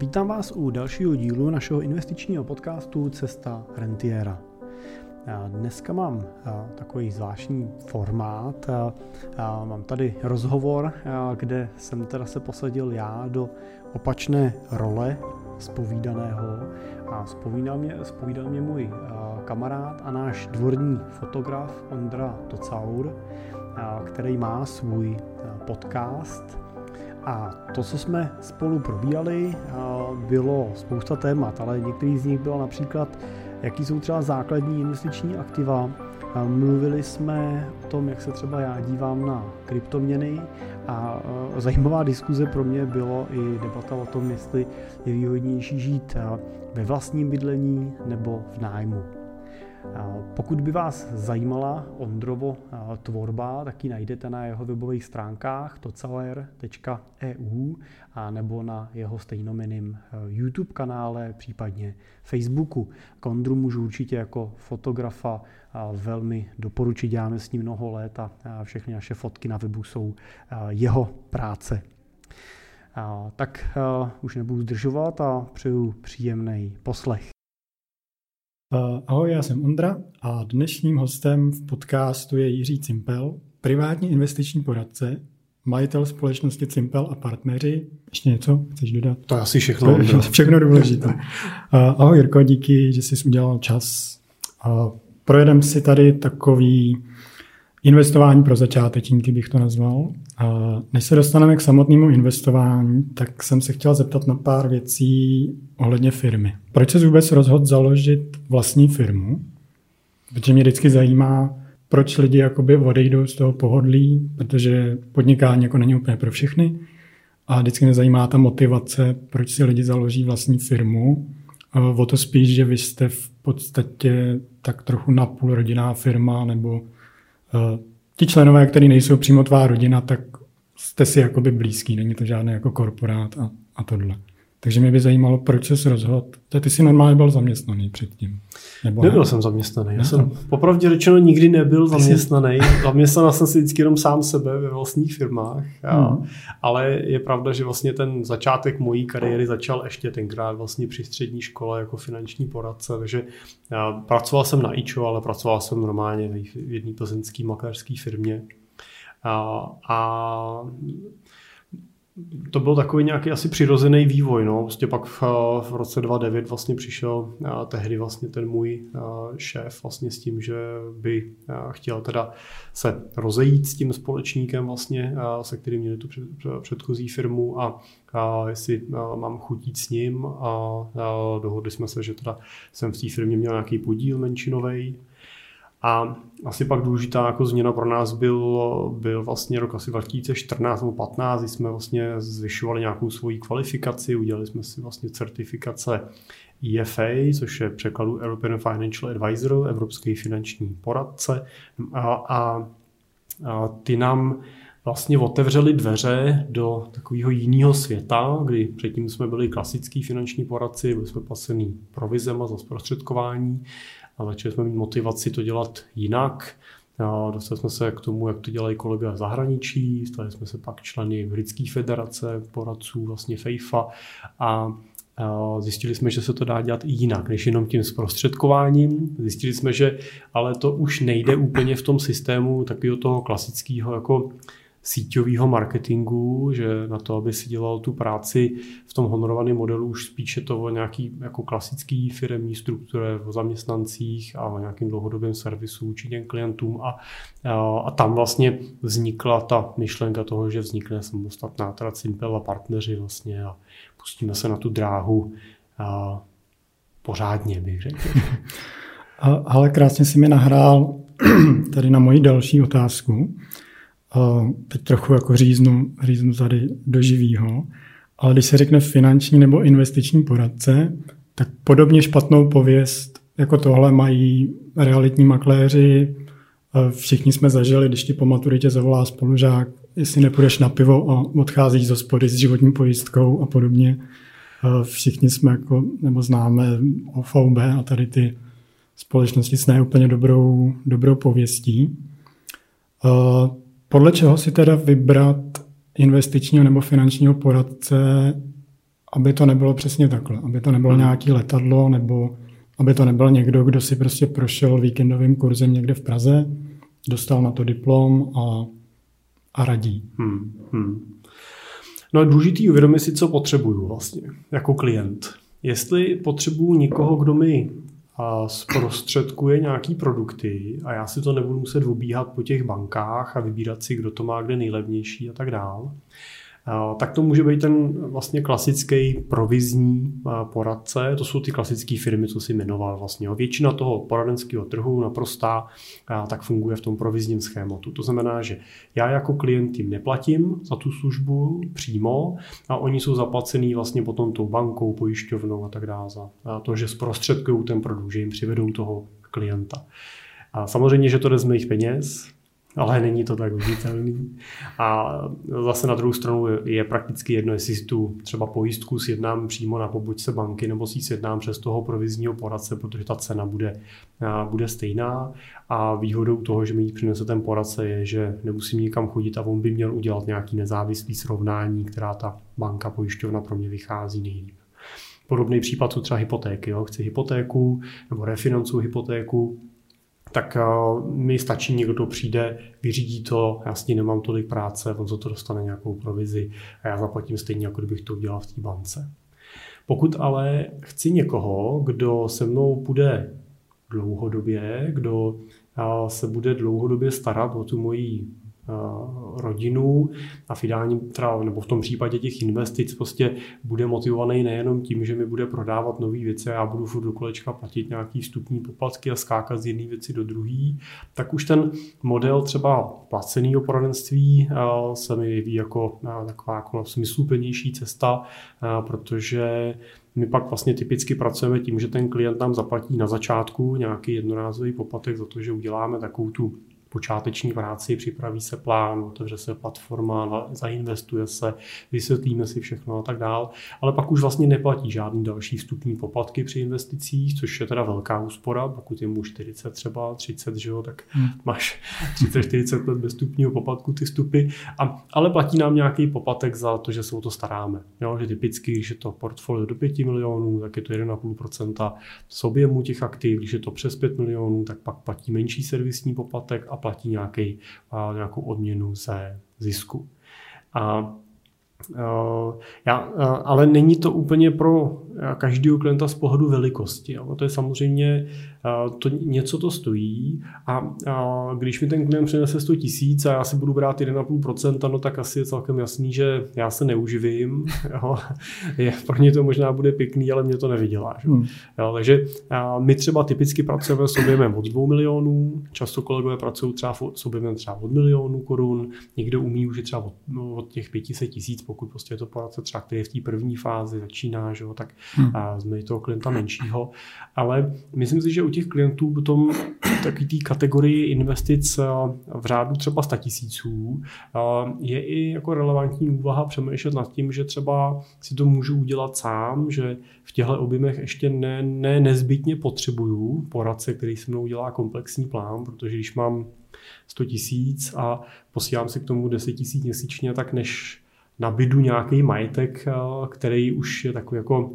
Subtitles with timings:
[0.00, 4.38] Vítám vás u dalšího dílu našeho investičního podcastu Cesta Rentiera.
[5.48, 6.24] Dneska mám
[6.74, 8.66] takový zvláštní formát.
[9.64, 10.92] Mám tady rozhovor,
[11.36, 13.50] kde jsem teda se posadil já do
[13.94, 15.18] opačné role
[15.58, 16.46] spovídaného
[17.12, 18.90] a spovídal mě, spovídal mě můj
[19.44, 23.16] kamarád a náš dvorní fotograf Ondra Tocaur,
[24.06, 25.16] který má svůj
[25.66, 26.67] podcast
[27.28, 29.56] a to, co jsme spolu probíhali,
[30.28, 33.18] bylo spousta témat, ale některý z nich bylo například,
[33.62, 35.90] jaký jsou třeba základní investiční aktiva.
[36.46, 40.40] Mluvili jsme o tom, jak se třeba já dívám na kryptoměny
[40.86, 41.22] a
[41.56, 44.66] zajímavá diskuze pro mě bylo i debata o tom, jestli
[45.06, 46.16] je výhodnější žít
[46.74, 49.17] ve vlastním bydlení nebo v nájmu.
[50.36, 52.56] Pokud by vás zajímala Ondrovo
[53.02, 57.74] tvorba, tak ji najdete na jeho webových stránkách tocaler.eu
[58.14, 62.88] a nebo na jeho stejnomeným YouTube kanále, případně Facebooku.
[63.20, 65.42] Kondru můžu určitě jako fotografa
[65.92, 68.30] velmi doporučit, děláme s ním mnoho let a
[68.62, 70.14] všechny naše fotky na webu jsou
[70.68, 71.82] jeho práce.
[73.36, 73.78] Tak
[74.22, 77.37] už nebudu zdržovat a přeju příjemný poslech.
[78.72, 84.62] Uh, ahoj, já jsem Ondra a dnešním hostem v podcastu je Jiří Cimpel, privátní investiční
[84.62, 85.20] poradce,
[85.64, 87.86] majitel společnosti Cimpel a partneři.
[88.10, 89.18] Ještě něco chceš dodat?
[89.26, 89.96] To je asi všechno.
[89.96, 91.06] To je všechno důležité.
[91.06, 91.14] Uh,
[91.72, 94.18] ahoj Jirko, díky, že jsi udělal čas.
[94.66, 94.92] Uh,
[95.24, 97.02] projedeme si tady takový
[97.82, 100.12] investování pro začátečníky, bych to nazval.
[100.92, 106.10] Než se dostaneme k samotnému investování, tak jsem se chtěl zeptat na pár věcí ohledně
[106.10, 106.54] firmy.
[106.72, 109.40] Proč se vůbec rozhodl založit vlastní firmu?
[110.34, 111.56] Protože mě vždycky zajímá,
[111.88, 116.78] proč lidi jakoby odejdou z toho pohodlí, protože podnikání jako není úplně pro všechny.
[117.46, 121.26] A vždycky mě zajímá ta motivace, proč si lidi založí vlastní firmu.
[121.96, 126.80] O to spíš, že vy jste v podstatě tak trochu napůl rodinná firma, nebo
[128.16, 130.20] ti členové, kteří nejsou přímo tvá rodina, tak
[130.76, 134.16] jste si jakoby blízký, není to žádný jako korporát a, a tohle.
[134.60, 136.24] Takže mě by zajímalo, proč jsi rozhodl.
[136.60, 138.40] Ty jsi normálně byl zaměstnaný předtím.
[138.84, 139.26] Nebo nebyl ne?
[139.26, 139.96] jsem zaměstnaný.
[139.96, 142.58] Já jsem popravdě řečeno nikdy nebyl zaměstnaný.
[142.82, 145.64] Zaměstnal jsem si vždycky jenom sám sebe ve vlastních firmách.
[145.84, 146.26] A, hmm.
[146.62, 151.40] Ale je pravda, že vlastně ten začátek mojí kariéry začal ještě tenkrát vlastně při střední
[151.40, 152.92] škole jako finanční poradce.
[152.98, 153.22] Takže
[153.70, 158.42] já pracoval jsem na IČO, ale pracoval jsem normálně v jedné plzeňské makléřské firmě.
[159.22, 160.62] A, a
[162.50, 164.44] to byl takový nějaký asi přirozený vývoj.
[164.44, 164.62] No.
[164.62, 165.22] Vlastně pak v,
[165.70, 168.84] v roce 2009 vlastně přišel a tehdy vlastně ten můj
[169.36, 170.54] šéf vlastně s tím, že
[170.98, 171.32] by
[171.70, 172.32] chtěl teda
[172.72, 176.24] se rozejít s tím společníkem vlastně, se kterým měli tu před,
[176.60, 177.80] předchozí firmu a,
[178.12, 180.30] a jestli a, mám chutit s ním a,
[180.94, 182.38] a dohodli jsme se, že teda
[182.72, 184.96] jsem v té firmě měl nějaký podíl menšinový
[185.82, 190.92] a asi pak důležitá jako změna pro nás byl, byl vlastně rok asi 2014 nebo
[190.92, 196.00] 15, kdy jsme vlastně zvyšovali nějakou svoji kvalifikaci, udělali jsme si vlastně certifikace
[196.80, 201.46] EFA, což je překladu European Financial Advisor, Evropský finanční poradce.
[201.92, 202.68] A, a,
[203.44, 204.40] a ty nám
[204.84, 211.06] vlastně otevřeli dveře do takového jiného světa, kdy předtím jsme byli klasický finanční poradci, byli
[211.06, 213.64] jsme placený provizema za zprostředkování
[214.18, 216.56] a začali jsme mít motivaci to dělat jinak.
[216.98, 220.58] A dostali jsme se k tomu, jak to dělají kolegové v zahraničí, stali jsme se
[220.58, 223.88] pak členy Britské federace poradců, vlastně FEIFA
[224.38, 224.72] a
[225.58, 229.16] Zjistili jsme, že se to dá dělat i jinak, než jenom tím zprostředkováním.
[229.18, 229.98] Zjistili jsme, že
[230.34, 234.30] ale to už nejde úplně v tom systému takového toho klasického jako
[234.82, 238.56] síťového marketingu, že na to, aby si dělal tu práci
[238.86, 244.36] v tom honorovaném modelu, už spíše to o nějaký jako klasický firmní struktuře, o zaměstnancích
[244.36, 246.96] a o nějakým dlouhodobém servisu vůči těm klientům a,
[247.44, 252.96] a, a tam vlastně vznikla ta myšlenka toho, že vznikne samostatná teda Simpel a partneři
[252.96, 253.56] vlastně a
[253.96, 255.32] pustíme se na tu dráhu
[255.78, 256.20] a,
[257.02, 257.98] pořádně, bych řekl.
[259.46, 260.94] Ale krásně si mi nahrál
[261.74, 263.34] tady na moji další otázku.
[264.68, 267.64] Teď trochu jako říznu, říznu tady do živýho.
[268.18, 270.96] Ale když se řekne finanční nebo investiční poradce,
[271.34, 276.16] tak podobně špatnou pověst jako tohle mají realitní makléři.
[276.90, 281.86] Všichni jsme zažili, když ti po maturitě zavolá spolužák, jestli nepůjdeš na pivo a odcházíš
[281.86, 283.98] z hospody s životní pojistkou a podobně.
[284.82, 286.78] Všichni jsme jako, nebo známe
[287.14, 288.36] OVB a tady ty
[288.96, 291.96] společnosti s neúplně dobrou, dobrou pověstí.
[293.88, 295.36] Podle čeho si teda vybrat
[295.98, 298.34] investičního nebo finančního poradce
[299.12, 301.00] aby to nebylo přesně takhle, aby to nebylo hmm.
[301.00, 302.36] nějaký letadlo nebo
[302.78, 306.46] aby to nebyl někdo, kdo si prostě prošel víkendovým kurzem někde v Praze,
[307.08, 308.66] dostal na to diplom a,
[309.54, 310.02] a radí.
[310.18, 310.52] Hmm.
[310.72, 311.14] Hmm.
[312.14, 315.30] No a důležitý uvědomit si, co potřebuju vlastně jako klient.
[315.62, 317.70] Jestli potřebuju někoho, kdo mi
[318.46, 323.82] zprostředkuje nějaký produkty a já si to nebudu muset obíhat po těch bankách a vybírat
[323.82, 325.92] si, kdo to má kde nejlevnější a tak dál,
[326.98, 330.22] tak to může být ten vlastně klasický provizní
[330.52, 331.14] poradce.
[331.18, 333.34] To jsou ty klasické firmy, co si jmenoval vlastně.
[333.34, 335.66] Většina toho poradenského trhu naprostá
[336.28, 337.92] tak funguje v tom provizním schématu.
[337.92, 338.58] To znamená, že
[338.94, 342.36] já jako klient jim neplatím za tu službu přímo
[342.68, 346.30] a oni jsou zaplacený vlastně potom tou bankou, pojišťovnou a tak dále za
[346.62, 349.84] to, že zprostředkují ten produkt, že jim přivedou toho klienta.
[350.52, 352.28] A samozřejmě, že to jde z mých peněz,
[352.78, 354.36] ale není to tak viditelný.
[354.78, 355.18] A
[355.64, 359.88] zase na druhou stranu je prakticky jedno, jestli si tu třeba pojistku sjednám přímo na
[359.88, 363.80] pobočce banky nebo si ji sjednám přes toho provizního poradce, protože ta cena bude,
[364.50, 365.32] bude stejná.
[365.68, 369.42] A výhodou toho, že mi ji přinese ten poradce, je, že nemusím nikam chodit a
[369.42, 374.54] on by měl udělat nějaký nezávislý srovnání, která ta banka pojišťovna pro mě vychází nejlíp.
[375.26, 376.70] Podobný případ jsou třeba hypotéky.
[376.70, 376.84] Jo.
[376.84, 379.58] Chci hypotéku nebo refinancuji hypotéku,
[380.32, 380.62] tak eh,
[381.10, 385.16] mi stačí někdo, kdo přijde, vyřídí to, já s ní nemám tolik práce, on za
[385.16, 386.50] to dostane nějakou provizi
[386.82, 389.10] a já zaplatím stejně, jako kdybych to udělal v té bance.
[389.86, 393.34] Pokud ale chci někoho, kdo se mnou bude
[393.90, 395.36] dlouhodobě, kdo
[395.78, 398.26] eh, se bude dlouhodobě starat o tu moji
[399.36, 400.10] rodinu
[400.48, 405.04] a v ideálním, teda, nebo v tom případě těch investic prostě bude motivovaný nejenom tím,
[405.04, 408.60] že mi bude prodávat nové věci a já budu furt do kolečka platit nějaký vstupní
[408.60, 410.76] poplatky a skákat z jedné věci do druhé,
[411.14, 411.70] tak už ten
[412.02, 414.56] model třeba placeného poradenství eh,
[414.96, 418.22] se mi jeví jako eh, taková jako smysluplnější cesta,
[418.86, 419.74] protože
[420.18, 424.72] my pak vlastně typicky pracujeme tím, že ten klient nám zaplatí na začátku nějaký jednorázový
[424.72, 426.54] poplatek za to, že uděláme takovou tu
[426.88, 431.54] počáteční práci, připraví se plán, otevře se platforma, zainvestuje se,
[431.92, 433.50] vysvětlíme si všechno a tak dál,
[433.80, 438.20] ale pak už vlastně neplatí žádný další vstupní poplatky při investicích, což je teda velká
[438.20, 441.28] úspora, pokud je mu 40 třeba, 30, že jo, tak hmm.
[441.44, 441.80] máš
[442.14, 444.46] 30-40 let bez vstupního poplatku ty vstupy,
[444.78, 447.82] a, ale platí nám nějaký poplatek za to, že se o to staráme.
[448.00, 451.92] Jo, že typicky, když je to portfolio do 5 milionů, tak je to 1,5%
[452.28, 456.14] z objemu těch aktiv, když je to přes 5 milionů, tak pak platí menší servisní
[456.14, 457.58] poplatek a platí nějaký,
[458.14, 460.08] nějakou odměnu ze zisku.
[460.74, 461.14] A
[462.86, 462.96] já,
[463.44, 465.02] ale není to úplně pro
[465.38, 467.12] každého klienta z pohledu velikosti.
[467.12, 467.34] Jo.
[467.34, 468.28] To je samozřejmě,
[468.98, 473.44] to něco to stojí a, a když mi ten klient přinese 100 tisíc a já
[473.44, 477.64] si budu brát 1,5%, no tak asi je celkem jasný, že já se neuživím.
[478.02, 478.16] Jo.
[478.78, 481.16] Je, pro ně to možná bude pěkný, ale mě to nevydělá.
[481.22, 481.28] Že?
[481.28, 481.46] Hmm.
[481.78, 482.24] Jo, takže
[482.78, 487.54] my třeba typicky pracujeme s objemem od 2 milionů, často kolegové pracují třeba s objemem
[487.54, 491.86] třeba od milionů korun, někdo umí už třeba od, no, od těch 500 tisíc, pokud
[491.86, 494.94] prostě je to poradce třeba, který je v té první fázi, začíná, že jo, tak
[495.14, 495.30] hmm.
[495.36, 496.90] a jsme toho klienta menšího.
[497.36, 499.50] Ale myslím si, že u těch klientů potom
[500.02, 501.76] taky té kategorii investic
[502.34, 504.02] v řádu třeba 100 tisíců
[504.80, 509.70] je i jako relevantní úvaha přemýšlet nad tím, že třeba si to můžu udělat sám,
[509.70, 515.24] že v těchto objemech ještě ne, ne nezbytně potřebuju poradce, který se mnou udělá komplexní
[515.24, 516.46] plán, protože když mám
[517.06, 518.20] 100 tisíc a
[518.52, 521.00] posílám si k tomu 10 tisíc měsíčně, tak než
[521.38, 522.92] nabidu nějaký majetek, eh,
[523.30, 524.72] který už je takový jako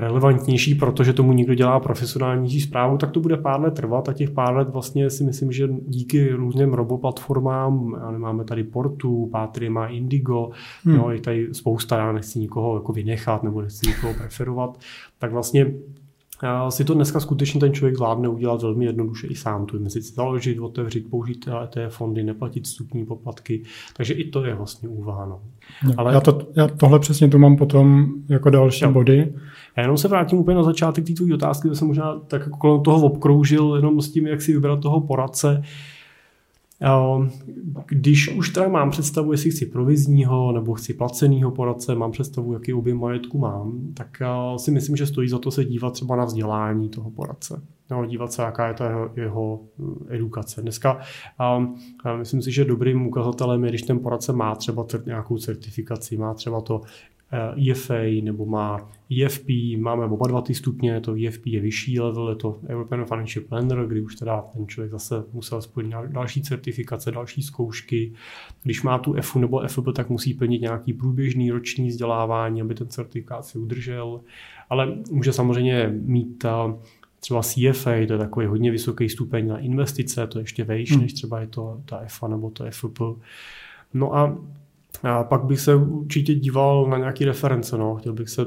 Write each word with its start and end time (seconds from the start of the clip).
relevantnější, 0.00 0.74
protože 0.74 1.12
tomu 1.12 1.32
někdo 1.32 1.54
dělá 1.54 1.80
profesionálnější 1.80 2.60
zprávu, 2.60 2.98
tak 2.98 3.10
to 3.10 3.20
bude 3.20 3.36
pár 3.36 3.60
let 3.60 3.74
trvat 3.74 4.08
a 4.08 4.12
těch 4.12 4.30
pár 4.30 4.56
let 4.56 4.68
vlastně 4.68 5.10
si 5.10 5.24
myslím, 5.24 5.52
že 5.52 5.68
díky 5.86 6.32
různým 6.32 6.72
roboplatformám, 6.74 7.96
máme 8.18 8.44
tady 8.44 8.64
Portu, 8.64 9.28
Pátry 9.32 9.68
má 9.68 9.86
Indigo, 9.86 10.50
hmm. 10.84 10.94
jo, 10.94 11.10
je 11.10 11.20
tady 11.20 11.48
spousta, 11.52 11.98
já 11.98 12.12
nechci 12.12 12.38
nikoho 12.38 12.76
jako 12.76 12.92
vynechat 12.92 13.42
nebo 13.42 13.62
nechci 13.62 13.88
nikoho 13.88 14.14
preferovat, 14.14 14.78
tak 15.18 15.32
vlastně 15.32 15.66
si 16.68 16.84
to 16.84 16.94
dneska 16.94 17.20
skutečně 17.20 17.60
ten 17.60 17.72
člověk 17.72 17.96
zvládne 17.96 18.28
udělat 18.28 18.62
velmi 18.62 18.84
jednoduše 18.84 19.26
i 19.26 19.34
sám. 19.34 19.66
Tu 19.66 19.76
investici 19.76 20.14
založit, 20.14 20.58
otevřít, 20.58 21.10
použít 21.10 21.48
té 21.70 21.88
fondy, 21.88 22.22
neplatit 22.22 22.64
vstupní 22.64 23.06
poplatky. 23.06 23.62
Takže 23.96 24.14
i 24.14 24.30
to 24.30 24.44
je 24.44 24.54
vlastně 24.54 24.88
úvaha. 24.88 25.26
No. 25.26 25.40
Ale... 25.96 26.14
Já, 26.14 26.20
to, 26.20 26.48
já 26.56 26.68
tohle 26.68 26.98
přesně 26.98 27.28
tu 27.28 27.38
mám 27.38 27.56
potom 27.56 28.06
jako 28.28 28.50
další 28.50 28.84
jo. 28.84 28.92
body. 28.92 29.34
Já 29.76 29.82
jenom 29.82 29.96
se 29.96 30.08
vrátím 30.08 30.38
úplně 30.38 30.56
na 30.56 30.62
začátek 30.62 31.06
té 31.06 31.12
tvojí 31.12 31.32
otázky, 31.32 31.68
to 31.68 31.74
jsem 31.74 31.88
možná 31.88 32.18
tak 32.18 32.40
jako 32.40 32.56
kolem 32.56 32.82
toho 32.82 33.06
obkroužil, 33.06 33.76
jenom 33.76 34.00
s 34.00 34.12
tím, 34.12 34.26
jak 34.26 34.42
si 34.42 34.52
vybrat 34.52 34.80
toho 34.80 35.00
poradce. 35.00 35.62
Když 37.86 38.28
už 38.36 38.50
teda 38.50 38.68
mám 38.68 38.90
představu, 38.90 39.32
jestli 39.32 39.50
chci 39.50 39.66
provizního 39.66 40.52
nebo 40.52 40.74
chci 40.74 40.94
placeného 40.94 41.50
poradce, 41.50 41.94
mám 41.94 42.10
představu, 42.10 42.52
jaký 42.52 42.74
objem 42.74 42.98
majetku 42.98 43.38
mám, 43.38 43.80
tak 43.94 44.22
si 44.56 44.70
myslím, 44.70 44.96
že 44.96 45.06
stojí 45.06 45.28
za 45.28 45.38
to 45.38 45.50
se 45.50 45.64
dívat 45.64 45.92
třeba 45.92 46.16
na 46.16 46.24
vzdělání 46.24 46.88
toho 46.88 47.10
poradce. 47.10 47.62
No, 47.90 48.06
dívat 48.06 48.32
se, 48.32 48.42
jaká 48.42 48.68
je 48.68 48.74
ta 48.74 48.88
jeho, 48.88 49.10
jeho 49.16 49.60
eh, 50.08 50.16
edukace. 50.16 50.62
Dneska 50.62 50.98
um, 51.58 51.76
myslím 52.18 52.42
si, 52.42 52.52
že 52.52 52.64
dobrým 52.64 53.06
ukazatelem 53.06 53.64
je, 53.64 53.70
když 53.70 53.82
ten 53.82 53.98
poradce 53.98 54.32
má 54.32 54.54
třeba 54.54 54.86
nějakou 55.06 55.38
certifikaci, 55.38 56.16
má 56.16 56.34
třeba 56.34 56.60
to 56.60 56.80
EFA 57.70 58.22
nebo 58.22 58.46
má 58.46 58.90
EFP, 59.22 59.48
máme 59.78 60.04
oba 60.04 60.26
dva 60.26 60.40
ty 60.40 60.54
stupně, 60.54 61.00
to 61.00 61.16
EFP 61.26 61.46
je 61.46 61.60
vyšší 61.60 62.00
level, 62.00 62.28
je 62.28 62.34
to 62.34 62.60
European 62.68 63.04
Financial 63.04 63.44
Planner, 63.48 63.86
kdy 63.86 64.00
už 64.00 64.16
teda 64.16 64.40
ten 64.40 64.66
člověk 64.66 64.90
zase 64.90 65.24
musel 65.32 65.62
splnit 65.62 65.94
další 66.06 66.42
certifikace, 66.42 67.10
další 67.10 67.42
zkoušky. 67.42 68.12
Když 68.62 68.82
má 68.82 68.98
tu 68.98 69.14
EFU 69.14 69.38
nebo 69.38 69.60
EFB, 69.60 69.84
tak 69.94 70.08
musí 70.10 70.34
plnit 70.34 70.60
nějaký 70.60 70.92
průběžný 70.92 71.50
roční 71.50 71.88
vzdělávání, 71.88 72.60
aby 72.60 72.74
ten 72.74 72.88
certifikát 72.88 73.44
si 73.44 73.58
udržel, 73.58 74.20
ale 74.70 74.96
může 75.10 75.32
samozřejmě 75.32 75.88
mít 76.02 76.44
třeba 77.20 77.42
CFA, 77.42 78.06
to 78.06 78.12
je 78.12 78.18
takový 78.18 78.46
hodně 78.46 78.70
vysoký 78.70 79.08
stupeň 79.08 79.48
na 79.48 79.58
investice, 79.58 80.26
to 80.26 80.38
je 80.38 80.42
ještě 80.42 80.64
vejš, 80.64 80.92
hmm. 80.92 81.00
než 81.00 81.12
třeba 81.12 81.40
je 81.40 81.46
to 81.46 81.80
ta 81.84 81.98
EFA 81.98 82.28
nebo 82.28 82.50
to 82.50 82.64
FP. 82.70 83.00
No 83.94 84.16
a 84.16 84.38
a 85.02 85.24
pak 85.24 85.44
bych 85.44 85.60
se 85.60 85.74
určitě 85.74 86.34
díval 86.34 86.86
na 86.86 86.98
nějaké 86.98 87.24
reference. 87.24 87.78
No. 87.78 87.96
Chtěl 87.96 88.12
bych 88.12 88.28
se 88.28 88.46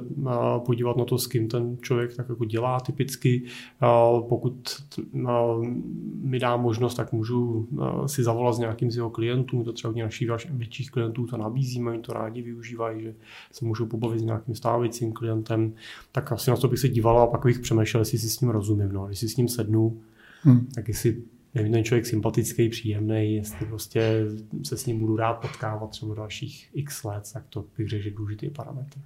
podívat 0.65 0.97
na 0.97 1.05
to, 1.05 1.17
s 1.17 1.27
kým 1.27 1.47
ten 1.47 1.77
člověk 1.81 2.15
tak 2.15 2.29
jako 2.29 2.45
dělá 2.45 2.79
typicky. 2.79 3.43
Pokud 4.29 4.83
mi 6.21 6.39
dá 6.39 6.57
možnost, 6.57 6.95
tak 6.95 7.13
můžu 7.13 7.67
si 8.05 8.23
zavolat 8.23 8.55
s 8.55 8.59
nějakým 8.59 8.91
z 8.91 8.95
jeho 8.95 9.09
klientů. 9.09 9.63
To 9.63 9.73
třeba 9.73 9.93
u 9.93 9.99
našich 9.99 10.29
větších 10.49 10.91
klientů 10.91 11.27
to 11.27 11.37
nabízíme, 11.37 11.91
oni 11.91 12.01
to 12.01 12.13
rádi 12.13 12.41
využívají, 12.41 13.01
že 13.01 13.15
se 13.51 13.65
můžou 13.65 13.85
pobavit 13.85 14.19
s 14.19 14.23
nějakým 14.23 14.55
stávajícím 14.55 15.13
klientem. 15.13 15.73
Tak 16.11 16.31
asi 16.31 16.49
na 16.49 16.57
to 16.57 16.67
bych 16.67 16.79
se 16.79 16.89
díval 16.89 17.19
a 17.19 17.27
pak 17.27 17.45
bych 17.45 17.59
přemýšlel, 17.59 18.01
jestli 18.01 18.17
si 18.17 18.29
s 18.29 18.41
ním 18.41 18.49
rozumím. 18.49 18.91
No. 18.91 19.05
Když 19.05 19.19
si 19.19 19.29
s 19.29 19.37
ním 19.37 19.47
sednu, 19.47 20.01
hmm. 20.41 20.67
tak 20.75 20.87
jestli 20.87 21.17
je 21.55 21.69
ten 21.69 21.83
člověk 21.83 22.05
sympatický, 22.05 22.69
příjemný, 22.69 23.35
jestli 23.35 23.65
prostě 23.65 24.25
se 24.63 24.77
s 24.77 24.85
ním 24.85 24.99
budu 24.99 25.15
rád 25.15 25.33
potkávat 25.33 25.89
třeba 25.89 26.15
dalších 26.15 26.69
x 26.73 27.03
let, 27.03 27.23
tak 27.33 27.43
to 27.49 27.65
bych 27.77 27.89
řekl, 27.89 28.03
že 28.03 28.11
důležitý 28.11 28.49
parametr. 28.49 28.99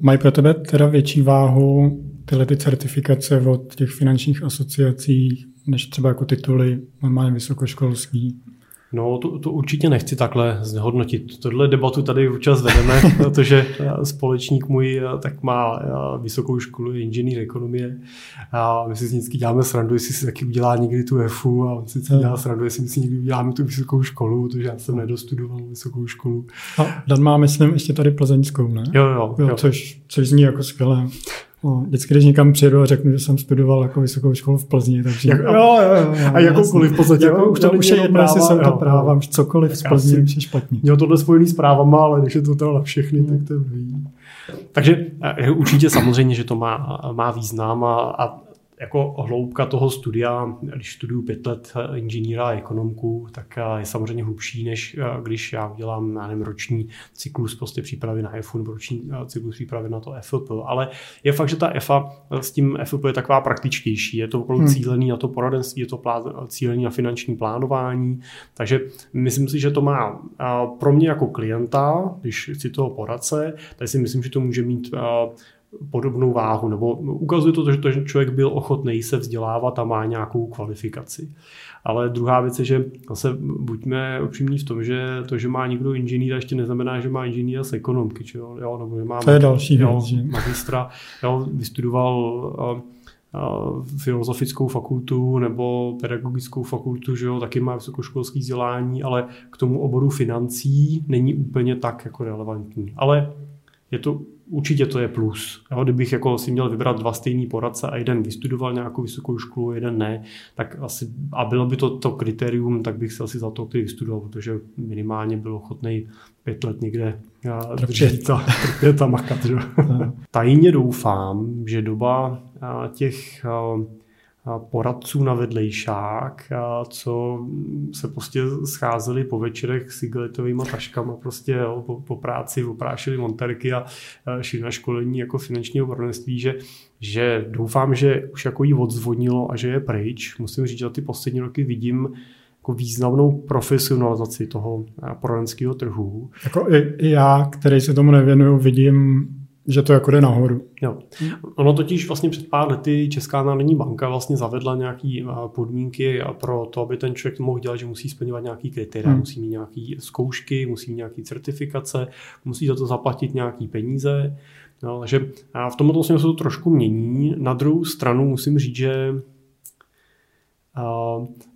Mají 0.00 0.18
pro 0.18 0.30
tebe 0.32 0.54
teda 0.54 0.86
větší 0.86 1.22
váhu 1.22 2.02
tyhle 2.24 2.46
ty 2.46 2.56
certifikace 2.56 3.40
od 3.40 3.74
těch 3.74 3.90
finančních 3.90 4.42
asociací, 4.42 5.46
než 5.66 5.86
třeba 5.86 6.08
jako 6.08 6.24
tituly 6.24 6.80
normálně 7.02 7.32
vysokoškolský? 7.32 8.40
No, 8.92 9.18
to, 9.18 9.38
to 9.38 9.50
určitě 9.50 9.90
nechci 9.90 10.16
takhle 10.16 10.58
znehodnotit. 10.62 11.40
Tohle 11.40 11.68
debatu 11.68 12.02
tady 12.02 12.28
občas 12.28 12.62
vedeme, 12.62 13.00
protože 13.16 13.66
společník 14.02 14.68
můj 14.68 14.98
eh, 14.98 15.18
tak 15.22 15.42
má 15.42 15.80
eh, 15.82 15.88
vysokou 16.22 16.58
školu 16.58 16.92
inženýr 16.92 17.38
ekonomie 17.38 17.98
a 18.52 18.88
my 18.88 18.96
si 18.96 19.04
vždycky 19.04 19.38
děláme 19.38 19.62
srandu, 19.62 19.94
jestli 19.94 20.14
si 20.14 20.26
taky 20.26 20.44
udělá 20.44 20.76
někdy 20.76 21.04
tu 21.04 21.18
EFU 21.18 21.68
a 21.68 21.74
on 21.74 21.86
si 21.86 22.00
dělá 22.00 22.36
srandu, 22.36 22.64
jestli 22.64 22.82
my 22.82 22.88
si 22.88 23.00
někdy 23.00 23.18
uděláme 23.18 23.52
tu 23.52 23.64
vysokou 23.64 24.02
školu, 24.02 24.48
protože 24.48 24.68
já 24.68 24.78
jsem 24.78 24.96
nedostudoval 24.96 25.60
vysokou 25.68 26.06
školu. 26.06 26.46
A 26.78 27.02
Dan 27.06 27.22
má, 27.22 27.36
myslím, 27.36 27.72
ještě 27.72 27.92
tady 27.92 28.10
plzeňskou, 28.10 28.68
ne? 28.68 28.84
Jo, 28.92 29.06
jo. 29.06 29.34
jo. 29.38 29.48
jo. 29.48 29.56
Což, 29.56 30.00
což 30.08 30.28
zní 30.28 30.42
jako 30.42 30.62
skvělé. 30.62 31.08
No, 31.64 31.84
vždycky, 31.86 32.14
když 32.14 32.24
někam 32.24 32.52
přijedu 32.52 32.82
a 32.82 32.86
řeknu, 32.86 33.12
že 33.12 33.18
jsem 33.18 33.38
studoval 33.38 33.82
jako 33.82 34.00
vysokou 34.00 34.34
školu 34.34 34.58
v 34.58 34.64
Plzni, 34.64 35.02
takže... 35.02 35.30
Jak, 35.30 35.38
jo, 35.38 35.52
jo, 35.52 35.94
jo, 35.94 36.30
a 36.34 36.40
jakoukoliv 36.40 36.92
v 36.92 36.96
podstatě. 36.96 37.24
Jako, 37.24 37.50
už 37.50 37.60
to, 37.60 37.70
už 37.70 37.88
je 37.88 38.02
jedno, 38.02 38.22
jestli 38.22 38.40
jsem 38.40 38.58
to 38.58 38.72
práva, 38.72 39.14
už 39.14 39.28
cokoliv 39.28 39.76
z 39.76 39.82
Plzni 39.82 40.22
už 40.22 40.34
je 40.34 40.40
špatně. 40.40 40.78
Měl 40.82 40.96
tohle 40.96 41.18
spojený 41.18 41.46
s 41.46 41.54
právama, 41.54 41.98
ale 41.98 42.20
když 42.20 42.34
je 42.34 42.42
to 42.42 42.54
teda 42.54 42.72
na 42.72 42.82
všechny, 42.82 43.22
tak 43.24 43.38
to 43.48 43.54
je 43.54 43.60
Takže 44.72 45.06
eh, 45.22 45.50
určitě 45.50 45.90
samozřejmě, 45.90 46.34
že 46.34 46.44
to 46.44 46.56
má, 46.56 47.00
má 47.12 47.30
význam 47.30 47.84
a, 47.84 47.94
a 48.18 48.47
jako 48.80 49.14
hloubka 49.28 49.66
toho 49.66 49.90
studia, 49.90 50.56
když 50.62 50.92
studuju 50.92 51.22
pět 51.22 51.46
let 51.46 51.74
inženýra 51.94 52.44
a 52.44 52.52
ekonomku, 52.52 53.26
tak 53.32 53.58
je 53.78 53.84
samozřejmě 53.84 54.24
hlubší, 54.24 54.64
než 54.64 54.96
eh, 54.98 55.22
když 55.22 55.52
já 55.52 55.68
udělám 55.68 56.16
já 56.16 56.26
nevím, 56.26 56.44
roční 56.44 56.88
cyklus 57.12 57.54
prostě 57.54 57.82
přípravy 57.82 58.22
na 58.22 58.36
EFU 58.36 58.58
nebo 58.58 58.72
roční 58.72 59.10
eh, 59.12 59.26
cyklus 59.26 59.54
přípravy 59.54 59.88
na 59.88 60.00
to 60.00 60.14
FLP. 60.20 60.50
Ale 60.64 60.88
je 61.24 61.32
fakt, 61.32 61.48
že 61.48 61.56
ta 61.56 61.70
EFA 61.74 62.10
eh, 62.30 62.42
s 62.42 62.50
tím 62.50 62.78
FLP 62.84 63.04
je 63.04 63.12
taková 63.12 63.40
praktičtější. 63.40 64.16
Je 64.16 64.28
to 64.28 64.40
opravdu 64.40 64.64
hmm. 64.64 64.74
cílený 64.74 65.08
na 65.08 65.16
to 65.16 65.28
poradenství, 65.28 65.80
je 65.80 65.86
to 65.86 66.02
cílený 66.46 66.84
na 66.84 66.90
finanční 66.90 67.36
plánování. 67.36 68.20
Takže 68.54 68.80
myslím 69.12 69.48
si, 69.48 69.60
že 69.60 69.70
to 69.70 69.80
má 69.80 70.22
pro 70.80 70.92
mě 70.92 71.08
jako 71.08 71.26
klienta, 71.26 72.14
když 72.20 72.50
chci 72.54 72.70
toho 72.70 72.90
poradce, 72.90 73.54
tak 73.76 73.88
si 73.88 73.98
myslím, 73.98 74.22
že 74.22 74.30
to 74.30 74.40
může 74.40 74.62
mít 74.62 74.90
podobnou 75.90 76.32
váhu, 76.32 76.68
nebo 76.68 76.94
ukazuje 76.96 77.52
to, 77.52 77.72
že 77.72 77.78
ten 77.78 78.06
člověk 78.06 78.30
byl 78.30 78.48
ochotný 78.48 79.02
se 79.02 79.16
vzdělávat 79.16 79.78
a 79.78 79.84
má 79.84 80.04
nějakou 80.04 80.46
kvalifikaci. 80.46 81.32
Ale 81.84 82.08
druhá 82.08 82.40
věc 82.40 82.58
je, 82.58 82.64
že 82.64 82.84
zase 83.08 83.36
buďme 83.40 84.22
upřímní 84.22 84.58
v 84.58 84.64
tom, 84.64 84.84
že 84.84 85.22
to, 85.28 85.38
že 85.38 85.48
má 85.48 85.66
někdo 85.66 85.94
inženýra, 85.94 86.36
ještě 86.36 86.54
neznamená, 86.54 87.00
že 87.00 87.08
má 87.08 87.24
inženýra 87.24 87.64
z 87.64 87.72
ekonomky, 87.72 88.24
či 88.24 88.38
jo? 88.38 88.56
jo 88.60 88.78
nebo 88.78 88.98
že 88.98 89.04
má 89.04 89.20
to 89.20 89.30
je 89.30 89.38
další 89.38 89.78
jo, 89.78 90.00
věc, 90.00 90.32
magistra, 90.32 90.88
jo, 91.22 91.46
vystudoval 91.52 92.78
filozofickou 93.96 94.68
fakultu 94.68 95.38
nebo 95.38 95.96
pedagogickou 96.00 96.62
fakultu, 96.62 97.16
že 97.16 97.26
jo, 97.26 97.40
taky 97.40 97.60
má 97.60 97.74
vysokoškolský 97.74 98.40
vzdělání, 98.40 99.02
ale 99.02 99.26
k 99.50 99.56
tomu 99.56 99.80
oboru 99.80 100.10
financí 100.10 101.04
není 101.08 101.34
úplně 101.34 101.76
tak 101.76 102.04
jako 102.04 102.24
relevantní. 102.24 102.92
Ale 102.96 103.32
je 103.90 103.98
to 103.98 104.20
určitě 104.50 104.86
to 104.86 104.98
je 104.98 105.08
plus. 105.08 105.64
Jo, 105.70 105.84
kdybych 105.84 106.12
jako 106.12 106.38
si 106.38 106.50
měl 106.50 106.70
vybrat 106.70 106.98
dva 106.98 107.12
stejný 107.12 107.46
poradce 107.46 107.86
a 107.86 107.96
jeden 107.96 108.22
vystudoval 108.22 108.72
nějakou 108.72 109.02
vysokou 109.02 109.38
školu, 109.38 109.72
jeden 109.72 109.98
ne, 109.98 110.22
tak 110.54 110.76
asi, 110.80 111.08
a 111.32 111.44
bylo 111.44 111.66
by 111.66 111.76
to 111.76 111.98
to 111.98 112.10
kritérium, 112.10 112.82
tak 112.82 112.98
bych 112.98 113.12
se 113.12 113.24
asi 113.24 113.38
za 113.38 113.50
to, 113.50 113.66
který 113.66 113.82
vystudoval, 113.82 114.20
protože 114.20 114.52
minimálně 114.76 115.36
byl 115.36 115.54
ochotný 115.54 116.06
pět 116.44 116.64
let 116.64 116.80
někde 116.82 117.20
držet 117.80 118.30
a 118.30 118.44
trpět 118.62 119.02
a 119.02 119.06
makat. 119.06 119.44
Že? 119.44 119.54
Tajně 120.30 120.72
doufám, 120.72 121.64
že 121.66 121.82
doba 121.82 122.42
těch 122.92 123.44
poradců 124.70 125.24
na 125.24 125.34
vedlejšák, 125.34 126.52
co 126.88 127.38
se 127.94 128.08
prostě 128.08 128.42
scházeli 128.64 129.24
po 129.24 129.38
večerech 129.38 129.92
s 129.92 130.02
igelitovými 130.02 130.62
taškama 130.70 131.16
prostě 131.16 131.52
jo, 131.52 131.82
po, 131.86 132.00
po, 132.00 132.16
práci, 132.16 132.64
oprášili 132.64 133.16
monterky 133.16 133.72
a 133.72 133.84
šli 134.40 134.60
na 134.60 134.70
školení 134.70 135.18
jako 135.18 135.38
finančního 135.38 135.86
poradenství, 135.86 136.38
že, 136.38 136.54
že 137.00 137.46
doufám, 137.48 137.94
že 137.94 138.28
už 138.32 138.44
jako 138.44 138.64
jí 138.64 138.74
odzvodnilo 138.74 139.52
a 139.52 139.56
že 139.56 139.68
je 139.68 139.80
pryč. 139.80 140.38
Musím 140.38 140.66
říct, 140.66 140.78
že 140.78 140.90
ty 140.90 141.02
poslední 141.02 141.40
roky 141.40 141.64
vidím 141.64 142.08
jako 142.58 142.72
významnou 142.72 143.32
profesionalizaci 143.32 144.46
toho 144.46 144.84
poradenského 145.20 145.74
trhu. 145.74 146.30
Jako 146.44 146.66
i 146.70 147.10
já, 147.10 147.48
který 147.52 147.80
se 147.80 147.94
tomu 147.94 148.10
nevěnuju, 148.10 148.58
vidím 148.58 149.28
že 149.68 149.82
to 149.82 149.92
jako 149.92 150.10
jde 150.10 150.20
nahoru. 150.20 150.62
Jo. 150.82 150.98
Ono 151.56 151.72
totiž 151.72 152.06
vlastně 152.08 152.30
před 152.30 152.48
pár 152.48 152.70
lety 152.70 153.08
Česká 153.08 153.42
národní 153.42 153.76
banka 153.76 154.08
vlastně 154.08 154.36
zavedla 154.36 154.76
nějaké 154.76 155.24
podmínky 155.46 156.20
pro 156.40 156.66
to, 156.66 156.80
aby 156.80 156.96
ten 156.96 157.14
člověk 157.14 157.40
mohl 157.40 157.58
dělat, 157.58 157.76
že 157.76 157.86
musí 157.86 158.08
splňovat 158.08 158.42
nějaký 158.42 158.70
kritéria, 158.70 159.10
hmm. 159.10 159.18
musí 159.18 159.40
mít 159.40 159.48
nějaké 159.48 159.86
zkoušky, 159.98 160.66
musí 160.66 160.90
mít 160.90 160.96
nějaké 160.96 161.22
certifikace, 161.22 162.06
musí 162.44 162.66
za 162.66 162.74
to 162.74 162.86
zaplatit 162.86 163.34
nějaké 163.34 163.68
peníze. 163.68 164.36
No, 164.82 164.98
takže 164.98 165.30
v 165.72 165.76
tomto 165.76 166.02
se 166.02 166.14
to 166.14 166.32
trošku 166.32 166.70
mění. 166.70 167.34
Na 167.38 167.54
druhou 167.54 167.84
stranu 167.84 168.28
musím 168.28 168.58
říct, 168.58 168.76
že 168.76 169.14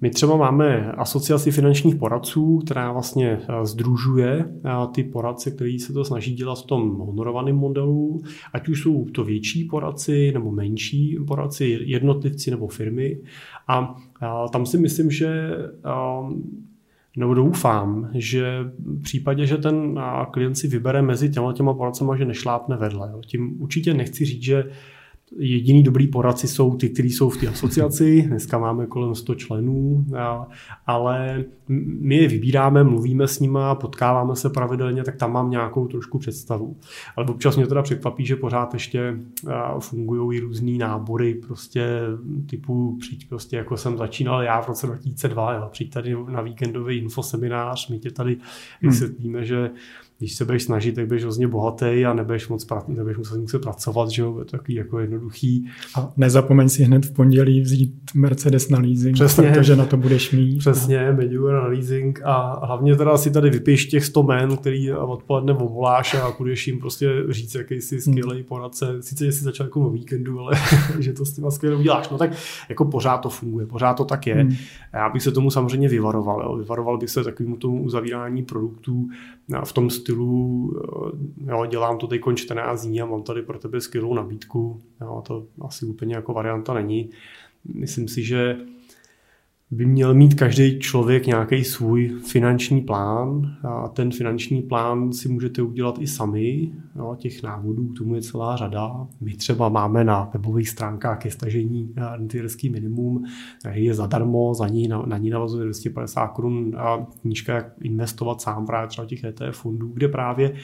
my 0.01 0.11
třeba 0.11 0.37
máme 0.37 0.93
asociaci 0.93 1.51
finančních 1.51 1.97
poradců, 1.97 2.59
která 2.59 2.93
vlastně 2.93 3.39
združuje 3.63 4.53
ty 4.95 5.05
poradce, 5.05 5.51
kteří 5.51 5.79
se 5.79 5.93
to 5.93 6.05
snaží 6.05 6.35
dělat 6.35 6.59
v 6.59 6.67
tom 6.67 6.97
honorovaném 6.99 7.57
modelu, 7.57 8.23
ať 8.53 8.69
už 8.69 8.83
jsou 8.83 9.05
to 9.05 9.25
větší 9.25 9.65
poradci 9.65 10.33
nebo 10.35 10.51
menší 10.51 11.19
poradci, 11.27 11.79
jednotlivci 11.83 12.51
nebo 12.51 12.69
firmy. 12.69 13.19
A 13.69 13.97
tam 14.53 14.67
si 14.67 14.79
myslím, 14.79 15.11
že 15.11 15.51
nebo 17.17 17.35
doufám, 17.35 18.11
že 18.15 18.59
v 18.79 19.03
případě, 19.03 19.47
že 19.47 19.57
ten 19.57 20.01
klient 20.31 20.55
si 20.55 20.69
vybere 20.69 21.03
mezi 21.03 21.31
těma 21.31 21.53
těma 21.53 21.75
poradcema, 21.75 22.17
že 22.17 22.25
nešlápne 22.25 22.77
vedle. 22.77 23.13
Tím 23.27 23.63
určitě 23.63 23.95
nechci 23.95 24.25
říct, 24.25 24.43
že 24.43 24.65
Jediný 25.39 25.83
dobrý 25.83 26.07
poradci 26.07 26.49
jsou 26.49 26.77
ty, 26.77 26.89
kteří 26.89 27.11
jsou 27.11 27.31
v 27.31 27.37
té 27.37 27.49
asociaci. 27.49 28.23
Dneska 28.23 28.59
máme 28.59 28.87
kolem 28.87 29.15
100 29.15 29.35
členů, 29.35 30.07
ale 30.87 31.45
my 32.01 32.17
je 32.17 32.29
vybíráme, 32.29 32.85
mluvíme 32.85 33.29
s 33.29 33.41
nimi, 33.41 33.59
potkáváme 33.75 34.37
se 34.37 34.51
pravidelně, 34.51 35.05
tak 35.05 35.17
tam 35.17 35.33
mám 35.33 35.51
nějakou 35.51 35.87
trošku 35.87 36.19
představu. 36.19 36.77
Ale 37.17 37.27
občas 37.27 37.57
mě 37.57 37.67
teda 37.67 37.83
překvapí, 37.83 38.27
že 38.27 38.37
pořád 38.37 38.75
ještě 38.75 39.19
fungují 39.81 40.39
i 40.39 40.41
různý 40.41 40.79
nábory, 40.79 41.35
prostě 41.35 42.01
typu 42.47 42.97
přijď 43.01 43.29
prostě, 43.29 43.57
jako 43.57 43.77
jsem 43.77 43.97
začínal 43.97 44.43
já 44.43 44.61
v 44.61 44.69
roce 44.69 44.87
2002, 44.87 45.55
jo, 45.55 45.69
přijď 45.73 45.93
tady 45.93 46.17
na 46.29 46.43
víkendový 46.43 46.99
infoseminář, 46.99 47.89
my 47.89 47.99
tě 47.99 48.11
tady 48.11 48.33
hmm. 48.81 48.91
vysvětlíme, 48.91 49.39
hmm. 49.39 49.47
že 49.47 49.71
když 50.19 50.35
se 50.35 50.45
budeš 50.45 50.63
snažit, 50.63 50.95
tak 50.95 51.07
budeš 51.07 51.23
hrozně 51.23 51.49
bohatý 51.49 52.05
a 52.07 52.15
nebudeš 52.15 52.49
moc 52.49 52.67
nebudeš 52.89 53.17
muset, 53.17 53.41
muset 53.41 53.59
pracovat, 53.59 54.11
že 54.11 54.23
jo, 54.23 54.39
je 54.39 54.45
to 54.45 54.51
takový 54.51 54.75
jako 54.75 54.99
jednoduchý. 54.99 55.67
A 55.97 56.13
nezapomeň 56.17 56.69
si 56.69 56.85
hned 56.85 57.07
v 57.07 57.13
pondělí 57.13 57.61
vzít 57.61 57.95
Mercedes 58.15 58.69
na 58.69 58.79
leasing, 58.79 59.15
Přesně, 59.15 59.51
protože 59.51 59.77
na 59.77 59.87
to 59.87 59.97
budeš 59.97 60.33
mít. 60.33 60.59
Přesně, 60.59 61.13
Mediur 61.13 61.53
na 61.53 61.67
leasing 61.67 62.21
a 62.25 62.67
hlavně 62.67 62.97
teda 62.97 63.19
si 63.19 63.31
tady 63.31 63.51
vypíš 63.51 63.87
těch 63.87 64.05
100 64.05 64.23
men, 64.23 64.57
který 64.57 64.93
odpoledne 64.93 65.53
voláš 65.53 66.15
a 66.15 66.35
budeš 66.39 66.67
jim 66.67 66.79
prostě 66.79 67.11
říct, 67.29 67.55
jaký 67.55 67.75
jsi 67.75 68.01
skvělý 68.01 68.37
hmm. 68.37 68.45
poradce. 68.45 68.97
Sice 69.01 69.27
jsi 69.27 69.45
začal 69.45 69.67
jako 69.67 69.81
o 69.81 69.91
víkendu, 69.91 70.41
ale 70.41 70.53
že 70.99 71.13
to 71.13 71.25
s 71.25 71.33
tím 71.33 71.51
skvěle 71.51 71.77
uděláš. 71.77 72.09
No 72.09 72.19
tak 72.19 72.31
jako 72.69 72.85
pořád 72.85 73.19
to 73.19 73.31
funguje, 73.31 73.67
pořád 73.67 73.95
to 73.95 74.05
tak 74.05 74.27
je. 74.27 74.35
Hmm. 74.35 74.57
Já 74.93 75.11
bych 75.11 75.23
se 75.23 75.33
tomu 75.33 75.51
samozřejmě 75.51 75.89
vyvaroval. 75.89 76.43
Jo. 76.43 76.57
Vyvaroval 76.57 76.99
bych 76.99 77.11
se 77.11 77.25
takovému 77.25 77.57
tomu 77.57 77.83
uzavírání 77.83 78.43
produktů 78.43 79.09
v 79.65 79.73
tom 79.73 79.91
stylu, 79.91 80.71
eh, 80.77 81.51
jo, 81.51 81.67
dělám 81.67 81.99
to 81.99 82.07
teď 82.07 82.21
14 82.35 82.87
dní 82.87 83.01
a 83.03 83.07
mám 83.07 83.23
tady 83.23 83.43
pro 83.43 83.59
tebe 83.59 83.81
skvělou 83.81 84.15
nabídku. 84.15 84.81
Jo, 85.01 85.23
to 85.27 85.47
asi 85.61 85.87
úplně 85.87 86.15
jako 86.15 86.33
varianta 86.33 86.75
není. 86.75 87.11
Myslím 87.75 88.09
si, 88.09 88.23
že 88.23 88.57
by 89.73 89.87
měl 89.87 90.15
mít 90.15 90.35
každý 90.35 90.79
člověk 90.79 91.27
nějaký 91.27 91.65
svůj 91.65 92.09
finanční 92.09 92.81
plán 92.81 93.57
a 93.65 93.89
ten 93.89 94.11
finanční 94.11 94.63
plán 94.63 95.13
si 95.13 95.29
můžete 95.29 95.63
udělat 95.63 95.99
i 95.99 96.07
sami. 96.07 96.73
No, 96.95 97.17
těch 97.17 97.43
návodů 97.43 97.87
k 97.87 97.99
tomu 97.99 98.15
je 98.15 98.23
celá 98.23 98.57
řada. 98.57 99.07
My 99.21 99.37
třeba 99.37 99.69
máme 99.69 100.05
na 100.05 100.31
webových 100.35 100.69
stránkách 100.69 101.19
ke 101.19 101.31
stažení 101.31 101.95
rentierský 101.97 102.71
minimum, 102.71 103.25
je 103.73 103.95
zadarmo, 103.95 104.55
za 104.55 104.69
ní, 104.69 104.89
na, 104.89 105.03
na 105.07 105.19
ní 105.19 105.31
navazuje 105.31 105.65
250 105.65 106.27
korun 106.27 106.73
a 106.79 107.07
knížka, 107.21 107.55
jak 107.55 107.73
investovat 107.81 108.41
sám 108.41 108.67
právě 108.67 108.89
třeba 108.89 109.07
těch 109.07 109.25
ETF 109.25 109.59
fondů, 109.59 109.89
kde 109.95 110.09
právě 110.09 110.55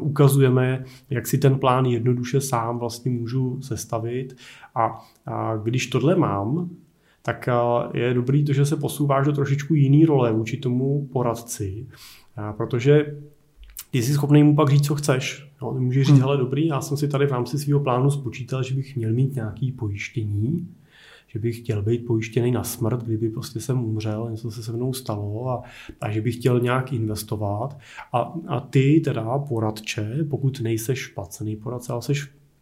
ukazujeme, 0.00 0.84
jak 1.10 1.26
si 1.26 1.38
ten 1.38 1.58
plán 1.58 1.86
jednoduše 1.86 2.40
sám 2.40 2.78
vlastně 2.78 3.10
můžu 3.10 3.62
sestavit 3.62 4.36
a, 4.74 5.04
a 5.26 5.56
když 5.56 5.86
tohle 5.86 6.16
mám, 6.16 6.70
tak 7.22 7.48
eh, 7.48 7.98
je 7.98 8.14
dobrý 8.14 8.44
to, 8.44 8.52
že 8.52 8.66
se 8.66 8.76
posouváš 8.76 9.26
do 9.26 9.32
trošičku 9.32 9.74
jiný 9.74 10.04
role 10.04 10.32
vůči 10.32 10.56
tomu 10.56 11.08
poradci, 11.12 11.86
eh, 12.38 12.52
protože 12.56 13.18
ty 13.90 14.02
jsi 14.02 14.12
schopný 14.12 14.42
mu 14.42 14.56
pak 14.56 14.68
říct, 14.68 14.86
co 14.86 14.94
chceš. 14.94 15.48
Jo, 15.62 15.74
ty 15.74 15.80
můžeš 15.80 16.06
říct, 16.06 16.14
hmm. 16.14 16.22
hele 16.22 16.36
dobrý, 16.36 16.66
já 16.66 16.80
jsem 16.80 16.96
si 16.96 17.08
tady 17.08 17.26
v 17.26 17.32
rámci 17.32 17.58
svého 17.58 17.80
plánu 17.80 18.10
spočítal, 18.10 18.62
že 18.62 18.74
bych 18.74 18.96
měl 18.96 19.12
mít 19.12 19.34
nějaký 19.34 19.72
pojištění, 19.72 20.68
že 21.26 21.38
bych 21.38 21.58
chtěl 21.58 21.82
být 21.82 22.06
pojištěný 22.06 22.52
na 22.52 22.64
smrt, 22.64 23.04
kdyby 23.04 23.30
prostě 23.30 23.60
jsem 23.60 23.84
umřel, 23.84 24.30
něco 24.30 24.50
se 24.50 24.62
se 24.62 24.72
mnou 24.72 24.92
stalo 24.92 25.48
a, 25.50 25.62
a 26.00 26.10
že 26.10 26.20
bych 26.20 26.36
chtěl 26.36 26.60
nějak 26.60 26.92
investovat. 26.92 27.78
A, 28.12 28.34
a 28.46 28.60
ty 28.60 29.00
teda 29.04 29.38
poradče, 29.38 30.18
pokud 30.30 30.60
nejseš 30.60 31.06
placený 31.06 31.56
poradce, 31.56 31.92
ale 31.92 32.02
jsi 32.02 32.14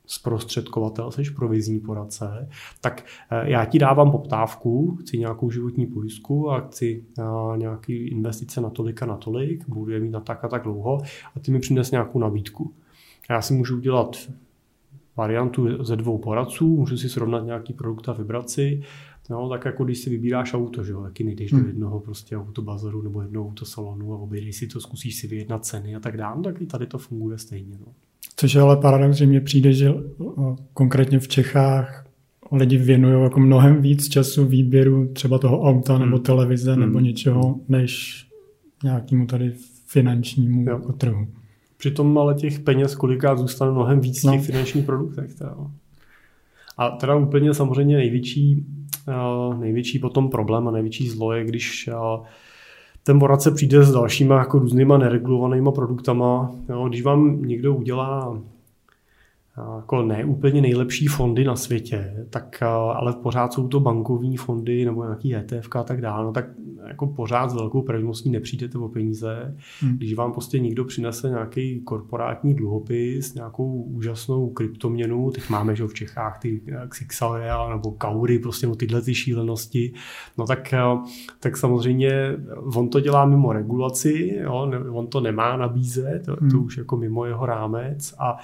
zprostředkovatel, 0.07 1.11
jsi 1.11 1.23
provizní 1.37 1.81
poradce, 1.81 2.49
tak 2.81 3.05
eh, 3.31 3.51
já 3.51 3.65
ti 3.65 3.79
dávám 3.79 4.11
poptávku, 4.11 4.97
chci 4.97 5.19
nějakou 5.19 5.51
životní 5.51 5.87
pojistku 5.87 6.51
a 6.51 6.61
chci 6.61 7.05
eh, 7.19 7.23
nějaký 7.57 8.09
investice 8.09 8.61
na 8.61 8.71
tolik 8.71 9.03
a 9.03 9.07
na 9.07 9.17
tolik, 9.17 9.69
budu 9.69 9.93
je 9.93 10.01
mít 10.01 10.11
na 10.11 10.21
tak 10.21 10.45
a 10.45 10.49
tak 10.49 10.63
dlouho 10.63 11.01
a 11.37 11.41
ty 11.41 11.51
mi 11.51 11.61
přines 11.61 11.91
nějakou 11.91 12.19
nabídku. 12.19 12.73
Já 13.31 13.43
si 13.43 13.55
můžu 13.55 13.77
udělat 13.77 14.17
variantu 15.17 15.85
ze 15.85 15.97
dvou 15.97 16.19
poradců, 16.19 16.77
můžu 16.77 16.97
si 16.97 17.09
srovnat 17.09 17.45
nějaký 17.45 17.73
produkt 17.73 18.09
a 18.09 18.13
vibraci, 18.13 18.83
No, 19.31 19.49
tak 19.49 19.65
jako 19.65 19.85
když 19.85 19.99
si 19.99 20.11
vybíráš 20.11 20.55
auto, 20.55 20.85
že 20.85 20.93
jo, 20.93 21.03
taky 21.03 21.25
nejdeš 21.25 21.53
hmm. 21.53 21.63
do 21.63 21.69
jednoho 21.69 22.01
prostě 22.01 22.37
autobazaru 22.37 23.03
nebo 23.03 23.23
jednoho 23.23 23.49
autosalonu 23.49 24.15
a 24.15 24.19
objedeš 24.19 24.57
si 24.57 24.67
to, 24.67 24.81
zkusíš 24.81 25.17
si 25.17 25.27
vyjednat 25.27 25.65
ceny 25.65 25.97
a 25.97 26.01
tak 26.01 26.17
dále, 26.17 26.43
tak 26.43 26.61
i 26.61 26.67
tady 26.67 26.87
to 26.87 26.99
funguje 26.99 27.39
stejně. 27.39 27.79
No. 27.81 27.87
Což 28.37 28.55
je 28.55 28.61
ale 28.61 28.77
paradox, 28.77 29.17
že 29.17 29.27
mně 29.27 29.41
přijde, 29.41 29.73
že 29.73 29.95
konkrétně 30.73 31.19
v 31.19 31.29
Čechách 31.29 32.07
lidi 32.53 32.77
věnují 32.77 33.23
jako 33.23 33.41
mnohem 33.41 33.83
víc 33.83 34.09
času 34.09 34.47
výběru 34.47 35.09
třeba 35.13 35.39
toho 35.39 35.63
auta 35.63 35.95
hmm. 35.95 36.05
nebo 36.05 36.19
televize 36.19 36.73
hmm. 36.73 36.81
nebo 36.81 37.01
něčeho, 37.01 37.61
než 37.69 38.23
nějakému 38.85 39.27
tady 39.27 39.53
finančnímu 39.87 40.71
jako 40.71 40.93
trhu. 40.93 41.27
Přitom 41.77 42.19
ale 42.19 42.35
těch 42.35 42.61
peněz 42.61 42.95
kolikrát 42.95 43.39
zůstane 43.39 43.73
mnohem 43.73 44.01
víc 44.01 44.19
v 44.19 44.23
těch 44.23 44.41
no. 44.41 44.43
finančních 44.43 44.85
produktech. 44.85 45.35
Teda. 45.35 45.57
A 46.79 46.91
teda 46.91 47.15
úplně 47.15 47.55
samozřejmě 47.55 47.97
největší, 47.97 48.67
největší 49.59 49.99
potom 49.99 50.31
problém 50.31 50.69
a 50.69 50.71
největší 50.71 51.09
zlo 51.09 51.33
je, 51.33 51.45
když 51.45 51.91
ten 53.07 53.19
poradce 53.19 53.51
přijde 53.51 53.83
s 53.83 53.93
dalšíma 53.93 54.39
jako 54.39 54.59
různýma 54.59 54.99
neregulovanýma 54.99 55.73
produktama. 55.73 56.51
Jo, 56.69 56.89
když 56.89 57.03
vám 57.03 57.43
někdo 57.43 57.75
udělá 57.75 58.39
jako 59.77 60.03
ne 60.03 60.25
úplně 60.25 60.61
nejlepší 60.61 61.07
fondy 61.07 61.45
na 61.45 61.57
světě, 61.57 62.27
tak 62.31 62.63
ale 62.63 63.13
pořád 63.13 63.53
jsou 63.53 63.69
to 63.69 63.81
bankovní 63.81 64.37
fondy 64.37 64.85
nebo 64.85 65.05
nějaký 65.05 65.35
ETF 65.37 65.69
a 65.77 65.83
tak 65.83 66.01
dále, 66.01 66.25
no 66.25 66.33
tak 66.33 66.45
jako 66.87 67.07
pořád 67.07 67.51
s 67.51 67.55
velkou 67.55 67.83
pravděpodobností 67.83 68.31
nepřijdete 68.31 68.79
o 68.79 68.89
peníze. 68.89 69.57
Hmm. 69.81 69.97
Když 69.97 70.15
vám 70.15 70.33
prostě 70.33 70.59
někdo 70.59 70.85
přinese 70.85 71.29
nějaký 71.29 71.81
korporátní 71.81 72.55
dluhopis, 72.55 73.35
nějakou 73.35 73.83
úžasnou 73.83 74.51
kryptoměnu, 74.51 75.31
teď 75.31 75.49
máme 75.51 75.77
že 75.77 75.85
v 75.85 75.95
Čechách 75.95 76.39
ty 76.39 76.63
Xixaly 76.89 77.43
nebo 77.71 77.91
Kaury, 77.91 78.39
prostě 78.39 78.67
no 78.67 78.75
tyhle 78.77 79.03
ty 79.03 79.15
šílenosti, 79.15 79.93
no 80.39 80.47
tak, 80.47 80.75
tak 81.41 81.57
samozřejmě 81.57 82.37
on 82.75 82.89
to 82.89 83.01
dělá 83.01 83.25
mimo 83.25 83.53
regulaci, 83.53 84.39
jo, 84.43 84.73
on 84.93 85.07
to 85.07 85.21
nemá 85.21 85.57
nabízet, 85.57 86.23
to, 86.27 86.37
hmm. 86.41 86.51
to 86.51 86.59
už 86.59 86.77
jako 86.77 86.97
mimo 86.97 87.25
jeho 87.25 87.47
rámec 87.47 88.15
a, 88.19 88.37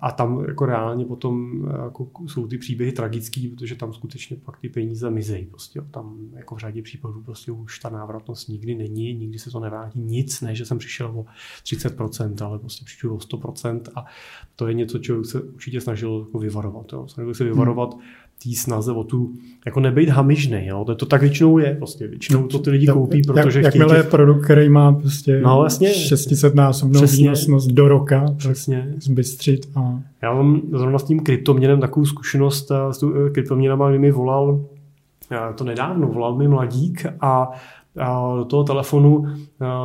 a 0.00 0.10
tam 0.10 0.44
jako 0.48 0.66
reálně 0.66 1.04
potom 1.04 1.64
jako 1.84 2.08
jsou 2.26 2.46
ty 2.46 2.58
příběhy 2.58 2.92
tragický, 2.92 3.48
protože 3.48 3.74
tam 3.74 3.92
skutečně 3.92 4.36
pak 4.36 4.58
ty 4.60 4.68
peníze 4.68 5.10
mizejí. 5.10 5.46
Prostě, 5.46 5.80
tam 5.90 6.16
jako 6.32 6.54
v 6.54 6.58
řadě 6.58 6.82
případů 6.82 7.22
prostě 7.22 7.52
už 7.52 7.78
ta 7.78 7.88
návratnost 7.88 8.48
nikdy 8.48 8.74
není, 8.74 9.14
nikdy 9.14 9.38
se 9.38 9.50
to 9.50 9.60
nevrátí 9.60 10.00
nic, 10.00 10.40
ne, 10.40 10.54
že 10.54 10.64
jsem 10.66 10.78
přišel 10.78 11.06
o 11.06 11.26
30%, 11.64 12.46
ale 12.46 12.58
prostě 12.58 12.84
přišel 12.84 13.12
o 13.12 13.18
100% 13.18 13.80
a 13.94 14.04
to 14.56 14.68
je 14.68 14.74
něco, 14.74 14.98
čeho 14.98 15.24
se 15.24 15.42
určitě 15.42 15.80
snažil 15.80 16.24
jako 16.26 16.38
vyvarovat. 16.38 16.92
Jo. 16.92 17.08
Snažil 17.08 17.34
se 17.34 17.44
vyvarovat 17.44 17.94
hmm 17.94 18.02
té 18.42 18.50
snaze 18.54 18.92
o 18.92 19.04
tu, 19.04 19.32
jako 19.66 19.80
nebejt 19.80 20.08
hamižný, 20.08 20.66
jo? 20.66 20.84
To, 20.84 20.94
to 20.94 21.06
tak 21.06 21.20
většinou 21.20 21.58
je, 21.58 21.74
prostě 21.74 22.06
většinou 22.06 22.46
to 22.46 22.58
ty 22.58 22.70
lidi 22.70 22.86
koupí, 22.86 23.22
protože 23.22 23.58
jak, 23.58 23.64
Jakmile 23.64 23.96
je 23.96 24.02
produkt, 24.02 24.44
který 24.44 24.68
má 24.68 24.92
prostě 24.92 25.40
no, 25.40 25.56
vlastně, 25.56 25.94
600 25.94 26.54
násobnou 26.54 27.00
výnosnost 27.06 27.70
do 27.70 27.88
roka, 27.88 28.34
přesně. 28.36 28.94
zbystřit. 28.98 29.68
A... 29.74 30.00
Já 30.22 30.34
mám 30.34 30.62
zrovna 30.72 30.98
s 30.98 31.04
tím 31.04 31.20
kryptoměnem 31.20 31.80
takovou 31.80 32.06
zkušenost, 32.06 32.72
s 32.90 32.98
tou 32.98 33.26
eh, 33.26 33.30
kryptoměnama, 33.30 33.90
kdy 33.90 33.98
mi 33.98 34.10
volal 34.10 34.60
to 35.54 35.64
nedávno, 35.64 36.06
volal 36.06 36.36
mi 36.36 36.48
mladík 36.48 37.06
a 37.20 37.50
do 38.38 38.44
toho 38.44 38.64
telefonu 38.64 39.24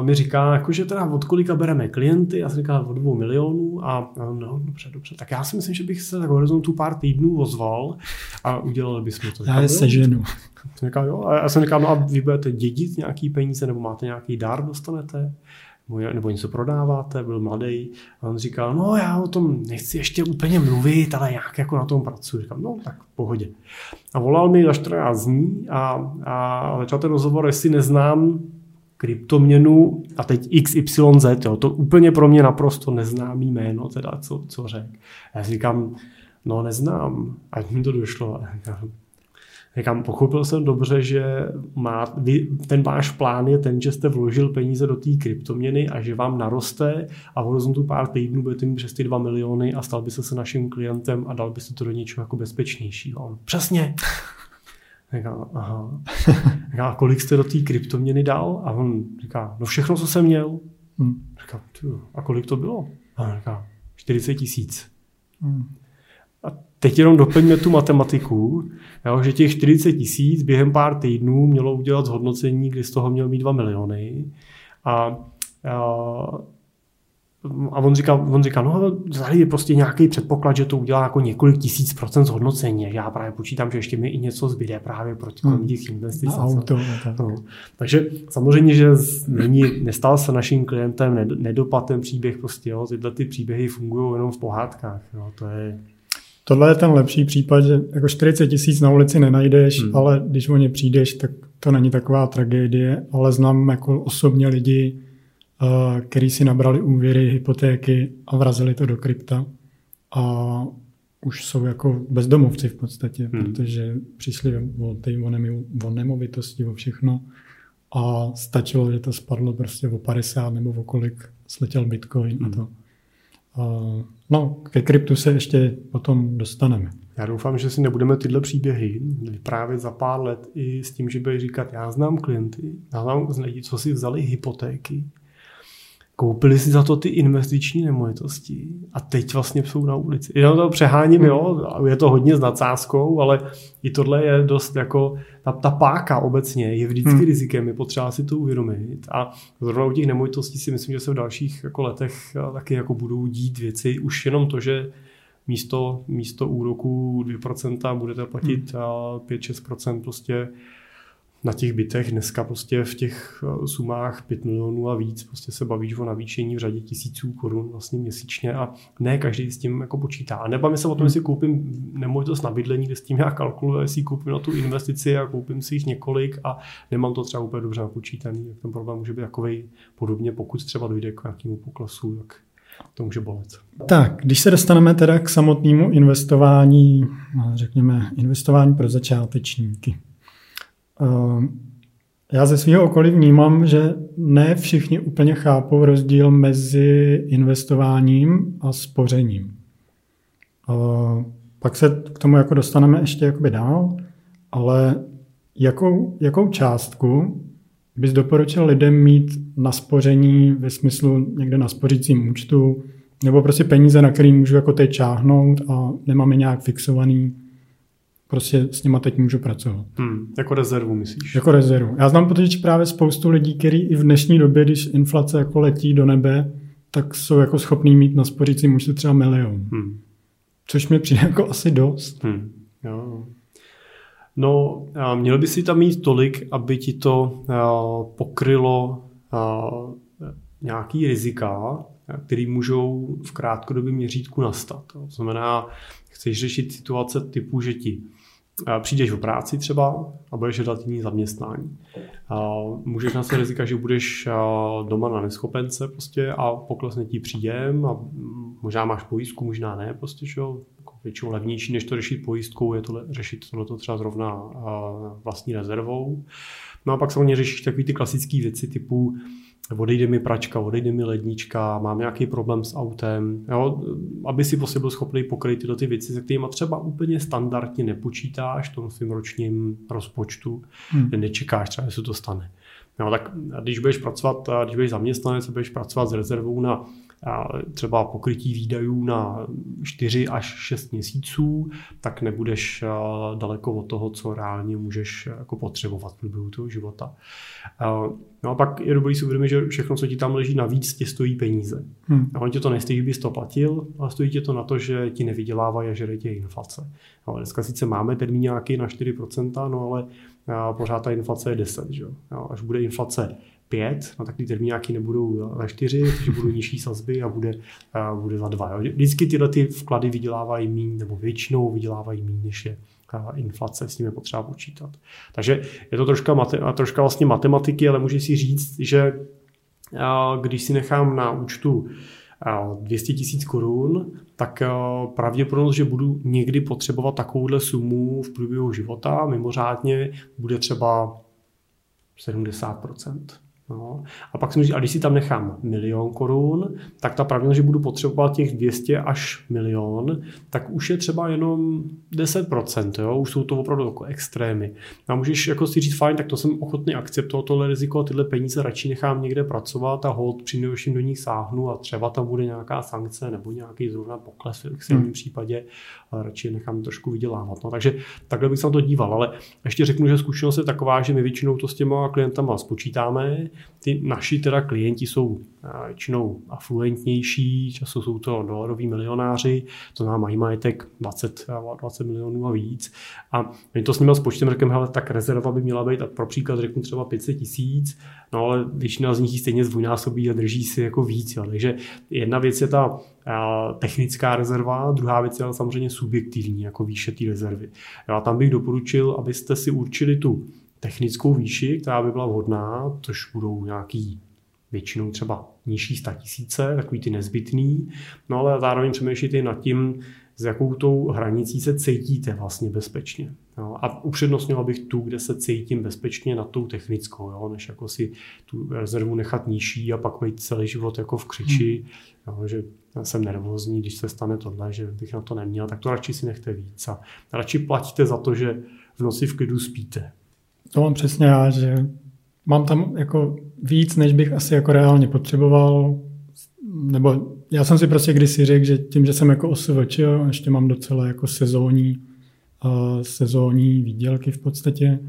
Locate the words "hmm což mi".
229.71-230.99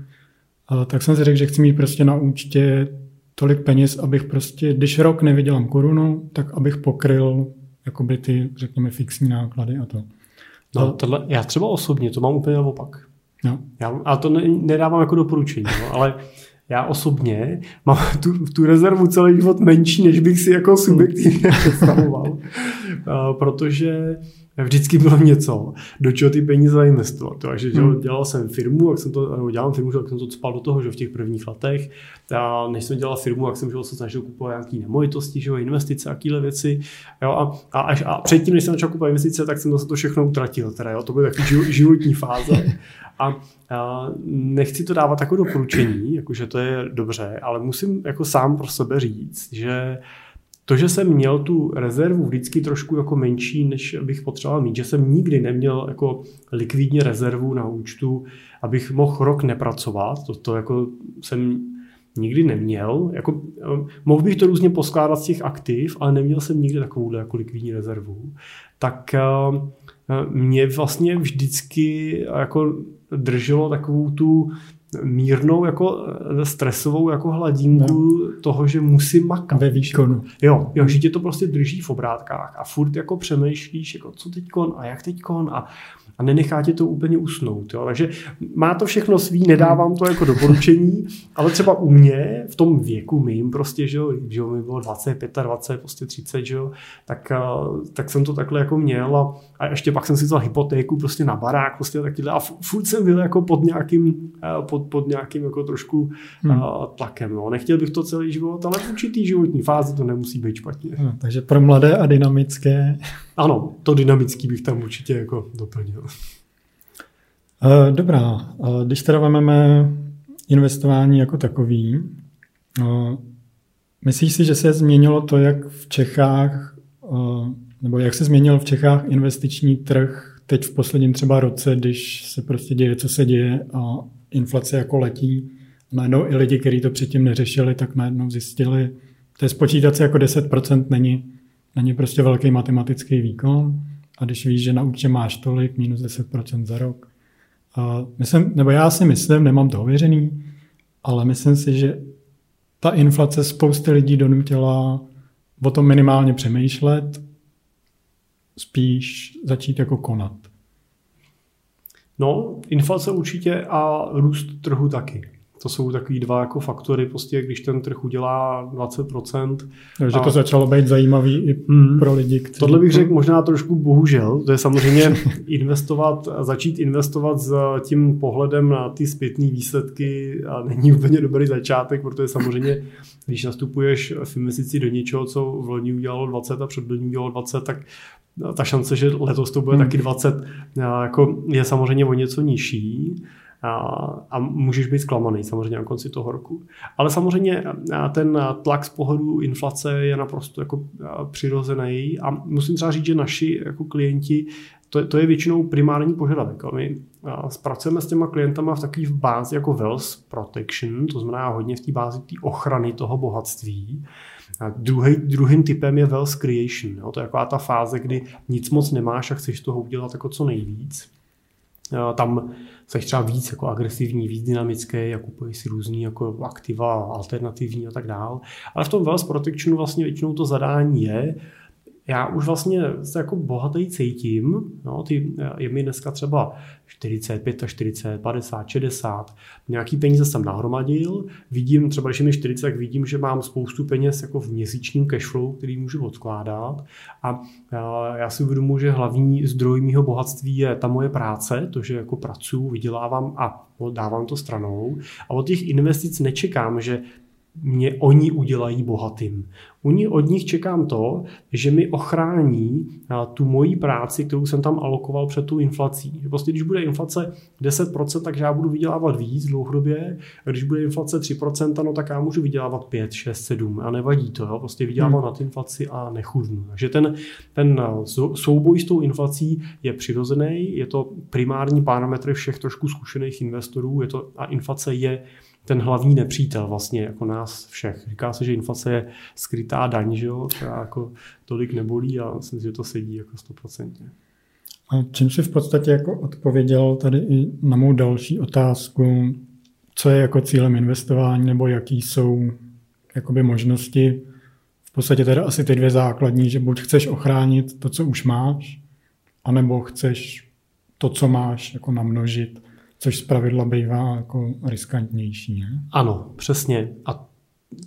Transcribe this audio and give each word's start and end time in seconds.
uh, 0.73 0.85
tak 0.85 1.03
jsem 1.03 1.17
si 1.17 1.25
řekl, 1.25 1.38
že 1.38 1.47
chci 1.47 1.62
mít 1.62 1.73
prostě 1.73 2.05
na 2.05 2.15
účtě 2.15 2.88
tolik 3.35 3.65
peněz, 3.65 3.99
abych 3.99 4.25
prostě, 4.25 4.75
když 4.75 4.99
rok 4.99 5.23
nevydělám 5.23 5.69
korunu, 5.69 6.31
tak 6.33 6.55
abych 6.55 6.77
pokryl 6.77 7.47
jakoby 7.87 8.19
ty, 8.19 8.51
řekněme, 8.57 8.91
fixní 8.91 9.29
náklady 9.29 9.77
a 9.77 9.87
to. 9.87 10.03
No, 10.77 10.93
tohle, 10.93 11.25
já 11.29 11.45
třeba 11.45 11.69
osobně 11.69 12.11
to 12.11 12.21
mám 12.21 12.35
úplně 12.35 12.57
naopak. 12.57 13.09
No. 13.44 13.59
Já, 13.81 14.00
a 14.05 14.16
to 14.16 14.28
ne, 14.28 14.42
nedávám 14.48 15.00
jako 15.00 15.14
doporučení, 15.14 15.66
no, 15.81 15.94
ale 15.94 16.14
já 16.68 16.85
osobně 16.85 17.61
mám 17.87 17.98
tu, 18.22 18.44
tu 18.44 18.66
rezervu 18.66 19.07
celý 19.07 19.37
život 19.37 19.61
menší, 19.61 20.05
než 20.05 20.20
bych 20.20 20.40
si 20.40 20.50
jako 20.50 20.76
subjektivně 20.76 21.50
představoval. 21.61 22.38
protože 23.38 24.16
vždycky 24.59 24.99
bylo 24.99 25.17
něco, 25.17 25.73
do 26.01 26.12
čeho 26.12 26.31
ty 26.31 26.43
peníze 26.43 26.75
zainvestovat. 26.75 27.38
Takže 27.38 27.71
hmm. 27.71 28.01
dělal 28.01 28.25
jsem 28.25 28.49
firmu, 28.49 28.91
jak 28.91 28.99
jsem 28.99 29.12
to, 29.12 29.37
nebo 29.37 29.51
dělám 29.51 29.73
firmu, 29.73 29.93
jak 29.97 30.09
jsem 30.09 30.19
to 30.19 30.31
spal 30.31 30.53
do 30.53 30.61
toho, 30.61 30.83
že 30.83 30.91
v 30.91 30.97
těch 30.97 31.09
prvních 31.09 31.47
letech. 31.47 31.91
A 32.37 32.69
než 32.69 32.85
jsem 32.85 32.99
dělal 32.99 33.17
firmu, 33.17 33.47
jak 33.47 33.57
jsem 33.57 33.71
že 33.71 33.77
se 33.83 33.97
snažil 33.97 34.23
kupovat 34.23 34.53
nějaké 34.53 34.77
nemovitosti, 34.77 35.41
že 35.41 35.51
investice 35.51 36.11
a 36.11 36.15
takové 36.15 36.41
věci. 36.41 36.81
Jo, 37.23 37.31
a, 37.31 37.53
a, 37.73 37.81
až, 37.81 38.03
a 38.07 38.21
předtím, 38.21 38.55
než 38.55 38.65
jsem 38.65 38.75
začal 38.75 38.88
kupovat 38.88 39.09
investice, 39.09 39.47
tak 39.47 39.59
jsem 39.59 39.71
to, 39.71 39.87
to 39.87 39.95
všechno 39.95 40.29
utratil. 40.29 40.73
Teda, 40.73 40.91
jo, 40.91 41.03
to 41.03 41.12
byly 41.12 41.31
takové 41.31 41.73
životní 41.73 42.15
fáze. 42.15 42.65
A, 43.19 43.41
a 43.71 44.11
nechci 44.25 44.85
to 44.85 44.95
dávat 44.95 45.21
jako 45.21 45.37
doporučení, 45.37 46.15
jakože 46.15 46.47
to 46.47 46.59
je 46.59 46.88
dobře, 46.93 47.38
ale 47.43 47.59
musím 47.61 48.03
jako 48.07 48.25
sám 48.25 48.57
pro 48.57 48.67
sebe 48.67 49.01
říct, 49.01 49.53
že 49.53 49.99
to, 50.64 50.77
že 50.77 50.88
jsem 50.88 51.14
měl 51.14 51.38
tu 51.38 51.70
rezervu 51.75 52.27
vždycky 52.27 52.61
trošku 52.61 52.96
jako 52.96 53.16
menší, 53.16 53.64
než 53.64 53.96
bych 54.03 54.22
potřeboval 54.22 54.62
mít, 54.62 54.77
že 54.77 54.85
jsem 54.85 55.14
nikdy 55.14 55.40
neměl 55.40 55.87
jako 55.88 56.22
likvidní 56.53 57.01
rezervu 57.01 57.55
na 57.55 57.68
účtu, 57.68 58.25
abych 58.62 58.90
mohl 58.90 59.25
rok 59.25 59.42
nepracovat, 59.42 60.27
to, 60.27 60.35
to 60.35 60.57
jako 60.57 60.87
jsem 61.20 61.61
nikdy 62.16 62.44
neměl. 62.44 63.11
Jako, 63.14 63.42
mohl 64.05 64.22
bych 64.22 64.37
to 64.37 64.46
různě 64.46 64.70
poskládat 64.70 65.16
z 65.16 65.25
těch 65.25 65.42
aktiv, 65.42 65.96
ale 66.01 66.12
neměl 66.12 66.40
jsem 66.40 66.62
nikdy 66.62 66.81
takovou 66.81 67.12
jako 67.12 67.37
likvidní 67.37 67.72
rezervu. 67.72 68.33
Tak 68.79 69.14
mě 70.31 70.66
vlastně 70.66 71.16
vždycky 71.16 72.18
jako 72.37 72.77
drželo 73.16 73.68
takovou 73.68 74.11
tu 74.11 74.51
mírnou 75.02 75.64
jako 75.64 76.07
eh, 76.40 76.44
stresovou 76.44 77.11
jako 77.11 77.31
hladinku 77.31 78.18
no. 78.18 78.40
toho, 78.40 78.66
že 78.66 78.81
musím 78.81 79.26
makat. 79.26 79.61
Ve 79.61 79.70
výkonu. 79.70 80.22
Jo, 80.42 80.72
jo, 80.74 80.88
že 80.88 80.98
tě 80.98 81.11
to 81.11 81.20
prostě 81.20 81.46
drží 81.46 81.81
v 81.81 81.90
obrátkách 81.90 82.55
a 82.59 82.64
furt 82.64 82.96
jako 82.96 83.16
přemýšlíš, 83.16 83.94
jako 83.94 84.12
co 84.12 84.31
teďkon 84.31 84.74
a 84.76 84.87
jak 84.87 85.02
teďkon 85.02 85.50
a 85.52 85.66
a 86.18 86.22
nenechá 86.22 86.62
tě 86.62 86.72
to 86.72 86.87
úplně 86.87 87.18
usnout. 87.18 87.74
Jo. 87.74 87.85
Takže 87.85 88.11
má 88.55 88.74
to 88.74 88.87
všechno 88.87 89.18
svý, 89.18 89.46
nedávám 89.46 89.96
to 89.96 90.09
jako 90.09 90.24
doporučení, 90.24 91.07
ale 91.37 91.50
třeba 91.50 91.78
u 91.78 91.90
mě 91.90 92.44
v 92.50 92.57
tom 92.57 92.81
věku 92.81 93.20
mým 93.20 93.50
prostě, 93.50 93.88
že 93.88 93.98
jo, 93.98 94.12
že 94.28 94.40
jo 94.40 94.50
mi 94.50 94.62
bylo 94.62 94.81
20, 94.81 95.37
25, 95.42 95.81
prostě 95.81 96.07
30, 96.07 96.46
že 96.46 96.55
jo, 96.55 96.70
tak, 97.07 97.33
tak 97.92 98.11
jsem 98.11 98.24
to 98.24 98.35
takhle 98.35 98.61
jako 98.61 98.78
měl 98.78 99.16
a, 99.16 99.40
a 99.59 99.66
ještě 99.66 99.92
pak 99.92 100.07
jsem 100.07 100.16
si 100.16 100.24
vzal 100.24 100.38
hypotéku 100.38 100.96
prostě 100.96 101.24
na 101.24 101.37
barák 101.37 101.76
prostě 101.76 102.00
takyhle 102.00 102.33
a 102.33 102.38
furt 102.40 102.87
jsem 102.87 103.05
byl 103.05 103.18
jako 103.18 103.42
pod 103.42 103.64
nějakým, 103.64 104.33
pod, 104.68 104.82
pod 104.83 105.09
nějakým 105.09 105.45
jako 105.45 105.62
trošku 105.62 106.11
hmm. 106.42 106.62
tlakem. 106.95 107.35
No. 107.35 107.51
Nechtěl 107.51 107.79
bych 107.79 107.90
to 107.90 108.03
celý 108.03 108.33
život, 108.33 108.66
ale 108.66 108.79
v 108.79 108.90
určitý 108.90 109.27
životní 109.27 109.62
fázi 109.62 109.97
to 109.97 110.05
nemusí 110.05 110.38
být 110.38 110.57
špatně. 110.57 110.90
No, 111.03 111.14
takže 111.18 111.40
pro 111.40 111.61
mladé 111.61 111.97
a 111.97 112.07
dynamické 112.07 112.99
ano, 113.37 113.75
to 113.83 113.95
dynamický 113.95 114.49
bych 114.49 114.62
tam 114.62 114.83
určitě 114.83 115.14
jako 115.14 115.51
doplnil. 115.55 116.05
Eh, 117.64 117.92
dobrá, 117.92 118.55
eh, 118.61 118.85
když 118.85 119.03
teda 119.03 119.18
vezmeme 119.18 119.90
investování 120.49 121.18
jako 121.18 121.37
takový, 121.37 122.01
eh, 122.81 123.16
myslíš 124.05 124.33
si, 124.33 124.45
že 124.45 124.55
se 124.55 124.73
změnilo 124.73 125.21
to, 125.21 125.37
jak 125.37 125.66
v 125.68 125.88
Čechách, 125.88 126.68
nebo 127.83 127.99
jak 127.99 128.14
se 128.14 128.25
změnil 128.25 128.59
v 128.59 128.64
Čechách 128.64 129.05
investiční 129.09 129.77
trh 129.77 130.38
teď 130.47 130.64
v 130.64 130.75
posledním 130.75 131.12
třeba 131.12 131.40
roce, 131.40 131.77
když 131.77 132.27
se 132.27 132.42
prostě 132.42 132.75
děje, 132.75 132.97
co 132.97 133.09
se 133.09 133.25
děje 133.25 133.66
a 133.75 133.81
inflace 134.33 134.77
jako 134.77 134.99
letí. 134.99 135.51
Najednou 135.92 136.27
i 136.27 136.37
lidi, 136.37 136.59
kteří 136.59 136.81
to 136.81 136.90
předtím 136.90 137.25
neřešili, 137.25 137.75
tak 137.75 137.97
najednou 137.97 138.31
zjistili, 138.31 138.90
to 139.38 139.45
je 139.45 139.49
spočítat 139.49 139.97
se 139.97 140.03
jako 140.03 140.18
10% 140.18 140.85
není 140.90 141.33
není 141.77 141.95
prostě 141.95 142.23
velký 142.23 142.51
matematický 142.51 143.21
výkon 143.21 143.83
a 144.18 144.25
když 144.25 144.47
víš, 144.47 144.62
že 144.62 144.73
na 144.73 144.83
účtě 144.83 145.09
máš 145.09 145.37
tolik, 145.37 145.79
minus 145.79 146.01
10% 146.01 146.64
za 146.64 146.79
rok. 146.79 147.09
A 147.75 148.07
myslím, 148.18 148.53
nebo 148.55 148.71
já 148.71 148.90
si 148.90 149.05
myslím, 149.05 149.45
nemám 149.45 149.68
to 149.68 149.83
ověřený, 149.83 150.45
ale 151.05 151.25
myslím 151.25 151.57
si, 151.57 151.79
že 151.79 152.01
ta 152.81 152.90
inflace 152.90 153.45
spousty 153.45 153.90
lidí 153.90 154.16
donutila 154.16 155.01
o 155.62 155.71
tom 155.71 155.88
minimálně 155.88 156.35
přemýšlet, 156.35 157.23
spíš 158.57 159.38
začít 159.45 159.79
jako 159.79 159.97
konat. 159.97 160.41
No, 162.23 162.61
inflace 162.69 163.11
určitě 163.11 163.65
a 163.65 164.09
růst 164.13 164.47
trhu 164.61 164.89
taky. 164.89 165.32
To 165.62 165.68
jsou 165.68 165.92
takový 165.92 166.20
dva 166.20 166.40
jako 166.40 166.61
faktory, 166.61 167.07
prostě 167.07 167.42
když 167.42 167.61
ten 167.61 167.81
trh 167.81 168.05
udělá 168.05 168.70
20%. 168.75 169.57
Takže 169.98 170.16
a... 170.18 170.20
to 170.20 170.31
začalo 170.31 170.66
být 170.66 170.87
zajímavý 170.87 171.37
i 171.37 171.64
mm, 171.68 171.98
pro 171.98 172.14
lidi. 172.14 172.40
Kteří... 172.40 172.59
Tohle 172.59 172.79
bych 172.79 172.92
řekl 172.92 173.14
možná 173.14 173.42
trošku 173.42 173.75
bohužel. 173.75 174.42
To 174.46 174.53
je 174.53 174.59
samozřejmě 174.59 175.14
investovat, 175.46 176.29
začít 176.40 176.79
investovat 176.79 177.40
s 177.40 177.53
tím 177.85 178.18
pohledem 178.20 178.68
na 178.68 178.88
ty 178.88 179.07
zpětné 179.07 179.46
výsledky 179.46 180.42
a 180.44 180.62
není 180.62 180.92
úplně 180.92 181.20
dobrý 181.20 181.46
začátek, 181.46 182.03
protože 182.03 182.29
samozřejmě, 182.29 182.85
když 183.27 183.44
nastupuješ 183.44 184.14
v 184.25 184.37
investici 184.37 184.81
do 184.81 184.88
něčeho, 184.88 185.25
co 185.25 185.44
v 185.44 185.68
loni 185.68 185.92
udělalo 185.92 186.27
20 186.27 186.62
a 186.62 186.66
před 186.66 186.90
loni 186.90 187.07
udělalo 187.07 187.31
20, 187.31 187.64
tak 187.64 187.77
ta 188.57 188.64
šance, 188.64 188.96
že 188.96 189.11
letos 189.20 189.51
to 189.51 189.62
bude 189.62 189.77
hmm. 189.77 189.87
taky 189.87 189.98
20, 189.98 190.44
jako 191.03 191.42
je 191.48 191.64
samozřejmě 191.64 192.05
o 192.05 192.14
něco 192.14 192.40
nižší 192.40 193.14
a, 193.62 193.77
a 194.31 194.38
můžeš 194.38 194.87
být 194.87 194.98
zklamaný 194.98 195.44
samozřejmě 195.44 195.77
na 195.77 195.85
konci 195.85 196.11
toho 196.11 196.33
roku. 196.33 196.62
Ale 196.98 197.11
samozřejmě 197.11 197.64
ten 198.14 198.38
tlak 198.62 198.85
z 198.85 198.88
pohledu 198.88 199.40
inflace 199.40 200.07
je 200.07 200.16
naprosto 200.16 200.61
jako 200.61 200.85
přirozený 201.31 202.18
a 202.18 202.31
musím 202.31 202.75
třeba 202.75 202.90
říct, 202.90 203.07
že 203.07 203.14
naši 203.14 203.62
jako 203.66 203.85
klienti 203.85 204.46
to, 204.92 205.07
to 205.07 205.18
je 205.18 205.27
většinou 205.27 205.62
primární 205.62 206.14
požadavek. 206.14 206.62
My 206.75 206.96
zpracujeme 207.48 208.01
s 208.01 208.07
těma 208.07 208.27
klientama 208.27 208.75
v 208.75 208.81
takové 208.81 209.07
bázi 209.11 209.55
jako 209.55 209.75
wealth 209.75 210.25
protection, 210.29 211.07
to 211.07 211.20
znamená 211.20 211.48
hodně 211.48 211.77
v 211.77 211.81
té 211.81 211.92
bázi 211.92 212.20
té 212.20 212.35
ochrany 212.42 212.92
toho 212.92 213.18
bohatství. 213.18 214.05
A 214.61 214.68
druhý, 214.68 215.16
druhým 215.16 215.62
typem 215.62 215.98
je 215.98 216.07
wealth 216.07 216.35
creation. 216.35 216.96
Jo? 216.98 217.12
To 217.12 217.20
je 217.20 217.27
taková 217.27 217.46
ta 217.46 217.59
fáze, 217.59 217.98
kdy 217.98 218.25
nic 218.48 218.70
moc 218.70 218.92
nemáš 218.92 219.31
a 219.31 219.35
chceš 219.35 219.61
toho 219.61 219.81
udělat 219.81 220.12
jako 220.12 220.29
co 220.29 220.44
nejvíc. 220.44 221.11
tam 222.14 222.53
jsi 223.00 223.07
třeba 223.07 223.22
víc 223.22 223.50
jako 223.50 223.68
agresivní, 223.68 224.28
víc 224.28 224.42
dynamický 224.42 225.14
a 225.14 225.18
kupuješ 225.18 225.59
si 225.59 225.68
různý 225.68 226.02
jako 226.02 226.38
aktiva, 226.44 226.94
alternativní 226.94 227.87
a 227.87 227.90
tak 227.90 228.07
dál. 228.07 228.40
Ale 228.74 228.85
v 228.85 228.88
tom 228.88 229.05
Wealth 229.05 229.26
Protectionu 229.26 229.76
vlastně 229.76 230.05
většinou 230.05 230.33
to 230.33 230.44
zadání 230.44 231.02
je, 231.02 231.35
já 232.09 232.27
už 232.27 232.47
vlastně 232.47 232.83
se 233.03 233.19
jako 233.19 233.37
bohatý 233.37 233.87
cítím, 233.87 234.73
no, 234.85 235.03
ty, 235.03 235.33
je 235.59 235.69
mi 235.69 235.83
dneska 235.83 236.11
třeba 236.11 236.57
45, 236.87 237.62
40, 237.67 238.19
50, 238.23 238.69
60, 238.69 239.37
nějaký 239.69 239.97
peníze 239.97 240.25
jsem 240.25 240.45
nahromadil, 240.45 241.25
vidím, 241.51 241.91
třeba 241.91 242.09
když 242.11 242.21
je 242.21 242.27
mi 242.27 242.33
40, 242.33 242.62
tak 242.62 242.77
vidím, 242.77 243.07
že 243.07 243.19
mám 243.19 243.43
spoustu 243.43 243.85
peněz 243.85 244.23
jako 244.23 244.41
v 244.41 244.49
měsíčním 244.49 245.07
cashflow, 245.07 245.57
který 245.57 245.79
můžu 245.79 246.05
odkládat. 246.05 246.85
A 247.23 247.43
já, 247.73 248.17
já 248.17 248.31
si 248.31 248.45
uvědomuji, 248.45 248.79
že 248.79 248.91
hlavní 248.91 249.47
zdroj 249.47 249.81
mého 249.81 250.03
bohatství 250.03 250.57
je 250.57 250.77
ta 250.77 250.88
moje 250.88 251.09
práce, 251.09 251.69
to, 251.73 251.83
že 251.83 251.97
jako 251.97 252.17
pracuji, 252.17 252.71
vydělávám 252.71 253.35
a 253.37 253.69
dávám 253.93 254.27
to 254.27 254.37
stranou. 254.37 254.99
A 255.29 255.31
od 255.31 255.47
těch 255.47 255.69
investic 255.69 256.21
nečekám, 256.21 256.81
že 256.81 257.03
mě 257.62 257.95
oni 257.95 258.31
udělají 258.31 258.83
bohatým. 258.83 259.49
Oni 259.83 260.09
od 260.09 260.21
nich 260.21 260.45
čekám 260.45 260.87
to, 260.87 261.25
že 261.53 261.71
mi 261.71 261.91
ochrání 261.91 262.87
tu 263.35 263.45
moji 263.45 263.77
práci, 263.77 264.25
kterou 264.25 264.47
jsem 264.47 264.62
tam 264.62 264.79
alokoval 264.79 265.27
před 265.27 265.47
tu 265.47 265.59
inflací. 265.59 266.21
Že 266.23 266.29
prostě 266.29 266.51
když 266.51 266.62
bude 266.62 266.83
inflace 266.83 267.33
10%, 267.62 268.23
tak 268.23 268.37
já 268.37 268.53
budu 268.53 268.69
vydělávat 268.69 269.17
víc 269.17 269.47
dlouhodobě, 269.47 270.19
a 270.47 270.51
když 270.51 270.65
bude 270.65 270.83
inflace 270.83 271.21
3%, 271.21 271.85
no 271.85 271.93
tak 271.93 272.09
já 272.09 272.21
můžu 272.21 272.43
vydělávat 272.43 272.85
5, 272.85 273.12
6, 273.12 273.45
7 273.45 273.81
a 273.81 273.91
nevadí 273.91 274.31
to. 274.31 274.47
Jo? 274.47 274.59
Prostě 274.59 274.87
vydělávám 274.87 275.21
hmm. 275.21 275.25
nad 275.25 275.41
inflaci 275.41 275.88
a 275.88 276.11
nechudnu. 276.11 276.65
Takže 276.69 276.88
ten, 276.88 277.15
ten 277.53 277.81
souboj 278.35 278.81
s 278.81 278.85
tou 278.85 279.01
inflací 279.01 279.62
je 279.83 279.93
přirozený, 279.93 280.77
je 280.77 280.87
to 280.87 281.11
primární 281.31 281.83
parametr 281.83 282.33
všech 282.33 282.59
trošku 282.59 282.88
zkušených 282.88 283.41
investorů 283.41 284.03
je 284.03 284.09
to, 284.09 284.31
a 284.37 284.45
inflace 284.45 284.95
je 284.95 285.23
ten 285.64 285.81
hlavní 285.81 286.14
nepřítel 286.14 286.66
vlastně 286.66 287.03
jako 287.03 287.25
nás 287.25 287.66
všech. 287.66 288.05
Říká 288.09 288.33
se, 288.33 288.44
že 288.44 288.55
inflace 288.55 288.92
je 288.92 289.07
skrytá 289.35 289.87
daň, 289.87 290.16
že 290.16 290.27
jo, 290.27 290.48
která 290.57 290.81
jako 290.81 291.12
tolik 291.44 291.72
nebolí 291.72 292.20
a 292.20 292.35
myslím, 292.35 292.61
že 292.61 292.72
to 292.72 292.85
sedí 292.85 293.14
jako 293.14 293.37
stoprocentně. 293.37 294.07
A 294.90 295.03
čím 295.12 295.31
si 295.31 295.42
v 295.42 295.48
podstatě 295.48 295.90
jako 295.90 296.20
odpověděl 296.20 296.96
tady 296.96 297.18
i 297.18 297.53
na 297.62 297.77
mou 297.77 297.92
další 297.92 298.40
otázku, 298.40 299.35
co 299.94 300.11
je 300.11 300.20
jako 300.20 300.40
cílem 300.40 300.77
investování 300.77 301.46
nebo 301.46 301.66
jaký 301.66 302.03
jsou 302.03 302.51
jakoby 303.14 303.42
možnosti. 303.42 304.22
V 304.85 304.92
podstatě 304.92 305.25
teda 305.25 305.44
asi 305.44 305.64
ty 305.64 305.75
dvě 305.75 305.90
základní, 305.90 306.51
že 306.51 306.61
buď 306.61 306.81
chceš 306.81 307.07
ochránit 307.07 307.81
to, 307.81 307.88
co 307.88 308.05
už 308.05 308.25
máš, 308.25 308.81
anebo 309.44 309.81
chceš 309.81 310.48
to, 310.98 311.09
co 311.09 311.29
máš, 311.29 311.75
jako 311.75 311.92
namnožit 311.92 312.62
což 313.03 313.19
z 313.19 313.23
pravidla 313.23 313.65
bývá 313.65 314.17
jako 314.17 314.55
riskantnější. 314.62 315.61
Ne? 315.61 315.83
Ano, 315.93 316.33
přesně. 316.37 316.93
A 317.07 317.29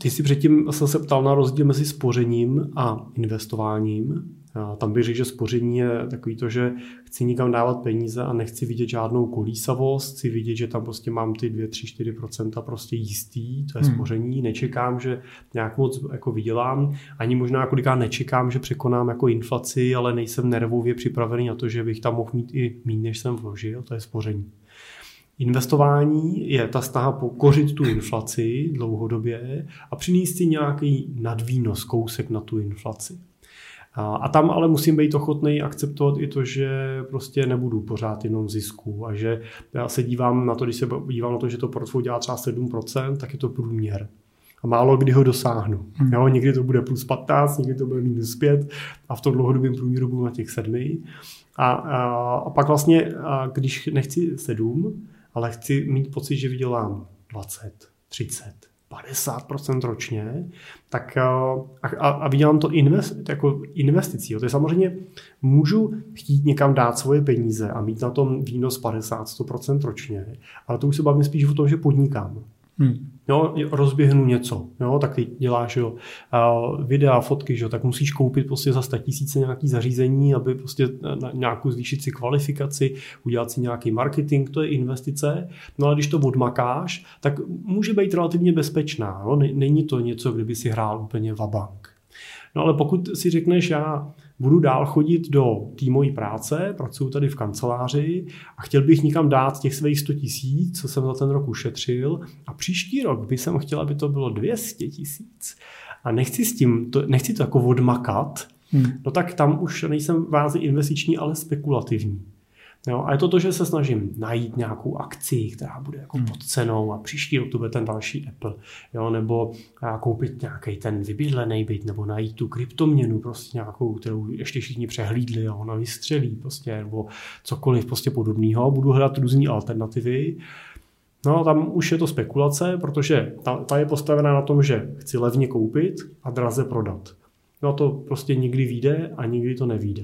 ty 0.02 0.10
si 0.10 0.24
předtím 0.24 0.72
se 0.72 1.00
ptal 1.00 1.24
na 1.24 1.36
rozdíl 1.36 1.66
mezi 1.66 1.86
spořením 1.86 2.70
a 2.76 3.08
investováním. 3.14 4.36
A 4.54 4.76
tam 4.76 4.94
bych 4.94 5.04
řekl, 5.04 5.18
že 5.18 5.26
spoření 5.26 5.78
je 5.78 5.90
takový 6.10 6.36
to, 6.36 6.50
že 6.50 6.74
chci 7.06 7.26
nikam 7.26 7.52
dávat 7.52 7.84
peníze 7.84 8.24
a 8.24 8.34
nechci 8.34 8.66
vidět 8.66 8.90
žádnou 8.90 9.26
kolísavost, 9.26 10.18
chci 10.18 10.30
vidět, 10.30 10.56
že 10.56 10.68
tam 10.68 10.84
prostě 10.84 11.12
mám 11.12 11.34
ty 11.34 11.50
2, 11.50 11.68
3, 11.68 11.88
4% 11.88 12.62
prostě 12.62 12.96
jistý, 12.96 13.66
to 13.66 13.80
je 13.80 13.84
hmm. 13.84 13.94
spoření, 13.94 14.42
nečekám, 14.42 15.00
že 15.00 15.22
nějak 15.54 15.78
moc 15.78 16.06
jako 16.12 16.32
vydělám, 16.32 16.96
ani 17.20 17.36
možná 17.36 17.66
koliká 17.66 17.96
nečekám, 17.96 18.52
že 18.52 18.60
překonám 18.60 19.08
jako 19.08 19.28
inflaci, 19.28 19.96
ale 19.96 20.16
nejsem 20.16 20.50
nervově 20.50 20.94
připravený 20.94 21.48
na 21.48 21.56
to, 21.56 21.70
že 21.70 21.84
bych 21.84 22.00
tam 22.00 22.16
mohl 22.16 22.32
mít 22.34 22.54
i 22.54 22.82
méně, 22.86 23.10
než 23.10 23.20
jsem 23.20 23.36
vložil, 23.36 23.84
to 23.84 23.94
je 23.94 24.00
spoření. 24.00 24.52
Investování 25.40 26.50
je 26.50 26.68
ta 26.68 26.82
snaha 26.82 27.12
pokořit 27.12 27.76
tu 27.76 27.84
inflaci 27.84 28.70
dlouhodobě 28.74 29.68
a 29.92 29.96
přinést 29.96 30.38
si 30.38 30.46
nějaký 30.46 31.16
nadvýnos, 31.22 31.84
kousek 31.84 32.30
na 32.30 32.40
tu 32.40 32.60
inflaci. 32.60 33.20
A 33.96 34.30
tam 34.30 34.52
ale 34.52 34.68
musím 34.68 34.96
být 34.96 35.16
ochotný 35.16 35.62
akceptovat 35.62 36.18
i 36.18 36.28
to, 36.28 36.46
že 36.46 36.70
prostě 37.10 37.46
nebudu 37.46 37.82
pořád 37.82 38.24
jenom 38.24 38.46
v 38.46 38.50
zisku 38.50 39.08
a 39.08 39.14
že 39.14 39.42
já 39.74 39.88
se 39.88 40.04
dívám 40.04 40.46
na 40.46 40.56
to, 40.56 40.66
když 40.66 40.76
se 40.76 40.88
dívám 41.10 41.32
na 41.32 41.38
to, 41.38 41.50
že 41.50 41.58
to 41.58 41.68
portfolio 41.68 42.04
dělá 42.04 42.20
třeba 42.20 42.38
7%, 42.38 43.18
tak 43.18 43.34
je 43.34 43.40
to 43.40 43.50
průměr. 43.50 44.08
A 44.64 44.68
málo 44.68 44.98
kdy 44.98 45.12
ho 45.12 45.24
dosáhnu. 45.24 45.86
Hmm. 45.94 46.14
Jo, 46.14 46.28
někdy 46.28 46.54
to 46.54 46.64
bude 46.64 46.82
plus 46.82 47.04
15, 47.04 47.58
někdy 47.58 47.76
to 47.76 47.86
bude 47.86 48.02
minus 48.02 48.36
5 48.36 48.70
a 49.10 49.16
v 49.16 49.22
tom 49.22 49.34
dlouhodobém 49.34 49.76
průměru 49.76 50.08
budu 50.08 50.26
na 50.26 50.32
těch 50.32 50.50
7. 50.50 51.04
A, 51.56 51.72
a, 51.72 52.04
a 52.36 52.50
pak 52.50 52.68
vlastně, 52.68 53.14
a 53.24 53.48
když 53.48 53.90
nechci 53.94 54.38
7, 54.38 55.08
ale 55.36 55.52
chci 55.52 55.86
mít 55.90 56.12
pocit, 56.12 56.38
že 56.38 56.50
vydělám 56.50 57.08
20, 57.34 57.72
30, 58.10 58.54
50% 58.92 59.82
ročně, 59.82 60.50
tak 60.90 61.18
a, 61.18 61.56
a, 61.84 62.10
a 62.10 62.28
vydělám 62.28 62.60
to 62.60 62.72
invest, 62.72 63.30
jako 63.30 63.62
investicí. 63.74 64.34
Jo. 64.34 64.40
To 64.40 64.46
je 64.46 64.50
samozřejmě, 64.50 64.98
můžu 65.42 65.94
chtít 66.14 66.46
někam 66.46 66.74
dát 66.74 66.98
svoje 66.98 67.22
peníze 67.22 67.70
a 67.70 67.82
mít 67.82 68.02
na 68.02 68.10
tom 68.10 68.44
výnos 68.44 68.84
50-100% 68.84 69.82
ročně, 69.82 70.38
ale 70.68 70.78
to 70.78 70.88
už 70.88 70.96
se 70.96 71.04
bavím 71.04 71.24
spíš 71.24 71.46
o 71.46 71.54
tom, 71.54 71.68
že 71.68 71.78
podnikám. 71.78 72.44
Hmm. 72.80 73.12
Jo, 73.28 73.56
rozběhnu 73.72 74.26
něco, 74.26 74.66
jo, 74.80 75.00
tak 75.00 75.16
ty 75.16 75.28
děláš 75.40 75.78
jo, 75.78 75.96
videa, 76.86 77.20
fotky, 77.20 77.60
jo, 77.60 77.70
tak 77.70 77.84
musíš 77.84 78.12
koupit 78.12 78.48
prostě 78.48 78.74
za 78.74 78.82
100 78.82 78.98
tisíce 78.98 79.40
nějaký 79.40 79.68
zařízení, 79.68 80.34
aby 80.34 80.56
prostě 80.56 80.90
na 81.22 81.32
nějakou 81.34 81.72
zvýšit 81.72 82.02
si 82.02 82.12
kvalifikaci, 82.12 82.96
udělat 83.26 83.52
si 83.52 83.62
nějaký 83.62 83.92
marketing, 83.92 84.50
to 84.50 84.62
je 84.62 84.70
investice. 84.70 85.50
No 85.78 85.88
ale 85.88 85.96
když 85.96 86.08
to 86.08 86.20
odmakáš, 86.20 87.06
tak 87.22 87.40
může 87.48 87.94
být 87.94 88.14
relativně 88.14 88.52
bezpečná. 88.52 89.22
No, 89.26 89.36
není 89.36 89.84
to 89.84 90.00
něco, 90.00 90.32
kdyby 90.32 90.56
si 90.56 90.70
hrál 90.70 91.02
úplně 91.02 91.34
vabank. 91.34 91.90
No 92.56 92.62
ale 92.62 92.74
pokud 92.74 93.18
si 93.18 93.30
řekneš, 93.30 93.70
já 93.70 94.12
budu 94.40 94.60
dál 94.60 94.86
chodit 94.86 95.30
do 95.30 95.46
té 95.80 95.92
mojí 95.92 96.12
práce, 96.12 96.74
pracuji 96.78 97.10
tady 97.10 97.30
v 97.30 97.36
kanceláři 97.36 98.26
a 98.58 98.62
chtěl 98.62 98.82
bych 98.82 99.04
nikam 99.04 99.30
dát 99.30 99.60
těch 99.60 99.76
svých 99.76 100.00
100 100.00 100.14
tisíc, 100.14 100.82
co 100.82 100.88
jsem 100.88 101.04
za 101.04 101.14
ten 101.14 101.30
rok 101.30 101.48
ušetřil 101.48 102.20
a 102.48 102.54
příští 102.54 103.04
rok 103.04 103.28
by 103.28 103.38
jsem 103.38 103.60
chtěl, 103.60 103.80
aby 103.80 103.96
to 103.96 104.10
bylo 104.10 104.30
200 104.30 104.88
tisíc 104.88 105.58
a 106.04 106.12
nechci 106.12 106.46
s 106.46 106.56
tím, 106.56 106.92
to, 106.92 107.08
nechci 107.08 107.34
to 107.34 107.44
jako 107.44 107.60
odmakat, 107.60 108.48
hmm. 108.70 108.86
no 109.06 109.12
tak 109.12 109.34
tam 109.34 109.64
už 109.64 109.84
nejsem 109.84 110.26
vázi 110.26 110.60
investiční, 110.60 111.18
ale 111.18 111.36
spekulativní. 111.36 112.35
Jo, 112.88 113.04
a 113.06 113.12
je 113.12 113.18
to 113.18 113.28
to, 113.28 113.40
že 113.40 113.54
se 113.54 113.66
snažím 113.66 114.14
najít 114.18 114.58
nějakou 114.58 114.98
akci, 114.98 115.50
která 115.50 115.80
bude 115.80 116.00
jako 116.00 116.18
hmm. 116.18 116.28
pod 116.28 116.44
cenou 116.44 116.94
a 116.94 116.98
příští 116.98 117.38
rok 117.38 117.50
to 117.52 117.58
bude 117.58 117.70
ten 117.70 117.86
další 117.86 118.28
Apple. 118.28 118.54
Jo, 118.94 119.10
nebo 119.10 119.52
koupit 120.00 120.42
nějaký 120.42 120.78
ten 120.78 121.02
vybydlený 121.02 121.64
byt, 121.64 121.86
nebo 121.86 122.06
najít 122.06 122.36
tu 122.36 122.48
kryptoměnu, 122.48 123.20
prostě 123.20 123.58
nějakou, 123.58 123.94
kterou 123.94 124.32
ještě 124.32 124.60
všichni 124.60 124.88
přehlídli 124.88 125.48
a 125.48 125.54
ona 125.54 125.76
vystřelí, 125.76 126.36
prostě, 126.36 126.78
nebo 126.78 127.06
cokoliv 127.44 127.86
prostě 127.86 128.12
podobného. 128.12 128.72
Budu 128.72 128.90
hledat 128.92 129.18
různé 129.18 129.50
alternativy. 129.50 130.38
No 131.26 131.44
tam 131.44 131.70
už 131.74 131.92
je 131.92 131.98
to 131.98 132.08
spekulace, 132.08 132.78
protože 132.78 133.36
ta, 133.44 133.58
ta 133.58 133.78
je 133.78 133.86
postavená 133.86 134.34
na 134.34 134.42
tom, 134.42 134.64
že 134.64 134.90
chci 134.98 135.18
levně 135.18 135.48
koupit 135.48 135.96
a 136.24 136.30
draze 136.30 136.64
prodat. 136.64 137.10
No 137.62 137.74
to 137.74 137.90
prostě 137.90 138.36
nikdy 138.36 138.66
vyjde 138.66 139.12
a 139.18 139.26
nikdy 139.26 139.56
to 139.56 139.66
nevíde. 139.66 140.04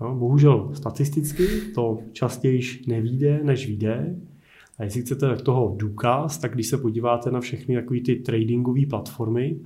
No, 0.00 0.14
bohužel 0.14 0.70
statisticky 0.74 1.46
to 1.74 1.98
častěji 2.12 2.60
nevíde, 2.86 3.40
než 3.44 3.66
vyjde. 3.66 4.16
A 4.78 4.84
jestli 4.84 5.00
chcete 5.00 5.36
toho 5.36 5.74
důkaz, 5.78 6.38
tak 6.38 6.54
když 6.54 6.66
se 6.66 6.78
podíváte 6.78 7.30
na 7.30 7.40
všechny 7.40 7.74
takové 7.74 8.00
ty 8.00 8.16
tradingové 8.16 8.86
platformy, 8.90 9.56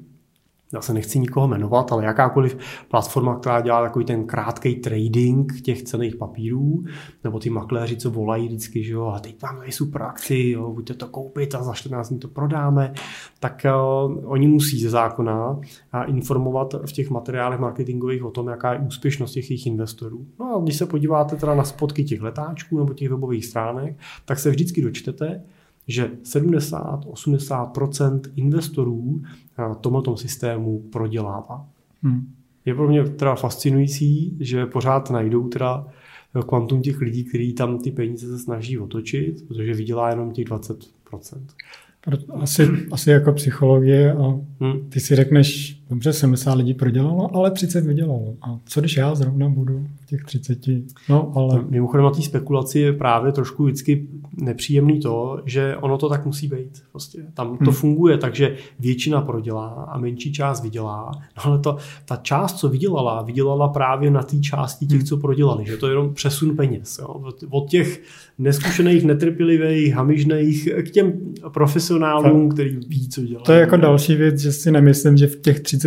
já 0.75 0.81
se 0.81 0.95
nechci 0.95 1.19
nikoho 1.19 1.49
jmenovat, 1.49 1.93
ale 1.93 2.05
jakákoliv 2.05 2.59
platforma, 2.89 3.39
která 3.39 3.61
dělá 3.61 3.83
takový 3.83 4.05
ten 4.05 4.27
krátký 4.27 4.75
trading 4.75 5.61
těch 5.63 5.83
cených 5.83 6.17
papírů, 6.17 6.85
nebo 7.25 7.39
ty 7.39 7.51
makléři, 7.51 7.97
co 7.97 8.11
volají 8.11 8.47
vždycky, 8.47 8.85
že 8.85 8.93
jo, 8.93 9.07
a 9.07 9.21
teď 9.21 9.43
máme 9.43 9.73
super 9.73 10.03
akci, 10.03 10.49
jo, 10.49 10.73
buďte 10.73 10.95
to 10.95 11.09
koupit 11.09 11.55
a 11.55 11.63
za 11.63 11.75
14 11.75 12.09
dní 12.09 12.19
to 12.19 12.29
prodáme, 12.29 12.93
tak 13.41 13.67
uh, 14.05 14.33
oni 14.33 14.49
musí 14.49 14.83
ze 14.83 14.91
zákona 14.91 15.51
uh, 15.51 15.61
informovat 16.07 16.75
v 16.87 16.93
těch 16.93 17.11
materiálech 17.11 17.61
marketingových 17.61 18.25
o 18.25 18.31
tom, 18.31 18.49
jaká 18.49 18.73
je 18.73 18.79
úspěšnost 18.79 19.33
těch 19.33 19.51
jejich 19.51 19.67
investorů. 19.67 20.27
No 20.41 20.57
a 20.57 20.61
když 20.61 20.77
se 20.77 20.87
podíváte 20.87 21.37
teda 21.37 21.55
na 21.55 21.65
spotky 21.65 22.05
těch 22.05 22.23
letáčků 22.23 22.79
nebo 22.79 22.95
těch 22.95 23.09
webových 23.09 23.47
stránek, 23.47 23.97
tak 24.25 24.39
se 24.39 24.51
vždycky 24.51 24.83
dočtete, 24.83 25.43
že 25.91 26.11
70-80% 26.23 28.21
investorů 28.37 29.23
na 29.59 29.75
tomto 29.75 30.17
systému 30.17 30.79
prodělává. 30.93 31.67
Hmm. 32.03 32.33
Je 32.65 32.75
pro 32.75 32.89
mě 32.89 33.05
teda 33.05 33.35
fascinující, 33.35 34.37
že 34.41 34.67
pořád 34.67 35.11
najdou 35.11 35.49
teda 35.49 35.87
kvantum 36.47 36.83
těch 36.83 37.01
lidí, 37.01 37.25
kteří 37.25 37.53
tam 37.53 37.79
ty 37.79 37.91
peníze 37.91 38.27
se 38.27 38.39
snaží 38.39 38.79
otočit, 38.79 39.49
protože 39.49 39.75
vydělá 39.75 40.11
jenom 40.11 40.31
těch 40.31 40.47
20%. 40.47 40.87
Asi, 42.35 42.69
asi 42.93 43.11
jako 43.11 43.33
psychologie 43.33 44.13
a 44.13 44.41
hmm. 44.61 44.89
ty 44.89 45.01
si 45.01 45.17
řekneš, 45.17 45.80
dobře, 45.91 46.13
70 46.13 46.55
lidí 46.55 46.75
prodělalo, 46.75 47.37
ale 47.37 47.51
30 47.51 47.85
vydělalo. 47.85 48.35
A 48.43 48.59
co 48.65 48.81
když 48.81 48.97
já 48.97 49.15
zrovna 49.15 49.49
budu 49.49 49.87
v 50.01 50.07
těch 50.07 50.25
30? 50.25 50.59
No, 51.09 51.33
ale... 51.35 51.65
Mimochodem 51.69 52.05
na 52.05 52.11
té 52.11 52.23
spekulaci 52.23 52.79
je 52.79 52.93
právě 52.93 53.33
trošku 53.33 53.65
vždycky 53.65 54.07
nepříjemný 54.37 55.01
to, 55.01 55.43
že 55.45 55.77
ono 55.77 55.99
to 55.99 56.09
tak 56.09 56.27
musí 56.27 56.49
být. 56.49 56.83
Prostě 56.91 57.19
tam 57.35 57.59
to 57.59 57.65
hmm. 57.65 57.73
funguje, 57.73 58.19
takže 58.19 58.57
většina 58.79 59.21
prodělá 59.21 59.69
a 59.69 59.99
menší 59.99 60.33
část 60.33 60.63
vydělá. 60.63 61.11
No, 61.37 61.47
ale 61.47 61.59
to, 61.59 61.77
ta 62.05 62.17
část, 62.17 62.59
co 62.59 62.69
vydělala, 62.69 63.23
vydělala 63.23 63.69
právě 63.69 64.11
na 64.11 64.23
té 64.23 64.39
části 64.39 64.87
těch, 64.87 64.99
hmm. 64.99 65.07
co 65.07 65.17
prodělali. 65.17 65.67
Že 65.67 65.77
to 65.77 65.87
je 65.87 65.91
jenom 65.91 66.15
přesun 66.15 66.57
peněz. 66.57 66.99
Jo? 66.99 67.23
Od 67.51 67.69
těch 67.69 68.03
neskušených, 68.39 69.05
netrpělivých, 69.05 69.95
hamižných 69.95 70.69
k 70.83 70.91
těm 70.91 71.13
profesionálům, 71.53 72.49
který 72.49 72.77
ví, 72.89 73.09
co 73.09 73.21
dělají. 73.21 73.45
To 73.45 73.53
je 73.53 73.61
jako 73.61 73.77
další 73.77 74.15
věc, 74.15 74.39
že 74.39 74.53
si 74.53 74.71
nemyslím, 74.71 75.17
že 75.17 75.27
v 75.27 75.41
těch 75.41 75.61
30%, 75.61 75.80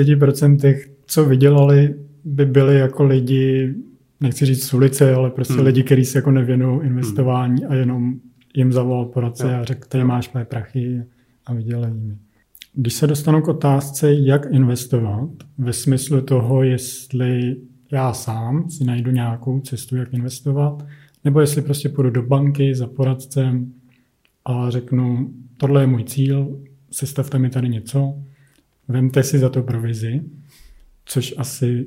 co 1.05 1.25
vydělali, 1.25 1.95
by 2.23 2.45
byli 2.45 2.75
jako 2.75 3.03
lidi, 3.03 3.75
nechci 4.21 4.45
říct 4.45 4.63
z 4.63 4.73
ulice, 4.73 5.13
ale 5.13 5.29
prostě 5.29 5.53
hmm. 5.53 5.65
lidi, 5.65 5.83
kteří 5.83 6.05
se 6.05 6.17
jako 6.17 6.31
nevěnují 6.31 6.81
investování 6.83 7.61
hmm. 7.61 7.71
a 7.71 7.75
jenom 7.75 8.13
jim 8.55 8.71
zavolal 8.71 9.05
poradce 9.05 9.43
no. 9.47 9.59
a 9.59 9.63
řekl, 9.63 9.87
tady 9.87 10.03
máš 10.03 10.33
mé 10.33 10.45
prachy 10.45 11.03
a 11.45 11.53
vydělej 11.53 11.93
mi. 11.93 12.17
Když 12.73 12.93
se 12.93 13.07
dostanu 13.07 13.41
k 13.41 13.47
otázce, 13.47 14.13
jak 14.13 14.45
investovat, 14.51 15.29
ve 15.57 15.73
smyslu 15.73 16.21
toho, 16.21 16.63
jestli 16.63 17.55
já 17.91 18.13
sám 18.13 18.69
si 18.69 18.83
najdu 18.83 19.11
nějakou 19.11 19.59
cestu, 19.59 19.95
jak 19.95 20.13
investovat, 20.13 20.85
nebo 21.23 21.41
jestli 21.41 21.61
prostě 21.61 21.89
půjdu 21.89 22.09
do 22.09 22.23
banky 22.23 22.75
za 22.75 22.87
poradcem 22.87 23.73
a 24.45 24.69
řeknu, 24.69 25.31
tohle 25.57 25.81
je 25.81 25.87
můj 25.87 26.03
cíl, 26.03 26.59
sestavte 26.91 27.39
mi 27.39 27.49
tady 27.49 27.69
něco, 27.69 28.13
vemte 28.87 29.23
si 29.23 29.39
za 29.39 29.49
to 29.49 29.63
provizi, 29.63 30.21
což 31.05 31.33
asi 31.37 31.85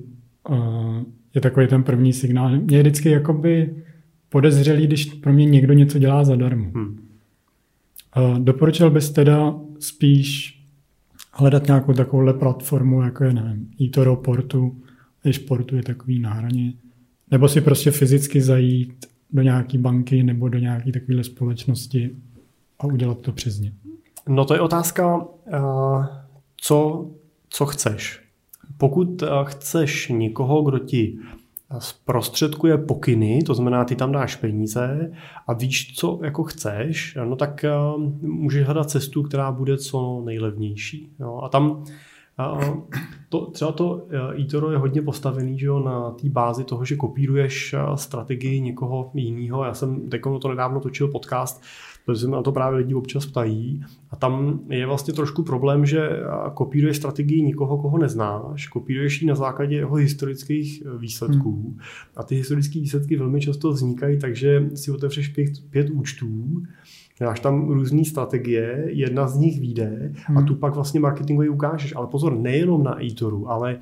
uh, 0.49 1.03
je 1.35 1.41
takový 1.41 1.67
ten 1.67 1.83
první 1.83 2.13
signál. 2.13 2.61
Mě 2.61 2.77
je 2.77 2.83
vždycky 2.83 3.11
jakoby 3.11 3.83
podezřelý, 4.29 4.87
když 4.87 5.05
pro 5.05 5.33
mě 5.33 5.45
někdo 5.45 5.73
něco 5.73 5.99
dělá 5.99 6.25
zadarmo. 6.25 6.71
Hmm. 6.75 6.99
Uh, 8.17 8.39
doporučil 8.39 8.91
bys 8.91 9.11
teda 9.11 9.55
spíš 9.79 10.57
hledat 11.33 11.67
nějakou 11.67 11.93
takovouhle 11.93 12.35
platformu, 12.35 13.03
jako 13.03 13.25
je, 13.25 13.33
nevím, 13.33 13.71
eToro, 13.81 14.17
Portu, 14.17 14.83
když 15.23 15.39
Portu 15.39 15.77
je 15.77 15.83
takový 15.83 16.19
na 16.19 16.33
hraně, 16.33 16.73
nebo 17.31 17.49
si 17.49 17.61
prostě 17.61 17.91
fyzicky 17.91 18.41
zajít 18.41 19.07
do 19.33 19.43
nějaké 19.43 19.79
banky 19.79 20.23
nebo 20.23 20.49
do 20.49 20.59
nějaké 20.59 20.93
takovéhle 20.93 21.25
společnosti 21.25 22.11
a 22.79 22.87
udělat 22.87 23.21
to 23.21 23.33
přes 23.33 23.59
ně. 23.61 23.73
No 24.29 24.45
to 24.45 24.55
je 24.55 24.61
otázka, 24.61 25.17
uh, 25.17 26.05
co, 26.57 27.07
co 27.49 27.67
chceš. 27.67 28.21
Pokud 28.77 29.23
uh, 29.23 29.29
chceš 29.45 30.09
někoho, 30.09 30.63
kdo 30.63 30.79
ti 30.79 31.19
zprostředkuje 31.79 32.79
pokyny, 32.79 33.43
to 33.47 33.55
znamená, 33.55 33.85
ty 33.85 33.97
tam 33.97 34.13
dáš 34.13 34.37
peníze 34.37 35.13
a 35.47 35.53
víš, 35.53 35.95
co 35.97 36.21
jako 36.23 36.45
chceš, 36.45 37.19
no 37.25 37.37
tak 37.37 37.65
uh, 37.97 38.03
můžeš 38.21 38.65
hledat 38.65 38.91
cestu, 38.91 39.23
která 39.23 39.53
bude 39.53 39.79
co 39.79 40.23
nejlevnější. 40.25 41.11
Jo? 41.19 41.41
A 41.45 41.49
tam 41.49 41.85
to, 43.29 43.47
třeba 43.47 43.73
to 43.73 44.07
eToro 44.41 44.71
je 44.71 44.79
hodně 44.79 45.03
postavený 45.03 45.59
že 45.59 45.67
jo, 45.67 45.81
na 45.81 46.11
té 46.11 46.29
bázi 46.29 46.65
toho, 46.65 46.85
že 46.85 46.97
kopíruješ 46.97 47.75
strategii 47.95 48.61
někoho 48.61 49.11
jiného. 49.15 49.65
Já 49.65 49.75
jsem 49.75 50.09
teď 50.09 50.23
to 50.41 50.49
nedávno 50.49 50.81
točil 50.81 51.09
podcast, 51.09 51.63
protože 52.07 52.21
se 52.21 52.29
na 52.29 52.43
to 52.43 52.53
právě 52.53 52.79
lidi 52.79 52.95
občas 52.95 53.27
ptají. 53.27 53.85
A 54.11 54.17
tam 54.17 54.61
je 54.69 54.87
vlastně 54.87 55.15
trošku 55.15 55.43
problém, 55.43 55.87
že 55.87 56.11
kopíruješ 56.55 56.97
strategii 56.97 57.43
nikoho, 57.43 57.79
koho 57.79 57.99
neznáš, 57.99 58.67
kopíruješ 58.67 59.23
ji 59.23 59.29
na 59.29 59.35
základě 59.35 59.77
jeho 59.77 59.95
historických 59.95 60.83
e, 60.83 60.99
výsledků. 60.99 61.53
Hmm. 61.53 61.79
A 62.17 62.23
ty 62.23 62.35
historické 62.35 62.81
výsledky 62.81 63.17
velmi 63.17 63.41
často 63.41 63.71
vznikají 63.71 64.19
takže 64.19 64.71
si 64.75 64.91
otevřeš 64.91 65.29
pět, 65.29 65.51
pět 65.71 65.91
účtů, 65.91 66.63
Máš 67.21 67.41
tam 67.41 67.69
různé 67.69 68.05
strategie, 68.05 68.85
jedna 68.89 69.29
z 69.29 69.39
nich 69.39 69.61
vyjde 69.61 70.13
hmm. 70.15 70.39
a 70.39 70.43
tu 70.43 70.55
pak 70.55 70.75
vlastně 70.75 71.01
marketingově 71.01 71.51
ukážeš. 71.51 71.97
Ale 71.97 72.07
pozor, 72.07 72.37
nejenom 72.39 72.83
na 72.83 73.05
eToru, 73.05 73.51
ale 73.51 73.79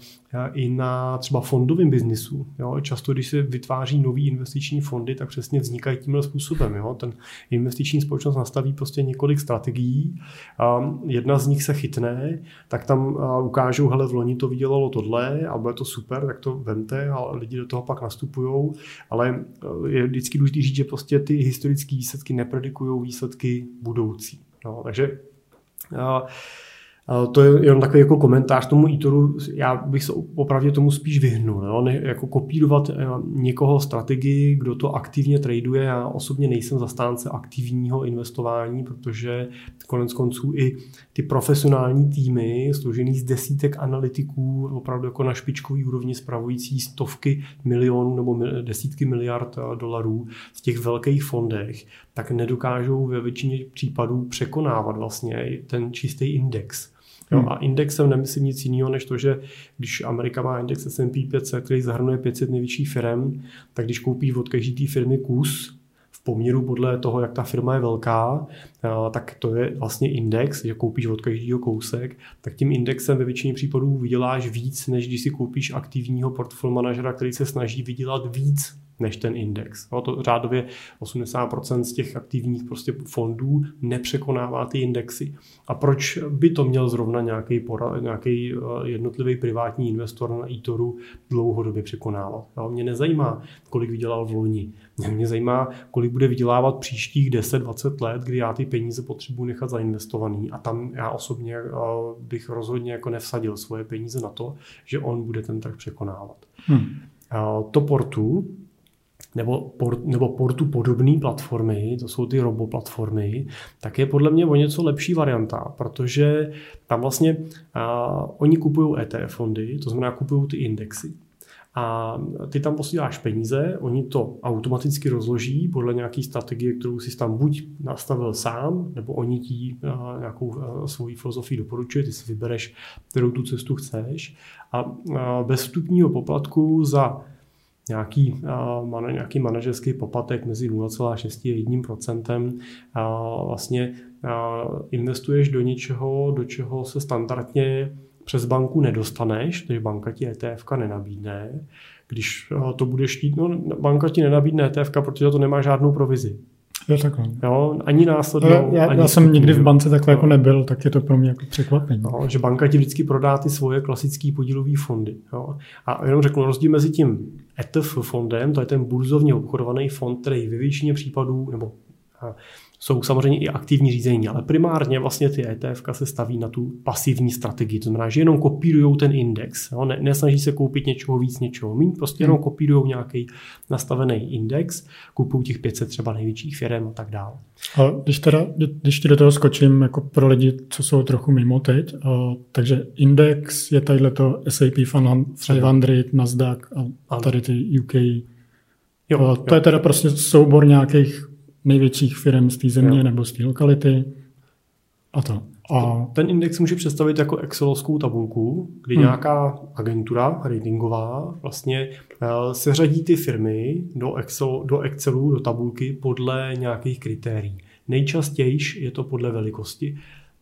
i 0.55 0.69
na 0.69 1.19
třeba 1.19 1.41
fondovém 1.41 1.91
biznisu. 1.91 2.47
Jo? 2.59 2.81
Často, 2.81 3.13
když 3.13 3.29
se 3.29 3.43
vytváří 3.43 3.99
nový 3.99 4.27
investiční 4.27 4.81
fondy, 4.81 5.15
tak 5.15 5.29
přesně 5.29 5.61
vznikají 5.61 5.99
tímhle 5.99 6.23
způsobem. 6.23 6.75
Jo? 6.75 6.95
Ten 7.01 7.13
investiční 7.51 8.01
společnost 8.01 8.37
nastaví 8.37 8.73
prostě 8.73 9.03
několik 9.03 9.41
strategií. 9.41 10.21
A 10.59 10.95
jedna 11.07 11.39
z 11.39 11.47
nich 11.47 11.63
se 11.63 11.75
chytne, 11.75 12.43
tak 12.69 12.87
tam 12.87 13.17
ukážou, 13.45 13.89
hele, 13.89 14.09
v 14.09 14.15
loni 14.15 14.37
to 14.37 14.49
vydělalo 14.49 14.91
tohle 14.91 15.47
a 15.47 15.59
bude 15.59 15.75
to 15.75 15.85
super, 15.85 16.27
tak 16.27 16.39
to 16.39 16.57
vemte 16.59 17.09
a 17.09 17.33
lidi 17.33 17.57
do 17.57 17.67
toho 17.67 17.83
pak 17.83 18.03
nastupují. 18.03 18.73
Ale 19.11 19.45
je 19.89 20.07
vždycky 20.07 20.39
důležité 20.39 20.63
říct, 20.63 20.77
že 20.77 20.85
prostě 20.85 21.19
ty 21.19 21.35
historické 21.37 21.97
výsledky 21.97 22.35
nepredikují 22.35 23.03
výsledky 23.03 23.67
budoucí. 23.83 24.41
No, 24.65 24.81
takže 24.85 25.21
to 27.33 27.43
je 27.43 27.65
jenom 27.65 27.81
takový 27.81 27.99
jako 28.01 28.17
komentář 28.17 28.67
tomu 28.67 28.95
eToru. 28.95 29.37
Já 29.55 29.77
bych 29.77 30.05
se 30.05 30.13
opravdu 30.35 30.71
tomu 30.71 30.91
spíš 30.91 31.21
vyhnul. 31.21 31.65
Jo? 31.65 31.81
Ne, 31.83 32.01
jako 32.05 32.27
kopírovat 32.27 32.91
eh, 32.91 32.95
někoho 33.27 33.81
strategii, 33.81 34.57
kdo 34.57 34.75
to 34.75 34.95
aktivně 34.95 35.39
traduje. 35.39 35.83
Já 35.83 36.09
osobně 36.09 36.49
nejsem 36.49 36.79
zastánce 36.79 37.31
aktivního 37.31 38.05
investování, 38.05 38.85
protože 38.85 39.49
konec 39.87 40.13
konců 40.13 40.53
i 40.57 40.77
ty 41.13 41.23
profesionální 41.23 42.11
týmy, 42.11 42.73
složený 42.75 43.19
z 43.19 43.25
desítek 43.25 43.77
analytiků, 43.79 44.71
opravdu 44.73 45.07
jako 45.07 45.23
na 45.23 45.35
špičkový 45.35 45.85
úrovni 45.85 46.15
spravující 46.15 46.81
stovky 46.81 47.43
milionů 47.65 48.17
nebo 48.17 48.39
desítky 48.63 49.05
miliard 49.05 49.59
eh, 49.59 49.77
dolarů 49.77 50.27
v 50.53 50.61
těch 50.61 50.79
velkých 50.79 51.25
fondech, 51.25 51.87
tak 52.15 52.31
nedokážou 52.31 53.07
ve 53.07 53.21
většině 53.21 53.65
případů 53.73 54.25
překonávat 54.25 54.97
vlastně 54.97 55.59
ten 55.67 55.93
čistý 55.93 56.35
index. 56.35 56.95
Jo, 57.31 57.39
hmm. 57.39 57.49
a 57.49 57.57
indexem 57.57 58.11
nemyslím 58.11 58.45
nic 58.45 58.65
jiného, 58.65 58.91
než 58.91 59.05
to, 59.05 59.19
že 59.19 59.41
když 59.79 60.03
Amerika 60.05 60.43
má 60.43 60.59
index 60.59 60.87
S&P 60.87 61.27
500, 61.31 61.65
který 61.65 61.83
zahrnuje 61.83 62.19
500 62.19 62.51
největších 62.51 62.89
firm, 62.89 63.43
tak 63.75 63.85
když 63.85 63.99
koupí 63.99 64.33
od 64.33 64.49
každé 64.49 64.73
té 64.73 64.93
firmy 64.93 65.19
kus, 65.19 65.79
v 66.11 66.25
poměru 66.25 66.63
podle 66.63 66.99
toho, 66.99 67.21
jak 67.21 67.33
ta 67.33 67.43
firma 67.43 67.75
je 67.75 67.81
velká, 67.81 68.47
tak 69.11 69.37
to 69.39 69.55
je 69.55 69.77
vlastně 69.77 70.13
index, 70.13 70.65
že 70.65 70.75
koupíš 70.75 71.07
od 71.07 71.21
každého 71.21 71.59
kousek, 71.59 72.17
tak 72.41 72.55
tím 72.55 72.73
indexem 72.73 73.19
ve 73.19 73.25
většině 73.25 73.55
případů 73.55 73.99
vyděláš 73.99 74.49
víc, 74.49 74.87
než 74.87 75.09
když 75.09 75.23
si 75.23 75.31
koupíš 75.31 75.73
aktivního 75.73 76.31
portfolio 76.31 76.75
manažera, 76.75 77.13
který 77.13 77.33
se 77.33 77.47
snaží 77.47 77.83
vydělat 77.83 78.37
víc 78.37 78.84
než 79.01 79.17
ten 79.17 79.37
index. 79.37 79.91
No, 79.91 80.01
to 80.01 80.23
řádově 80.23 80.67
80% 81.01 81.81
z 81.81 81.93
těch 81.93 82.17
aktivních 82.17 82.65
prostě 82.65 82.95
fondů 83.07 83.63
nepřekonává 83.83 84.67
ty 84.67 84.79
indexy. 84.79 85.35
A 85.69 85.75
proč 85.75 86.19
by 86.29 86.51
to 86.51 86.65
měl 86.65 86.89
zrovna 86.89 87.21
nějaký, 87.21 87.61
pora, 87.61 88.01
nějaký 88.01 88.53
eh, 88.53 88.89
jednotlivý 88.89 89.37
privátní 89.37 89.89
investor 89.89 90.31
na 90.31 90.53
eToru 90.53 90.97
dlouhodobě 91.31 91.83
překonávat? 91.83 92.45
No, 92.57 92.71
mě 92.71 92.85
nezajímá, 92.85 93.43
kolik 93.71 93.91
vydělal 93.91 94.27
v 94.27 94.31
loni. 94.31 94.73
Mě 95.11 95.27
zajímá, 95.27 95.69
kolik 95.91 96.13
bude 96.13 96.29
vydělávat 96.29 96.79
příštích 96.79 97.31
10-20 97.31 98.03
let, 98.03 98.23
kdy 98.23 98.37
já 98.37 98.53
ty 98.53 98.67
peníze 98.67 99.03
potřebuji 99.03 99.45
nechat 99.45 99.71
zainvestovaný 99.71 100.51
a 100.51 100.59
tam 100.59 100.93
já 100.95 101.11
osobně 101.11 101.57
eh, 101.57 101.71
bych 102.21 102.49
rozhodně 102.49 102.93
jako 102.93 103.11
nevsadil 103.11 103.57
svoje 103.57 103.85
peníze 103.85 104.21
na 104.21 104.29
to, 104.29 104.55
že 104.85 104.99
on 104.99 105.23
bude 105.23 105.43
ten 105.43 105.61
trh 105.61 105.77
překonávat. 105.77 106.37
Hmm. 106.67 106.87
To 107.71 107.81
portu 107.81 108.47
nebo, 109.35 109.61
port, 109.61 110.05
nebo 110.05 110.29
portu 110.29 110.67
podobné 110.67 111.19
platformy, 111.21 111.97
to 112.01 112.09
jsou 112.09 112.27
ty 112.27 112.41
robo 112.41 112.67
platformy, 112.67 113.47
tak 113.81 113.99
je 113.99 114.07
podle 114.07 114.31
mě 114.31 114.47
o 114.47 114.55
něco 114.55 114.83
lepší 114.83 115.15
varianta, 115.15 115.75
protože 115.79 116.53
tam 116.87 117.01
vlastně 117.01 117.37
a, 117.75 118.41
oni 118.41 118.57
kupují 118.57 118.95
ETF 119.01 119.35
fondy, 119.35 119.79
to 119.79 119.91
znamená 119.91 120.13
kupují 120.13 120.49
ty 120.49 120.57
indexy. 120.57 121.15
A 121.77 122.19
ty 122.49 122.61
tam 122.61 122.75
posíláš 122.75 123.19
peníze, 123.19 123.79
oni 123.81 124.05
to 124.05 124.37
automaticky 124.43 125.09
rozloží 125.09 125.69
podle 125.69 125.95
nějaké 125.95 126.23
strategie, 126.23 126.73
kterou 126.73 127.01
si 127.01 127.17
tam 127.17 127.39
buď 127.39 127.63
nastavil 127.81 128.35
sám, 128.35 128.93
nebo 128.95 129.13
oni 129.13 129.39
ti 129.41 129.77
nějakou 130.19 130.55
svoji 130.87 131.17
filozofii 131.17 131.59
doporučují, 131.59 132.05
ty 132.05 132.13
si 132.13 132.33
vybereš, 132.33 132.75
kterou 133.11 133.31
tu 133.31 133.43
cestu 133.43 133.75
chceš. 133.75 134.37
A 134.73 134.95
bez 135.43 135.63
vstupního 135.63 136.09
poplatku 136.09 136.85
za 136.85 137.21
nějaký, 137.89 138.43
uh, 138.83 139.11
nějaký 139.11 139.39
manažerský 139.39 139.93
poplatek 139.93 140.47
mezi 140.47 140.71
0,6 140.71 141.53
a 141.53 141.57
1 141.57 141.83
procentem. 141.87 142.45
Uh, 142.45 143.47
vlastně 143.47 143.95
uh, 144.25 144.83
investuješ 144.91 145.49
do 145.49 145.61
něčeho, 145.61 146.31
do 146.37 146.45
čeho 146.45 146.85
se 146.85 147.01
standardně 147.01 147.97
přes 148.25 148.45
banku 148.45 148.81
nedostaneš, 148.81 149.63
takže 149.63 149.81
banka 149.81 150.13
ti 150.13 150.27
ETF 150.27 150.65
nenabídne. 150.77 151.61
Když 152.09 152.53
to 152.77 152.87
budeš 152.87 153.17
chtít, 153.17 153.37
no 153.37 153.49
banka 153.81 154.09
ti 154.09 154.23
nenabídne 154.23 154.67
ETF, 154.67 154.91
protože 154.91 155.31
to 155.31 155.39
nemá 155.39 155.63
žádnou 155.63 155.93
provizi. 155.93 156.39
Jo, 156.89 156.99
takhle. 156.99 157.25
Jo, 157.43 157.79
ani 157.85 158.07
následnou, 158.07 158.51
já, 158.51 158.69
já, 158.73 158.87
ani 158.87 159.01
já 159.01 159.09
jsem 159.09 159.33
nikdy 159.33 159.53
v 159.53 159.63
bance 159.63 159.91
takhle 159.91 160.15
no. 160.15 160.17
jako 160.17 160.27
nebyl, 160.27 160.65
tak 160.65 160.85
je 160.85 160.91
to 160.91 161.01
pro 161.01 161.17
mě 161.17 161.29
jako 161.29 161.47
překvapení. 161.51 162.03
No, 162.03 162.29
že 162.29 162.39
banka 162.39 162.69
ti 162.69 162.79
vždycky 162.79 163.05
prodá 163.05 163.39
ty 163.39 163.51
svoje 163.51 163.81
klasické 163.81 164.33
podílové 164.37 164.73
fondy. 164.77 165.17
Jo. 165.33 165.57
A 165.87 166.07
jenom 166.07 166.23
řeknu 166.23 166.45
rozdíl 166.45 166.71
mezi 166.71 166.91
tím 166.91 167.41
ETF 167.61 167.99
fondem, 168.03 168.53
to 168.53 168.61
je 168.61 168.67
ten 168.67 168.85
burzovně 168.85 169.35
obchodovaný 169.35 169.89
fond, 169.89 170.21
který 170.21 170.49
ve 170.49 170.57
většině 170.57 170.95
případů, 170.95 171.49
nebo 171.51 171.73
jsou 172.85 173.03
samozřejmě 173.03 173.39
i 173.39 173.49
aktivní 173.49 173.93
řízení, 173.93 174.29
ale 174.29 174.43
primárně 174.43 174.99
vlastně 174.99 175.29
ty 175.29 175.49
ETF 175.49 175.83
se 175.93 176.07
staví 176.07 176.39
na 176.39 176.49
tu 176.49 176.73
pasivní 176.83 177.31
strategii. 177.31 177.81
To 177.81 177.89
znamená, 177.89 178.09
že 178.09 178.21
jenom 178.21 178.39
kopírují 178.39 178.97
ten 178.97 179.13
index. 179.13 179.73
Jo? 179.73 179.85
Ne, 179.85 179.99
nesnaží 180.01 180.39
se 180.39 180.53
koupit 180.53 180.87
něčeho 180.87 181.19
víc, 181.19 181.41
něčeho 181.41 181.75
méně, 181.75 181.93
prostě 181.99 182.25
jenom 182.25 182.37
hmm. 182.37 182.45
kopírují 182.45 182.89
nějaký 182.89 183.27
nastavený 183.71 184.35
index, 184.35 184.87
kupují 185.15 185.45
těch 185.45 185.59
500 185.59 185.89
třeba 185.89 186.13
největších 186.13 186.57
firm 186.57 186.87
a 186.89 186.91
tak 186.91 187.11
dále. 187.11 187.33
A 187.77 187.91
když, 188.05 188.19
teda, 188.19 188.47
když 188.83 189.01
ti 189.01 189.09
do 189.09 189.17
toho 189.17 189.33
skočím 189.33 189.83
jako 189.83 190.01
pro 190.01 190.29
lidi, 190.29 190.57
co 190.71 190.83
jsou 190.83 191.03
trochu 191.03 191.33
mimo 191.33 191.61
teď, 191.61 191.95
a, 192.03 192.35
takže 192.53 192.87
index 192.97 193.73
je 193.73 193.81
tadyhle 193.81 194.11
to 194.11 194.43
S&P 194.49 194.71
500, 194.71 196.13
Nasdaq 196.13 196.59
a 197.09 197.21
tady 197.21 197.41
ty 197.41 197.81
UK. 197.81 197.95
Jo, 199.09 199.21
a 199.21 199.37
to 199.37 199.45
jo. 199.49 199.55
je 199.55 199.61
teda 199.61 199.79
prostě 199.79 200.11
soubor 200.11 200.67
nějakých 200.67 201.34
největších 201.65 202.17
firm 202.17 202.51
z 202.51 202.57
té 202.57 202.69
země 202.69 202.99
jo. 202.99 203.05
nebo 203.05 203.25
z 203.25 203.33
té 203.33 203.45
lokality 203.45 204.05
a 205.13 205.23
to. 205.23 205.43
A... 205.71 206.07
Ten 206.13 206.31
index 206.31 206.59
může 206.59 206.77
představit 206.77 207.19
jako 207.19 207.37
excelovskou 207.37 207.99
tabulku, 207.99 208.71
kdy 208.85 208.95
hmm. 208.95 209.05
nějaká 209.05 209.59
agentura 209.75 210.41
ratingová 210.45 211.39
vlastně 211.43 211.91
uh, 212.23 212.53
seřadí 212.53 213.05
ty 213.05 213.17
firmy 213.17 213.85
do, 213.95 214.15
Excel, 214.15 214.63
do 214.65 214.81
Excelu, 214.81 215.31
do 215.31 215.41
tabulky 215.41 215.93
podle 215.93 216.53
nějakých 216.59 217.01
kritérií. 217.01 217.59
Nejčastěji 217.89 218.59
je 218.77 218.91
to 218.91 219.05
podle 219.05 219.33
velikosti. 219.33 219.97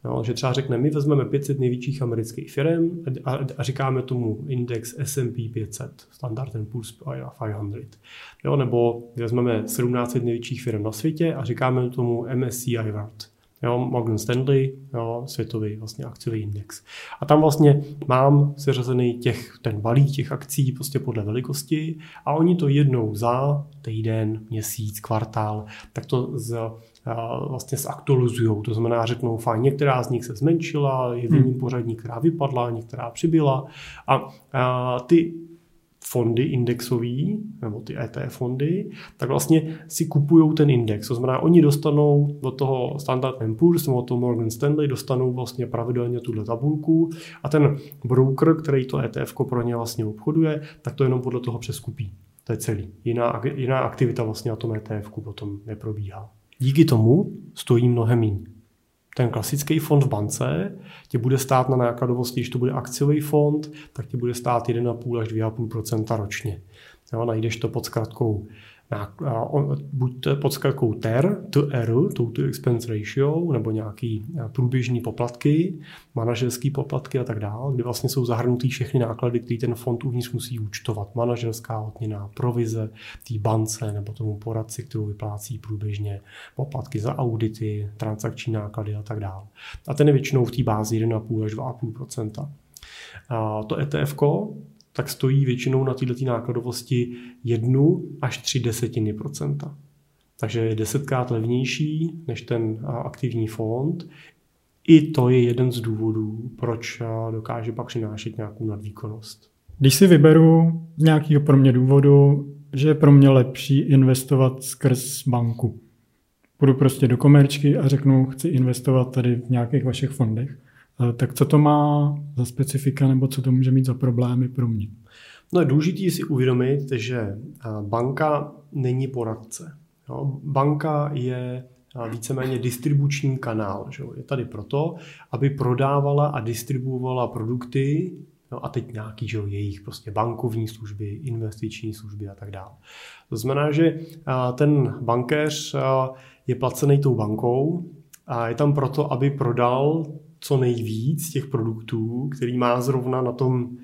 No, 0.05 0.25
že 0.25 0.35
třeba 0.35 0.53
řekne, 0.53 0.79
my 0.79 0.91
vezmeme 0.91 1.25
500 1.25 1.61
největších 1.61 2.03
amerických 2.03 2.53
firm 2.53 3.05
a, 3.25 3.39
a 3.57 3.63
říkáme 3.63 4.03
tomu 4.03 4.45
index 4.49 4.95
S&P 4.99 5.49
500, 5.49 6.07
Standard 6.11 6.53
Poor's 6.73 6.93
500. 6.93 7.99
Jo, 8.45 8.57
nebo 8.57 9.03
vezmeme 9.17 9.69
17 9.69 10.15
největších 10.15 10.63
firm 10.63 10.83
na 10.83 10.93
světě 10.93 11.35
a 11.35 11.45
říkáme 11.45 11.91
tomu 11.91 12.27
MSCI 12.35 12.77
World. 12.77 13.33
Jo, 13.63 13.79
Morgan 13.79 14.19
Stanley, 14.19 14.75
jo, 14.95 15.25
světový 15.27 15.77
vlastně 15.77 16.05
akciový 16.05 16.41
index. 16.41 16.83
A 17.21 17.27
tam 17.27 17.41
vlastně 17.41 17.85
mám 18.09 18.55
seřazený 18.57 19.15
těch, 19.15 19.59
ten 19.63 19.81
balík 19.81 20.11
těch 20.11 20.33
akcí 20.33 20.73
prostě 20.73 20.99
podle 20.99 21.25
velikosti 21.25 21.99
a 22.25 22.35
oni 22.35 22.57
to 22.57 22.69
jednou 22.69 23.15
za 23.15 23.67
týden, 23.83 24.47
měsíc, 24.51 25.01
kvartál, 25.01 25.65
tak 25.93 26.07
to 26.07 26.39
z 26.39 26.59
vlastně 27.49 27.79
zaktualizují. 27.79 28.63
To 28.63 28.75
znamená, 28.75 29.07
řeknou, 29.07 29.37
fajn, 29.37 29.63
některá 29.63 30.03
z 30.03 30.11
nich 30.11 30.25
se 30.25 30.35
zmenšila, 30.35 31.15
je 31.15 31.29
v 31.29 31.35
jiném 31.35 31.51
hmm. 31.51 31.61
pořadí, 31.61 31.97
která 31.97 32.19
vypadla, 32.19 32.71
některá 32.71 33.11
přibyla. 33.11 33.65
A, 34.07 34.29
a 34.53 35.01
ty 35.01 35.35
fondy 36.05 36.43
indexový, 36.43 37.41
nebo 37.63 37.81
ty 37.81 37.99
ETF 37.99 38.37
fondy, 38.37 38.91
tak 39.17 39.29
vlastně 39.29 39.79
si 39.89 40.07
kupují 40.07 40.55
ten 40.55 40.71
index. 40.71 41.09
To 41.09 41.15
znamená, 41.15 41.39
oni 41.39 41.63
dostanou 41.63 42.39
do 42.43 42.51
toho 42.51 42.99
Standard 42.99 43.37
Poor's 43.59 43.87
nebo 43.87 44.03
toho 44.03 44.21
Morgan 44.21 44.51
Stanley 44.51 44.89
dostanou 44.89 45.33
vlastně 45.33 45.67
pravidelně 45.67 46.21
tuhle 46.21 46.45
tabulku 46.45 47.11
a 47.43 47.49
ten 47.49 47.77
broker, 48.05 48.57
který 48.57 48.87
to 48.87 48.99
ETF 48.99 49.35
pro 49.49 49.63
ně 49.63 49.77
vlastně 49.77 50.05
obchoduje, 50.05 50.63
tak 50.83 50.95
to 50.95 51.05
jenom 51.05 51.21
podle 51.21 51.41
toho 51.41 51.59
přeskupí. 51.59 52.13
To 52.45 52.53
je 52.53 52.57
celý. 52.57 52.89
Jiná, 53.05 53.41
jiná 53.55 53.79
aktivita 53.79 54.23
vlastně 54.23 54.51
na 54.51 54.57
tom 54.57 54.75
ETF 54.75 55.11
potom 55.25 55.59
neprobíhá. 55.67 56.31
Díky 56.63 56.85
tomu 56.85 57.33
stojí 57.55 57.89
mnohem 57.89 58.21
méně. 58.21 58.39
Ten 59.17 59.29
klasický 59.29 59.79
fond 59.79 60.03
v 60.03 60.09
bance 60.09 60.79
tě 61.09 61.19
bude 61.19 61.39
stát 61.39 61.69
na 61.69 61.77
nákladovosti, 61.77 62.41
když 62.41 62.49
to 62.49 62.59
bude 62.59 62.73
akciový 62.73 63.21
fond, 63.21 63.73
tak 63.93 64.07
tě 64.07 64.17
bude 64.17 64.35
stát 64.35 64.69
1,5 64.69 65.21
až 65.21 65.29
2,5% 65.29 66.17
ročně. 66.17 66.63
Jo, 67.13 67.25
najdeš 67.25 67.57
to 67.57 67.69
pod 67.69 67.87
zkratkou 67.87 68.47
buď 69.93 70.27
pod 70.41 70.53
zkratkou 70.53 70.95
TER, 70.95 71.47
TR, 71.51 71.93
Total 72.17 72.45
Expense 72.45 72.95
Ratio, 72.95 73.53
nebo 73.53 73.71
nějaký 73.71 74.25
průběžný 74.53 75.01
poplatky, 75.01 75.79
manažerský 76.15 76.71
poplatky 76.71 77.19
a 77.19 77.25
tak 77.25 77.39
dále, 77.39 77.75
kde 77.75 77.85
vlastně 77.85 78.09
jsou 78.09 78.25
zahrnutý 78.25 78.69
všechny 78.69 79.01
náklady, 79.01 79.41
které 79.41 79.59
ten 79.59 79.75
fond 79.75 80.05
uvnitř 80.05 80.33
musí 80.33 80.59
účtovat. 80.59 81.15
Manažerská 81.15 81.81
odměna, 81.81 82.31
provize 82.35 82.91
té 83.29 83.39
bance 83.39 83.93
nebo 83.93 84.13
tomu 84.13 84.37
poradci, 84.37 84.83
kterou 84.83 85.07
vyplácí 85.07 85.59
průběžně, 85.59 86.21
poplatky 86.57 87.01
za 87.01 87.19
audity, 87.19 87.91
transakční 87.97 88.53
náklady 88.53 88.95
a 88.95 89.03
tak 89.03 89.21
dále. 89.21 89.45
A 89.89 89.95
ten 89.95 90.07
je 90.07 90.13
většinou 90.13 90.45
v 90.45 90.51
té 90.51 90.63
bázi 90.63 91.07
1,5 91.07 91.45
až 91.45 91.55
2,5 91.55 92.49
a 93.29 93.63
to 93.63 93.79
ETF 93.79 94.15
tak 94.93 95.09
stojí 95.09 95.45
většinou 95.45 95.85
na 95.85 95.95
této 95.95 96.25
nákladovosti 96.25 97.13
jednu 97.45 98.05
až 98.23 98.39
tři 98.39 98.61
desetiny 98.61 99.13
procenta. 99.13 99.79
Takže 100.41 100.61
je 100.61 100.75
desetkrát 100.75 101.31
levnější 101.31 102.23
než 102.27 102.43
ten 102.43 102.79
aktivní 103.05 103.47
fond. 103.47 104.09
I 104.89 105.11
to 105.11 105.29
je 105.29 105.43
jeden 105.43 105.73
z 105.73 105.81
důvodů, 105.81 106.51
proč 106.59 107.03
dokáže 107.31 107.73
pak 107.73 107.87
přinášet 107.87 108.37
nějakou 108.37 108.67
nadvýkonnost. 108.67 109.51
Když 109.79 109.95
si 109.95 110.07
vyberu 110.07 110.83
z 110.97 111.05
nějakého 111.05 111.41
pro 111.41 111.57
mě 111.57 111.73
důvodu, 111.73 112.49
že 112.73 112.89
je 112.89 112.95
pro 112.95 113.13
mě 113.13 113.29
lepší 113.29 113.79
investovat 113.79 114.63
skrz 114.63 115.29
banku, 115.29 115.81
půjdu 116.59 116.75
prostě 116.75 117.09
do 117.09 117.17
komerčky 117.17 117.77
a 117.77 117.89
řeknu, 117.89 118.27
chci 118.27 118.49
investovat 118.49 119.15
tady 119.15 119.37
v 119.37 119.51
nějakých 119.51 119.85
vašich 119.85 120.11
fondech, 120.11 120.59
tak 121.17 121.35
co 121.35 121.45
to 121.45 121.59
má 121.59 122.15
za 122.37 122.45
specifika 122.45 123.09
nebo 123.09 123.29
co 123.29 123.43
to 123.43 123.53
může 123.53 123.71
mít 123.71 123.87
za 123.87 123.95
problémy 123.95 124.49
pro 124.49 124.69
mě? 124.69 124.89
No 125.53 125.61
je 125.61 125.67
důležité 125.67 126.11
si 126.11 126.25
uvědomit, 126.25 126.93
že 126.93 127.19
eh, 127.21 127.39
banka 127.81 128.53
není 128.73 129.09
poradce. 129.09 129.79
Banka 130.45 131.11
je 131.15 131.65
eh, 132.07 132.11
víceméně 132.11 132.59
distribuční 132.59 133.39
kanál. 133.39 133.87
Že? 133.91 134.05
Je 134.17 134.23
tady 134.23 134.45
proto, 134.45 134.95
aby 135.31 135.51
prodávala 135.51 136.27
a 136.27 136.41
distribuovala 136.41 137.27
produkty, 137.27 138.13
no 138.53 138.65
a 138.65 138.69
teď 138.69 138.93
nějaký 138.93 139.29
že 139.29 139.39
jejich 139.47 139.81
prostě 139.81 140.11
bankovní 140.11 140.69
služby, 140.69 141.09
investiční 141.09 141.95
služby 141.95 142.29
a 142.29 142.35
tak 142.35 142.51
dále. 142.51 142.73
To 143.29 143.37
znamená, 143.37 143.73
že 143.73 144.01
ten 144.55 144.99
bankéř 145.01 145.77
je 146.47 146.55
placený 146.55 147.01
tou 147.01 147.15
bankou 147.15 147.85
a 148.27 148.49
je 148.49 148.55
tam 148.55 148.75
proto, 148.75 149.13
aby 149.13 149.31
prodal 149.31 150.07
co 150.43 150.57
nejvíc 150.57 151.31
těch 151.31 151.47
produktů, 151.47 152.29
který 152.37 152.59
má 152.59 152.81
zrovna 152.81 153.23
na 153.23 153.33
tom 153.33 153.77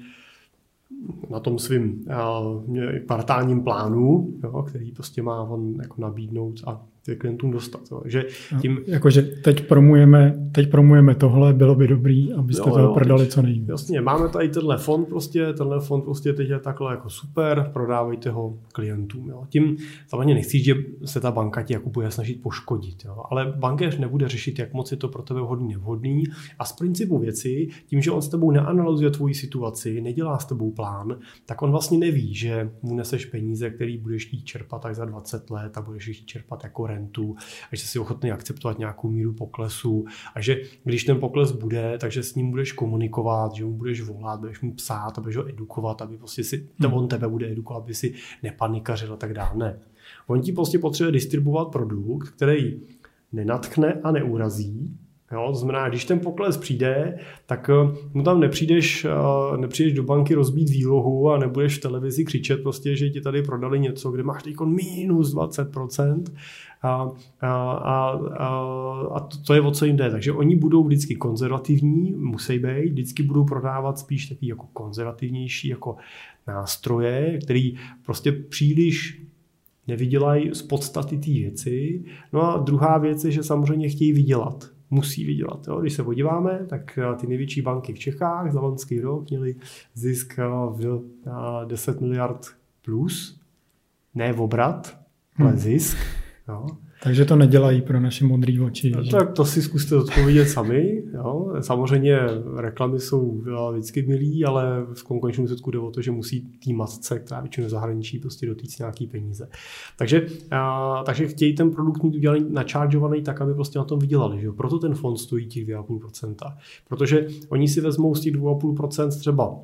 na 1.30 1.40
tom 1.40 1.58
svým 1.58 2.04
uh, 2.06 2.98
kvartálním 3.06 3.64
plánu, 3.64 4.34
jo, 4.42 4.62
který 4.62 4.92
prostě 4.92 5.22
má 5.22 5.42
on 5.42 5.74
jako 5.82 6.00
nabídnout 6.00 6.60
a 6.66 6.86
klientům 7.16 7.50
dostat. 7.50 7.80
Jo. 7.90 8.02
Že 8.04 8.24
tím... 8.60 8.78
Jakože 8.86 9.22
teď 9.22 9.66
promujeme, 9.66 10.48
teď 10.52 10.70
promujeme 10.70 11.14
tohle, 11.14 11.52
bylo 11.52 11.74
by 11.74 11.88
dobrý, 11.88 12.32
abyste 12.32 12.68
jo, 12.68 12.74
toho 12.74 12.86
jo, 12.86 12.94
prodali 12.94 13.24
teď, 13.24 13.32
co 13.32 13.42
nejvíc. 13.42 13.68
Jasně, 13.68 14.00
máme 14.00 14.28
tady 14.28 14.48
tenhle 14.48 14.78
fond 14.78 15.08
prostě, 15.08 15.52
tenhle 15.52 15.80
fond 15.80 16.02
prostě 16.02 16.32
teď 16.32 16.48
je 16.48 16.58
takhle 16.58 16.92
jako 16.92 17.10
super, 17.10 17.70
prodávejte 17.72 18.30
ho 18.30 18.58
klientům. 18.72 19.28
Jo. 19.28 19.44
Tím 19.48 19.76
samozřejmě 20.06 20.34
nechci, 20.34 20.58
že 20.58 20.74
se 21.04 21.20
ta 21.20 21.30
banka 21.30 21.62
ti 21.62 21.72
jako 21.72 21.90
bude 21.90 22.10
snažit 22.10 22.42
poškodit, 22.42 23.04
jo. 23.04 23.22
ale 23.30 23.52
bankéř 23.56 23.98
nebude 23.98 24.28
řešit, 24.28 24.58
jak 24.58 24.72
moc 24.72 24.90
je 24.90 24.96
to 24.96 25.08
pro 25.08 25.22
tebe 25.22 25.40
vhodný, 25.40 25.68
nevhodný 25.68 26.24
a 26.58 26.64
z 26.64 26.72
principu 26.72 27.18
věci, 27.18 27.68
tím, 27.86 28.02
že 28.02 28.10
on 28.10 28.22
s 28.22 28.28
tebou 28.28 28.50
neanalyzuje 28.50 29.10
tvoji 29.10 29.34
situaci, 29.34 30.00
nedělá 30.00 30.38
s 30.38 30.44
tebou 30.44 30.70
plán, 30.70 31.18
tak 31.46 31.62
on 31.62 31.70
vlastně 31.70 31.98
neví, 31.98 32.34
že 32.34 32.70
mu 32.82 32.96
neseš 32.96 33.26
peníze, 33.26 33.70
který 33.70 33.98
budeš 33.98 34.26
chtít 34.26 34.44
čerpat 34.44 34.82
tak 34.82 34.94
za 34.94 35.04
20 35.04 35.50
let 35.50 35.78
a 35.78 35.82
budeš 35.82 36.02
chtít 36.02 36.26
čerpat 36.26 36.64
jako 36.64 36.86
rentu 36.98 37.36
a 37.72 37.76
že 37.76 37.86
jsi 37.86 37.98
ochotný 37.98 38.32
akceptovat 38.32 38.78
nějakou 38.78 39.10
míru 39.10 39.32
poklesu 39.32 40.04
a 40.34 40.40
že 40.40 40.60
když 40.84 41.04
ten 41.04 41.20
pokles 41.20 41.52
bude, 41.52 41.98
takže 41.98 42.22
s 42.22 42.34
ním 42.34 42.50
budeš 42.50 42.72
komunikovat, 42.72 43.54
že 43.54 43.64
mu 43.64 43.72
budeš 43.72 44.00
volat, 44.00 44.40
budeš 44.40 44.60
mu 44.60 44.74
psát 44.74 45.18
a 45.18 45.20
budeš 45.20 45.36
ho 45.36 45.48
edukovat, 45.48 46.02
aby 46.02 46.18
prostě 46.18 46.44
si, 46.44 46.68
hmm. 46.78 46.92
on 46.92 47.08
tebe 47.08 47.28
bude 47.28 47.50
edukovat, 47.52 47.82
aby 47.82 47.94
si 47.94 48.14
nepanikařil 48.42 49.12
a 49.12 49.16
tak 49.16 49.34
dále. 49.34 49.50
Ne. 49.56 49.78
On 50.26 50.40
ti 50.40 50.52
prostě 50.52 50.78
potřebuje 50.78 51.12
distribuovat 51.12 51.68
produkt, 51.68 52.28
který 52.28 52.80
nenatchne 53.32 54.00
a 54.02 54.12
neurazí, 54.12 54.98
Jo, 55.32 55.46
to 55.48 55.54
znamená, 55.54 55.88
když 55.88 56.04
ten 56.04 56.20
pokles 56.20 56.56
přijde, 56.56 57.18
tak 57.46 57.70
eh, 57.70 57.94
mu 58.14 58.22
tam 58.22 58.40
nepřijdeš, 58.40 59.04
eh, 59.04 59.56
nepřijdeš 59.56 59.92
do 59.92 60.02
banky 60.02 60.34
rozbít 60.34 60.70
výlohu 60.70 61.30
a 61.30 61.38
nebudeš 61.38 61.78
v 61.78 61.80
televizi 61.80 62.24
křičet 62.24 62.62
prostě, 62.62 62.96
že 62.96 63.10
ti 63.10 63.20
tady 63.20 63.42
prodali 63.42 63.80
něco, 63.80 64.10
kde 64.10 64.22
máš 64.22 64.42
teď 64.42 64.54
minus 64.60 65.34
20%, 65.34 66.24
a, 66.82 67.08
a, 67.40 67.70
a, 67.72 68.10
a 69.14 69.20
to, 69.20 69.36
to 69.46 69.54
je 69.54 69.60
o 69.60 69.70
co 69.70 69.84
jim 69.84 69.96
jde. 69.96 70.10
Takže 70.10 70.32
oni 70.32 70.56
budou 70.56 70.84
vždycky 70.84 71.16
konzervativní, 71.16 72.14
musí 72.16 72.58
být, 72.58 72.92
vždycky 72.92 73.22
budou 73.22 73.44
prodávat 73.44 73.98
spíš 73.98 74.26
taky 74.26 74.48
jako 74.48 74.66
konzervativnější 74.72 75.68
jako 75.68 75.96
nástroje, 76.46 77.38
který 77.44 77.76
prostě 78.04 78.32
příliš 78.32 79.22
nevydělají 79.86 80.50
z 80.54 80.62
podstaty 80.62 81.18
té 81.18 81.30
věci. 81.30 82.04
No 82.32 82.54
a 82.54 82.58
druhá 82.58 82.98
věc 82.98 83.24
je, 83.24 83.30
že 83.30 83.42
samozřejmě 83.42 83.88
chtějí 83.88 84.12
vydělat 84.12 84.77
musí 84.90 85.24
vydělat. 85.24 85.68
Jo. 85.68 85.80
Když 85.80 85.92
se 85.92 86.02
podíváme, 86.02 86.66
tak 86.68 86.98
ty 87.20 87.26
největší 87.26 87.62
banky 87.62 87.92
v 87.92 87.98
Čechách 87.98 88.52
za 88.52 88.60
loňský 88.60 89.00
rok 89.00 89.30
měly 89.30 89.56
zisk 89.94 90.38
v 90.70 91.04
10 91.66 92.00
miliard 92.00 92.46
plus, 92.84 93.40
ne 94.14 94.32
v 94.32 94.40
obrat, 94.40 94.98
ale 95.38 95.50
hmm. 95.50 95.58
zisk. 95.58 95.98
Jo. 96.48 96.66
Takže 97.02 97.24
to 97.24 97.36
nedělají 97.36 97.82
pro 97.82 98.00
naše 98.00 98.24
modré 98.24 98.60
oči. 98.60 98.90
No, 98.90 99.04
tak 99.04 99.32
to 99.32 99.44
si 99.44 99.62
zkuste 99.62 99.96
odpovědět 99.96 100.46
sami. 100.46 101.02
Jo. 101.14 101.54
Samozřejmě 101.60 102.18
reklamy 102.56 103.00
jsou 103.00 103.42
vždycky 103.72 104.02
milý, 104.02 104.44
ale 104.44 104.86
v 104.94 105.02
konečném 105.02 105.44
výsledku 105.44 105.70
jde 105.70 105.78
o 105.78 105.90
to, 105.90 106.02
že 106.02 106.10
musí 106.10 106.40
tý 106.64 106.72
matce, 106.72 107.18
která 107.18 107.40
většinou 107.40 107.68
zahraničí, 107.68 108.18
prostě 108.18 108.46
dotýct 108.46 108.78
nějaký 108.78 109.06
peníze. 109.06 109.48
Takže, 109.96 110.26
a, 110.50 111.02
takže 111.06 111.28
chtějí 111.28 111.54
ten 111.54 111.70
produkt 111.70 112.02
mít 112.02 112.14
udělaný, 112.14 112.46
načaržovaný 112.50 113.22
tak, 113.22 113.40
aby 113.40 113.54
prostě 113.54 113.78
na 113.78 113.84
tom 113.84 113.98
vydělali. 113.98 114.40
Že? 114.40 114.52
Proto 114.52 114.78
ten 114.78 114.94
fond 114.94 115.16
stojí 115.16 115.46
těch 115.46 115.66
2,5%. 115.66 116.34
Protože 116.88 117.26
oni 117.48 117.68
si 117.68 117.80
vezmou 117.80 118.14
z 118.14 118.20
těch 118.20 118.34
2,5% 118.34 119.18
třeba 119.18 119.58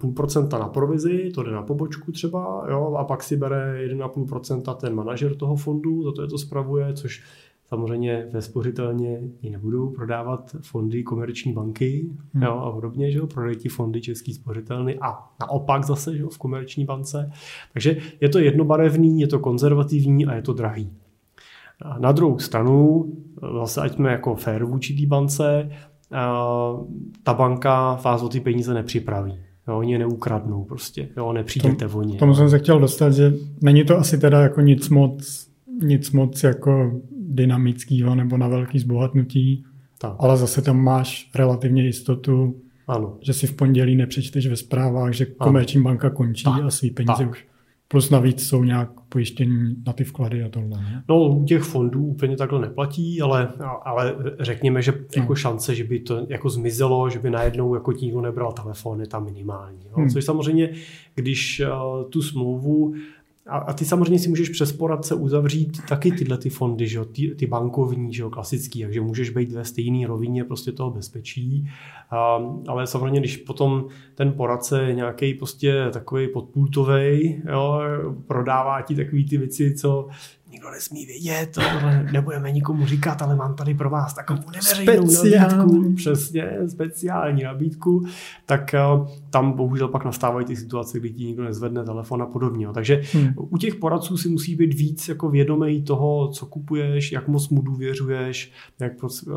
půl 0.00 0.12
procenta 0.12 0.58
na 0.58 0.68
provizi, 0.68 1.30
to 1.34 1.42
jde 1.42 1.50
na 1.50 1.62
pobočku 1.62 2.12
třeba, 2.12 2.66
jo, 2.70 2.94
a 2.98 3.04
pak 3.04 3.22
si 3.22 3.36
bere 3.36 3.86
1,5% 3.88 4.74
ten 4.74 4.94
manažer 4.94 5.34
toho 5.34 5.56
fondu, 5.56 6.02
za 6.02 6.12
to 6.12 6.22
je 6.22 6.28
to 6.28 6.38
spravuje, 6.38 6.94
což 6.94 7.22
samozřejmě 7.64 8.28
ve 8.32 8.42
spořitelně 8.42 9.20
i 9.42 9.50
nebudou 9.50 9.90
prodávat 9.90 10.56
fondy 10.60 11.02
komerční 11.02 11.52
banky 11.52 12.10
hmm. 12.34 12.42
jo, 12.42 12.52
a 12.52 12.72
podobně, 12.72 13.10
že 13.10 13.18
jo, 13.18 13.26
prodají 13.26 13.56
ti 13.56 13.68
fondy 13.68 14.00
český 14.00 14.34
spořitelny 14.34 14.98
a 14.98 15.28
naopak 15.40 15.84
zase 15.84 16.16
že 16.16 16.22
jo, 16.22 16.28
v 16.28 16.38
komerční 16.38 16.84
bance. 16.84 17.30
Takže 17.72 17.96
je 18.20 18.28
to 18.28 18.38
jednobarevný, 18.38 19.20
je 19.20 19.26
to 19.26 19.38
konzervativní 19.38 20.26
a 20.26 20.34
je 20.34 20.42
to 20.42 20.52
drahý. 20.52 20.92
A 21.82 21.98
na 21.98 22.12
druhou 22.12 22.38
stranu, 22.38 23.04
zase 23.60 23.80
ať 23.80 23.94
jsme 23.94 24.12
jako 24.12 24.34
fair 24.34 24.64
vůči 24.64 24.94
té 24.94 25.06
bance, 25.06 25.70
ta 27.22 27.34
banka 27.34 27.94
vás 28.04 28.22
o 28.22 28.28
ty 28.28 28.40
peníze 28.40 28.74
nepřipraví. 28.74 29.43
Jo, 29.68 29.78
oni 29.78 29.92
je 29.92 29.98
neukradnou 29.98 30.64
prostě, 30.64 31.08
jo, 31.16 31.32
nepřijdete 31.32 31.88
Tom, 31.88 32.00
o 32.00 32.02
ně. 32.02 32.18
Tomu 32.18 32.34
jsem 32.34 32.50
se 32.50 32.58
chtěl 32.58 32.80
dostat, 32.80 33.10
že 33.10 33.32
není 33.62 33.84
to 33.84 33.98
asi 33.98 34.18
teda 34.18 34.40
jako 34.40 34.60
nic 34.60 34.88
moc, 34.88 35.46
nic 35.82 36.10
moc 36.10 36.42
jako 36.42 37.00
dynamického 37.20 38.14
nebo 38.14 38.36
na 38.36 38.48
velký 38.48 38.78
zbohatnutí, 38.78 39.64
tak. 39.98 40.16
ale 40.18 40.36
zase 40.36 40.62
tam 40.62 40.78
máš 40.78 41.30
relativně 41.34 41.82
jistotu, 41.82 42.60
ano. 42.88 43.18
že 43.20 43.32
si 43.32 43.46
v 43.46 43.56
pondělí 43.56 43.96
nepřečteš 43.96 44.46
ve 44.46 44.56
zprávách, 44.56 45.12
že 45.12 45.26
komerční 45.26 45.82
banka 45.82 46.10
končí 46.10 46.44
tak. 46.44 46.62
a 46.62 46.70
svý 46.70 46.90
peníze 46.90 47.18
tak. 47.18 47.30
už 47.30 47.46
Plus 47.88 48.10
navíc 48.10 48.46
jsou 48.46 48.64
nějak 48.64 48.90
pojištění 49.14 49.76
na 49.86 49.92
ty 49.92 50.04
vklady 50.04 50.42
a 50.42 50.48
tohle. 50.48 50.78
Ne? 50.78 51.04
No 51.08 51.28
u 51.28 51.44
těch 51.44 51.62
fondů 51.62 52.06
úplně 52.06 52.36
takhle 52.36 52.60
neplatí, 52.60 53.22
ale, 53.22 53.52
ale 53.82 54.16
řekněme, 54.40 54.82
že 54.82 54.92
jako 55.16 55.32
no. 55.32 55.34
šance, 55.34 55.74
že 55.74 55.84
by 55.84 56.00
to 56.00 56.26
jako 56.28 56.50
zmizelo, 56.50 57.10
že 57.10 57.18
by 57.18 57.30
najednou 57.30 57.74
jako 57.74 57.92
tího 57.92 58.20
nebral 58.20 58.52
telefon, 58.52 59.00
je 59.00 59.06
tam 59.06 59.24
minimální. 59.24 59.78
Jo? 59.84 59.92
Hmm. 59.96 60.08
Což 60.08 60.24
samozřejmě, 60.24 60.70
když 61.14 61.62
uh, 61.64 62.10
tu 62.10 62.22
smlouvu 62.22 62.94
a, 63.46 63.58
a 63.58 63.72
ty 63.72 63.84
samozřejmě 63.84 64.18
si 64.18 64.28
můžeš 64.28 64.48
přes 64.48 64.72
poradce 64.72 65.14
uzavřít 65.14 65.80
taky 65.88 66.12
tyhle 66.12 66.38
ty 66.38 66.50
fondy, 66.50 66.88
že 66.88 67.04
ty, 67.04 67.34
ty 67.34 67.46
bankovní, 67.46 68.14
že 68.14 68.24
klasický, 68.30 68.82
takže 68.82 69.00
můžeš 69.00 69.30
být 69.30 69.52
ve 69.52 69.64
stejné 69.64 70.06
rovině 70.06 70.44
prostě 70.44 70.72
toho 70.72 70.90
bezpečí. 70.90 71.70
A, 72.10 72.38
ale 72.68 72.86
samozřejmě, 72.86 73.20
když 73.20 73.36
potom 73.36 73.86
ten 74.14 74.32
poradce 74.32 74.82
je 74.82 74.94
nějaký 74.94 75.34
prostě 75.34 75.90
takový 75.92 76.28
podpultový, 76.28 77.42
jo, 77.50 77.80
prodává 78.26 78.82
ti 78.82 78.94
takový 78.94 79.28
ty 79.28 79.38
věci, 79.38 79.74
co 79.74 80.08
nikdo 80.54 80.70
nesmí 80.70 81.06
vědět, 81.06 81.50
tohle 81.54 82.08
nebudeme 82.12 82.52
nikomu 82.52 82.86
říkat, 82.86 83.22
ale 83.22 83.36
mám 83.36 83.54
tady 83.54 83.74
pro 83.74 83.90
vás 83.90 84.14
takovou 84.14 84.42
neveřejnou 84.50 85.06
nabídku, 85.38 85.94
přesně, 85.94 86.50
speciální 86.66 87.42
nabídku, 87.42 88.06
tak 88.46 88.74
uh, 88.74 89.08
tam 89.30 89.52
bohužel 89.52 89.88
pak 89.88 90.04
nastávají 90.04 90.46
ty 90.46 90.56
situace, 90.56 91.00
kdy 91.00 91.10
ti 91.10 91.24
nikdo 91.24 91.44
nezvedne 91.44 91.84
telefon 91.84 92.22
a 92.22 92.26
podobně. 92.26 92.68
Takže 92.74 93.02
hmm. 93.12 93.34
u 93.36 93.58
těch 93.58 93.74
poradců 93.74 94.16
si 94.16 94.28
musí 94.28 94.56
být 94.56 94.74
víc 94.74 95.08
jako 95.08 95.28
vědomý 95.28 95.82
toho, 95.82 96.28
co 96.28 96.46
kupuješ, 96.46 97.12
jak 97.12 97.28
moc 97.28 97.48
mu 97.48 97.62
důvěřuješ, 97.62 98.52
jak 98.80 98.92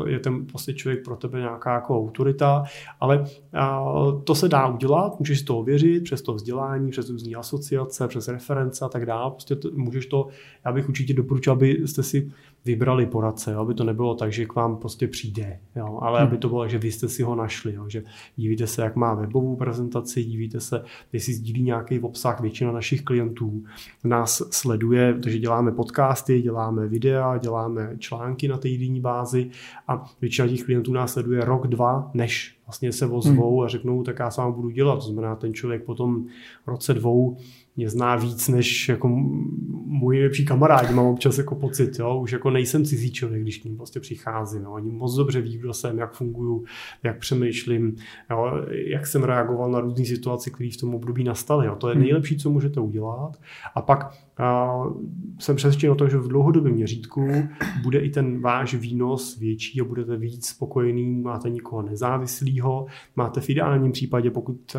je 0.06 0.18
ten 0.18 0.46
prostě 0.46 0.74
člověk 0.74 1.04
pro 1.04 1.16
tebe 1.16 1.38
nějaká 1.38 1.74
jako 1.74 1.98
autorita, 1.98 2.64
ale 3.00 3.18
uh, 3.18 4.22
to 4.22 4.34
se 4.34 4.48
dá 4.48 4.66
udělat, 4.66 5.18
můžeš 5.18 5.42
to 5.42 5.58
ověřit 5.58 6.04
přes 6.04 6.22
to 6.22 6.34
vzdělání, 6.34 6.90
přes 6.90 7.10
různé 7.10 7.36
asociace, 7.36 8.08
přes 8.08 8.28
reference 8.28 8.84
a 8.84 8.88
tak 8.88 9.06
dále. 9.06 9.30
Prostě 9.30 9.56
to, 9.56 9.70
můžeš 9.74 10.06
to, 10.06 10.28
já 10.64 10.72
bych 10.72 10.88
určitě 10.88 11.07
doporučil, 11.14 11.52
abyste 11.52 12.02
si 12.02 12.30
vybrali 12.64 13.06
poradce, 13.06 13.52
jo? 13.52 13.60
aby 13.60 13.74
to 13.74 13.84
nebylo 13.84 14.14
tak, 14.14 14.32
že 14.32 14.46
k 14.46 14.54
vám 14.54 14.76
prostě 14.76 15.08
přijde, 15.08 15.58
jo? 15.76 15.98
ale 16.02 16.20
hmm. 16.20 16.28
aby 16.28 16.38
to 16.38 16.48
bylo, 16.48 16.68
že 16.68 16.78
vy 16.78 16.92
jste 16.92 17.08
si 17.08 17.22
ho 17.22 17.34
našli, 17.34 17.74
jo? 17.74 17.88
že 17.88 18.02
dívíte 18.36 18.66
se, 18.66 18.82
jak 18.82 18.96
má 18.96 19.14
webovou 19.14 19.56
prezentaci, 19.56 20.24
dívíte 20.24 20.60
se, 20.60 20.84
jestli 21.12 21.34
sdílí 21.34 21.62
nějaký 21.62 22.00
obsah, 22.00 22.40
většina 22.40 22.72
našich 22.72 23.02
klientů 23.02 23.64
nás 24.04 24.42
sleduje, 24.50 25.14
protože 25.14 25.38
děláme 25.38 25.72
podcasty, 25.72 26.42
děláme 26.42 26.88
videa, 26.88 27.38
děláme 27.38 27.96
články 27.98 28.48
na 28.48 28.58
týdenní 28.58 29.00
bázi 29.00 29.50
a 29.88 30.10
většina 30.20 30.48
těch 30.48 30.64
klientů 30.64 30.92
nás 30.92 31.12
sleduje 31.12 31.44
rok, 31.44 31.66
dva, 31.66 32.10
než 32.14 32.58
vlastně 32.66 32.92
se 32.92 33.06
ozvou 33.06 33.56
hmm. 33.56 33.64
a 33.64 33.68
řeknou, 33.68 34.02
tak 34.02 34.18
já 34.18 34.30
s 34.30 34.36
vámi 34.36 34.54
budu 34.54 34.70
dělat. 34.70 34.94
To 34.94 35.00
znamená, 35.00 35.36
ten 35.36 35.54
člověk 35.54 35.84
potom 35.84 36.26
roce 36.66 36.94
dvou 36.94 37.36
mě 37.78 37.90
zná 37.90 38.16
víc 38.16 38.48
než 38.48 38.88
jako 38.88 39.08
můj 39.86 40.14
nejlepší 40.14 40.44
kamarádi, 40.44 40.94
mám 40.94 41.06
občas 41.06 41.38
jako 41.38 41.54
pocit, 41.54 41.98
jo? 41.98 42.18
už 42.18 42.32
jako 42.32 42.50
nejsem 42.50 42.84
cizí 42.84 43.12
člověk, 43.12 43.42
když 43.42 43.58
k 43.58 43.64
ním 43.64 43.76
prostě 43.76 44.00
přicházím, 44.00 44.62
jo? 44.62 44.70
oni 44.70 44.90
moc 44.90 45.16
dobře 45.16 45.40
ví, 45.40 45.58
kdo 45.58 45.72
jsem, 45.72 45.98
jak 45.98 46.12
funguju, 46.12 46.64
jak 47.02 47.18
přemýšlím, 47.18 47.96
jo? 48.30 48.52
jak 48.70 49.06
jsem 49.06 49.22
reagoval 49.22 49.70
na 49.70 49.80
různé 49.80 50.04
situace, 50.04 50.50
které 50.50 50.70
v 50.72 50.76
tom 50.76 50.94
období 50.94 51.24
nastaly, 51.24 51.66
jo? 51.66 51.76
to 51.76 51.88
je 51.88 51.94
hmm. 51.94 52.02
nejlepší, 52.02 52.36
co 52.36 52.50
můžete 52.50 52.80
udělat 52.80 53.36
a 53.74 53.82
pak 53.82 54.14
a 54.38 54.82
jsem 55.38 55.56
přesvědčen 55.56 55.90
o 55.90 55.94
tom, 55.94 56.10
že 56.10 56.18
v 56.18 56.28
dlouhodobém 56.28 56.72
měřítku 56.72 57.28
bude 57.82 57.98
i 57.98 58.10
ten 58.10 58.40
váš 58.40 58.74
výnos 58.74 59.38
větší 59.38 59.80
a 59.80 59.84
budete 59.84 60.16
víc 60.16 60.46
spokojený, 60.46 61.06
máte 61.06 61.50
nikoho 61.50 61.82
nezávislého, 61.82 62.86
máte 63.16 63.40
v 63.40 63.50
ideálním 63.50 63.92
případě, 63.92 64.30
pokud 64.30 64.76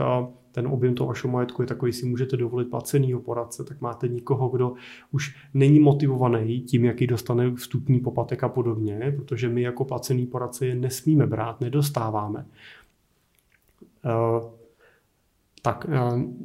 ten 0.62 0.68
objem 0.68 0.96
toho 0.96 1.08
vašeho 1.08 1.32
majetku 1.32 1.62
je 1.62 1.68
takový, 1.68 1.94
si 1.94 2.06
můžete 2.06 2.38
dovolit 2.38 2.70
placenýho 2.70 3.20
poradce, 3.20 3.64
tak 3.64 3.82
máte 3.82 4.08
nikoho, 4.08 4.50
kdo 4.50 4.74
už 5.12 5.36
není 5.54 5.80
motivovaný 5.80 6.62
tím, 6.62 6.86
jaký 6.86 7.08
dostane 7.08 7.56
vstupní 7.56 8.00
poplatek 8.00 8.44
a 8.44 8.50
podobně, 8.50 9.14
protože 9.16 9.50
my 9.50 9.62
jako 9.62 9.86
placený 9.86 10.26
poradce 10.26 10.66
je 10.66 10.76
nesmíme 10.76 11.28
brát, 11.28 11.62
nedostáváme. 11.62 12.46
Uh, 14.06 14.59
tak 15.62 15.86
eh, 15.90 16.00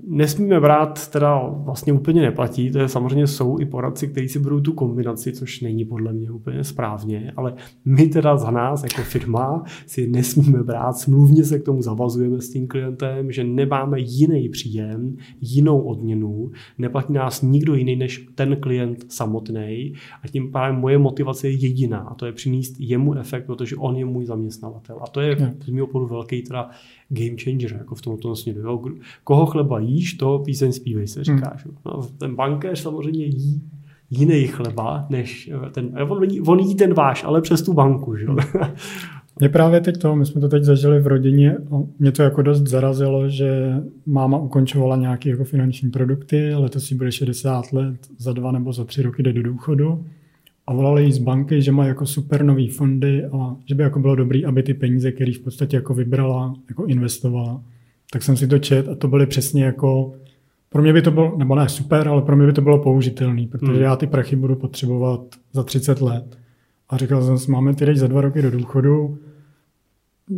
nesmíme 0.06 0.60
brát, 0.60 1.08
teda 1.08 1.48
vlastně 1.48 1.92
úplně 1.92 2.22
neplatí, 2.22 2.70
to 2.70 2.78
je 2.78 2.88
samozřejmě 2.88 3.26
jsou 3.26 3.58
i 3.60 3.66
poradci, 3.66 4.08
kteří 4.08 4.28
si 4.28 4.38
budou 4.38 4.60
tu 4.60 4.72
kombinaci, 4.72 5.32
což 5.32 5.60
není 5.60 5.84
podle 5.84 6.12
mě 6.12 6.30
úplně 6.30 6.64
správně, 6.64 7.32
ale 7.36 7.54
my 7.84 8.06
teda 8.06 8.36
za 8.36 8.50
nás 8.50 8.82
jako 8.82 9.02
firma 9.02 9.64
si 9.86 10.08
nesmíme 10.08 10.62
brát, 10.62 10.92
smluvně 10.92 11.44
se 11.44 11.58
k 11.58 11.64
tomu 11.64 11.82
zavazujeme 11.82 12.40
s 12.40 12.50
tím 12.50 12.68
klientem, 12.68 13.32
že 13.32 13.44
nemáme 13.44 14.00
jiný 14.00 14.48
příjem, 14.48 15.16
jinou 15.40 15.80
odměnu, 15.80 16.50
neplatí 16.78 17.12
nás 17.12 17.42
nikdo 17.42 17.74
jiný 17.74 17.96
než 17.96 18.26
ten 18.34 18.56
klient 18.56 19.12
samotný 19.12 19.94
a 20.22 20.28
tím 20.28 20.50
pádem 20.52 20.76
moje 20.76 20.98
motivace 20.98 21.48
je 21.48 21.54
jediná 21.54 21.98
a 21.98 22.14
to 22.14 22.26
je 22.26 22.32
přinést 22.32 22.74
jemu 22.78 23.14
efekt, 23.14 23.46
protože 23.46 23.76
on 23.76 23.96
je 23.96 24.04
můj 24.04 24.24
zaměstnavatel. 24.24 24.98
A 25.00 25.06
to 25.06 25.20
je 25.20 25.54
z 25.64 25.68
mého 25.68 25.86
pohledu 25.86 26.14
velký 26.14 26.42
teda 26.42 26.70
game 27.08 27.36
changer 27.44 27.72
jako 27.72 27.94
v 27.94 28.02
tomto 28.02 28.36
směru. 28.36 28.60
Jo. 28.60 28.82
Koho 29.24 29.46
chleba 29.46 29.78
jíš, 29.78 30.14
to 30.14 30.38
píseň 30.38 30.72
zpívej 30.72 31.06
se 31.06 31.24
říká. 31.24 31.56
Hmm. 31.64 31.76
No, 31.86 32.08
ten 32.18 32.34
bankéř 32.34 32.78
samozřejmě 32.78 33.24
jí 33.24 33.62
jiný 34.10 34.46
chleba, 34.46 35.06
než 35.10 35.50
eh, 35.66 35.70
ten, 35.70 35.90
eh, 35.94 36.02
on, 36.02 36.26
on 36.46 36.58
jí 36.58 36.74
ten 36.74 36.94
váš, 36.94 37.24
ale 37.24 37.40
přes 37.40 37.62
tu 37.62 37.72
banku. 37.72 38.16
Že? 38.16 38.26
Mě 39.38 39.48
právě 39.52 39.80
teď 39.80 39.98
to, 39.98 40.16
my 40.16 40.26
jsme 40.26 40.40
to 40.40 40.48
teď 40.48 40.62
zažili 40.62 41.00
v 41.00 41.06
rodině, 41.06 41.56
mě 41.98 42.12
to 42.12 42.22
jako 42.22 42.42
dost 42.42 42.62
zarazilo, 42.62 43.28
že 43.28 43.74
máma 44.06 44.38
ukončovala 44.38 44.96
nějaké 44.96 45.30
jako 45.30 45.44
finanční 45.44 45.90
produkty, 45.90 46.54
letos 46.54 46.84
si 46.84 46.94
bude 46.94 47.12
60 47.12 47.72
let, 47.72 47.96
za 48.18 48.32
dva 48.32 48.52
nebo 48.52 48.72
za 48.72 48.84
tři 48.84 49.02
roky 49.02 49.22
jde 49.22 49.32
do 49.32 49.42
důchodu 49.42 50.04
a 50.66 50.74
volali 50.74 51.04
jí 51.04 51.12
z 51.12 51.18
banky, 51.18 51.62
že 51.62 51.72
má 51.72 51.86
jako 51.86 52.06
super 52.06 52.44
nový 52.44 52.68
fondy 52.68 53.24
a 53.24 53.56
že 53.64 53.74
by 53.74 53.82
jako 53.82 53.98
bylo 53.98 54.14
dobrý, 54.14 54.44
aby 54.44 54.62
ty 54.62 54.74
peníze, 54.74 55.12
které 55.12 55.32
v 55.32 55.38
podstatě 55.38 55.76
jako 55.76 55.94
vybrala, 55.94 56.54
jako 56.68 56.84
investovala. 56.84 57.62
Tak 58.12 58.22
jsem 58.22 58.36
si 58.36 58.46
to 58.46 58.58
čet 58.58 58.88
a 58.88 58.94
to 58.94 59.08
byly 59.08 59.26
přesně 59.26 59.64
jako, 59.64 60.14
pro 60.68 60.82
mě 60.82 60.92
by 60.92 61.02
to 61.02 61.10
bylo, 61.10 61.34
nebo 61.38 61.54
ne 61.54 61.68
super, 61.68 62.08
ale 62.08 62.22
pro 62.22 62.36
mě 62.36 62.46
by 62.46 62.52
to 62.52 62.60
bylo 62.60 62.78
použitelný, 62.78 63.46
protože 63.46 63.72
hmm. 63.72 63.82
já 63.82 63.96
ty 63.96 64.06
prachy 64.06 64.36
budu 64.36 64.56
potřebovat 64.56 65.20
za 65.52 65.62
30 65.62 66.00
let. 66.00 66.38
A 66.88 66.96
říkal 66.96 67.22
jsem 67.22 67.38
si, 67.38 67.50
máme 67.50 67.74
ty 67.74 67.96
za 67.96 68.06
dva 68.06 68.20
roky 68.20 68.42
do 68.42 68.50
důchodu, 68.50 69.18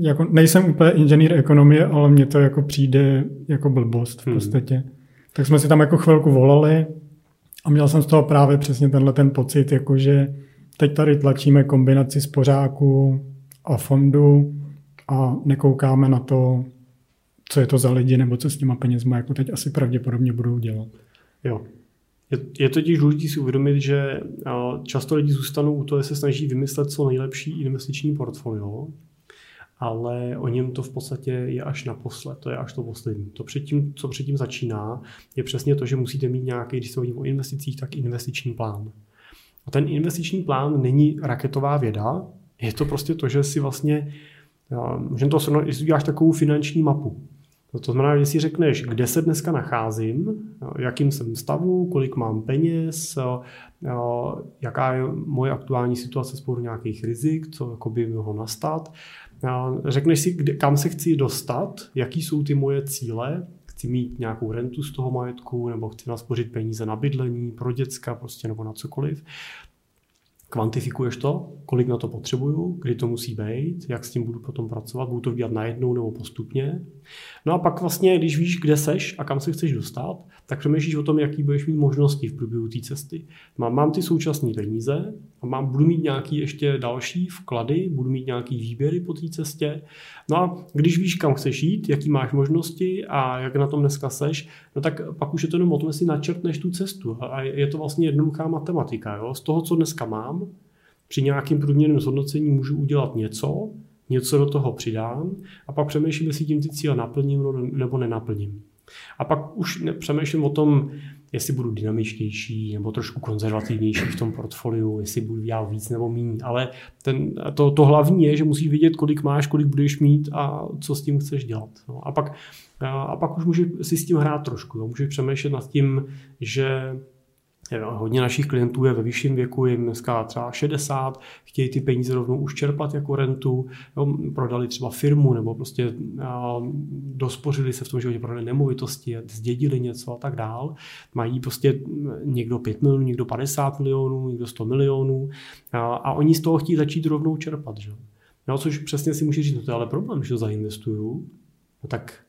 jako 0.01 0.25
nejsem 0.25 0.65
úplně 0.65 0.91
inženýr 0.91 1.33
ekonomie, 1.33 1.87
ale 1.87 2.11
mně 2.11 2.27
to 2.27 2.39
jako 2.39 2.63
přijde 2.63 3.25
jako 3.49 3.71
blbost 3.71 4.21
v 4.21 4.27
hmm. 4.27 4.37
podstatě. 4.37 4.75
Hmm. 4.75 4.91
Tak 5.33 5.47
jsme 5.47 5.59
si 5.59 5.69
tam 5.69 5.81
jako 5.81 5.97
chvilku 5.97 6.31
volali, 6.31 6.87
A 7.67 7.71
měl 7.71 7.89
jsem 7.89 8.03
z 8.03 8.07
toho 8.07 8.23
právě 8.23 8.59
přesně 8.59 8.89
tenhle 8.89 9.13
ten 9.13 9.31
pocit, 9.31 9.73
jakože 9.73 10.35
teď 10.77 10.95
tady 10.95 11.17
tlačíme 11.17 11.65
kombinaci 11.65 12.21
spořáku 12.21 13.21
a 13.65 13.77
fondu 13.77 14.55
a 15.09 15.37
nekoukáme 15.45 16.09
na 16.09 16.19
to, 16.19 16.65
co 17.49 17.61
je 17.61 17.67
to 17.67 17.79
za 17.79 17.93
lidi 17.93 18.17
nebo 18.17 18.37
co 18.37 18.51
s 18.51 18.57
těma 18.57 18.77
penězma, 18.77 19.17
jako 19.17 19.35
teď 19.35 19.53
asi 19.53 19.71
pravděpodobně 19.71 20.33
budou 20.33 20.59
dělat. 20.59 20.89
Jo. 21.45 21.65
Je, 22.31 22.39
je 22.59 22.69
totiž 22.69 22.99
důležité 22.99 23.29
si 23.29 23.41
uvědomit, 23.41 23.81
že 23.81 24.21
často 24.85 25.15
lidi 25.17 25.33
zůstanou 25.33 25.75
u 25.75 25.85
toho, 25.85 26.03
že 26.03 26.09
se 26.09 26.17
snaží 26.17 26.47
vymyslet 26.47 26.91
co 26.91 27.09
nejlepší 27.09 27.63
investiční 27.63 28.15
portfolio, 28.15 28.87
ale 29.79 30.39
o 30.39 30.49
něm 30.49 30.71
to 30.71 30.83
v 30.83 30.91
podstatě 30.91 31.31
je 31.31 31.63
až 31.63 31.85
naposled, 31.85 32.39
to 32.39 32.51
je 32.51 32.57
až 32.57 32.73
to 32.73 32.83
poslední. 32.83 33.31
To 33.31 33.45
předtím, 33.45 33.93
co 33.97 34.09
předtím 34.09 34.37
začíná, 34.37 35.03
je 35.37 35.43
přesně 35.43 35.75
to, 35.75 35.87
že 35.87 35.97
musíte 35.97 36.29
mít 36.29 36.45
nějaký, 36.45 36.77
když 36.77 36.91
se 36.91 37.01
o 37.01 37.25
investicích, 37.25 37.77
tak 37.77 37.97
investiční 37.97 38.55
plán. 38.55 38.91
A 39.67 39.71
ten 39.71 39.89
investiční 39.89 40.43
plán 40.43 40.83
není 40.83 41.19
raketová 41.23 41.77
věda, 41.77 42.27
je 42.63 42.73
to 42.73 42.85
prostě 42.85 43.15
to, 43.15 43.29
že 43.29 43.43
si 43.43 43.61
vlastně, 43.61 44.15
můžeme 44.99 45.31
to 45.31 45.41
srovnat, 45.41 45.67
jestli 45.67 45.83
uděláš 45.83 46.05
takovou 46.05 46.33
finanční 46.33 46.83
mapu. 46.83 47.21
To 47.81 47.93
znamená, 47.93 48.19
že 48.19 48.27
si 48.27 48.41
řekneš, 48.41 48.83
kde 48.83 49.07
se 49.07 49.23
dneska 49.23 49.53
nacházím, 49.53 50.51
jakým 50.79 51.13
jsem 51.13 51.37
stavu, 51.37 51.87
kolik 51.87 52.17
mám 52.17 52.43
peněz, 52.43 53.19
jaká 54.61 54.93
je 54.93 55.03
moje 55.27 55.53
aktuální 55.53 55.97
situace 55.97 56.37
z 56.37 56.45
nějakých 56.61 57.05
rizik, 57.05 57.47
co 57.51 57.91
by 57.91 58.07
mohlo 58.07 58.35
nastat. 58.35 58.93
Řekneš 59.89 60.21
si, 60.21 60.33
kde, 60.33 60.55
kam 60.55 60.77
se 60.77 60.89
chci 60.89 61.17
dostat, 61.17 61.91
jaký 61.95 62.23
jsou 62.23 62.43
ty 62.43 62.55
moje 62.55 62.85
cíle, 62.85 63.47
chci 63.67 63.89
mít 63.89 64.19
nějakou 64.19 64.53
rentu 64.53 64.83
z 64.83 64.93
toho 64.93 65.11
majetku, 65.11 65.69
nebo 65.69 65.89
chci 65.89 66.09
naspořit 66.09 66.53
peníze 66.53 66.87
na 66.87 66.97
bydlení, 66.97 67.53
pro 67.53 67.73
děcka, 67.73 68.15
prostě 68.15 68.49
nebo 68.49 68.65
na 68.65 68.73
cokoliv 68.73 69.25
kvantifikuješ 70.57 71.17
to, 71.17 71.53
kolik 71.67 71.89
na 71.89 71.97
to 71.97 72.09
potřebuju, 72.09 72.79
kdy 72.83 72.95
to 72.95 73.07
musí 73.07 73.35
být, 73.35 73.87
jak 73.89 74.05
s 74.05 74.11
tím 74.11 74.25
budu 74.25 74.41
potom 74.41 74.69
pracovat, 74.69 75.09
budu 75.09 75.21
to 75.21 75.35
dělat 75.35 75.53
najednou 75.53 75.95
nebo 75.95 76.13
postupně. 76.13 76.83
No 77.47 77.53
a 77.53 77.59
pak 77.59 77.81
vlastně, 77.81 78.19
když 78.19 78.39
víš, 78.39 78.61
kde 78.61 78.77
seš 78.77 79.15
a 79.19 79.25
kam 79.25 79.41
se 79.41 79.53
chceš 79.53 79.73
dostat, 79.73 80.19
tak 80.47 80.59
přemýšlíš 80.59 80.95
o 80.95 81.03
tom, 81.03 81.19
jaký 81.19 81.43
budeš 81.43 81.67
mít 81.67 81.77
možnosti 81.77 82.29
v 82.29 82.37
průběhu 82.37 82.69
té 82.69 82.81
cesty. 82.81 83.27
Mám, 83.59 83.75
mám 83.75 83.93
ty 83.93 84.03
současné 84.03 84.53
peníze 84.55 85.15
a 85.43 85.47
mám, 85.47 85.67
budu 85.67 85.87
mít 85.87 86.03
nějaký 86.03 86.37
ještě 86.37 86.79
další 86.79 87.27
vklady, 87.27 87.91
budu 87.93 88.11
mít 88.11 88.27
nějaký 88.27 88.57
výběry 88.57 89.01
po 89.01 89.15
té 89.15 89.29
cestě. 89.29 89.83
No 90.31 90.37
a 90.37 90.65
když 90.73 90.99
víš, 90.99 91.15
kam 91.15 91.35
chceš 91.35 91.63
jít, 91.63 91.89
jaký 91.89 92.11
máš 92.11 92.33
možnosti 92.33 93.07
a 93.07 93.41
jak 93.41 93.57
na 93.57 93.67
tom 93.67 93.81
dneska 93.81 94.11
seš, 94.11 94.49
no 94.77 94.83
tak 94.83 95.01
pak 95.19 95.35
už 95.35 95.43
je 95.43 95.49
to 95.49 95.57
jenom 95.57 95.73
o 95.73 95.79
tom, 95.79 95.89
jestli 95.89 96.07
načrtneš 96.07 96.59
tu 96.59 96.71
cestu. 96.71 97.17
A 97.21 97.43
je 97.43 97.67
to 97.67 97.79
vlastně 97.79 98.09
jednoduchá 98.09 98.49
matematika. 98.49 99.17
Jo? 99.17 99.35
Z 99.35 99.41
toho, 99.41 99.63
co 99.63 99.77
dneska 99.77 100.07
mám, 100.07 100.46
při 101.09 101.23
nějakém 101.23 101.61
průměrném 101.61 102.01
zhodnocení 102.01 102.51
můžu 102.51 102.77
udělat 102.77 103.17
něco, 103.17 103.71
něco 104.09 104.39
do 104.39 104.47
toho 104.47 104.73
přidám 104.73 105.37
a 105.67 105.73
pak 105.73 105.89
přemýšlím, 105.89 106.29
jestli 106.29 106.45
tím 106.45 106.63
ty 106.63 106.69
cíle 106.69 106.97
naplním 106.97 107.43
nebo 107.73 107.99
nenaplním. 107.99 108.63
A 109.19 109.25
pak 109.25 109.57
už 109.57 109.85
přemýšlím 109.99 110.45
o 110.45 110.51
tom, 110.51 110.91
jestli 111.33 111.53
budu 111.53 111.71
dynamičtější 111.71 112.73
nebo 112.75 112.93
trošku 112.93 113.21
konzervativnější 113.21 114.05
v 114.05 114.19
tom 114.19 114.33
portfoliu, 114.33 115.01
jestli 115.01 115.21
budu 115.21 115.43
dělat 115.43 115.71
víc 115.71 115.89
nebo 115.89 116.09
méně. 116.09 116.37
Ale 116.43 116.69
ten, 117.03 117.35
to, 117.55 117.71
to 117.71 117.85
hlavní 117.85 118.25
je, 118.25 118.37
že 118.37 118.45
musíš 118.45 118.69
vědět, 118.69 118.97
kolik 118.97 119.23
máš, 119.23 119.47
kolik 119.47 119.67
budeš 119.67 120.01
mít 120.01 120.29
a 120.33 120.69
co 120.81 120.95
s 120.95 121.03
tím 121.03 121.19
chceš 121.19 121.45
dělat. 121.45 121.69
No, 121.89 122.09
a, 122.09 122.13
pak, 122.13 122.33
a 122.81 123.17
pak 123.17 123.39
už 123.39 123.45
můžeš 123.45 123.67
si 123.83 123.97
s 123.97 124.07
tím 124.07 124.17
hrát 124.17 124.39
trošku. 124.39 124.79
No. 124.79 124.89
Můžeš 124.89 125.09
přemýšlet 125.09 125.51
nad 125.51 125.69
tím, 125.69 126.05
že 126.41 126.97
Hodně 127.85 128.21
našich 128.21 128.47
klientů 128.47 128.85
je 128.85 128.93
ve 128.93 129.03
vyšším 129.03 129.37
věku, 129.37 129.67
jim 129.67 129.85
dneska 129.85 130.25
třeba 130.25 130.53
60, 130.53 131.21
chtějí 131.45 131.71
ty 131.71 131.81
peníze 131.81 132.15
rovnou 132.15 132.39
už 132.39 132.55
čerpat 132.55 132.95
jako 132.95 133.17
rentu, 133.17 133.67
jo, 133.97 134.17
prodali 134.35 134.69
třeba 134.69 134.91
firmu 134.91 135.35
nebo 135.35 135.55
prostě 135.55 135.95
a, 136.23 136.57
dospořili 137.15 137.73
se 137.73 137.85
v 137.85 137.89
tom 137.89 138.01
životě, 138.01 138.19
prodali 138.19 138.45
nemovitosti, 138.45 139.17
zdědili 139.31 139.81
něco 139.81 140.13
a 140.13 140.17
tak 140.17 140.37
dál. 140.37 140.75
Mají 141.15 141.41
prostě 141.41 141.81
někdo 142.25 142.59
5 142.59 142.83
milionů, 142.83 143.05
někdo 143.05 143.25
50 143.25 143.81
milionů, 143.81 144.29
někdo 144.29 144.47
100 144.47 144.65
milionů 144.65 145.31
a, 145.73 145.79
a 145.79 146.13
oni 146.13 146.35
z 146.35 146.41
toho 146.41 146.59
chtějí 146.59 146.77
začít 146.77 147.07
rovnou 147.07 147.37
čerpat. 147.37 147.79
Že? 147.79 147.91
No, 148.49 148.59
což 148.59 148.79
přesně 148.79 149.15
si 149.15 149.25
může 149.25 149.43
říct, 149.43 149.55
no 149.55 149.63
to 149.63 149.71
je 149.71 149.75
ale 149.75 149.87
problém, 149.87 150.23
že 150.23 150.29
to 150.29 150.39
zainvestuju, 150.39 151.27
no 151.83 151.89
tak 151.89 152.21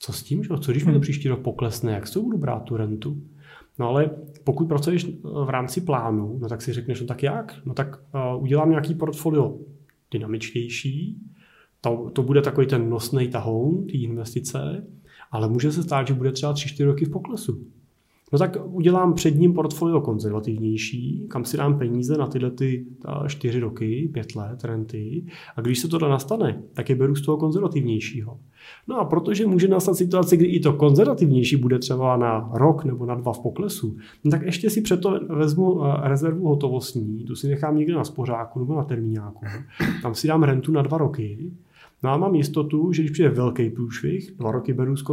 co 0.00 0.12
s 0.12 0.22
tím, 0.22 0.44
že? 0.44 0.48
co 0.60 0.70
když 0.70 0.84
mi 0.84 0.92
to 0.92 0.92
hmm. 0.92 1.00
příští 1.00 1.28
rok 1.28 1.40
poklesne, 1.40 1.92
jak 1.92 2.10
to 2.10 2.22
budu 2.22 2.38
brát 2.38 2.62
tu 2.64 2.76
rentu? 2.76 3.22
No 3.78 3.88
ale 3.88 4.10
pokud 4.44 4.68
pracuješ 4.68 5.04
eh, 5.04 5.10
v 5.22 5.50
rámci 5.50 5.80
plánu, 5.80 6.38
no 6.40 6.48
tak 6.48 6.62
si 6.62 6.72
řekneš, 6.72 7.00
no 7.00 7.06
tak 7.06 7.22
jak? 7.22 7.56
No 7.64 7.74
tak 7.74 8.00
uh, 8.14 8.42
udělám 8.42 8.70
nějaký 8.70 8.94
portfolio 8.94 9.58
dynamičtější, 10.10 11.18
to, 11.80 12.10
to 12.12 12.22
bude 12.22 12.42
takový 12.42 12.66
ten 12.66 12.90
nosný 12.90 13.28
tahoun, 13.28 13.86
ty 13.86 13.98
investice, 13.98 14.86
ale 15.30 15.48
může 15.48 15.72
se 15.72 15.82
stát, 15.82 16.06
že 16.06 16.14
bude 16.14 16.32
třeba 16.32 16.54
3-4 16.54 16.84
roky 16.84 17.04
v 17.04 17.10
poklesu. 17.10 17.66
No 18.32 18.38
tak 18.38 18.56
udělám 18.64 19.14
před 19.14 19.30
ním 19.30 19.52
portfolio 19.52 20.00
konzervativnější, 20.00 21.26
kam 21.28 21.44
si 21.44 21.56
dám 21.56 21.78
peníze 21.78 22.18
na 22.18 22.26
tyhle 22.26 22.50
ty 22.50 22.86
čtyři 23.26 23.60
roky, 23.60 24.10
pět 24.12 24.36
let, 24.36 24.64
renty. 24.64 25.24
A 25.56 25.60
když 25.60 25.78
se 25.78 25.88
to 25.88 25.98
nastane, 25.98 26.62
tak 26.72 26.90
je 26.90 26.96
beru 26.96 27.14
z 27.14 27.22
toho 27.22 27.38
konzervativnějšího. 27.38 28.38
No 28.88 29.00
a 29.00 29.04
protože 29.04 29.46
může 29.46 29.68
nastat 29.68 29.94
situace, 29.94 30.36
kdy 30.36 30.46
i 30.46 30.60
to 30.60 30.72
konzervativnější 30.72 31.56
bude 31.56 31.78
třeba 31.78 32.16
na 32.16 32.50
rok 32.54 32.84
nebo 32.84 33.06
na 33.06 33.14
dva 33.14 33.32
v 33.32 33.40
poklesu, 33.40 33.96
no 34.24 34.30
tak 34.30 34.42
ještě 34.42 34.70
si 34.70 34.80
přeto 34.80 35.20
vezmu 35.28 35.80
rezervu 36.02 36.48
hotovostní, 36.48 37.24
tu 37.24 37.34
si 37.34 37.48
nechám 37.48 37.76
někde 37.76 37.94
na 37.94 38.04
spořáku 38.04 38.58
nebo 38.58 38.74
na 38.74 38.84
termíňáku, 38.84 39.44
tam 40.02 40.14
si 40.14 40.28
dám 40.28 40.42
rentu 40.42 40.72
na 40.72 40.82
dva 40.82 40.98
roky 40.98 41.52
No 42.02 42.10
a 42.10 42.16
mám 42.16 42.34
jistotu, 42.34 42.92
že 42.92 43.02
když 43.02 43.10
přijde 43.10 43.28
velký 43.28 43.70
průšvih, 43.70 44.32
dva 44.38 44.52
roky 44.52 44.72
beru 44.72 44.96
z, 44.96 45.04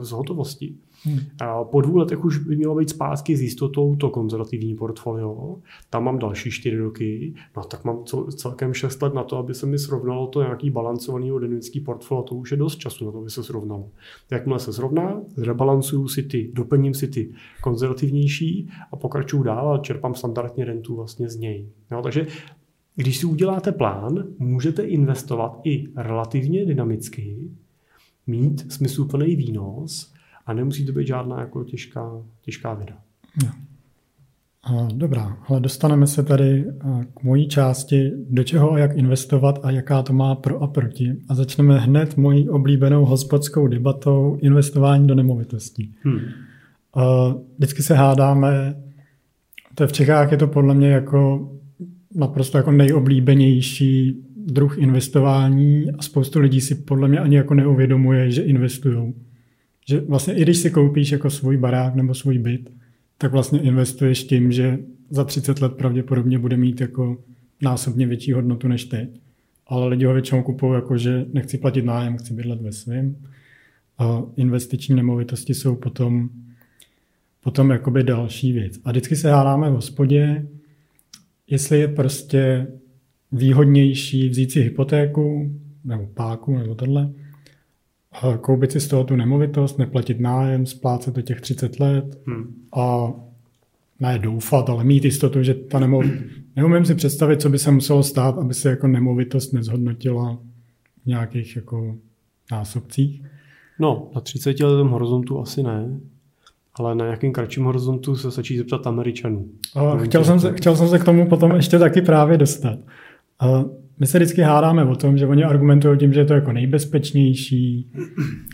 z 0.00 0.10
hotovosti. 0.10 0.74
Hmm. 1.02 1.18
A 1.40 1.64
po 1.64 1.80
dvou 1.80 1.96
letech 1.96 2.24
už 2.24 2.38
by 2.38 2.56
mělo 2.56 2.74
být 2.74 2.90
zpátky 2.90 3.36
s 3.36 3.42
jistotou 3.42 3.96
to 3.96 4.10
konzervativní 4.10 4.74
portfolio. 4.74 5.56
Tam 5.90 6.04
mám 6.04 6.18
další 6.18 6.50
čtyři 6.50 6.76
roky. 6.76 7.34
No 7.56 7.64
tak 7.64 7.84
mám 7.84 8.04
celkem 8.36 8.74
šest 8.74 9.02
let 9.02 9.14
na 9.14 9.24
to, 9.24 9.36
aby 9.36 9.54
se 9.54 9.66
mi 9.66 9.78
srovnalo 9.78 10.26
to 10.26 10.42
nějaký 10.42 10.70
balancovaný 10.70 11.30
dynamický 11.40 11.80
portfolio. 11.80 12.22
To 12.22 12.34
už 12.34 12.50
je 12.50 12.56
dost 12.56 12.76
času 12.76 13.06
na 13.06 13.12
to, 13.12 13.18
aby 13.18 13.30
se 13.30 13.42
srovnalo. 13.42 13.88
Jakmile 14.30 14.58
se 14.58 14.72
srovná, 14.72 15.22
zrebalancuju 15.36 16.08
si 16.08 16.22
ty, 16.22 16.50
doplním 16.54 16.94
si 16.94 17.08
ty 17.08 17.32
konzervativnější 17.62 18.68
a 18.92 18.96
pokračuju 18.96 19.42
dál 19.42 19.72
a 19.72 19.78
čerpám 19.78 20.14
standardně 20.14 20.64
rentu 20.64 20.96
vlastně 20.96 21.28
z 21.28 21.36
něj. 21.36 21.68
No, 21.90 22.02
takže 22.02 22.26
když 23.00 23.18
si 23.18 23.26
uděláte 23.26 23.72
plán, 23.72 24.24
můžete 24.38 24.82
investovat 24.82 25.60
i 25.64 25.88
relativně 25.96 26.66
dynamicky, 26.66 27.36
mít 28.26 28.72
smysluplný 28.72 29.36
výnos 29.36 30.12
a 30.46 30.52
nemusí 30.52 30.86
to 30.86 30.92
být 30.92 31.06
žádná 31.06 31.40
jako 31.40 31.64
těžká, 31.64 32.10
těžká 32.40 32.74
věda. 32.74 32.96
No. 33.44 33.50
Dobrá, 34.94 35.38
ale 35.48 35.60
dostaneme 35.60 36.06
se 36.06 36.22
tady 36.22 36.64
k 37.14 37.22
mojí 37.22 37.48
části, 37.48 38.12
do 38.30 38.44
čeho 38.44 38.72
a 38.72 38.78
jak 38.78 38.96
investovat 38.96 39.58
a 39.62 39.70
jaká 39.70 40.02
to 40.02 40.12
má 40.12 40.34
pro 40.34 40.62
a 40.62 40.66
proti. 40.66 41.16
A 41.28 41.34
začneme 41.34 41.78
hned 41.78 42.16
mojí 42.16 42.48
oblíbenou 42.48 43.04
hospodskou 43.04 43.66
debatou 43.66 44.38
investování 44.40 45.06
do 45.06 45.14
nemovitostí. 45.14 45.94
Hmm. 46.02 46.20
Vždycky 47.56 47.82
se 47.82 47.94
hádáme, 47.94 48.82
to 49.74 49.86
v 49.86 49.92
Čechách 49.92 50.32
je 50.32 50.38
to 50.38 50.46
podle 50.46 50.74
mě 50.74 50.90
jako 50.90 51.50
naprosto 52.14 52.58
jako 52.58 52.72
nejoblíbenější 52.72 54.24
druh 54.46 54.78
investování 54.78 55.90
a 55.98 56.02
spoustu 56.02 56.40
lidí 56.40 56.60
si 56.60 56.74
podle 56.74 57.08
mě 57.08 57.18
ani 57.18 57.36
jako 57.36 57.54
neuvědomuje, 57.54 58.30
že 58.30 58.42
investují. 58.42 59.14
Že 59.88 60.00
vlastně 60.00 60.34
i 60.34 60.42
když 60.42 60.56
si 60.56 60.70
koupíš 60.70 61.12
jako 61.12 61.30
svůj 61.30 61.56
barák 61.56 61.94
nebo 61.94 62.14
svůj 62.14 62.38
byt, 62.38 62.70
tak 63.18 63.32
vlastně 63.32 63.60
investuješ 63.60 64.24
tím, 64.24 64.52
že 64.52 64.78
za 65.10 65.24
30 65.24 65.60
let 65.60 65.72
pravděpodobně 65.72 66.38
bude 66.38 66.56
mít 66.56 66.80
jako 66.80 67.18
násobně 67.62 68.06
větší 68.06 68.32
hodnotu 68.32 68.68
než 68.68 68.84
teď. 68.84 69.20
Ale 69.66 69.88
lidi 69.88 70.04
ho 70.04 70.12
většinou 70.12 70.42
kupují 70.42 70.74
jako, 70.74 70.98
že 70.98 71.26
nechci 71.32 71.58
platit 71.58 71.84
nájem, 71.84 72.16
chci 72.16 72.34
bydlet 72.34 72.60
ve 72.60 72.72
svém. 72.72 73.16
A 73.98 74.22
investiční 74.36 74.94
nemovitosti 74.94 75.54
jsou 75.54 75.76
potom, 75.76 76.28
potom 77.44 77.70
jakoby 77.70 78.02
další 78.02 78.52
věc. 78.52 78.80
A 78.84 78.90
vždycky 78.90 79.16
se 79.16 79.30
hádáme 79.30 79.70
v 79.70 79.74
hospodě, 79.74 80.46
jestli 81.50 81.78
je 81.78 81.88
prostě 81.88 82.66
výhodnější 83.32 84.28
vzít 84.28 84.52
si 84.52 84.60
hypotéku 84.60 85.50
nebo 85.84 86.06
páku 86.06 86.58
nebo 86.58 86.74
tohle, 86.74 87.12
koupit 88.40 88.72
si 88.72 88.80
z 88.80 88.88
toho 88.88 89.04
tu 89.04 89.16
nemovitost, 89.16 89.78
neplatit 89.78 90.20
nájem, 90.20 90.66
splácet 90.66 91.14
to 91.14 91.22
těch 91.22 91.40
30 91.40 91.80
let 91.80 92.20
hmm. 92.26 92.54
a 92.76 93.12
ne 94.00 94.18
doufat, 94.18 94.70
ale 94.70 94.84
mít 94.84 95.04
jistotu, 95.04 95.42
že 95.42 95.54
ta 95.54 95.78
nemovitost... 95.78 96.24
Neumím 96.56 96.84
si 96.84 96.94
představit, 96.94 97.40
co 97.40 97.48
by 97.48 97.58
se 97.58 97.70
muselo 97.70 98.02
stát, 98.02 98.38
aby 98.38 98.54
se 98.54 98.70
jako 98.70 98.86
nemovitost 98.86 99.52
nezhodnotila 99.52 100.38
v 101.02 101.06
nějakých 101.06 101.56
jako 101.56 101.96
násobcích. 102.52 103.22
No, 103.78 104.10
na 104.14 104.20
30 104.20 104.60
letém 104.60 104.88
horizontu 104.88 105.40
asi 105.40 105.62
ne. 105.62 106.00
Ale 106.74 106.94
na 106.94 107.04
nějakým 107.04 107.32
kratším 107.32 107.64
horizontu 107.64 108.16
se 108.16 108.30
stačí 108.30 108.58
zeptat 108.58 108.86
Američanů. 108.86 109.46
O, 109.74 109.98
chtěl, 109.98 110.24
jsem 110.24 110.40
se, 110.40 110.52
chtěl 110.52 110.76
jsem 110.76 110.88
se 110.88 110.98
k 110.98 111.04
tomu 111.04 111.28
potom 111.28 111.50
ještě 111.50 111.78
taky 111.78 112.02
právě 112.02 112.38
dostat. 112.38 112.78
My 113.98 114.06
se 114.06 114.18
vždycky 114.18 114.42
hádáme 114.42 114.84
o 114.84 114.96
tom, 114.96 115.18
že 115.18 115.26
oni 115.26 115.44
argumentují 115.44 115.98
tím, 115.98 116.12
že 116.12 116.20
je 116.20 116.24
to 116.24 116.34
jako 116.34 116.52
nejbezpečnější, 116.52 117.92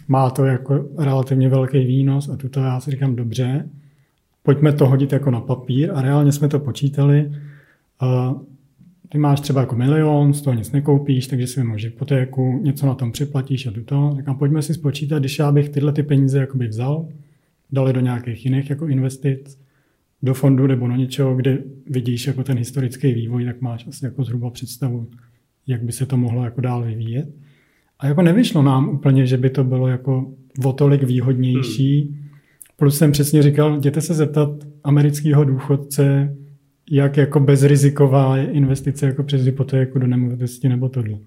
má 0.09 0.31
to 0.31 0.45
jako 0.45 0.85
relativně 0.99 1.49
velký 1.49 1.85
výnos 1.85 2.29
a 2.29 2.37
tuto 2.37 2.61
já 2.61 2.81
si 2.81 2.91
říkám 2.91 3.17
dobře, 3.17 3.69
pojďme 4.43 4.73
to 4.73 4.87
hodit 4.87 5.13
jako 5.13 5.31
na 5.31 5.41
papír 5.41 5.91
a 5.95 6.03
reálně 6.03 6.33
jsme 6.33 6.49
to 6.49 6.61
počítali. 6.61 7.33
Ty 9.09 9.19
máš 9.19 9.41
třeba 9.41 9.61
jako 9.61 9.77
milion, 9.77 10.35
z 10.35 10.43
toho 10.43 10.55
nic 10.55 10.73
nekoupíš, 10.73 11.27
takže 11.27 11.47
si 11.47 11.61
vymáš 11.61 11.85
hypotéku, 11.85 12.61
něco 12.63 12.87
na 12.87 12.95
tom 12.95 13.13
připlatíš 13.13 13.67
a 13.67 13.71
tuto. 13.71 14.15
Říkám, 14.17 14.39
pojďme 14.39 14.63
si 14.63 14.75
spočítat, 14.75 15.19
když 15.19 15.39
já 15.39 15.53
bych 15.53 15.69
tyhle 15.69 15.93
ty 15.93 16.03
peníze 16.03 16.39
jakoby 16.39 16.69
vzal, 16.69 17.09
dali 17.73 17.93
do 17.93 18.01
nějakých 18.01 18.45
jiných 18.45 18.71
jako 18.71 18.87
investic, 18.87 19.59
do 20.23 20.35
fondu 20.35 20.67
nebo 20.67 20.89
do 20.89 20.97
něčeho, 20.97 21.37
kde 21.37 21.59
vidíš 21.91 22.27
jako 22.27 22.45
ten 22.45 22.59
historický 22.59 23.13
vývoj, 23.13 23.45
tak 23.45 23.61
máš 23.61 23.87
asi 23.87 24.05
jako 24.05 24.25
zhruba 24.25 24.51
představu, 24.51 25.07
jak 25.67 25.83
by 25.83 25.93
se 25.93 26.07
to 26.07 26.17
mohlo 26.17 26.45
jako 26.45 26.61
dál 26.61 26.83
vyvíjet. 26.83 27.29
A 27.99 28.07
jako 28.07 28.23
nevyšlo 28.23 28.63
nám 28.63 28.89
úplně, 28.89 29.27
že 29.27 29.37
by 29.37 29.51
to 29.51 29.65
bylo 29.65 29.89
jako 29.89 30.33
o 30.65 30.73
tolik 30.73 31.03
výhodnější. 31.03 32.03
Hmm. 32.03 32.29
Plus 32.77 32.99
jsem 32.99 33.13
přesně 33.13 33.43
říkal, 33.43 33.77
jděte 33.77 34.01
se 34.01 34.15
zeptat 34.15 34.51
amerického 34.85 35.45
důchodce, 35.45 36.37
jak 36.91 37.17
jako 37.17 37.41
bezriziková 37.41 38.37
je 38.37 38.47
investice 38.47 39.07
jako 39.07 39.23
přes 39.23 39.45
hypotéku 39.45 39.99
do 39.99 40.07
nemovitosti 40.07 40.69
nebo 40.69 40.89
tohle. 40.89 41.19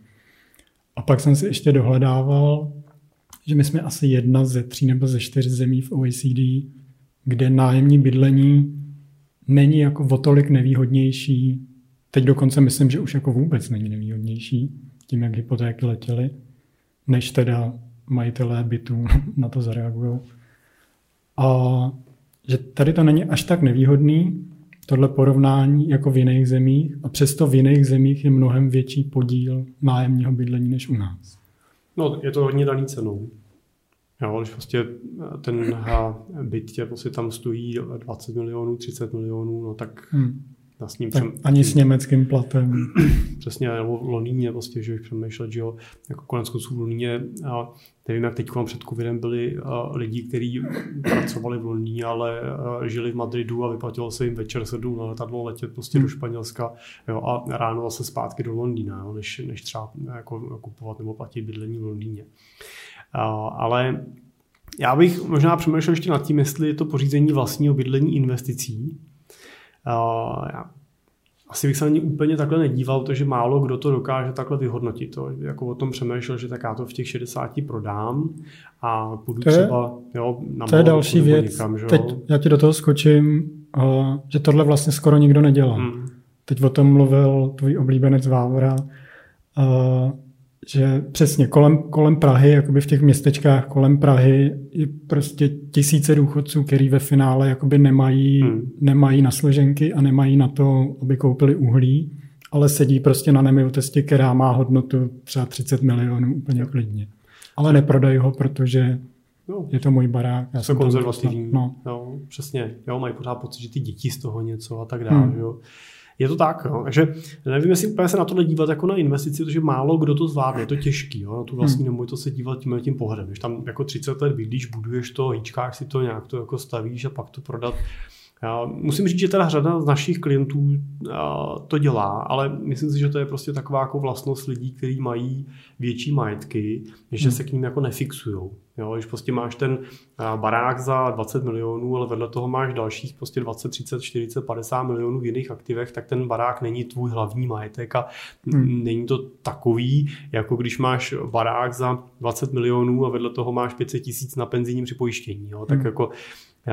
A 0.95 1.01
pak 1.01 1.19
jsem 1.19 1.35
si 1.35 1.45
ještě 1.45 1.71
dohledával, 1.71 2.71
že 3.45 3.55
my 3.55 3.63
jsme 3.63 3.81
asi 3.81 4.07
jedna 4.07 4.45
ze 4.45 4.63
tří 4.63 4.85
nebo 4.85 5.07
ze 5.07 5.19
čtyř 5.19 5.47
zemí 5.47 5.81
v 5.81 5.91
OECD, 5.91 6.69
kde 7.25 7.49
nájemní 7.49 7.99
bydlení 7.99 8.75
není 9.47 9.79
jako 9.79 10.07
o 10.11 10.17
tolik 10.17 10.49
nevýhodnější. 10.49 11.61
Teď 12.11 12.23
dokonce 12.23 12.61
myslím, 12.61 12.89
že 12.89 12.99
už 12.99 13.13
jako 13.13 13.31
vůbec 13.31 13.69
není 13.69 13.89
nevýhodnější, 13.89 14.71
tím, 15.07 15.23
jak 15.23 15.35
hypotéky 15.35 15.85
letěly, 15.85 16.29
než 17.07 17.31
teda 17.31 17.73
majitelé 18.09 18.63
bytů 18.63 19.05
na 19.37 19.49
to 19.49 19.61
zareagují. 19.61 20.19
A 21.37 21.91
že 22.47 22.57
tady 22.57 22.93
to 22.93 23.03
není 23.03 23.23
až 23.23 23.43
tak 23.43 23.61
nevýhodný, 23.61 24.45
tohle 24.85 25.07
porovnání 25.07 25.89
jako 25.89 26.11
v 26.11 26.17
jiných 26.17 26.47
zemích 26.47 26.95
a 27.03 27.09
přesto 27.09 27.47
v 27.47 27.55
jiných 27.55 27.85
zemích 27.85 28.25
je 28.25 28.31
mnohem 28.31 28.69
větší 28.69 29.03
podíl 29.03 29.65
nájemního 29.81 30.31
bydlení 30.31 30.69
než 30.69 30.89
u 30.89 30.97
nás. 30.97 31.38
No, 31.99 32.19
je 32.23 32.31
to 32.31 32.43
hodně 32.43 32.65
daný 32.65 32.85
cenou. 32.85 33.29
Jo, 34.21 34.39
když 34.39 34.49
prostě 34.49 34.85
ten 35.41 35.85
byt 36.43 36.71
tě 36.71 36.85
prostě 36.85 37.09
tam 37.09 37.31
stojí 37.31 37.75
20 37.97 38.35
milionů, 38.35 38.77
30 38.77 39.13
milionů, 39.13 39.63
no 39.63 39.73
tak 39.73 40.13
hmm. 40.13 40.55
S 40.87 40.99
ním 40.99 41.09
přem... 41.09 41.33
Ani 41.43 41.63
s 41.63 41.75
německým 41.75 42.25
platem. 42.25 42.87
Přesně, 43.39 43.69
nebo 43.69 43.97
v 43.97 44.09
Londýně 44.09 44.51
prostě, 44.51 44.83
že 44.83 44.93
bych 44.93 45.01
přemýšlet, 45.01 45.51
že 45.51 45.59
jo, 45.59 45.75
jako 46.09 46.23
konec 46.25 46.49
konců 46.49 46.75
v 46.75 46.79
Londýně, 46.79 47.21
a 47.45 47.73
nevím, 48.07 48.23
jak 48.23 48.35
teď 48.35 48.49
před 48.65 48.83
covidem 48.83 49.19
byli 49.19 49.57
lidi, 49.93 50.23
kteří 50.23 50.61
pracovali 51.01 51.57
v 51.57 51.65
Londýně, 51.65 52.03
ale 52.03 52.41
žili 52.85 53.11
v 53.11 53.15
Madridu 53.15 53.63
a 53.63 53.71
vyplatilo 53.71 54.11
se 54.11 54.25
jim 54.25 54.35
večer 54.35 54.65
sednout 54.65 54.97
na 54.97 55.05
letadlo, 55.05 55.43
letět 55.43 55.73
prostě 55.73 55.97
hmm. 55.97 56.05
do 56.05 56.09
Španělska 56.09 56.73
jo, 57.07 57.21
a 57.21 57.57
ráno 57.57 57.81
zase 57.81 58.03
zpátky 58.03 58.43
do 58.43 58.53
Londýna, 58.53 59.01
jo, 59.05 59.13
než, 59.13 59.41
než 59.47 59.61
třeba 59.61 59.91
jako 60.15 60.59
kupovat 60.59 60.99
nebo 60.99 61.13
platit 61.13 61.41
bydlení 61.41 61.77
v 61.79 61.83
Londýně. 61.83 62.25
Ale 63.57 64.05
já 64.79 64.95
bych 64.95 65.23
možná 65.23 65.55
přemýšlel 65.55 65.91
ještě 65.91 66.09
nad 66.09 66.23
tím, 66.23 66.39
jestli 66.39 66.67
je 66.67 66.73
to 66.73 66.85
pořízení 66.85 67.31
vlastního 67.31 67.73
bydlení 67.73 68.15
investicí. 68.15 68.99
Já 69.85 70.65
asi 71.49 71.67
bych 71.67 71.77
se 71.77 71.85
na 71.85 71.91
ní 71.91 72.01
úplně 72.01 72.37
takhle 72.37 72.59
nedíval, 72.59 72.99
protože 72.99 73.25
málo 73.25 73.59
kdo 73.59 73.77
to 73.77 73.91
dokáže 73.91 74.31
takhle 74.33 74.57
vyhodnotit. 74.57 75.15
To, 75.15 75.31
jako 75.41 75.67
o 75.67 75.75
tom 75.75 75.91
přemýšlel, 75.91 76.37
že 76.37 76.47
tak 76.47 76.63
já 76.63 76.75
to 76.75 76.85
v 76.85 76.93
těch 76.93 77.07
60 77.07 77.51
prodám 77.67 78.29
a 78.81 79.17
půjdu 79.17 79.41
to 79.41 79.49
je, 79.49 79.57
třeba 79.57 79.93
jo, 80.13 80.39
na 80.55 80.67
To 80.67 80.75
je 80.75 80.83
další 80.83 81.21
věc. 81.21 81.51
Někam, 81.51 81.77
že 81.77 81.85
Teď 81.85 82.01
já 82.29 82.37
ti 82.37 82.49
do 82.49 82.57
toho 82.57 82.73
skočím, 82.73 83.51
že 84.29 84.39
tohle 84.39 84.63
vlastně 84.63 84.93
skoro 84.93 85.17
nikdo 85.17 85.41
nedělá. 85.41 85.75
Hmm. 85.75 86.07
Teď 86.45 86.63
o 86.63 86.69
tom 86.69 86.93
mluvil 86.93 87.53
tvůj 87.57 87.77
oblíbenec 87.77 88.27
Vávora 88.27 88.75
že 90.67 91.05
přesně 91.11 91.47
kolem, 91.47 91.77
kolem 91.77 92.15
Prahy, 92.15 92.51
jakoby 92.51 92.81
v 92.81 92.85
těch 92.85 93.01
městečkách 93.01 93.65
kolem 93.67 93.97
Prahy 93.97 94.55
je 94.71 94.87
prostě 95.07 95.49
tisíce 95.49 96.15
důchodců, 96.15 96.63
který 96.63 96.89
ve 96.89 96.99
finále 96.99 97.49
jakoby 97.49 97.77
nemají, 97.77 98.41
hmm. 98.41 98.71
nemají 98.81 99.21
na 99.21 99.31
složenky 99.31 99.93
a 99.93 100.01
nemají 100.01 100.37
na 100.37 100.47
to, 100.47 100.95
aby 101.01 101.17
koupili 101.17 101.55
uhlí, 101.55 102.17
ale 102.51 102.69
sedí 102.69 102.99
prostě 102.99 103.31
na 103.31 103.41
nemovitosti, 103.41 104.03
která 104.03 104.33
má 104.33 104.51
hodnotu 104.51 105.09
třeba 105.23 105.45
30 105.45 105.81
milionů 105.81 106.35
úplně 106.35 106.65
klidně. 106.65 107.07
Ale 107.57 107.73
neprodají 107.73 108.17
ho, 108.17 108.31
protože 108.31 108.99
No. 109.49 109.67
Je 109.69 109.79
to 109.79 109.91
můj 109.91 110.07
barák. 110.07 110.47
Já 110.53 110.63
jsem 110.63 110.77
konzervativní. 110.77 111.49
No. 111.51 111.75
Jo, 111.85 112.19
přesně. 112.27 112.75
Jo, 112.87 112.99
mají 112.99 113.13
pořád 113.13 113.35
pocit, 113.35 113.61
že 113.61 113.69
ty 113.69 113.79
děti 113.79 114.09
z 114.09 114.17
toho 114.17 114.41
něco 114.41 114.79
a 114.79 114.85
tak 114.85 115.03
dále. 115.03 115.21
Hmm. 115.21 115.39
Jo. 115.39 115.57
Je 116.19 116.27
to 116.27 116.35
tak, 116.35 116.65
no. 116.65 116.83
takže 116.83 117.15
nevím, 117.45 117.69
jestli 117.69 117.87
úplně 117.87 118.07
se 118.07 118.17
na 118.17 118.25
to 118.25 118.43
dívat 118.43 118.69
jako 118.69 118.87
na 118.87 118.95
investici, 118.95 119.45
protože 119.45 119.59
málo 119.59 119.97
kdo 119.97 120.15
to 120.15 120.27
zvládne, 120.27 120.61
je 120.61 120.65
to 120.65 120.75
těžký, 120.75 121.21
jo. 121.21 121.37
na 121.37 121.43
tu 121.43 121.55
vlastní 121.55 121.87
hmm. 121.87 122.05
to 122.05 122.17
se 122.17 122.31
dívat 122.31 122.59
tím 122.59 122.79
tím 122.81 122.95
pohledem. 122.95 123.25
Když 123.25 123.39
tam 123.39 123.63
jako 123.67 123.83
30 123.83 124.21
let 124.21 124.35
bydlíš, 124.35 124.65
buduješ 124.65 125.11
to, 125.11 125.29
hýčkáš 125.29 125.77
si 125.77 125.85
to, 125.85 126.01
nějak 126.01 126.27
to 126.27 126.37
jako 126.37 126.57
stavíš 126.57 127.05
a 127.05 127.09
pak 127.09 127.29
to 127.29 127.41
prodat, 127.41 127.75
musím 128.65 129.07
říct, 129.07 129.19
že 129.19 129.27
teda 129.27 129.49
řada 129.49 129.81
z 129.81 129.85
našich 129.85 130.19
klientů 130.19 130.69
to 131.67 131.77
dělá, 131.77 132.07
ale 132.07 132.59
myslím 132.63 132.91
si, 132.91 132.99
že 132.99 133.09
to 133.09 133.19
je 133.19 133.25
prostě 133.25 133.53
taková 133.53 133.81
jako 133.81 133.99
vlastnost 133.99 134.47
lidí, 134.47 134.71
kteří 134.71 134.99
mají 134.99 135.47
větší 135.79 136.11
majetky, 136.11 136.83
než 137.11 137.23
hmm. 137.23 137.31
se 137.31 137.43
k 137.43 137.51
ním 137.51 137.63
jako 137.63 137.81
nefixují. 137.81 138.49
Jo, 138.77 138.93
když 138.93 139.05
prostě 139.05 139.31
máš 139.31 139.55
ten 139.55 139.77
barák 140.35 140.79
za 140.79 141.09
20 141.09 141.43
milionů, 141.43 141.95
ale 141.95 142.07
vedle 142.07 142.29
toho 142.29 142.47
máš 142.47 142.73
dalších 142.73 143.13
prostě 143.13 143.39
20, 143.39 143.69
30, 143.69 144.01
40, 144.01 144.41
50 144.41 144.83
milionů 144.83 145.19
v 145.19 145.25
jiných 145.25 145.51
aktivech, 145.51 145.91
tak 145.91 146.05
ten 146.05 146.27
barák 146.27 146.61
není 146.61 146.83
tvůj 146.83 147.11
hlavní 147.11 147.47
majetek 147.47 147.95
a 147.95 148.07
hmm. 148.53 148.83
není 148.83 149.05
to 149.05 149.17
takový, 149.17 150.09
jako 150.31 150.55
když 150.55 150.77
máš 150.77 151.13
barák 151.31 151.73
za 151.73 152.03
20 152.21 152.53
milionů 152.53 153.05
a 153.05 153.09
vedle 153.09 153.29
toho 153.29 153.51
máš 153.51 153.73
500 153.73 154.01
tisíc 154.01 154.35
na 154.35 154.45
penzijním 154.45 154.85
připojištění. 154.85 155.49
Jo, 155.49 155.65
tak 155.65 155.77
hmm. 155.77 155.85
jako 155.85 156.09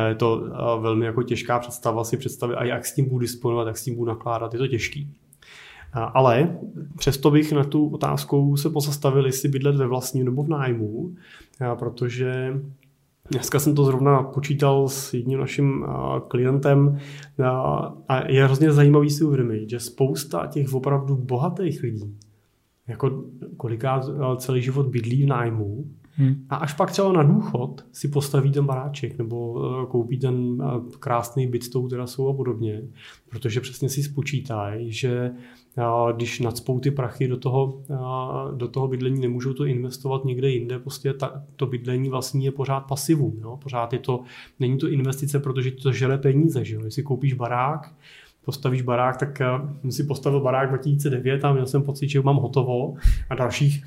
je 0.09 0.14
to 0.14 0.51
velmi 0.80 1.07
jako 1.07 1.22
těžká 1.22 1.59
představa 1.59 2.05
si 2.05 2.16
představit, 2.16 2.55
a 2.55 2.64
jak 2.64 2.86
s 2.86 2.94
tím 2.94 3.09
budu 3.09 3.18
disponovat, 3.18 3.66
jak 3.66 3.78
s 3.78 3.84
tím 3.84 3.94
budu 3.94 4.09
nakládat, 4.09 4.53
je 4.53 4.59
to 4.59 4.66
těžký. 4.66 5.16
Ale 5.92 6.59
přesto 6.99 7.30
bych 7.30 7.53
na 7.53 7.64
tu 7.64 7.88
otázku 7.88 8.57
se 8.57 8.70
pozastavil, 8.70 9.26
jestli 9.26 9.49
bydlet 9.49 9.76
ve 9.76 9.86
vlastním 9.86 10.24
nebo 10.24 10.42
v 10.42 10.49
nájmu, 10.49 11.14
protože 11.78 12.61
Dneska 13.30 13.59
jsem 13.59 13.74
to 13.74 13.84
zrovna 13.84 14.22
počítal 14.22 14.88
s 14.88 15.14
jedním 15.14 15.38
naším 15.38 15.86
klientem 16.28 16.99
a 18.09 18.28
je 18.28 18.44
hrozně 18.44 18.72
zajímavý 18.72 19.11
si 19.11 19.24
uvědomit, 19.24 19.70
že 19.70 19.80
spousta 19.80 20.47
těch 20.47 20.74
opravdu 20.74 21.16
bohatých 21.16 21.82
lidí, 21.82 22.16
jako 22.86 23.24
kolikrát 23.57 24.11
celý 24.36 24.62
život 24.62 24.86
bydlí 24.86 25.24
v 25.24 25.28
nájmu, 25.28 25.84
Hmm. 26.18 26.46
A 26.50 26.56
až 26.56 26.72
pak 26.72 26.90
třeba 26.90 27.12
na 27.12 27.22
důchod 27.22 27.84
si 27.92 28.08
postaví 28.08 28.52
ten 28.52 28.66
baráček 28.66 29.18
nebo 29.18 29.62
eh, 29.82 29.86
koupí 29.86 30.18
ten 30.18 30.62
eh, 30.62 30.96
krásný 30.98 31.46
byt 31.46 31.64
s 31.64 31.68
tou 31.68 31.88
terasou 31.88 32.28
a 32.28 32.34
podobně, 32.34 32.82
protože 33.28 33.60
přesně 33.60 33.88
si 33.88 34.02
spočítají, 34.02 34.92
že 34.92 35.30
eh, 35.78 36.12
když 36.16 36.40
nadspou 36.40 36.80
ty 36.80 36.90
prachy 36.90 37.28
do 37.28 37.36
toho, 37.36 37.82
do 38.56 38.68
toho 38.68 38.88
bydlení, 38.88 39.20
nemůžou 39.20 39.52
to 39.52 39.64
investovat 39.64 40.24
někde 40.24 40.50
jinde, 40.50 40.78
prostě 40.78 41.12
ta, 41.12 41.42
to 41.56 41.66
bydlení 41.66 42.08
vlastně 42.08 42.44
je 42.46 42.52
pořád 42.52 42.80
pasivum. 42.80 43.38
Jo? 43.40 43.58
Pořád 43.62 43.92
je 43.92 43.98
to, 43.98 44.20
není 44.60 44.78
to 44.78 44.88
investice, 44.88 45.40
protože 45.40 45.70
to 45.70 45.92
žere 45.92 46.18
peníze. 46.18 46.64
Že 46.64 46.74
jo? 46.74 46.84
Jestli 46.84 47.02
koupíš 47.02 47.32
barák, 47.34 47.94
postavíš 48.47 48.82
barák, 48.82 49.16
tak 49.16 49.42
jsem 49.82 49.92
si 49.92 50.05
postavil 50.05 50.40
barák 50.40 50.68
2009 50.68 51.44
a 51.44 51.53
měl 51.53 51.66
jsem 51.66 51.82
pocit, 51.82 52.09
že 52.09 52.22
mám 52.22 52.36
hotovo 52.36 52.94
a 53.30 53.34
dalších 53.34 53.82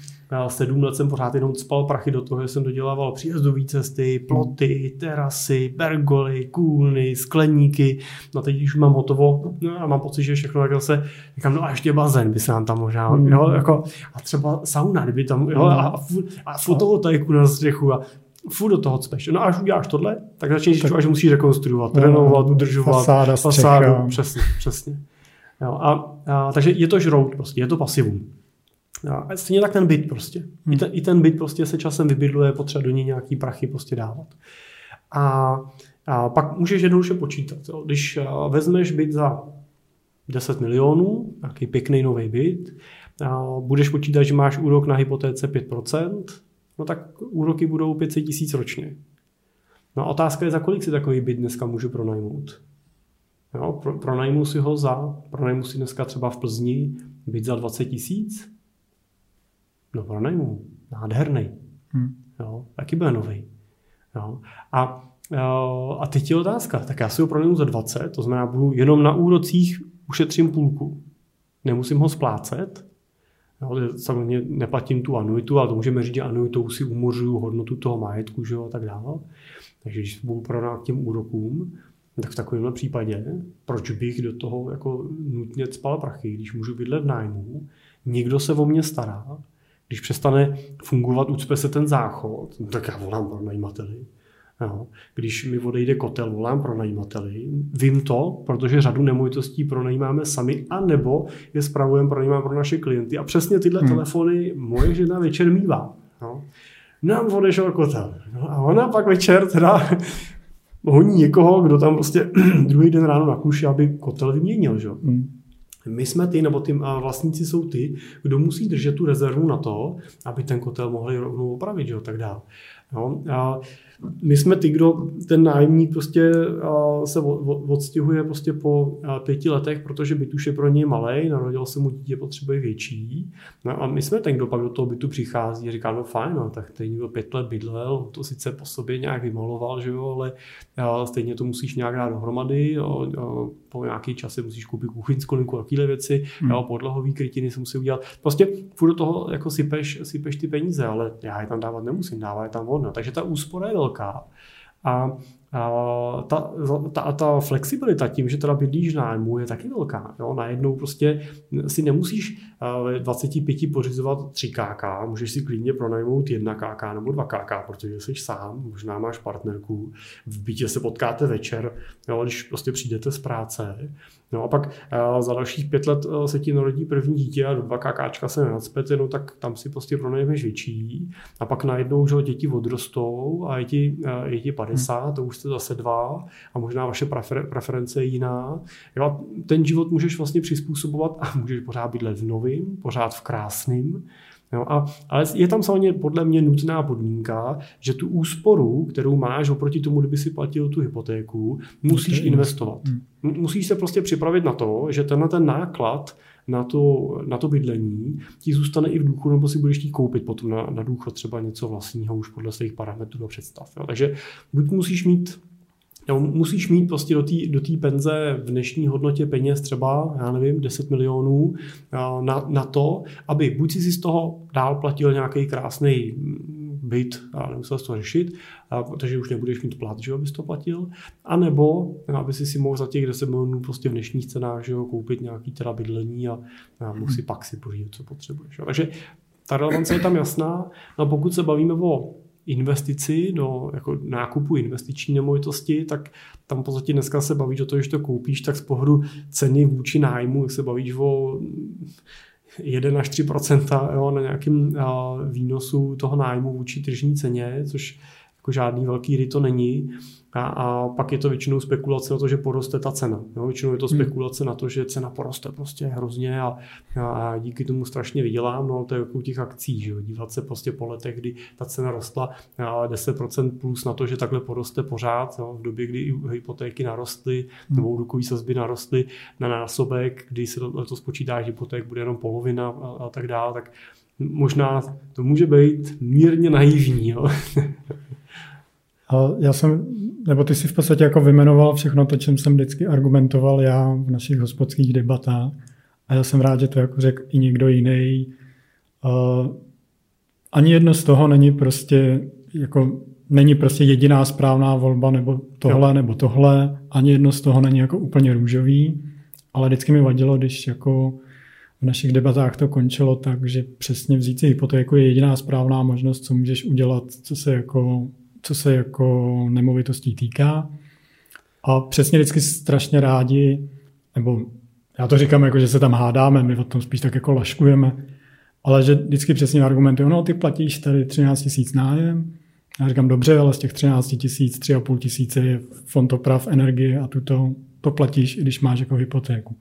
sedm 0.47 0.83
let 0.83 0.95
jsem 0.95 1.09
pořád 1.09 1.35
jenom 1.35 1.55
spal 1.55 1.83
prachy 1.83 2.11
do 2.11 2.21
toho, 2.21 2.41
že 2.41 2.47
jsem 2.47 2.63
dodělával 2.63 3.11
příjezdové 3.11 3.63
cesty, 3.65 4.19
ploty, 4.19 4.95
terasy, 4.99 5.73
bergoly, 5.77 6.45
kůlny, 6.45 7.15
skleníky. 7.15 7.99
No 8.35 8.41
teď, 8.41 8.55
když 8.55 8.75
mám 8.75 8.93
hotovo, 8.93 9.53
no 9.61 9.81
a 9.81 9.87
mám 9.87 9.99
pocit, 9.99 10.23
že 10.23 10.35
všechno 10.35 10.67
tak 10.67 10.81
se 10.81 11.03
říkám, 11.35 11.55
no 11.55 11.63
a 11.63 11.69
ještě 11.69 11.93
bazén 11.93 12.31
by 12.31 12.39
se 12.39 12.51
nám 12.51 12.65
tam 12.65 12.79
možná, 12.79 13.09
mm. 13.09 13.27
jo, 13.27 13.49
jako, 13.49 13.83
a 14.13 14.19
třeba 14.19 14.61
sauna, 14.63 15.03
kdyby 15.03 15.23
tam, 15.23 15.49
jo, 15.49 15.63
a, 15.63 15.95
a 16.45 16.57
fotovoltaiku 16.57 17.33
na 17.33 17.47
střechu 17.47 17.93
a 17.93 18.01
furt 18.49 18.71
do 18.71 18.77
toho 18.77 18.97
cpeš. 18.97 19.27
No 19.27 19.41
a 19.41 19.43
až 19.43 19.61
uděláš 19.61 19.87
tohle, 19.87 20.17
tak 20.37 20.51
začneš 20.51 20.81
tak, 20.81 21.01
že 21.01 21.07
musíš 21.07 21.31
rekonstruovat, 21.31 21.93
no, 21.93 22.01
renovovat, 22.01 22.49
udržovat, 22.49 22.91
fasáda, 22.91 23.35
fasádu, 23.35 24.07
přesně, 24.07 24.41
přesně. 24.57 24.99
Jo, 25.61 25.71
a, 25.71 26.15
a, 26.27 26.51
takže 26.51 26.71
je 26.71 26.87
to 26.87 26.99
žrout 26.99 27.35
prostě, 27.35 27.61
je 27.61 27.67
to 27.67 27.77
pasivum. 27.77 28.33
A 29.09 29.27
stejně 29.35 29.61
tak 29.61 29.73
ten 29.73 29.87
byt 29.87 30.09
prostě. 30.09 30.39
Hmm. 30.39 30.73
I, 30.73 30.77
ten, 30.77 30.89
I 30.93 31.01
ten 31.01 31.21
byt 31.21 31.37
prostě 31.37 31.65
se 31.65 31.77
časem 31.77 32.07
vybydluje, 32.07 32.51
potřeba 32.51 32.81
do 32.81 32.89
něj 32.89 33.05
nějaký 33.05 33.35
prachy 33.35 33.67
prostě 33.67 33.95
dávat. 33.95 34.27
A 35.11 35.55
A 36.07 36.29
pak 36.29 36.57
můžeš 36.57 36.81
jednoduše 36.81 37.13
počítat. 37.13 37.57
Jo. 37.69 37.83
Když 37.85 38.19
vezmeš 38.49 38.91
byt 38.91 39.11
za 39.11 39.43
10 40.29 40.61
milionů, 40.61 41.33
nějaký 41.41 41.67
pěkný 41.67 42.03
nový 42.03 42.29
byt, 42.29 42.75
a 43.25 43.45
budeš 43.59 43.89
počítat, 43.89 44.23
že 44.23 44.33
máš 44.33 44.57
úrok 44.57 44.87
na 44.87 44.95
hypotéce 44.95 45.47
5%, 45.47 46.23
no 46.79 46.85
tak 46.85 47.21
úroky 47.21 47.67
budou 47.67 47.93
500 47.93 48.25
tisíc 48.25 48.53
ročně. 48.53 48.95
No 49.95 50.03
a 50.03 50.09
otázka 50.09 50.45
je, 50.45 50.51
za 50.51 50.59
kolik 50.59 50.83
si 50.83 50.91
takový 50.91 51.21
byt 51.21 51.33
dneska 51.33 51.65
můžu 51.65 51.89
pronajmout. 51.89 52.61
Jo, 53.53 53.79
pro, 53.83 53.99
pronajmu 53.99 54.45
si 54.45 54.59
ho 54.59 54.77
za, 54.77 55.21
pronajmu 55.29 55.63
si 55.63 55.77
dneska 55.77 56.05
třeba 56.05 56.29
v 56.29 56.37
Plzni 56.37 56.95
byt 57.27 57.45
za 57.45 57.55
20 57.55 57.85
tisíc. 57.85 58.51
No 59.95 60.03
pronajmu, 60.03 60.65
nádherný. 60.91 61.49
Hmm. 61.89 62.15
Jo, 62.39 62.65
taky 62.75 62.95
bude 62.95 63.11
nový. 63.11 63.45
Jo. 64.15 64.41
A, 64.71 65.09
a 65.99 66.07
teď 66.07 66.29
je 66.29 66.35
otázka, 66.35 66.79
tak 66.79 66.99
já 66.99 67.09
si 67.09 67.21
ho 67.21 67.27
pronajmu 67.27 67.55
za 67.55 67.65
20, 67.65 68.09
to 68.09 68.21
znamená, 68.21 68.45
budu 68.45 68.73
jenom 68.73 69.03
na 69.03 69.15
úrocích 69.15 69.81
ušetřím 70.09 70.51
půlku. 70.51 71.03
Nemusím 71.65 71.99
ho 71.99 72.09
splácet, 72.09 72.88
Jo, 73.61 73.97
samozřejmě 73.97 74.41
neplatím 74.47 75.01
tu 75.01 75.17
anuitu, 75.17 75.59
ale 75.59 75.67
to 75.67 75.75
můžeme 75.75 76.03
říct, 76.03 76.15
že 76.15 76.21
anuitou 76.21 76.69
si 76.69 76.83
umořuju 76.83 77.39
hodnotu 77.39 77.75
toho 77.75 77.97
majetku 77.97 78.45
že 78.45 78.55
jo, 78.55 78.65
a 78.65 78.69
tak 78.69 78.85
dále. 78.85 79.13
Takže 79.83 79.99
když 79.99 80.19
budu 80.23 80.41
prodat 80.41 80.77
k 80.77 80.83
těm 80.83 81.07
úrokům, 81.07 81.77
tak 82.21 82.31
v 82.31 82.35
takovém 82.35 82.73
případě, 82.73 83.25
proč 83.65 83.91
bych 83.91 84.21
do 84.21 84.33
toho 84.33 84.71
jako 84.71 85.09
nutně 85.19 85.65
spal 85.65 85.97
prachy, 85.97 86.33
když 86.33 86.53
můžu 86.53 86.75
bydlet 86.75 87.03
v 87.03 87.07
nájmu, 87.07 87.67
někdo 88.05 88.39
se 88.39 88.53
o 88.53 88.65
mě 88.65 88.83
stará, 88.83 89.37
když 89.87 90.01
přestane 90.01 90.57
fungovat, 90.83 91.29
ucpe 91.29 91.57
se 91.57 91.69
ten 91.69 91.87
záchod, 91.87 92.59
no 92.59 92.67
tak 92.67 92.87
já 92.87 92.97
volám 92.97 93.27
pro 93.27 93.41
najímateli. 93.41 94.05
Jo. 94.61 94.87
Když 95.15 95.45
mi 95.51 95.59
odejde 95.59 95.95
kotel, 95.95 96.31
volám 96.31 96.61
pro 96.61 96.77
najímateli. 96.77 97.47
Vím 97.73 98.01
to, 98.01 98.43
protože 98.45 98.81
řadu 98.81 99.03
nemovitostí 99.03 99.63
pronajímáme 99.63 100.25
sami, 100.25 100.65
anebo 100.69 101.25
je 101.53 101.61
spravujeme, 101.61 102.09
pronajímáme 102.09 102.43
pro 102.43 102.55
naše 102.55 102.77
klienty. 102.77 103.17
A 103.17 103.23
přesně 103.23 103.59
tyhle 103.59 103.79
hmm. 103.79 103.89
telefony 103.89 104.53
moje 104.55 104.95
žena 104.95 105.19
večer 105.19 105.51
mývá. 105.51 105.93
Jo. 106.21 106.43
Nám 107.03 107.33
odešel 107.33 107.71
kotel. 107.71 108.15
No 108.33 108.51
a 108.51 108.61
ona 108.61 108.87
pak 108.87 109.07
večer 109.07 109.47
teda 109.47 109.81
honí 110.83 111.15
někoho, 111.15 111.61
kdo 111.61 111.77
tam 111.77 111.93
prostě 111.93 112.31
druhý 112.67 112.89
den 112.89 113.03
ráno 113.03 113.25
nakuší, 113.25 113.65
aby 113.65 113.97
kotel 113.99 114.33
vyměnil. 114.33 114.79
Že? 114.79 114.89
Hmm. 114.89 115.39
My 115.87 116.05
jsme 116.05 116.27
ty, 116.27 116.41
nebo 116.41 116.59
ty 116.59 116.73
vlastníci 116.73 117.45
jsou 117.45 117.69
ty, 117.69 117.95
kdo 118.23 118.39
musí 118.39 118.69
držet 118.69 118.95
tu 118.95 119.05
rezervu 119.05 119.47
na 119.47 119.57
to, 119.57 119.95
aby 120.25 120.43
ten 120.43 120.59
kotel 120.59 120.89
mohli 120.89 121.17
rovnou 121.17 121.53
opravit, 121.53 121.87
že? 121.87 121.95
tak 122.01 122.17
dále. 122.17 122.39
No, 122.93 123.23
a 123.31 123.59
my 124.21 124.37
jsme 124.37 124.55
ty, 124.55 124.69
kdo 124.69 125.09
ten 125.27 125.43
nájemník 125.43 125.91
prostě 125.91 126.31
se 127.05 127.19
odstěhuje 127.67 128.23
prostě 128.23 128.53
po 128.53 128.99
pěti 129.25 129.49
letech, 129.49 129.79
protože 129.79 130.15
byt 130.15 130.33
už 130.33 130.47
je 130.47 130.53
pro 130.53 130.67
něj 130.67 130.85
malý, 130.85 131.29
narodil 131.29 131.65
se 131.65 131.79
mu 131.79 131.89
dítě, 131.89 132.17
potřebuje 132.17 132.59
větší. 132.59 133.31
No 133.65 133.83
a 133.83 133.87
my 133.87 134.01
jsme 134.01 134.19
ten, 134.19 134.35
kdo 134.35 134.47
pak 134.47 134.61
do 134.61 134.69
toho 134.69 134.85
bytu 134.85 135.07
přichází 135.07 135.69
a 135.69 135.71
říká, 135.71 135.91
no 135.91 136.03
fajn, 136.03 136.33
no, 136.35 136.49
tak 136.49 136.71
teď 136.71 136.89
někdo 136.89 137.07
pět 137.07 137.33
let 137.33 137.47
bydlel, 137.47 138.07
to 138.11 138.23
sice 138.23 138.51
po 138.51 138.65
sobě 138.65 138.97
nějak 138.97 139.23
vymaloval, 139.23 139.81
že 139.81 139.89
jo, 139.89 140.25
ale 140.77 141.07
stejně 141.07 141.35
to 141.35 141.43
musíš 141.43 141.75
nějak 141.75 141.95
dát 141.95 142.09
dohromady, 142.09 142.73
jo, 142.73 143.07
jo, 143.13 143.51
po 143.69 143.85
nějaký 143.85 144.15
čase 144.15 144.41
musíš 144.41 144.65
koupit 144.65 144.87
kuchyňskou 144.87 145.35
linku, 145.35 145.57
takové 145.57 145.87
věci, 145.87 146.25
hmm. 146.39 146.51
jo, 146.51 146.63
podlahový 146.63 147.13
krytiny 147.13 147.51
se 147.51 147.59
musí 147.59 147.77
udělat. 147.77 148.01
Prostě 148.21 148.47
furt 148.75 148.89
do 148.89 148.95
toho 148.95 149.31
jako 149.31 149.49
sypeš, 149.49 149.99
sypeš 150.03 150.35
ty 150.35 150.47
peníze, 150.47 150.85
ale 150.85 151.11
já 151.23 151.41
je 151.41 151.47
tam 151.47 151.59
dávat 151.59 151.83
nemusím, 151.83 152.19
dává 152.19 152.43
je 152.43 152.49
tam 152.49 152.69
ono. 152.69 152.91
Takže 152.91 153.11
ta 153.11 153.23
úspora 153.23 153.67
je 153.67 153.73
velká. 153.73 154.23
A 154.83 155.17
ta, 156.27 156.53
ta, 156.93 157.11
ta 157.11 157.39
flexibilita 157.39 158.07
tím, 158.07 158.29
že 158.29 158.37
teda 158.37 158.53
bydlíš 158.53 158.93
nájmu, 158.93 159.39
je 159.39 159.45
taky 159.45 159.69
velká. 159.69 160.15
Jo? 160.19 160.33
Najednou 160.33 160.75
prostě 160.75 161.21
si 161.67 161.81
nemusíš 161.81 162.41
ve 162.83 162.99
25 162.99 163.73
pořizovat 163.73 164.31
3 164.31 164.47
KK, 164.49 164.83
můžeš 165.05 165.31
si 165.31 165.41
klidně 165.41 165.73
pronajmout 165.73 166.29
1 166.29 166.55
KK 166.55 166.83
nebo 166.93 167.11
2 167.11 167.25
KK, 167.25 167.51
protože 167.67 167.99
jsi 167.99 168.15
sám, 168.15 168.63
možná 168.69 168.99
máš 168.99 169.17
partnerku, 169.17 169.91
v 170.25 170.39
bytě 170.39 170.67
se 170.67 170.79
potkáte 170.79 171.27
večer, 171.27 171.71
jo? 172.09 172.23
když 172.23 172.43
prostě 172.43 172.71
přijdete 172.71 173.11
z 173.11 173.19
práce. 173.19 173.91
No 174.31 174.43
a 174.43 174.47
pak 174.47 174.69
za 175.19 175.33
dalších 175.33 175.69
pět 175.69 175.87
let 175.87 176.05
se 176.25 176.39
ti 176.39 176.53
narodí 176.53 176.85
první 176.85 177.15
dítě 177.15 177.45
a 177.45 177.53
do 177.53 177.61
2 177.61 177.77
KK 177.77 178.23
se 178.27 178.45
nenacpete, 178.45 178.97
no 178.97 179.07
tak 179.07 179.31
tam 179.39 179.55
si 179.55 179.69
prostě 179.69 179.97
pronajmeš 179.97 180.43
větší. 180.43 181.09
A 181.39 181.45
pak 181.45 181.63
najednou, 181.63 182.07
že 182.07 182.15
děti 182.23 182.47
odrostou 182.47 183.45
a 183.49 183.57
je 183.57 183.65
ti, 183.65 183.97
je 184.25 184.39
ti 184.39 184.51
50, 184.51 185.11
to 185.11 185.23
už 185.23 185.37
jste 185.37 185.49
zase 185.49 185.75
dva 185.75 186.25
a 186.53 186.59
možná 186.59 186.85
vaše 186.85 187.05
prefer, 187.05 187.47
preference 187.49 188.03
je 188.03 188.05
jiná. 188.05 188.59
Jo, 188.95 189.19
ten 189.45 189.65
život 189.65 189.91
můžeš 189.91 190.17
vlastně 190.17 190.41
přizpůsobovat 190.41 191.17
a 191.19 191.37
můžeš 191.37 191.59
pořád 191.59 191.87
bydlet 191.87 192.19
v 192.19 192.27
novým, 192.27 192.77
pořád 192.81 193.15
v 193.15 193.21
krásným. 193.21 194.09
Jo, 194.53 194.65
a, 194.67 194.85
ale 195.09 195.23
je 195.35 195.47
tam 195.47 195.63
samozřejmě 195.63 195.93
podle 195.93 196.25
mě 196.25 196.41
nutná 196.41 196.83
podmínka, 196.83 197.59
že 197.79 197.93
tu 197.93 198.07
úsporu, 198.07 198.85
kterou 198.85 199.15
máš 199.15 199.49
oproti 199.49 199.79
tomu, 199.79 199.99
kdyby 199.99 200.17
si 200.17 200.29
platil 200.29 200.69
tu 200.69 200.81
hypotéku, 200.81 201.59
musíš 201.83 202.21
investovat. 202.21 202.81
Hmm. 202.87 203.01
Musíš 203.21 203.67
se 203.67 203.75
prostě 203.75 204.01
připravit 204.01 204.43
na 204.43 204.53
to, 204.53 204.87
že 204.89 205.03
tenhle 205.03 205.29
ten 205.29 205.45
náklad 205.45 206.17
na 206.47 206.63
to, 206.63 207.09
na 207.27 207.37
to 207.37 207.47
bydlení 207.47 208.19
ti 208.39 208.53
zůstane 208.53 208.89
i 208.89 208.99
v 208.99 209.03
důchodu, 209.03 209.35
nebo 209.35 209.47
si 209.47 209.59
budeš 209.59 209.77
chtít 209.77 209.91
koupit 209.91 210.25
potom 210.25 210.49
na, 210.49 210.65
na 210.65 210.83
důchod 210.83 211.13
třeba 211.13 211.39
něco 211.39 211.67
vlastního 211.67 212.15
už 212.15 212.29
podle 212.29 212.51
svých 212.51 212.73
parametrů 212.73 213.25
a 213.25 213.27
představ. 213.27 213.73
Jo. 213.79 213.85
Takže 213.87 214.15
buď 214.53 214.71
musíš 214.71 215.05
mít 215.05 215.39
Jo, 216.07 216.19
musíš 216.19 216.69
mít 216.69 216.87
prostě 216.87 217.13
do 217.13 217.23
té 217.23 217.35
do 217.47 217.61
penze 217.81 218.41
v 218.43 218.49
dnešní 218.49 218.87
hodnotě 218.87 219.25
peněz 219.25 219.61
třeba, 219.61 220.15
já 220.19 220.31
nevím, 220.31 220.61
10 220.61 220.89
milionů 220.89 221.53
na, 222.21 222.45
na 222.47 222.65
to, 222.65 223.03
aby 223.27 223.49
buď 223.49 223.71
si 223.71 223.91
z 223.91 223.99
toho 223.99 224.41
dál 224.53 224.75
platil 224.75 225.13
nějaký 225.13 225.47
krásný 225.47 226.13
byt 226.83 227.21
a 227.33 227.49
nemusel 227.49 227.79
to 227.79 227.95
řešit, 227.95 228.33
a, 228.69 228.83
protože 228.83 229.17
už 229.17 229.29
nebudeš 229.29 229.61
mít 229.61 229.79
plat, 229.79 229.99
že 229.99 230.13
abys 230.13 230.31
to 230.31 230.43
platil, 230.43 230.89
a 231.25 231.37
nebo 231.37 231.95
aby 232.13 232.33
si 232.33 232.45
si 232.45 232.59
mohl 232.59 232.77
za 232.77 232.87
těch 232.87 233.07
10 233.07 233.29
milionů 233.29 233.59
prostě 233.59 233.89
v 233.89 233.91
dnešních 233.91 234.27
cenách 234.27 234.65
že 234.65 234.71
jo, 234.71 234.85
koupit 234.85 235.21
nějaký 235.21 235.51
teda 235.51 235.73
bydlení 235.73 236.27
a, 236.27 236.39
a 236.79 236.93
si 237.15 237.21
pak 237.21 237.45
si 237.45 237.57
pořídit, 237.57 237.95
co 237.95 238.03
potřebuješ. 238.03 238.59
Jo. 238.59 238.65
Takže 238.65 238.89
ta 239.49 239.57
relevance 239.57 239.93
je 239.93 239.99
tam 239.99 240.15
jasná. 240.15 240.71
No 240.99 241.05
pokud 241.05 241.33
se 241.33 241.43
bavíme 241.43 241.73
o 241.73 242.13
investici 242.45 243.31
do 243.31 243.71
jako 243.73 243.99
nákupu 244.03 244.55
investiční 244.55 245.15
nemovitosti, 245.15 245.85
tak 245.85 246.11
tam 246.47 246.61
v 246.61 246.65
podstatě 246.65 246.93
dneska 246.93 247.21
se 247.21 247.35
bavíš 247.35 247.61
o 247.61 247.65
to, 247.65 247.81
že 247.81 247.89
to 247.89 247.99
koupíš, 247.99 248.41
tak 248.41 248.55
z 248.55 248.61
pohledu 248.61 249.01
ceny 249.29 249.65
vůči 249.65 249.99
nájmu 249.99 250.49
se 250.49 250.63
bavíš 250.63 250.93
o 250.93 251.39
1 252.63 252.99
až 252.99 253.09
3 253.09 253.25
jo, 253.93 254.11
na 254.11 254.21
nějakém 254.21 254.75
výnosu 255.31 255.95
toho 255.95 256.15
nájmu 256.15 256.57
vůči 256.57 256.81
tržní 256.81 257.15
ceně, 257.15 257.63
což 257.71 257.99
jako 258.37 258.51
žádný 258.51 258.85
velký 258.85 259.27
to 259.27 259.39
není. 259.39 259.89
A, 260.33 260.41
a 260.41 260.87
pak 260.87 261.11
je 261.11 261.17
to 261.17 261.29
většinou 261.29 261.59
spekulace 261.59 262.13
na 262.13 262.19
to, 262.19 262.27
že 262.27 262.37
poroste 262.37 262.79
ta 262.79 262.91
cena. 262.91 263.23
Jo? 263.35 263.47
Většinou 263.47 263.71
je 263.71 263.77
to 263.77 263.87
hmm. 263.87 263.99
spekulace 263.99 264.43
hmm. 264.43 264.47
na 264.47 264.55
to, 264.55 264.69
že 264.69 264.85
cena 264.85 265.09
poroste 265.09 265.51
prostě 265.51 265.87
hrozně 265.87 266.41
a, 266.41 266.57
a 267.01 267.37
díky 267.37 267.65
tomu 267.65 267.85
strašně 267.85 268.23
vydělám. 268.23 268.67
No 268.67 268.85
to 268.85 268.95
je 268.95 268.99
jako 268.99 269.17
u 269.17 269.21
těch 269.21 269.39
akcí, 269.39 269.81
že 269.81 269.91
jo? 269.91 270.01
dívat 270.01 270.31
se 270.31 270.41
prostě 270.41 270.71
po 270.71 270.87
letech, 270.87 271.15
kdy 271.15 271.35
ta 271.57 271.65
cena 271.65 271.91
rostla 271.91 272.29
10% 272.59 273.57
plus 273.57 273.85
na 273.85 273.93
to, 273.93 274.07
že 274.07 274.17
takhle 274.17 274.39
poroste 274.39 274.83
pořád. 274.83 275.35
Jo? 275.39 275.57
V 275.59 275.61
době, 275.61 275.87
kdy 275.87 276.13
hypotéky 276.29 276.83
narostly, 276.83 277.45
hmm. 277.69 277.75
nebo 277.75 277.89
úrokové 277.89 278.23
sazby 278.23 278.53
narostly 278.53 279.05
na 279.39 279.49
násobek, 279.49 280.25
kdy 280.29 280.47
se 280.47 280.59
to 280.59 280.95
spočítá, 280.95 281.41
že 281.41 281.45
hypoték 281.45 281.85
bude 281.85 282.01
jenom 282.01 282.17
polovina 282.17 282.67
a, 282.69 282.87
a 283.05 283.09
tak 283.09 283.27
dále, 283.27 283.53
tak 283.53 283.71
možná 284.19 284.81
to 285.13 285.23
může 285.23 285.47
být 285.47 286.01
mírně 286.01 286.49
naivní. 286.49 287.09
Jo? 287.09 287.25
A 289.09 289.29
já 289.39 289.53
jsem, 289.53 289.85
nebo 290.27 290.43
ty 290.43 290.55
si 290.55 290.67
v 290.67 290.73
podstatě 290.73 291.03
jako 291.03 291.21
vymenoval 291.21 291.75
všechno 291.75 292.05
to, 292.05 292.17
čem 292.17 292.37
jsem 292.37 292.53
vždycky 292.53 292.87
argumentoval 292.87 293.61
já 293.61 293.93
v 293.93 294.11
našich 294.11 294.39
hospodských 294.39 294.93
debatách. 294.93 295.51
A 296.07 296.15
já 296.15 296.23
jsem 296.23 296.41
rád, 296.41 296.59
že 296.59 296.67
to 296.67 296.79
jako 296.79 297.01
řekl 297.01 297.23
i 297.29 297.39
někdo 297.39 297.67
jiný. 297.67 298.27
Uh, 299.05 299.47
ani 300.51 300.71
jedno 300.71 300.93
z 300.93 301.03
toho 301.03 301.27
není 301.27 301.51
prostě 301.51 302.21
jako 302.53 303.01
není 303.29 303.55
prostě 303.55 303.83
jediná 303.83 304.25
správná 304.25 304.75
volba 304.75 305.11
nebo 305.11 305.41
tohle 305.59 305.89
jo. 305.89 305.93
nebo 305.93 306.15
tohle. 306.15 306.79
Ani 306.91 307.11
jedno 307.11 307.31
z 307.31 307.41
toho 307.41 307.61
není 307.61 307.79
jako 307.79 307.97
úplně 307.97 308.33
růžový. 308.33 309.03
Ale 309.53 309.67
vždycky 309.67 309.91
mi 309.91 310.01
vadilo, 310.01 310.37
když 310.37 310.67
jako 310.67 311.13
v 311.81 311.85
našich 311.85 312.11
debatách 312.11 312.57
to 312.57 312.67
končilo 312.67 313.15
tak, 313.15 313.49
že 313.49 313.65
přesně 313.77 314.17
vzít 314.17 314.39
si 314.39 314.47
hypotéku 314.47 314.95
je 314.95 315.07
jediná 315.07 315.35
správná 315.35 315.83
možnost, 315.83 316.23
co 316.23 316.33
můžeš 316.33 316.65
udělat, 316.65 317.03
co 317.11 317.35
se 317.35 317.53
jako 317.53 318.07
co 318.41 318.55
se 318.55 318.75
jako 318.75 319.45
nemovitostí 319.49 320.15
týká. 320.15 320.69
A 321.63 321.79
přesně 321.81 322.19
vždycky 322.19 322.41
strašně 322.41 322.99
rádi, 322.99 323.69
nebo 324.15 324.41
já 324.99 325.07
to 325.07 325.17
říkám 325.17 325.43
jako, 325.43 325.59
že 325.59 325.67
se 325.67 325.79
tam 325.79 325.93
hádáme, 325.93 326.43
my 326.43 326.55
o 326.55 326.63
tom 326.63 326.81
spíš 326.81 327.01
tak 327.01 327.15
jako 327.15 327.33
laškujeme, 327.33 328.05
ale 328.63 328.83
že 328.83 328.95
vždycky 328.95 329.33
přesně 329.33 329.63
argumentují, 329.63 330.09
no 330.09 330.23
ty 330.23 330.33
platíš 330.33 330.79
tady 330.79 331.05
13 331.05 331.41
tisíc 331.41 331.73
nájem, 331.73 332.33
Já 332.79 332.87
říkám, 332.87 333.07
dobře, 333.07 333.37
ale 333.37 333.53
z 333.53 333.57
těch 333.57 333.73
13 333.73 334.07
tisíc, 334.07 334.59
3,5 334.59 334.97
tisíce 334.97 335.39
je 335.39 335.59
fond 335.85 336.13
oprav, 336.13 336.47
energie 336.47 336.99
a 336.99 337.07
tuto, 337.07 337.53
to 337.81 337.91
platíš, 337.91 338.37
i 338.37 338.41
když 338.41 338.59
máš 338.59 338.79
jako 338.79 338.95
hypotéku. 338.95 339.55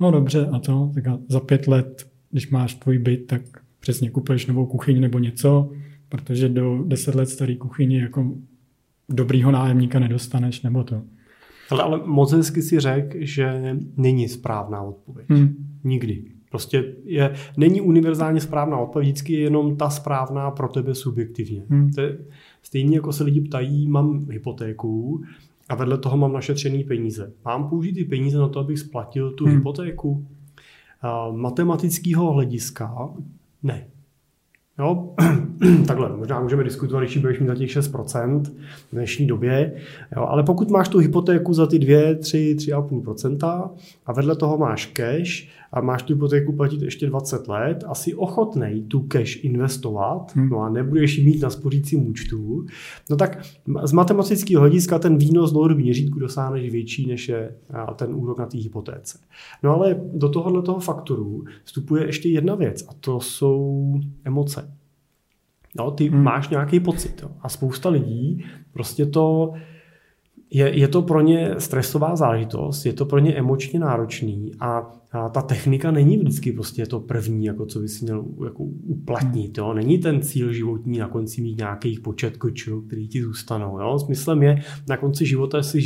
No 0.00 0.10
dobře, 0.10 0.46
a 0.52 0.58
to? 0.58 0.90
Tak 0.94 1.04
za 1.28 1.40
pět 1.40 1.66
let, 1.66 2.06
když 2.30 2.50
máš 2.50 2.74
tvůj 2.74 2.98
byt, 2.98 3.26
tak 3.26 3.42
přesně 3.80 4.10
kupuješ 4.10 4.46
novou 4.46 4.66
kuchyň 4.66 5.00
nebo 5.00 5.18
něco, 5.18 5.70
protože 6.14 6.48
do 6.48 6.84
deset 6.86 7.14
let 7.14 7.28
starý 7.28 7.56
kuchyni 7.56 8.00
jako 8.00 8.34
dobrýho 9.08 9.50
nájemníka 9.50 9.98
nedostaneš, 9.98 10.62
nebo 10.62 10.84
to. 10.84 11.02
Ale, 11.70 11.82
ale 11.82 12.00
moc 12.04 12.32
hezky 12.32 12.62
si 12.62 12.80
řekl, 12.80 13.16
že 13.20 13.76
není 13.96 14.28
správná 14.28 14.82
odpověď. 14.82 15.30
Hmm. 15.30 15.54
Nikdy. 15.84 16.22
Prostě 16.50 16.94
je, 17.04 17.34
není 17.56 17.80
univerzálně 17.80 18.40
správná 18.40 18.78
odpověď, 18.78 19.06
vždycky 19.08 19.32
je 19.32 19.40
jenom 19.40 19.76
ta 19.76 19.90
správná 19.90 20.50
pro 20.50 20.68
tebe 20.68 20.94
subjektivně. 20.94 21.62
Hmm. 21.68 21.90
To 21.90 22.00
je, 22.00 22.18
stejně 22.62 22.96
jako 22.96 23.12
se 23.12 23.24
lidi 23.24 23.40
ptají, 23.40 23.88
mám 23.88 24.26
hypotéku 24.30 25.22
a 25.68 25.74
vedle 25.74 25.98
toho 25.98 26.16
mám 26.16 26.32
našetřený 26.32 26.84
peníze. 26.84 27.32
Mám 27.44 27.68
použít 27.68 27.92
ty 27.92 28.04
peníze 28.04 28.38
na 28.38 28.48
to, 28.48 28.60
abych 28.60 28.78
splatil 28.78 29.32
tu 29.32 29.44
hmm. 29.44 29.54
hypotéku? 29.54 30.10
Uh, 30.10 31.36
matematického 31.36 32.32
hlediska 32.32 33.10
ne. 33.62 33.86
Jo, 34.78 35.14
takhle, 35.86 36.16
možná 36.16 36.40
můžeme 36.40 36.64
diskutovat, 36.64 37.00
když 37.00 37.16
budeš 37.16 37.40
mít 37.40 37.46
za 37.46 37.54
těch 37.54 37.70
6% 37.70 38.42
v 38.42 38.92
dnešní 38.92 39.26
době, 39.26 39.72
jo, 40.16 40.22
ale 40.22 40.42
pokud 40.42 40.70
máš 40.70 40.88
tu 40.88 40.98
hypotéku 40.98 41.54
za 41.54 41.66
ty 41.66 41.78
2, 41.78 42.14
3, 42.20 42.56
3,5% 42.58 43.70
a 44.06 44.12
vedle 44.12 44.36
toho 44.36 44.58
máš 44.58 44.86
cash 44.86 45.48
a 45.74 45.80
máš 45.80 46.02
tu 46.02 46.14
hypotéku 46.14 46.52
platit 46.52 46.82
ještě 46.82 47.06
20 47.06 47.48
let, 47.48 47.84
asi 47.86 48.14
ochotnej 48.14 48.82
tu 48.82 49.00
cash 49.00 49.44
investovat, 49.44 50.32
hmm. 50.34 50.48
no 50.48 50.60
a 50.60 50.68
nebudeš 50.68 51.18
ji 51.18 51.24
mít 51.24 51.42
na 51.42 51.50
spořícím 51.50 52.08
účtu, 52.08 52.66
no 53.10 53.16
tak 53.16 53.42
z 53.84 53.92
matematického 53.92 54.60
hlediska 54.60 54.98
ten 54.98 55.16
výnos 55.16 55.52
dlouhodobý 55.52 55.82
měřítku 55.82 56.18
dosáhneš 56.18 56.70
větší, 56.70 57.06
než 57.06 57.28
je 57.28 57.54
ten 57.96 58.14
úrok 58.14 58.38
na 58.38 58.46
té 58.46 58.58
hypotéce. 58.58 59.18
No 59.62 59.74
ale 59.74 60.00
do 60.12 60.28
tohohle 60.28 60.62
toho 60.62 60.80
faktoru 60.80 61.44
vstupuje 61.64 62.06
ještě 62.06 62.28
jedna 62.28 62.54
věc 62.54 62.84
a 62.88 62.92
to 63.00 63.20
jsou 63.20 63.94
emoce. 64.24 64.74
No, 65.76 65.90
ty 65.90 66.08
hmm. 66.08 66.22
máš 66.22 66.48
nějaký 66.48 66.80
pocit. 66.80 67.20
Jo. 67.22 67.30
A 67.40 67.48
spousta 67.48 67.88
lidí 67.88 68.44
prostě 68.72 69.06
to 69.06 69.52
je, 70.50 70.78
je 70.78 70.88
to 70.88 71.02
pro 71.02 71.20
ně 71.20 71.54
stresová 71.58 72.16
záležitost, 72.16 72.86
je 72.86 72.92
to 72.92 73.04
pro 73.04 73.18
ně 73.18 73.34
emočně 73.34 73.80
náročný 73.80 74.52
a 74.60 74.92
a 75.14 75.28
ta 75.28 75.42
technika 75.42 75.90
není 75.90 76.18
vždycky 76.18 76.52
prostě 76.52 76.86
to 76.86 77.00
první, 77.00 77.44
jako 77.44 77.66
co 77.66 77.80
bys 77.80 78.00
měl 78.00 78.24
jako 78.44 78.62
uplatnit. 78.64 79.58
Jo? 79.58 79.74
Není 79.74 79.98
ten 79.98 80.22
cíl 80.22 80.52
životní 80.52 80.98
na 80.98 81.08
konci 81.08 81.42
mít 81.42 81.58
nějaký 81.58 81.98
počet 81.98 82.36
kočů, 82.36 82.80
který 82.80 83.08
ti 83.08 83.22
zůstanou. 83.22 83.80
Jo? 83.80 83.98
Smyslem 83.98 84.42
je 84.42 84.62
na 84.88 84.96
konci 84.96 85.26
života 85.26 85.62
si 85.62 85.80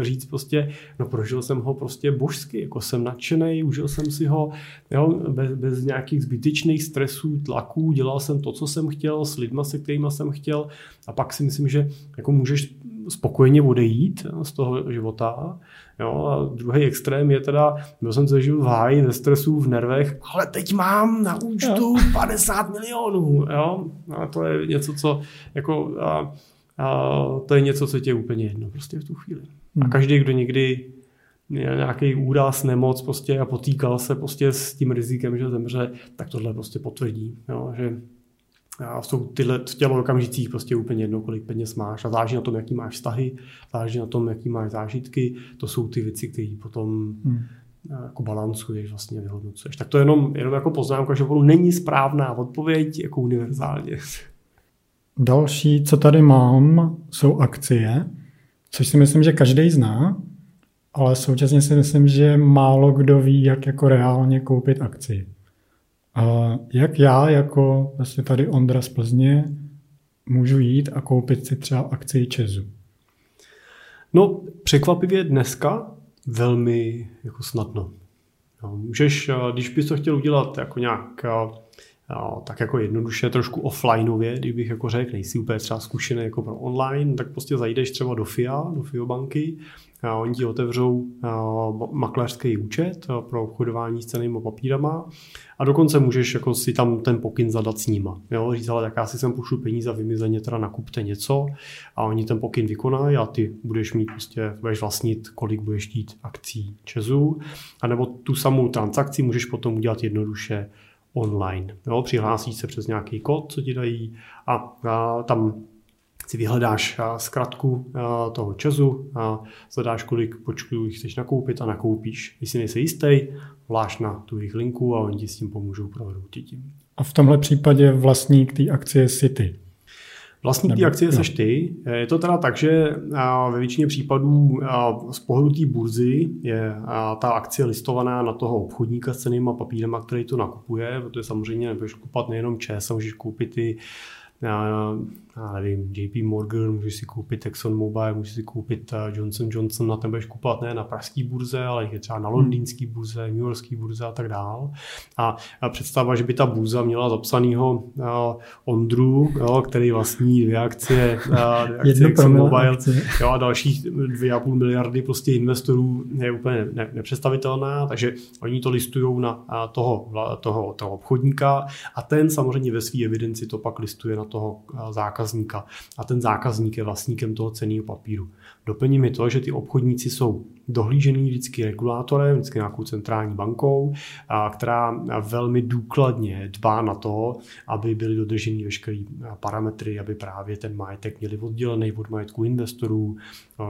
říct 0.00 0.24
prostě, 0.24 0.72
no 0.98 1.06
prožil 1.06 1.42
jsem 1.42 1.58
ho 1.58 1.74
prostě 1.74 2.12
božsky, 2.12 2.60
jako 2.60 2.80
jsem 2.80 3.04
nadšený, 3.04 3.62
užil 3.62 3.88
jsem 3.88 4.10
si 4.10 4.26
ho 4.26 4.50
jo? 4.90 5.22
Bez, 5.28 5.54
bez 5.54 5.84
nějakých 5.84 6.22
zbytečných 6.22 6.82
stresů, 6.82 7.40
tlaků, 7.40 7.92
dělal 7.92 8.20
jsem 8.20 8.40
to, 8.40 8.52
co 8.52 8.66
jsem 8.66 8.88
chtěl, 8.88 9.24
s 9.24 9.38
lidma, 9.38 9.64
se 9.64 9.78
kterými 9.78 10.06
jsem 10.10 10.30
chtěl 10.30 10.66
a 11.06 11.12
pak 11.12 11.32
si 11.32 11.42
myslím, 11.42 11.68
že 11.68 11.88
jako 12.16 12.32
můžeš 12.32 12.74
spokojeně 13.08 13.62
odejít 13.62 14.26
z 14.42 14.52
toho 14.52 14.92
života. 14.92 15.60
Jo, 16.00 16.26
a 16.26 16.54
druhý 16.54 16.84
extrém 16.84 17.30
je 17.30 17.40
teda, 17.40 17.76
byl 18.00 18.12
jsem 18.12 18.28
se 18.28 18.42
žil 18.42 18.60
v 18.60 18.64
háji, 18.64 19.02
ve 19.02 19.12
stresu, 19.12 19.60
v 19.60 19.68
nervech, 19.68 20.18
ale 20.34 20.46
teď 20.46 20.72
mám 20.72 21.22
na 21.22 21.42
účtu 21.42 21.96
jo. 21.96 21.96
50 22.12 22.70
milionů. 22.70 23.46
Jo? 23.52 23.84
A 24.16 24.26
to 24.26 24.44
je 24.44 24.66
něco, 24.66 24.94
co 24.94 25.20
jako, 25.54 25.96
a, 26.00 26.34
a 26.78 27.24
to 27.46 27.54
je 27.54 27.60
něco, 27.60 27.86
co 27.86 28.00
tě 28.00 28.10
je 28.10 28.14
úplně 28.14 28.44
jedno 28.44 28.70
prostě 28.70 28.98
v 28.98 29.04
tu 29.04 29.14
chvíli. 29.14 29.40
Hmm. 29.76 29.84
A 29.84 29.88
každý, 29.88 30.18
kdo 30.18 30.32
někdy 30.32 30.86
měl 31.48 31.76
nějaký 31.76 32.14
úraz, 32.14 32.64
nemoc 32.64 33.02
prostě 33.02 33.38
a 33.38 33.44
potýkal 33.44 33.98
se 33.98 34.14
prostě 34.14 34.52
s 34.52 34.74
tím 34.74 34.90
rizikem, 34.90 35.38
že 35.38 35.50
zemře, 35.50 35.90
tak 36.16 36.28
tohle 36.28 36.54
prostě 36.54 36.78
potvrdí, 36.78 37.38
jo? 37.48 37.72
že 37.76 38.00
a 38.86 39.02
jsou 39.02 39.26
tyhle 39.26 39.58
v 39.58 39.74
tělo 39.74 40.00
okamžicích 40.00 40.48
prostě 40.48 40.76
úplně 40.76 41.04
jedno, 41.04 41.20
kolik 41.20 41.42
peněz 41.44 41.74
máš 41.74 42.04
a 42.04 42.10
záleží 42.10 42.34
na 42.34 42.40
tom, 42.40 42.54
jaký 42.54 42.74
máš 42.74 42.94
vztahy, 42.94 43.36
záleží 43.72 43.98
na 43.98 44.06
tom, 44.06 44.28
jaký 44.28 44.48
máš 44.48 44.70
zážitky. 44.70 45.34
To 45.56 45.68
jsou 45.68 45.88
ty 45.88 46.00
věci, 46.00 46.28
které 46.28 46.56
potom 46.62 47.14
hmm. 47.24 47.40
jako 47.90 48.22
balancuješ, 48.22 48.90
vlastně 48.90 49.20
vyhodnocuješ. 49.20 49.76
Tak 49.76 49.88
to 49.88 49.98
je 49.98 50.02
jenom, 50.02 50.36
jenom 50.36 50.54
jako 50.54 50.70
poznámka, 50.70 51.14
že 51.14 51.24
opravdu 51.24 51.42
není 51.42 51.72
správná 51.72 52.32
odpověď 52.32 53.00
jako 53.02 53.20
univerzálně. 53.20 53.98
Další, 55.18 55.84
co 55.84 55.96
tady 55.96 56.22
mám, 56.22 56.96
jsou 57.10 57.38
akcie, 57.38 58.10
což 58.70 58.88
si 58.88 58.96
myslím, 58.96 59.22
že 59.22 59.32
každý 59.32 59.70
zná, 59.70 60.22
ale 60.94 61.16
současně 61.16 61.62
si 61.62 61.74
myslím, 61.74 62.08
že 62.08 62.36
málo 62.36 62.92
kdo 62.92 63.20
ví, 63.20 63.42
jak 63.42 63.66
jako 63.66 63.88
reálně 63.88 64.40
koupit 64.40 64.82
akci. 64.82 65.26
A 66.20 66.58
jak 66.72 66.98
já, 66.98 67.30
jako 67.30 67.92
vlastně 67.96 68.22
tady 68.22 68.48
Ondra 68.48 68.82
z 68.82 68.88
Plzně, 68.88 69.44
můžu 70.26 70.58
jít 70.58 70.88
a 70.92 71.00
koupit 71.00 71.46
si 71.46 71.56
třeba 71.56 71.80
akci 71.80 72.26
Česu? 72.26 72.64
No, 74.12 74.40
překvapivě 74.62 75.24
dneska 75.24 75.90
velmi 76.26 77.10
jako 77.24 77.42
snadno. 77.42 77.92
No, 78.62 78.76
můžeš, 78.76 79.30
když 79.52 79.68
bys 79.68 79.86
to 79.86 79.96
chtěl 79.96 80.16
udělat 80.16 80.58
jako 80.58 80.78
nějak 80.78 81.24
tak 82.44 82.60
jako 82.60 82.78
jednoduše, 82.78 83.30
trošku 83.30 83.60
offlineově, 83.60 84.38
kdybych 84.38 84.68
jako 84.68 84.88
řekl, 84.88 85.12
nejsi 85.12 85.38
úplně 85.38 85.58
třeba 85.58 85.80
zkušený 85.80 86.22
jako 86.22 86.42
pro 86.42 86.56
online, 86.56 87.14
tak 87.14 87.30
prostě 87.30 87.58
zajdeš 87.58 87.90
třeba 87.90 88.14
do 88.14 88.24
FIA, 88.24 88.72
do 88.74 88.82
FIO 88.82 89.06
banky 89.06 89.56
a 90.02 90.14
oni 90.14 90.34
ti 90.34 90.44
otevřou 90.44 91.06
makléřský 91.92 92.56
účet 92.56 93.06
pro 93.30 93.44
obchodování 93.44 94.02
s 94.02 94.06
cenými 94.06 94.40
papírama 94.42 95.08
a 95.58 95.64
dokonce 95.64 96.00
můžeš 96.00 96.34
jako 96.34 96.54
si 96.54 96.72
tam 96.72 97.00
ten 97.00 97.20
pokyn 97.20 97.50
zadat 97.50 97.78
s 97.78 97.86
nima. 97.86 98.20
Jo? 98.30 98.52
Říct, 98.54 98.68
ale 98.68 98.82
tak 98.82 98.92
já 98.96 99.06
si 99.06 99.18
sem 99.18 99.32
pošlu 99.32 99.58
peníze 99.58 99.90
a 99.90 99.92
vymizeně 99.92 100.40
teda 100.40 100.58
nakupte 100.58 101.02
něco 101.02 101.46
a 101.96 102.04
oni 102.04 102.24
ten 102.24 102.40
pokyn 102.40 102.66
vykonají 102.66 103.16
a 103.16 103.26
ty 103.26 103.54
budeš 103.64 103.92
mít 103.92 104.04
prostě, 104.04 104.56
budeš 104.60 104.80
vlastnit, 104.80 105.28
kolik 105.28 105.60
budeš 105.60 105.88
chtít 105.88 106.16
akcí 106.22 106.76
Česu, 106.84 107.38
a 107.82 107.86
nebo 107.86 108.06
tu 108.06 108.34
samou 108.34 108.68
transakci 108.68 109.22
můžeš 109.22 109.44
potom 109.44 109.74
udělat 109.74 110.04
jednoduše 110.04 110.70
online. 111.12 111.76
Jo? 111.86 112.02
Přihlásíš 112.02 112.54
se 112.54 112.66
přes 112.66 112.86
nějaký 112.86 113.20
kód, 113.20 113.52
co 113.52 113.62
ti 113.62 113.74
dají 113.74 114.16
a, 114.46 114.76
a 114.88 115.22
tam 115.22 115.64
si 116.26 116.36
vyhledáš 116.36 117.00
zkratku 117.16 117.92
toho 118.32 118.54
času 118.54 119.10
a 119.14 119.42
zadáš, 119.72 120.02
kolik 120.02 120.36
počků 120.36 120.88
chceš 120.88 121.16
nakoupit 121.16 121.60
a 121.60 121.66
nakoupíš. 121.66 122.36
Když 122.38 122.50
si 122.50 122.58
nejsi 122.58 122.80
jistý, 122.80 123.20
vláš 123.68 123.98
na 123.98 124.14
tu 124.14 124.38
jejich 124.38 124.54
linku 124.54 124.96
a 124.96 125.00
oni 125.00 125.16
ti 125.16 125.28
s 125.28 125.36
tím 125.36 125.50
pomůžou 125.50 125.88
tím. 125.88 126.72
A 126.96 127.02
v 127.02 127.12
tomhle 127.12 127.38
případě 127.38 127.92
vlastník 127.92 128.52
té 128.52 128.68
akcie 128.68 129.08
City. 129.08 129.60
Vlastník 130.42 130.76
té 130.76 130.84
akcie 130.84 131.12
seš 131.12 131.30
ty. 131.30 131.74
Je 131.92 132.06
to 132.06 132.18
teda 132.18 132.38
tak, 132.38 132.56
že 132.56 132.96
ve 133.52 133.58
většině 133.58 133.86
případů 133.86 134.58
z 135.10 135.18
pohledu 135.18 135.50
té 135.50 135.66
burzy 135.66 136.30
je 136.42 136.74
ta 137.18 137.30
akcie 137.30 137.66
listovaná 137.66 138.22
na 138.22 138.32
toho 138.32 138.64
obchodníka 138.64 139.12
s 139.14 139.18
cenýma 139.18 139.52
papírama, 139.52 140.00
který 140.00 140.24
to 140.24 140.36
nakupuje, 140.36 141.00
protože 141.00 141.22
samozřejmě 141.22 141.68
nebudeš 141.68 141.94
kupovat 141.94 142.28
nejenom 142.28 142.58
ČES, 142.58 142.90
můžeš 142.90 143.12
koupit 143.12 143.58
i 143.58 143.76
já, 145.40 145.52
nevím, 145.52 145.92
JP 145.96 146.24
Morgan, 146.24 146.72
můžeš 146.74 146.96
si 146.96 147.06
koupit 147.06 147.46
Exxon 147.46 147.74
Mobil, 147.74 148.14
můžeš 148.14 148.34
si 148.34 148.42
koupit 148.42 148.92
eh, 148.92 149.12
Johnson 149.18 149.48
Johnson, 149.50 149.86
na 149.86 149.96
ten 149.96 150.10
budeš 150.10 150.26
kupovat 150.26 150.62
ne 150.62 150.74
na 150.74 150.84
pražské 150.84 151.24
burze, 151.24 151.64
ale 151.64 151.88
je 151.92 151.98
třeba 151.98 152.18
na 152.18 152.28
hmm. 152.28 152.38
londýnské 152.38 152.86
burze, 152.86 153.28
New 153.28 153.36
Yorkské 153.36 153.76
burze 153.76 154.04
a 154.04 154.12
tak 154.12 154.28
dál. 154.28 154.70
A, 155.16 155.36
představa, 155.68 156.14
že 156.14 156.24
by 156.24 156.34
ta 156.34 156.46
burza 156.46 156.82
měla 156.82 157.08
zapsanýho 157.08 157.74
uh, 157.74 158.04
Ondru, 158.64 159.28
jo, 159.38 159.62
který 159.68 159.90
vlastní 159.90 160.44
dvě 160.44 160.58
akcie, 160.58 161.20
uh, 161.28 161.34
dvě 161.66 161.78
akcie 161.90 162.08
Exxon 162.08 162.36
Mobil 162.36 162.76
jo, 163.20 163.28
a 163.28 163.36
dalších 163.36 163.84
2,5 163.84 164.54
miliardy 164.54 165.02
prostě 165.02 165.32
investorů 165.32 166.04
je 166.18 166.32
úplně 166.32 166.68
ne, 166.72 166.90
nepředstavitelná, 166.92 167.86
takže 167.86 168.14
oni 168.42 168.60
to 168.60 168.70
listují 168.70 169.20
na 169.20 169.44
toho, 169.72 170.12
toho, 170.40 170.72
toho 170.72 170.90
obchodníka 170.90 171.66
a 171.94 172.02
ten 172.02 172.30
samozřejmě 172.30 172.72
ve 172.72 172.80
své 172.80 173.04
evidenci 173.04 173.46
to 173.46 173.58
pak 173.58 173.78
listuje 173.78 174.16
na 174.16 174.24
toho 174.24 174.60
zákazníka. 174.90 175.29
A 175.98 176.04
ten 176.04 176.20
zákazník 176.20 176.76
je 176.76 176.84
vlastníkem 176.84 177.34
toho 177.34 177.50
ceného 177.50 177.84
papíru. 177.84 178.28
Doplní 178.66 178.98
mi 178.98 179.10
to, 179.10 179.28
že 179.28 179.40
ty 179.40 179.52
obchodníci 179.52 180.10
jsou 180.10 180.44
dohlížený 180.68 181.30
vždycky 181.30 181.64
regulátorem, 181.64 182.36
vždycky 182.36 182.58
nějakou 182.58 182.84
centrální 182.84 183.34
bankou, 183.34 183.94
která 184.52 184.90
velmi 185.20 185.62
důkladně 185.62 186.50
dbá 186.58 186.82
na 186.82 186.94
to, 186.94 187.36
aby 187.66 187.94
byly 187.94 188.16
dodrženy 188.16 188.64
veškeré 188.64 188.98
parametry, 189.40 189.98
aby 189.98 190.14
právě 190.14 190.56
ten 190.56 190.76
majetek 190.76 191.20
měli 191.20 191.38
oddělený 191.38 191.92
od 191.92 192.10
majetku 192.10 192.44
investorů, 192.44 193.16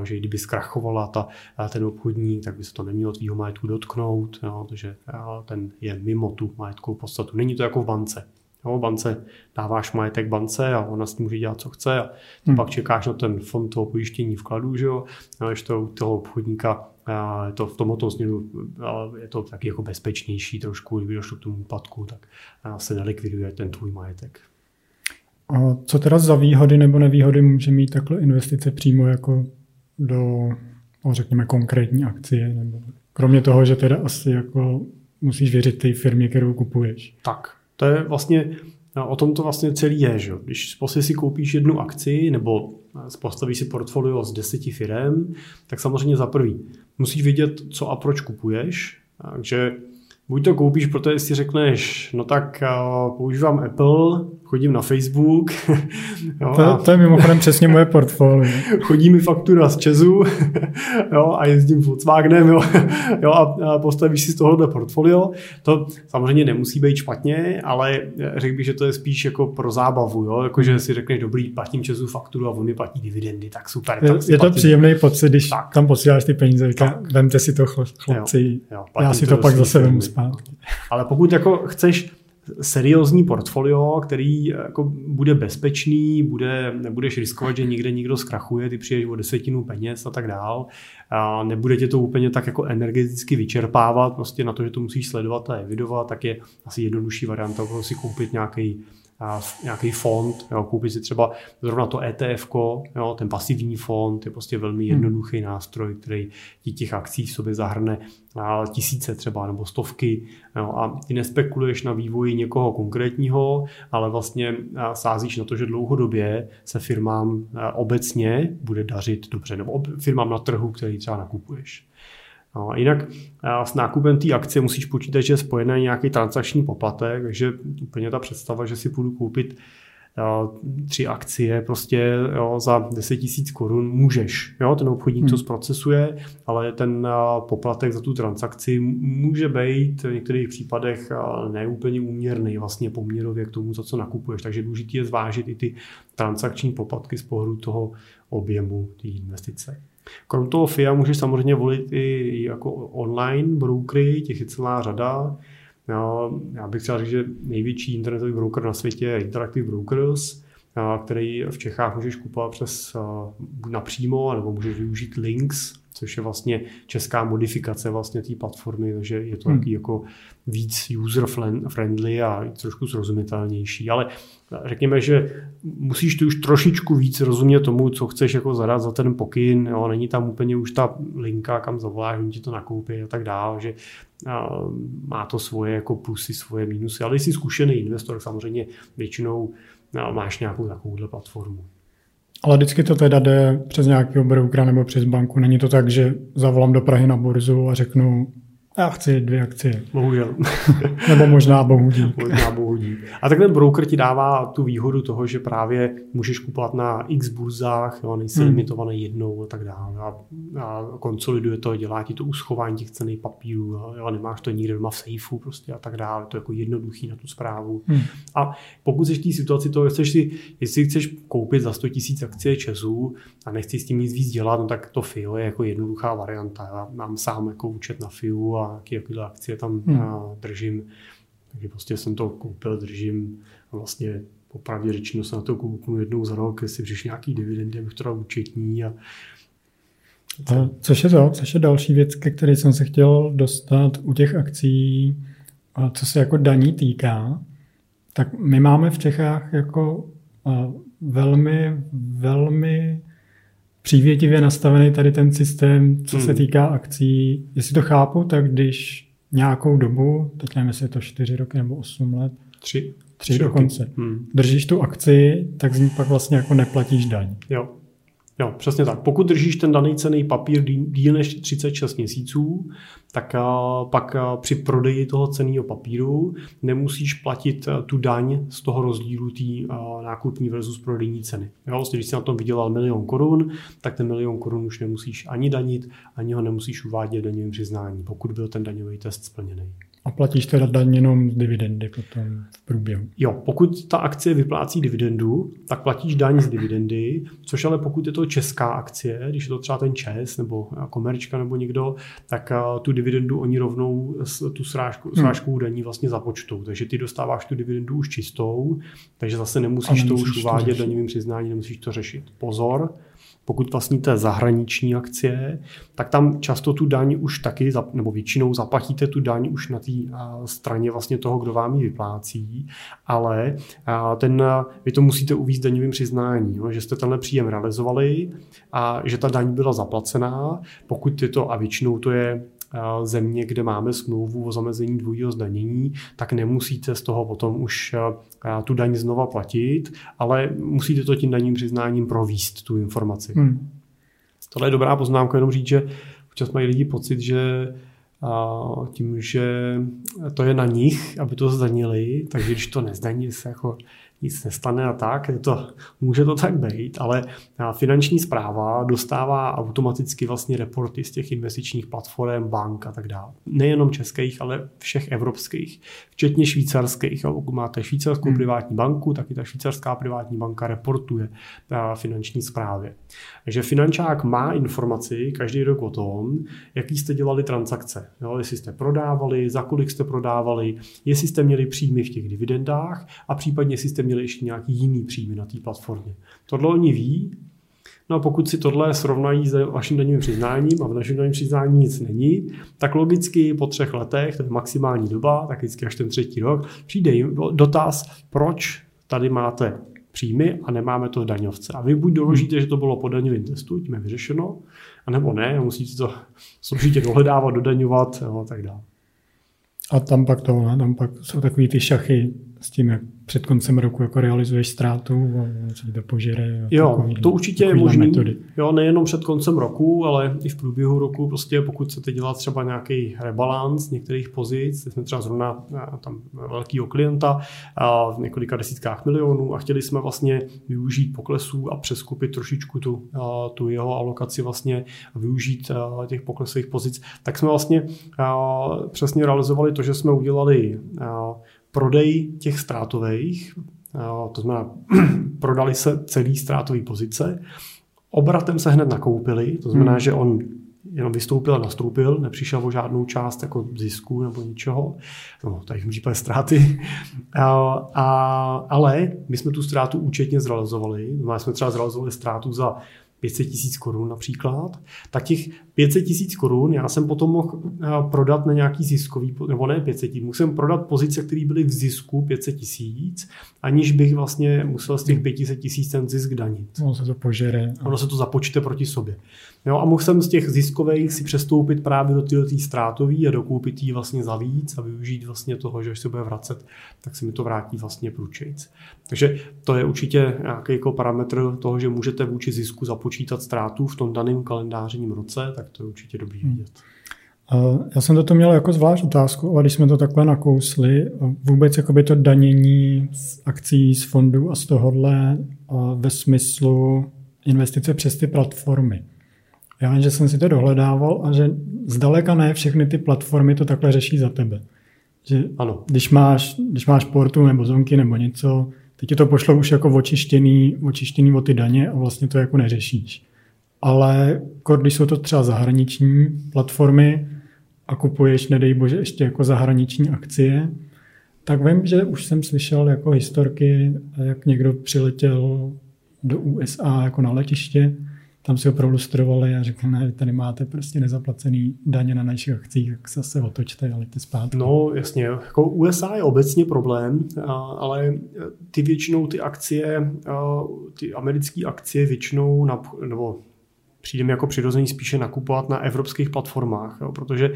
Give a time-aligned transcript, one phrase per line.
[0.03, 1.29] že kdyby zkrachovala ta,
[1.73, 4.97] ten obchodník, tak by se to nemělo tvýho majetku dotknout, jo, protože
[5.45, 7.37] ten je mimo tu majetkovou podstatu.
[7.37, 8.29] Není to jako v bance
[8.65, 9.25] Jo, bance
[9.57, 12.11] dáváš majetek bance a ona s tím může dělat, co chce a
[12.47, 12.57] hmm.
[12.57, 15.05] pak čekáš na ten fond toho pojištění vkladů, že jo,
[15.41, 16.91] a když to u toho obchodníka
[17.47, 18.51] je to v tomto směru
[19.21, 22.27] je to taky jako bezpečnější trošku, kdyby došlo k tomu úpadku, tak
[22.77, 24.41] se nelikviduje ten tvůj majetek.
[25.49, 29.47] A co teda za výhody nebo nevýhody může mít takhle investice přímo jako
[29.99, 30.49] do,
[31.05, 32.49] no, řekněme, konkrétní akcie?
[32.49, 32.81] Nebo
[33.13, 34.87] kromě toho, že teda asi jako
[35.21, 37.17] musíš věřit té firmě, kterou kupuješ.
[37.23, 38.57] Tak, to je vlastně,
[39.09, 40.33] o tom to vlastně celý je, že?
[40.45, 42.75] Když prostě si koupíš jednu akci nebo
[43.21, 45.35] postavíš si portfolio z deseti firm,
[45.67, 46.61] tak samozřejmě za prvý
[46.99, 48.99] musíš vědět, co a proč kupuješ,
[49.33, 49.77] takže
[50.29, 55.51] buď to koupíš, protože si řekneš, no tak uh, používám Apple, chodím na Facebook.
[56.41, 56.77] jo, to, a...
[56.77, 58.45] to je mimochodem přesně moje portfolio.
[58.83, 60.23] Chodí mi faktura z Česu
[61.13, 62.63] jo, a jezdím Volkswagenem jo,
[63.23, 65.31] jo, a, postavíš si z tohohle portfolio.
[65.63, 68.01] To samozřejmě nemusí být špatně, ale
[68.37, 70.25] řekl bych, že to je spíš jako pro zábavu.
[70.25, 70.43] Jo?
[70.43, 73.99] Jako, že si řekneš, dobrý, platím Česu fakturu a on mi platí dividendy, tak super.
[74.03, 75.75] Je, tak je to příjemný pocit, když tak.
[75.75, 79.43] tam posíláš ty peníze, říká, vemte si to chlapci, jo, jo, já si to, to
[79.43, 80.53] pak zase vemu zpátky.
[80.91, 82.20] Ale pokud jako chceš
[82.61, 89.07] seriózní portfolio, který jako bude bezpečný, bude, nebudeš riskovat, že někde někdo zkrachuje, ty přijdeš
[89.07, 90.67] o desetinu peněz a tak dál.
[91.11, 95.09] A nebude tě to úplně tak jako energeticky vyčerpávat, prostě na to, že to musíš
[95.09, 98.85] sledovat a evidovat, tak je asi jednodušší varianta si koupit nějaký
[99.63, 101.33] nějaký fond, jo, koupit si třeba
[101.63, 102.49] zrovna to ETF,
[102.97, 104.93] jo, ten pasivní fond je prostě velmi hmm.
[104.93, 105.47] jednoduchý hmm.
[105.47, 106.31] nástroj, který
[106.63, 107.99] ti těch akcí v sobě zahrne
[108.37, 110.23] a tisíce třeba nebo stovky
[110.57, 114.57] jo, a ty nespekuluješ na vývoji někoho konkrétního, ale vlastně
[114.93, 120.73] sázíš na to, že dlouhodobě se firmám obecně bude dařit dobře, nebo firmám na trhu,
[120.73, 121.90] který třeba nakupuješ.
[122.57, 123.07] No, jinak
[123.65, 127.53] s nákupem té akcie musíš počítat, že je spojený nějaký transakční poplatek, takže
[127.83, 129.57] úplně ta představa, že si půjdu koupit
[130.89, 134.57] tři akcie prostě jo, za 10 tisíc korun můžeš.
[134.61, 135.31] Jo, ten obchodník hmm.
[135.31, 136.17] to zprocesuje,
[136.47, 137.09] ale ten
[137.49, 141.13] poplatek za tu transakci může být v některých případech
[141.53, 144.43] neúplně úměrný vlastně poměrově k tomu, za co nakupuješ.
[144.43, 145.75] Takže důležité je zvážit i ty
[146.15, 147.93] transakční poplatky z pohledu toho
[148.31, 149.83] objemu té investice.
[150.29, 155.37] Krom toho FIA můžeš samozřejmě volit i jako online brokery, těch je celá řada.
[156.53, 160.45] Já bych chtěl říct, že největší internetový broker na světě je Interactive Brokers,
[161.05, 162.97] který v Čechách můžeš kupovat přes
[163.69, 169.37] napřímo, nebo můžeš využít links, což je vlastně česká modifikace vlastně té platformy, takže je
[169.37, 169.63] to hmm.
[169.67, 170.03] jako
[170.47, 171.27] víc user
[171.69, 173.91] friendly a trošku srozumitelnější.
[173.91, 174.07] Ale
[174.65, 179.15] řekněme, že musíš tu už trošičku víc rozumět tomu, co chceš jako zadat za ten
[179.15, 179.67] pokyn.
[179.67, 179.89] Jo?
[179.89, 183.61] Není tam úplně už ta linka, kam zavoláš, oni ti to nakoupí a tak dále,
[183.61, 183.75] že
[184.27, 184.49] a,
[185.07, 187.05] má to svoje jako plusy, svoje mínusy.
[187.05, 188.67] Ale jsi zkušený investor, samozřejmě
[188.97, 189.55] většinou
[189.99, 191.65] a, máš nějakou takovouhle platformu.
[192.43, 195.41] Ale vždycky to teda jde přes nějakého broukra nebo přes banku.
[195.41, 198.27] Není to tak, že zavolám do Prahy na burzu a řeknu,
[198.81, 199.83] já chci dvě akcie.
[199.93, 200.35] Bohužel.
[201.09, 202.17] Nebo možná bohu dík.
[202.17, 202.99] možná bohu dík.
[203.23, 207.29] A tak ten broker ti dává tu výhodu toho, že právě můžeš kupovat na x
[207.29, 208.49] burzách, jo, nejsi hmm.
[208.49, 209.99] limitovaný jednou a tak dále.
[209.99, 210.15] A,
[210.61, 214.91] a konsoliduje to, dělá ti to uschování těch cených papírů, jo, nemáš to nikde doma
[214.91, 216.27] v sejfu prostě a tak dále.
[216.29, 217.83] To je jako jednoduchý na tu zprávu.
[217.87, 218.01] Hmm.
[218.35, 218.51] A
[218.83, 220.31] pokud jsi v té situaci toho, chceš si,
[220.61, 223.15] jestli chceš koupit za 100 000 akcie Česu
[223.47, 226.65] a nechci s tím nic víc dělat, no tak to FIO je jako jednoduchá varianta.
[226.65, 230.01] Já mám sám jako účet na FIU a jaký, jakýhle akcie tam hmm.
[230.41, 230.87] držím.
[231.53, 233.41] Takže prostě jsem to koupil, držím
[233.73, 234.23] a vlastně
[234.53, 238.05] popravdě řečeno se na to koupnu jednou za rok, jestli přišli nějaký dividendy, abych to
[238.05, 238.85] dal účetní.
[238.85, 238.95] A...
[240.47, 244.13] A což je to, což je další věc, ke které jsem se chtěl dostat u
[244.13, 245.17] těch akcí,
[245.75, 247.43] a co se jako daní týká,
[248.13, 250.11] tak my máme v Čechách jako
[251.01, 253.03] velmi, velmi
[253.83, 256.27] přívětivě nastavený tady ten systém, co hmm.
[256.27, 257.45] se týká akcí.
[257.55, 261.77] Jestli to chápu, tak když nějakou dobu, teď nevím, jestli je to 4 roky nebo
[261.77, 262.33] 8 let,
[262.63, 264.27] tři, tři, tři dokonce, hmm.
[264.35, 267.37] držíš tu akci, tak z ní pak vlastně jako neplatíš daň.
[267.51, 267.69] Jo.
[268.41, 269.01] Jo, přesně tak.
[269.01, 272.71] Pokud držíš ten daný cený papír díl než 36 měsíců,
[273.13, 273.35] tak
[273.91, 280.49] pak při prodeji toho ceného papíru nemusíš platit tu daň z toho rozdílu té nákupní
[280.49, 281.51] versus prodejní ceny.
[281.67, 283.51] Jo, vlastně, když jsi na tom vydělal milion korun,
[283.81, 288.33] tak ten milion korun už nemusíš ani danit, ani ho nemusíš uvádět daňovým přiznání, pokud
[288.33, 289.73] byl ten daňový test splněný.
[290.11, 293.07] A platíš teda daň jenom z dividendy potom v průběhu?
[293.19, 298.13] Jo, pokud ta akcie vyplácí dividendu, tak platíš daň z dividendy, což ale pokud je
[298.13, 301.95] to česká akcie, když je to třeba ten ČES nebo Komerčka nebo někdo,
[302.29, 304.15] tak tu dividendu oni rovnou
[304.53, 305.17] tu srážku, hmm.
[305.17, 306.63] srážkovou daní vlastně započtou.
[306.63, 308.79] Takže ty dostáváš tu dividendu už čistou,
[309.19, 312.25] takže zase nemusíš, nemusíš to už uvádět daňovým přiznání, nemusíš to řešit.
[312.39, 312.95] Pozor,
[313.45, 315.63] pokud vlastníte zahraniční akcie,
[315.95, 319.93] tak tam často tu daň už taky, nebo většinou zaplatíte tu daň už na té
[320.45, 322.67] straně vlastně toho, kdo vám ji vyplácí,
[323.07, 323.57] ale
[324.17, 324.43] ten,
[324.85, 328.31] vy to musíte uvíct daňovým přiznání, no, že jste tenhle příjem realizovali
[328.73, 332.45] a že ta daň byla zaplacená, pokud je to, a většinou to je
[333.03, 337.95] země, kde máme smlouvu o zamezení dvojího zdanění, tak nemusíte z toho potom už
[338.65, 343.33] tu daň znova platit, ale musíte to tím daním přiznáním províst, tu informaci.
[343.37, 343.71] Hmm.
[344.53, 345.89] Tohle je dobrá poznámka, jenom říct, že
[346.29, 347.75] občas mají lidi pocit, že
[348.23, 349.75] a tím, že
[350.35, 353.79] to je na nich, aby to zdanili, takže když to nezdaní, se jako
[354.23, 355.69] nic nestane a tak, je to,
[356.01, 357.25] může to tak být, ale
[357.73, 363.33] finanční zpráva dostává automaticky vlastně reporty z těch investičních platform, bank a tak dále.
[363.47, 365.81] Nejenom českých, ale všech evropských,
[366.11, 367.23] včetně švýcarských.
[367.23, 368.37] Pokud máte švýcarskou hmm.
[368.37, 371.29] privátní banku, tak i ta švýcarská privátní banka reportuje
[371.95, 372.95] finanční zprávě.
[373.45, 376.39] Takže finančák má informaci každý rok o tom,
[376.75, 378.11] jaký jste dělali transakce.
[378.21, 383.07] Jo, jestli jste prodávali, za kolik jste prodávali, jestli jste měli příjmy v těch dividendách
[383.29, 386.15] a případně jestli jste měli ještě nějaký jiný příjmy na té platformě.
[386.47, 387.31] Tohle oni ví,
[388.11, 391.79] No a pokud si tohle srovnají s vaším daňovým přiznáním a v našem daňovém přiznání
[391.79, 392.47] nic není,
[392.79, 396.67] tak logicky po třech letech, to je maximální doba, tak vždycky až ten třetí rok,
[396.87, 399.79] přijde jim dotaz, proč tady máte
[400.13, 401.73] příjmy a nemáme to v daňovce.
[401.73, 404.59] A vy buď doložíte, že to bylo po daňovém testu, tím je vyřešeno,
[405.07, 406.15] anebo ne, musíte to
[406.61, 408.81] složitě dohledávat, dodaňovat a tak dále.
[409.91, 413.79] A tam pak to, tam pak jsou takový ty šachy s tím, jak před koncem
[413.79, 416.69] roku jako realizuješ ztrátu a se to požere.
[416.71, 418.07] Jo, takový, to určitě je možný.
[418.07, 418.37] Metody.
[418.57, 422.63] Jo, nejenom před koncem roku, ale i v průběhu roku, prostě pokud chcete dělat třeba
[422.63, 425.65] nějaký rebalans některých pozic, jsme třeba zrovna
[426.01, 426.21] tam
[426.51, 427.41] velkýho klienta
[427.77, 433.09] a v několika desítkách milionů a chtěli jsme vlastně využít poklesů a přeskupit trošičku tu,
[433.55, 434.85] tu jeho alokaci vlastně
[435.15, 435.71] a využít
[436.07, 437.87] těch poklesových pozic, tak jsme vlastně
[438.91, 440.81] přesně realizovali to, že jsme udělali
[441.73, 443.55] prodej těch ztrátových,
[444.35, 444.71] to znamená,
[445.39, 447.43] prodali se celý ztrátový pozice,
[448.11, 450.01] obratem se hned nakoupili, to znamená, hmm.
[450.01, 450.39] že on
[450.93, 454.97] jenom vystoupil a nastoupil, nepřišel o žádnou část jako zisku nebo ničeho,
[455.45, 456.81] no, tady v případě ztráty,
[457.33, 457.53] a,
[457.95, 458.05] a,
[458.69, 462.77] ale my jsme tu ztrátu účetně zrealizovali, znamená, jsme třeba zrealizovali ztrátu za
[463.21, 464.81] 500 tisíc korun například,
[465.11, 465.49] tak těch
[465.81, 470.15] 500 tisíc korun já jsem potom mohl eh, prodat na nějaký ziskový, nebo ne 500,
[470.15, 473.29] musím prodat pozice, které byly v zisku 500 tisíc,
[473.63, 476.69] aniž bych vlastně musel z těch 500 tisíc ten zisk danit.
[476.83, 477.75] Ono se to požere.
[477.85, 479.17] Ono se to započte proti sobě.
[479.67, 483.83] Jo, a mohl jsem z těch ziskových si přestoupit právě do této ztrátový a dokoupit
[483.83, 486.67] ji vlastně za víc a využít vlastně toho, že až se bude vracet,
[487.01, 488.71] tak se mi to vrátí vlastně průčejc.
[489.09, 493.97] Takže to je určitě nějaký jako parametr toho, že můžete vůči zisku započítat ztrátu v
[493.97, 496.51] tom daném kalendářním roce, tak to je určitě dobrý hmm.
[496.51, 496.71] vidět.
[497.95, 501.11] Já jsem toto měl jako zvlášť otázku, ale když jsme to takhle nakousli,
[501.45, 505.39] vůbec jakoby to danění z akcí, z fondů a z tohohle
[505.97, 507.05] ve smyslu
[507.47, 509.03] investice přes ty platformy.
[509.81, 511.51] Já vím, že jsem si to dohledával a že
[511.87, 514.61] zdaleka ne všechny ty platformy to takhle řeší za tebe.
[515.25, 515.85] Že ano.
[515.87, 519.95] Když, máš, když máš portu nebo zonky nebo něco, teď ti to pošlo už jako
[519.95, 523.30] očištěný, očištěný o ty daně a vlastně to jako neřešíš.
[523.83, 524.43] Ale
[524.81, 527.29] když jsou to třeba zahraniční platformy
[527.89, 530.71] a kupuješ, nedej bože, ještě jako zahraniční akcie,
[531.45, 533.93] tak vím, že už jsem slyšel jako historky,
[534.25, 535.73] jak někdo přiletěl
[536.23, 537.97] do USA jako na letiště
[538.43, 542.91] tam si ho prolustrovali a řekli, ne, tady máte prostě nezaplacený daně na našich akcích,
[542.91, 544.57] tak zase otočte a leďte zpátky.
[544.57, 547.29] No jasně, jako USA je obecně problém,
[547.79, 548.15] ale
[548.71, 550.13] ty většinou ty akcie,
[550.99, 552.69] ty americké akcie většinou,
[553.09, 553.39] nebo
[554.01, 557.53] přijde mi jako přirozený spíše nakupovat na evropských platformách, jo, protože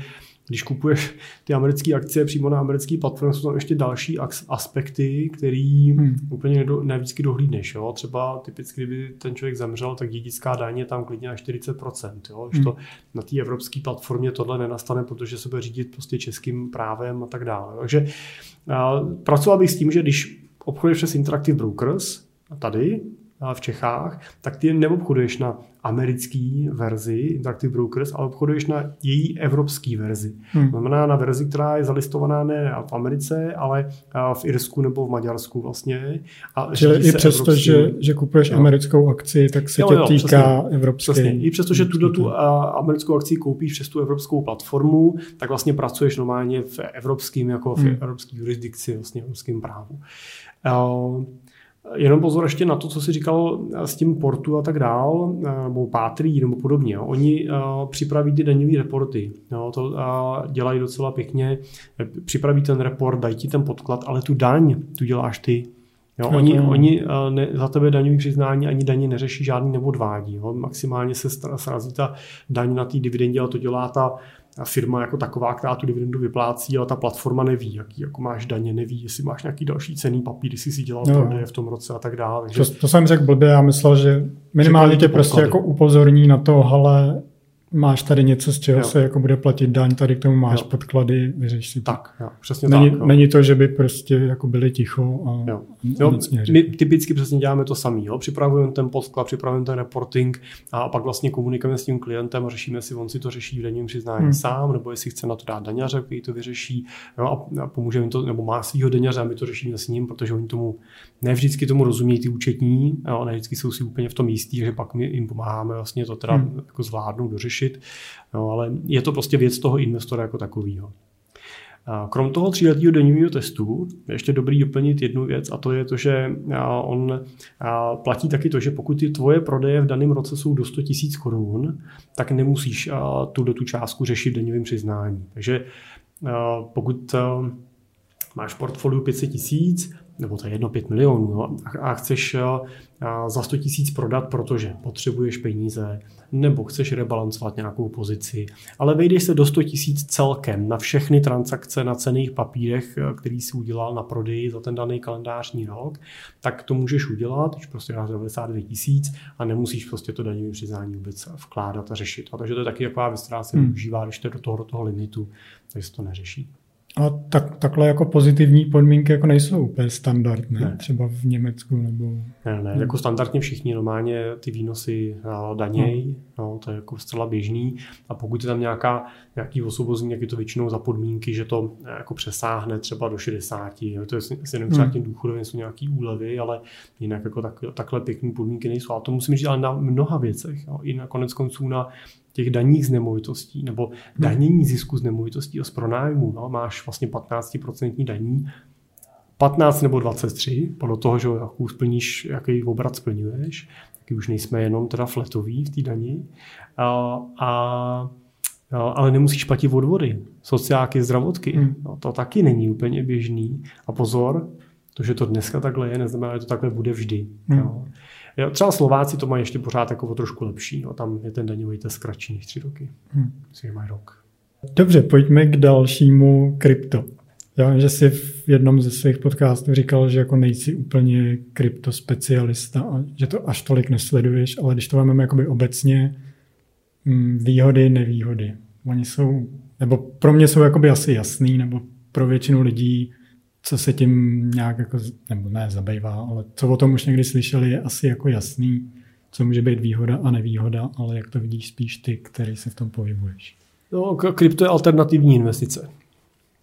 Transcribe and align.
když 0.48 0.62
kupuješ 0.62 1.14
ty 1.44 1.54
americké 1.54 1.94
akcie 1.94 2.24
přímo 2.24 2.48
na 2.48 2.60
americké 2.60 2.98
platformě, 2.98 3.34
jsou 3.34 3.48
tam 3.48 3.54
ještě 3.54 3.74
další 3.74 4.18
aspekty, 4.48 5.30
který 5.32 5.92
hmm. 5.92 6.16
úplně 6.30 6.66
ne 6.82 6.98
vždycky 6.98 7.22
dohlídneš. 7.22 7.74
Jo? 7.74 7.92
Třeba 7.92 8.38
typicky, 8.38 8.80
kdyby 8.80 9.14
ten 9.18 9.34
člověk 9.34 9.56
zemřel, 9.56 9.94
tak 9.94 10.10
dědická 10.10 10.56
daň 10.56 10.78
je 10.78 10.84
tam 10.84 11.04
klidně 11.04 11.28
na 11.28 11.34
40%. 11.34 12.12
Jo? 12.30 12.50
Hmm. 12.52 12.64
to 12.64 12.76
na 13.14 13.22
té 13.22 13.40
evropské 13.40 13.80
platformě 13.80 14.32
tohle 14.32 14.58
nenastane, 14.58 15.04
protože 15.04 15.38
se 15.38 15.48
bude 15.48 15.62
řídit 15.62 15.90
prostě 15.90 16.18
českým 16.18 16.70
právem 16.70 17.22
a 17.22 17.26
tak 17.26 17.44
dále. 17.44 17.76
Takže 17.78 18.06
a, 18.68 19.00
pracoval 19.22 19.58
bych 19.58 19.70
s 19.70 19.78
tím, 19.78 19.90
že 19.90 20.02
když 20.02 20.44
obchoduješ 20.64 20.98
přes 20.98 21.14
Interactive 21.14 21.58
Brokers, 21.58 22.24
tady, 22.58 23.00
v 23.52 23.60
Čechách, 23.60 24.20
tak 24.40 24.56
ty 24.56 24.72
neobchoduješ 24.72 25.38
na 25.38 25.58
americký 25.84 26.68
verzi 26.72 27.16
Interactive 27.16 27.72
Brokers, 27.72 28.12
ale 28.14 28.26
obchoduješ 28.26 28.66
na 28.66 28.90
její 29.02 29.40
evropský 29.40 29.96
verzi. 29.96 30.32
Hmm. 30.52 30.68
Znamená 30.68 31.06
na 31.06 31.16
verzi, 31.16 31.46
která 31.46 31.76
je 31.76 31.84
zalistovaná 31.84 32.44
ne 32.44 32.74
v 32.88 32.92
Americe, 32.92 33.54
ale 33.54 33.88
v 34.34 34.44
Irsku 34.44 34.82
nebo 34.82 35.06
v 35.06 35.10
Maďarsku 35.10 35.62
vlastně. 35.62 36.20
A 36.56 36.70
Čili 36.74 37.08
i 37.08 37.12
přesto, 37.12 37.42
evropský... 37.42 37.64
že, 37.64 37.90
že 38.00 38.14
kupuješ 38.14 38.50
jo. 38.50 38.56
americkou 38.56 39.08
akci, 39.08 39.46
tak 39.52 39.68
se 39.68 39.82
jo, 39.82 39.88
tě 39.88 39.94
jo, 39.94 40.06
týká 40.06 40.60
přesně, 40.60 40.76
evropské. 40.76 41.12
Přesně. 41.12 41.40
I 41.40 41.50
přesto, 41.50 41.74
že 41.74 41.84
tuto 41.84 42.10
tu 42.10 42.34
americkou 42.34 43.16
akci 43.16 43.36
koupíš 43.36 43.72
přes 43.72 43.88
tu 43.88 44.00
evropskou 44.00 44.42
platformu, 44.42 45.14
tak 45.36 45.48
vlastně 45.48 45.72
pracuješ 45.72 46.16
normálně 46.16 46.62
v 46.62 46.78
evropským, 46.78 47.50
jako 47.50 47.74
v 47.74 47.78
hmm. 47.78 47.96
evropské 48.00 48.36
jurisdikci, 48.36 48.94
vlastně 48.94 49.20
v 49.20 49.24
evropském 49.24 49.60
právu. 49.60 49.98
Uh, 50.66 51.24
Jenom 51.94 52.20
pozor 52.20 52.44
ještě 52.44 52.64
na 52.64 52.76
to, 52.76 52.88
co 52.88 53.00
si 53.00 53.12
říkal 53.12 53.60
s 53.84 53.96
tím 53.96 54.14
portu 54.14 54.58
a 54.58 54.62
tak 54.62 54.78
dál, 54.78 55.34
nebo 55.64 55.86
pátrí 55.86 56.40
nebo 56.40 56.56
podobně. 56.56 56.98
Oni 56.98 57.48
připraví 57.90 58.32
ty 58.32 58.44
daňové 58.44 58.78
reporty. 58.78 59.32
Jo, 59.52 59.70
to 59.74 59.94
dělají 60.50 60.80
docela 60.80 61.12
pěkně. 61.12 61.58
Připraví 62.24 62.62
ten 62.62 62.80
report, 62.80 63.20
dají 63.20 63.34
ti 63.34 63.48
ten 63.48 63.62
podklad, 63.64 64.04
ale 64.06 64.22
tu 64.22 64.34
daň, 64.34 64.76
tu 64.98 65.04
děláš 65.04 65.38
ty. 65.38 65.66
Jo, 66.18 66.30
oni 66.34 66.60
oni 66.60 67.02
ne, 67.30 67.48
za 67.52 67.68
tebe 67.68 67.90
daňový 67.90 68.16
přiznání 68.16 68.66
ani 68.66 68.84
daně 68.84 69.08
neřeší 69.08 69.44
žádný 69.44 69.72
neodvádí. 69.72 70.34
Jo. 70.34 70.52
Maximálně 70.52 71.14
se 71.14 71.30
srazí 71.56 71.92
ta 71.92 72.14
daň 72.50 72.74
na 72.74 72.84
té 72.84 72.98
dividendě, 72.98 73.40
ale 73.40 73.48
to 73.48 73.58
dělá 73.58 73.88
ta 73.88 74.14
firma 74.64 75.00
jako 75.00 75.16
taková, 75.16 75.54
která 75.54 75.74
tu 75.74 75.86
dividendu 75.86 76.18
vyplácí, 76.18 76.78
ale 76.78 76.86
ta 76.86 76.96
platforma 76.96 77.44
neví, 77.44 77.74
jaký 77.74 78.00
jako 78.00 78.22
máš 78.22 78.46
daně, 78.46 78.72
neví, 78.72 79.02
jestli 79.02 79.22
máš 79.22 79.42
nějaký 79.42 79.64
další 79.64 79.96
cený 79.96 80.22
papír, 80.22 80.52
jestli 80.52 80.72
si 80.72 80.82
dělal 80.82 81.04
no. 81.08 81.14
prodeje 81.14 81.46
v 81.46 81.52
tom 81.52 81.68
roce 81.68 81.94
a 81.94 81.98
tak 81.98 82.16
dále. 82.16 82.48
Takže... 82.48 82.72
To, 82.72 82.78
to 82.80 82.88
jsem 82.88 83.06
řekl 83.06 83.24
blbě, 83.24 83.48
já 83.48 83.62
myslel, 83.62 83.96
že 83.96 84.24
minimálně 84.54 84.96
tě 84.96 85.08
prostě 85.08 85.40
jako 85.40 85.58
upozorní 85.58 86.26
na 86.26 86.38
to, 86.38 86.64
ale 86.64 87.22
máš 87.74 88.02
tady 88.02 88.24
něco, 88.24 88.52
z 88.52 88.60
čeho 88.60 88.78
jo. 88.78 88.84
se 88.84 89.02
jako 89.02 89.20
bude 89.20 89.36
platit 89.36 89.70
daň, 89.70 89.94
tady 89.94 90.16
k 90.16 90.18
tomu 90.18 90.36
máš 90.36 90.60
jo. 90.60 90.66
podklady, 90.66 91.32
vyřeš 91.36 91.70
si 91.70 91.80
to. 91.80 91.92
Tak, 91.92 92.14
jo, 92.20 92.28
přesně 92.40 92.68
není, 92.68 92.90
tak. 92.90 93.00
Jo. 93.00 93.06
Není 93.06 93.28
to, 93.28 93.42
že 93.42 93.54
by 93.54 93.68
prostě 93.68 94.14
jako 94.14 94.46
byli 94.46 94.70
ticho 94.70 95.22
a 95.26 95.50
jo. 95.50 95.62
Jo, 96.00 96.10
nic 96.10 96.50
my 96.50 96.62
typicky 96.62 97.14
přesně 97.14 97.38
děláme 97.38 97.64
to 97.64 97.74
samý. 97.74 98.04
Jo. 98.04 98.18
Připravujeme 98.18 98.72
ten 98.72 98.90
podklad, 98.90 99.26
připravujeme 99.26 99.66
ten 99.66 99.74
reporting 99.74 100.42
a 100.72 100.88
pak 100.88 101.02
vlastně 101.02 101.30
komunikujeme 101.30 101.78
s 101.78 101.84
tím 101.84 101.98
klientem 101.98 102.46
a 102.46 102.48
řešíme 102.48 102.82
si, 102.82 102.94
on 102.94 103.08
si 103.08 103.18
to 103.18 103.30
řeší 103.30 103.60
v 103.60 103.62
daním 103.62 103.86
přiznání 103.86 104.24
hmm. 104.24 104.32
sám, 104.32 104.72
nebo 104.72 104.90
jestli 104.90 105.10
chce 105.10 105.26
na 105.26 105.36
to 105.36 105.44
dát 105.44 105.62
daňaře, 105.62 106.00
který 106.00 106.20
to 106.20 106.32
vyřeší 106.32 106.86
jo, 107.18 107.46
a 107.62 107.66
pomůžeme 107.66 108.08
to, 108.08 108.22
nebo 108.22 108.44
má 108.44 108.62
svého 108.62 108.90
daňaře 108.90 109.20
a 109.20 109.24
my 109.24 109.34
to 109.34 109.46
řešíme 109.46 109.78
s 109.78 109.88
ním, 109.88 110.06
protože 110.06 110.34
oni 110.34 110.46
tomu 110.46 110.78
ne 111.22 111.34
vždycky 111.34 111.66
tomu 111.66 111.84
rozumí 111.84 112.18
ty 112.18 112.28
účetní, 112.28 113.02
jo, 113.08 113.24
ne 113.24 113.32
vždycky 113.32 113.56
jsou 113.56 113.72
si 113.72 113.84
úplně 113.84 114.08
v 114.08 114.14
tom 114.14 114.28
jistí, 114.28 114.56
že 114.56 114.72
pak 114.72 114.94
my 114.94 115.04
jim 115.04 115.26
pomáháme 115.26 115.74
vlastně 115.74 116.06
to 116.06 116.16
teda 116.16 116.34
hmm. 116.34 116.62
jako 116.66 116.82
zvládnout, 116.82 117.28
dořešit. 117.28 117.63
No, 118.34 118.50
ale 118.50 118.72
je 118.86 119.02
to 119.02 119.12
prostě 119.12 119.36
věc 119.36 119.58
toho 119.58 119.78
investora 119.78 120.22
jako 120.22 120.38
takového. 120.38 120.92
Krom 122.10 122.32
toho 122.32 122.50
tříletého 122.50 122.92
daňového 122.92 123.30
testu 123.30 123.88
je 124.08 124.14
ještě 124.14 124.32
dobrý 124.32 124.58
doplnit 124.58 125.02
jednu 125.02 125.24
věc 125.24 125.50
a 125.52 125.56
to 125.56 125.72
je 125.72 125.84
to, 125.84 125.96
že 125.96 126.36
on 126.82 127.20
platí 128.04 128.28
taky 128.28 128.50
to, 128.50 128.60
že 128.60 128.70
pokud 128.70 128.98
ty 128.98 129.10
tvoje 129.10 129.40
prodeje 129.40 129.80
v 129.80 129.86
daném 129.86 130.10
roce 130.10 130.36
jsou 130.36 130.54
do 130.54 130.64
100 130.64 130.80
000 130.80 130.88
korun, 131.22 131.78
tak 132.16 132.30
nemusíš 132.30 132.90
tu 133.32 133.44
do 133.44 133.54
tu 133.54 133.64
částku 133.64 134.04
řešit 134.04 134.36
v 134.36 134.62
přiznání. 134.62 135.24
Takže 135.34 135.64
pokud 136.72 137.14
máš 138.34 138.54
portfolio 138.54 139.00
500 139.00 139.30
tisíc, 139.30 139.94
nebo 140.18 140.36
to 140.36 140.46
je 140.46 140.52
jedno 140.52 140.68
5 140.68 140.90
milionů, 140.90 141.56
a 141.80 141.94
chceš 141.94 142.36
za 143.26 143.42
100 143.42 143.56
tisíc 143.56 143.90
prodat, 143.90 144.20
protože 144.20 144.74
potřebuješ 144.82 145.36
peníze, 145.36 146.00
nebo 146.32 146.64
chceš 146.64 146.92
rebalancovat 146.92 147.56
nějakou 147.56 147.88
pozici, 147.88 148.46
ale 148.78 148.94
vejdeš 148.94 149.22
se 149.22 149.34
do 149.34 149.46
100 149.46 149.62
tisíc 149.62 150.04
celkem 150.04 150.68
na 150.68 150.76
všechny 150.76 151.20
transakce 151.20 151.84
na 151.84 151.94
cených 151.94 152.30
papírech, 152.30 152.98
který 153.16 153.40
si 153.40 153.56
udělal 153.56 153.94
na 153.94 154.02
prodeji 154.02 154.50
za 154.50 154.60
ten 154.60 154.74
daný 154.74 155.00
kalendářní 155.00 155.66
rok, 155.66 155.98
tak 156.40 156.62
to 156.62 156.74
můžeš 156.74 157.10
udělat, 157.10 157.54
když 157.54 157.66
prostě 157.66 157.92
máš 157.92 158.08
92 158.08 158.60
tisíc 158.68 159.12
a 159.38 159.44
nemusíš 159.44 159.84
prostě 159.84 160.12
to 160.12 160.22
daňové 160.22 160.50
přiznání 160.50 160.94
vůbec 160.94 161.26
vkládat 161.26 161.90
a 161.90 161.94
řešit. 161.94 162.28
A 162.32 162.36
takže 162.36 162.54
to 162.54 162.60
je 162.60 162.64
taky 162.64 162.84
taková 162.84 163.08
věc, 163.08 163.26
která 163.26 163.42
se 163.42 163.56
hmm. 163.56 163.66
využívá, 163.66 164.04
když 164.04 164.24
je 164.24 164.30
do 164.30 164.38
toho, 164.38 164.56
do 164.56 164.64
toho 164.64 164.82
limitu, 164.82 165.28
takže 165.72 165.88
se 165.88 165.94
to 165.94 166.02
neřeší. 166.02 166.48
A 166.96 167.10
tak, 167.10 167.56
takhle 167.56 167.88
jako 167.88 168.04
pozitivní 168.04 168.64
podmínky 168.64 169.12
jako 169.12 169.26
nejsou 169.26 169.66
úplně 169.66 169.90
standardné, 169.90 170.60
ne. 170.60 170.76
třeba 170.76 171.08
v 171.08 171.24
Německu 171.24 171.76
nebo... 171.76 172.04
Ne, 172.44 172.62
ne, 172.62 172.76
jako 172.78 172.98
standardně 172.98 173.40
všichni 173.40 173.74
normálně 173.74 174.24
ty 174.40 174.50
výnosy 174.50 175.16
daněj, 175.56 176.02
hmm. 176.02 176.22
no, 176.38 176.58
to 176.64 176.70
je 176.70 176.74
jako 176.74 176.98
zcela 176.98 177.26
běžný 177.26 177.76
a 178.08 178.14
pokud 178.14 178.42
je 178.42 178.46
tam 178.46 178.60
nějaká, 178.60 179.06
nějaký 179.36 179.62
osvobození, 179.62 180.12
jak 180.12 180.20
je 180.20 180.26
to 180.26 180.36
většinou 180.36 180.70
za 180.70 180.78
podmínky, 180.78 181.34
že 181.34 181.44
to 181.44 181.72
eh, 181.84 181.90
jako 181.98 182.14
přesáhne 182.14 182.78
třeba 182.78 183.08
do 183.08 183.18
60, 183.18 183.82
jo, 183.82 184.06
to 184.06 184.14
je 184.14 184.20
s 184.20 184.52
jedním 184.52 184.70
třeba 184.70 184.90
tím 184.90 185.02
důchodovým 185.02 185.44
jsou 185.44 185.56
nějaký 185.56 185.88
úlevy, 185.88 186.38
ale 186.38 186.60
jinak 187.00 187.24
jako 187.24 187.42
tak, 187.42 187.60
takhle 187.74 188.00
pěkné 188.00 188.32
podmínky 188.32 188.68
nejsou. 188.68 188.92
A 188.92 189.00
to 189.00 189.12
musím 189.12 189.36
říct 189.36 189.46
ale 189.46 189.58
na 189.58 189.72
mnoha 189.72 190.18
věcech, 190.18 190.66
jo, 190.68 190.78
i 190.82 190.94
na 190.94 191.06
konec 191.06 191.34
konců 191.34 191.68
na 191.68 191.88
těch 192.34 192.50
daních 192.50 192.86
z 192.86 192.90
nemovitostí 192.90 193.62
nebo 193.62 193.86
hmm. 193.86 193.96
danění 194.18 194.64
zisku 194.64 194.96
z 194.96 195.02
nemovitostí 195.02 195.60
a 195.60 195.64
z 195.64 195.70
pronájmu. 195.70 196.32
No, 196.36 196.48
máš 196.48 196.86
vlastně 196.86 197.08
15% 197.08 198.04
daní, 198.04 198.46
15 199.38 199.82
nebo 199.82 200.00
23, 200.00 200.74
podle 200.78 200.96
toho, 200.96 201.18
že 201.18 201.28
jakou 201.28 201.68
splníš, 201.68 202.24
jaký 202.24 202.64
obrat 202.64 202.96
splňuješ, 202.96 203.68
taky 203.98 204.14
už 204.14 204.28
nejsme 204.28 204.62
jenom 204.62 204.88
teda 204.88 205.06
fletový 205.06 205.64
v 205.64 205.70
té 205.70 205.82
dani. 205.82 206.24
A, 206.76 207.18
a, 207.38 208.10
ale 208.70 209.10
nemusíš 209.10 209.44
platit 209.44 209.68
odvody, 209.68 210.22
sociáky, 210.42 211.02
zdravotky. 211.02 211.52
Hmm. 211.52 211.74
No, 211.84 211.96
to 211.96 212.12
taky 212.12 212.42
není 212.42 212.70
úplně 212.70 213.02
běžný. 213.02 213.62
A 213.86 213.92
pozor, 213.92 214.48
to, 214.94 215.02
že 215.02 215.14
to 215.14 215.26
dneska 215.26 215.60
takhle 215.60 215.88
je, 215.88 215.98
neznamená, 215.98 216.34
že 216.34 216.40
to 216.40 216.46
takhle 216.46 216.70
bude 216.70 216.92
vždy. 216.92 217.26
Hmm. 217.48 217.58
Jo. 217.58 217.84
Jo, 218.36 218.50
třeba 218.50 218.72
Slováci 218.72 219.16
to 219.16 219.26
mají 219.26 219.42
ještě 219.42 219.58
pořád 219.58 219.90
jako 219.90 220.06
o 220.08 220.14
trošku 220.14 220.44
lepší. 220.44 220.80
Jo. 220.80 220.92
Tam 220.92 221.20
je 221.22 221.30
ten 221.30 221.46
daňový 221.46 221.78
test 221.78 221.98
kratší 221.98 222.34
než 222.34 222.46
tři 222.46 222.60
roky. 222.60 222.90
Hmm. 223.08 223.32
Myslím, 223.50 223.68
že 223.68 223.74
mají 223.74 223.88
rok. 223.88 224.24
Dobře, 224.76 225.02
pojďme 225.02 225.46
k 225.46 225.56
dalšímu 225.56 226.56
krypto. 226.58 227.04
Já 227.56 227.70
vím, 227.70 227.80
že 227.80 227.88
jsi 227.88 228.10
v 228.10 228.48
jednom 228.48 228.80
ze 228.80 228.90
svých 228.90 229.18
podcastů 229.18 229.74
říkal, 229.74 230.08
že 230.08 230.18
jako 230.18 230.36
nejsi 230.36 230.74
úplně 230.74 231.38
kryptospecialista 231.52 232.80
a 232.80 233.04
že 233.16 233.26
to 233.26 233.48
až 233.48 233.62
tolik 233.62 233.90
nesleduješ, 233.90 234.58
ale 234.62 234.74
když 234.74 234.88
to 234.88 234.96
máme 234.96 235.22
jakoby 235.22 235.46
obecně, 235.46 236.16
mm, 237.04 237.38
výhody, 237.38 237.90
nevýhody. 237.90 238.54
Oni 238.86 239.04
jsou, 239.04 239.48
nebo 239.80 239.96
pro 239.96 240.32
mě 240.32 240.48
jsou 240.48 240.62
jakoby 240.62 240.90
asi 240.90 241.12
jasný, 241.12 241.58
nebo 241.58 241.80
pro 242.12 242.26
většinu 242.26 242.62
lidí 242.62 243.12
co 243.66 243.78
se 243.78 243.92
tím 243.92 244.50
nějak 244.50 244.78
jako, 244.78 244.98
nebo 245.30 245.48
ne 245.48 245.66
zabývá, 245.70 246.14
ale 246.14 246.44
co 246.54 246.68
o 246.68 246.76
tom 246.76 246.92
už 246.92 247.04
někdy 247.04 247.24
slyšeli, 247.24 247.70
je 247.70 247.80
asi 247.80 248.06
jako 248.06 248.28
jasný, 248.28 248.92
co 249.30 249.44
může 249.44 249.62
být 249.62 249.80
výhoda 249.80 250.18
a 250.22 250.30
nevýhoda, 250.30 250.90
ale 250.96 251.16
jak 251.16 251.30
to 251.30 251.40
vidíš 251.40 251.68
spíš 251.68 251.96
ty, 251.96 252.16
který 252.16 252.56
se 252.56 252.70
v 252.70 252.74
tom 252.74 252.90
pohybuješ. 252.90 253.56
No, 253.92 254.14
krypto 254.14 254.64
je 254.64 254.68
alternativní 254.68 255.34
investice. 255.34 255.88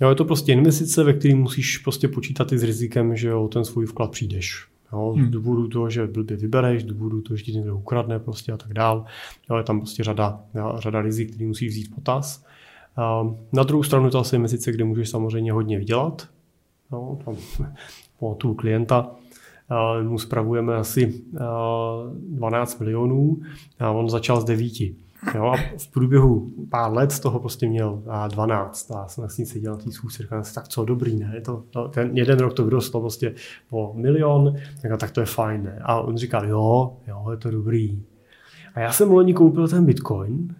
Jo, 0.01 0.09
je 0.09 0.15
to 0.15 0.25
prostě 0.25 0.53
investice, 0.53 1.03
ve 1.03 1.13
které 1.13 1.35
musíš 1.35 1.77
prostě 1.77 2.07
počítat 2.07 2.51
i 2.51 2.57
s 2.57 2.63
rizikem, 2.63 3.15
že 3.15 3.33
o 3.33 3.47
ten 3.47 3.65
svůj 3.65 3.85
vklad 3.85 4.11
přijdeš. 4.11 4.65
Jo, 4.93 5.13
hmm. 5.17 5.27
Z 5.27 5.29
důvodu 5.29 5.67
toho, 5.67 5.89
že 5.89 6.07
blbě 6.07 6.37
vybereš, 6.37 6.81
z 6.81 6.85
důvodu 6.85 7.21
toho, 7.21 7.37
že 7.37 7.43
ti 7.43 7.51
někdo 7.51 7.77
ukradne 7.77 8.19
prostě 8.19 8.51
a 8.51 8.57
tak 8.57 8.73
dál. 8.73 9.05
Jo, 9.49 9.57
je 9.57 9.63
tam 9.63 9.79
prostě 9.79 10.03
řada, 10.03 10.41
řada 10.77 11.01
rizik, 11.01 11.31
který 11.31 11.45
musíš 11.45 11.69
vzít 11.69 11.95
potaz. 11.95 12.45
Na 13.53 13.63
druhou 13.63 13.83
stranu 13.83 14.09
to 14.09 14.19
asi 14.19 14.35
investice, 14.35 14.71
kde 14.71 14.83
můžeš 14.83 15.09
samozřejmě 15.09 15.51
hodně 15.51 15.79
vydělat, 15.79 16.27
No, 16.91 17.19
tam 17.25 17.35
po 18.19 18.35
tu 18.35 18.53
klienta 18.53 19.11
mu 20.03 20.19
spravujeme 20.19 20.75
asi 20.75 21.23
12 22.29 22.79
milionů 22.79 23.41
a 23.79 23.91
on 23.91 24.09
začal 24.09 24.41
z 24.41 24.45
devíti. 24.45 24.95
Jo, 25.35 25.45
a 25.45 25.57
v 25.77 25.87
průběhu 25.87 26.51
pár 26.69 26.93
let 26.93 27.11
z 27.11 27.19
toho 27.19 27.39
prostě 27.39 27.67
měl 27.67 28.03
12 28.27 28.91
a 28.91 29.07
jsem 29.07 29.29
s 29.29 29.37
ním 29.37 29.47
seděl 29.47 29.71
na 29.71 29.77
té 29.77 29.91
schůzce, 29.91 30.23
říkal 30.23 30.43
tak 30.55 30.67
co, 30.67 30.85
dobrý, 30.85 31.15
ne? 31.15 31.41
To, 31.45 31.63
to, 31.69 31.87
ten 31.87 32.17
jeden 32.17 32.39
rok 32.39 32.53
to 32.53 32.63
vyrostlo 32.63 33.01
prostě 33.01 33.35
po 33.69 33.93
milion, 33.95 34.55
tak, 34.81 34.99
tak 34.99 35.11
to 35.11 35.19
je 35.19 35.25
fajn, 35.25 35.63
ne? 35.63 35.79
A 35.83 36.01
on 36.01 36.17
říkal, 36.17 36.47
jo, 36.47 36.97
jo, 37.07 37.27
je 37.31 37.37
to 37.37 37.51
dobrý. 37.51 38.03
A 38.75 38.79
já 38.79 38.91
jsem 38.91 39.11
loni 39.11 39.33
koupil 39.33 39.67
ten 39.67 39.85
bitcoin, 39.85 40.55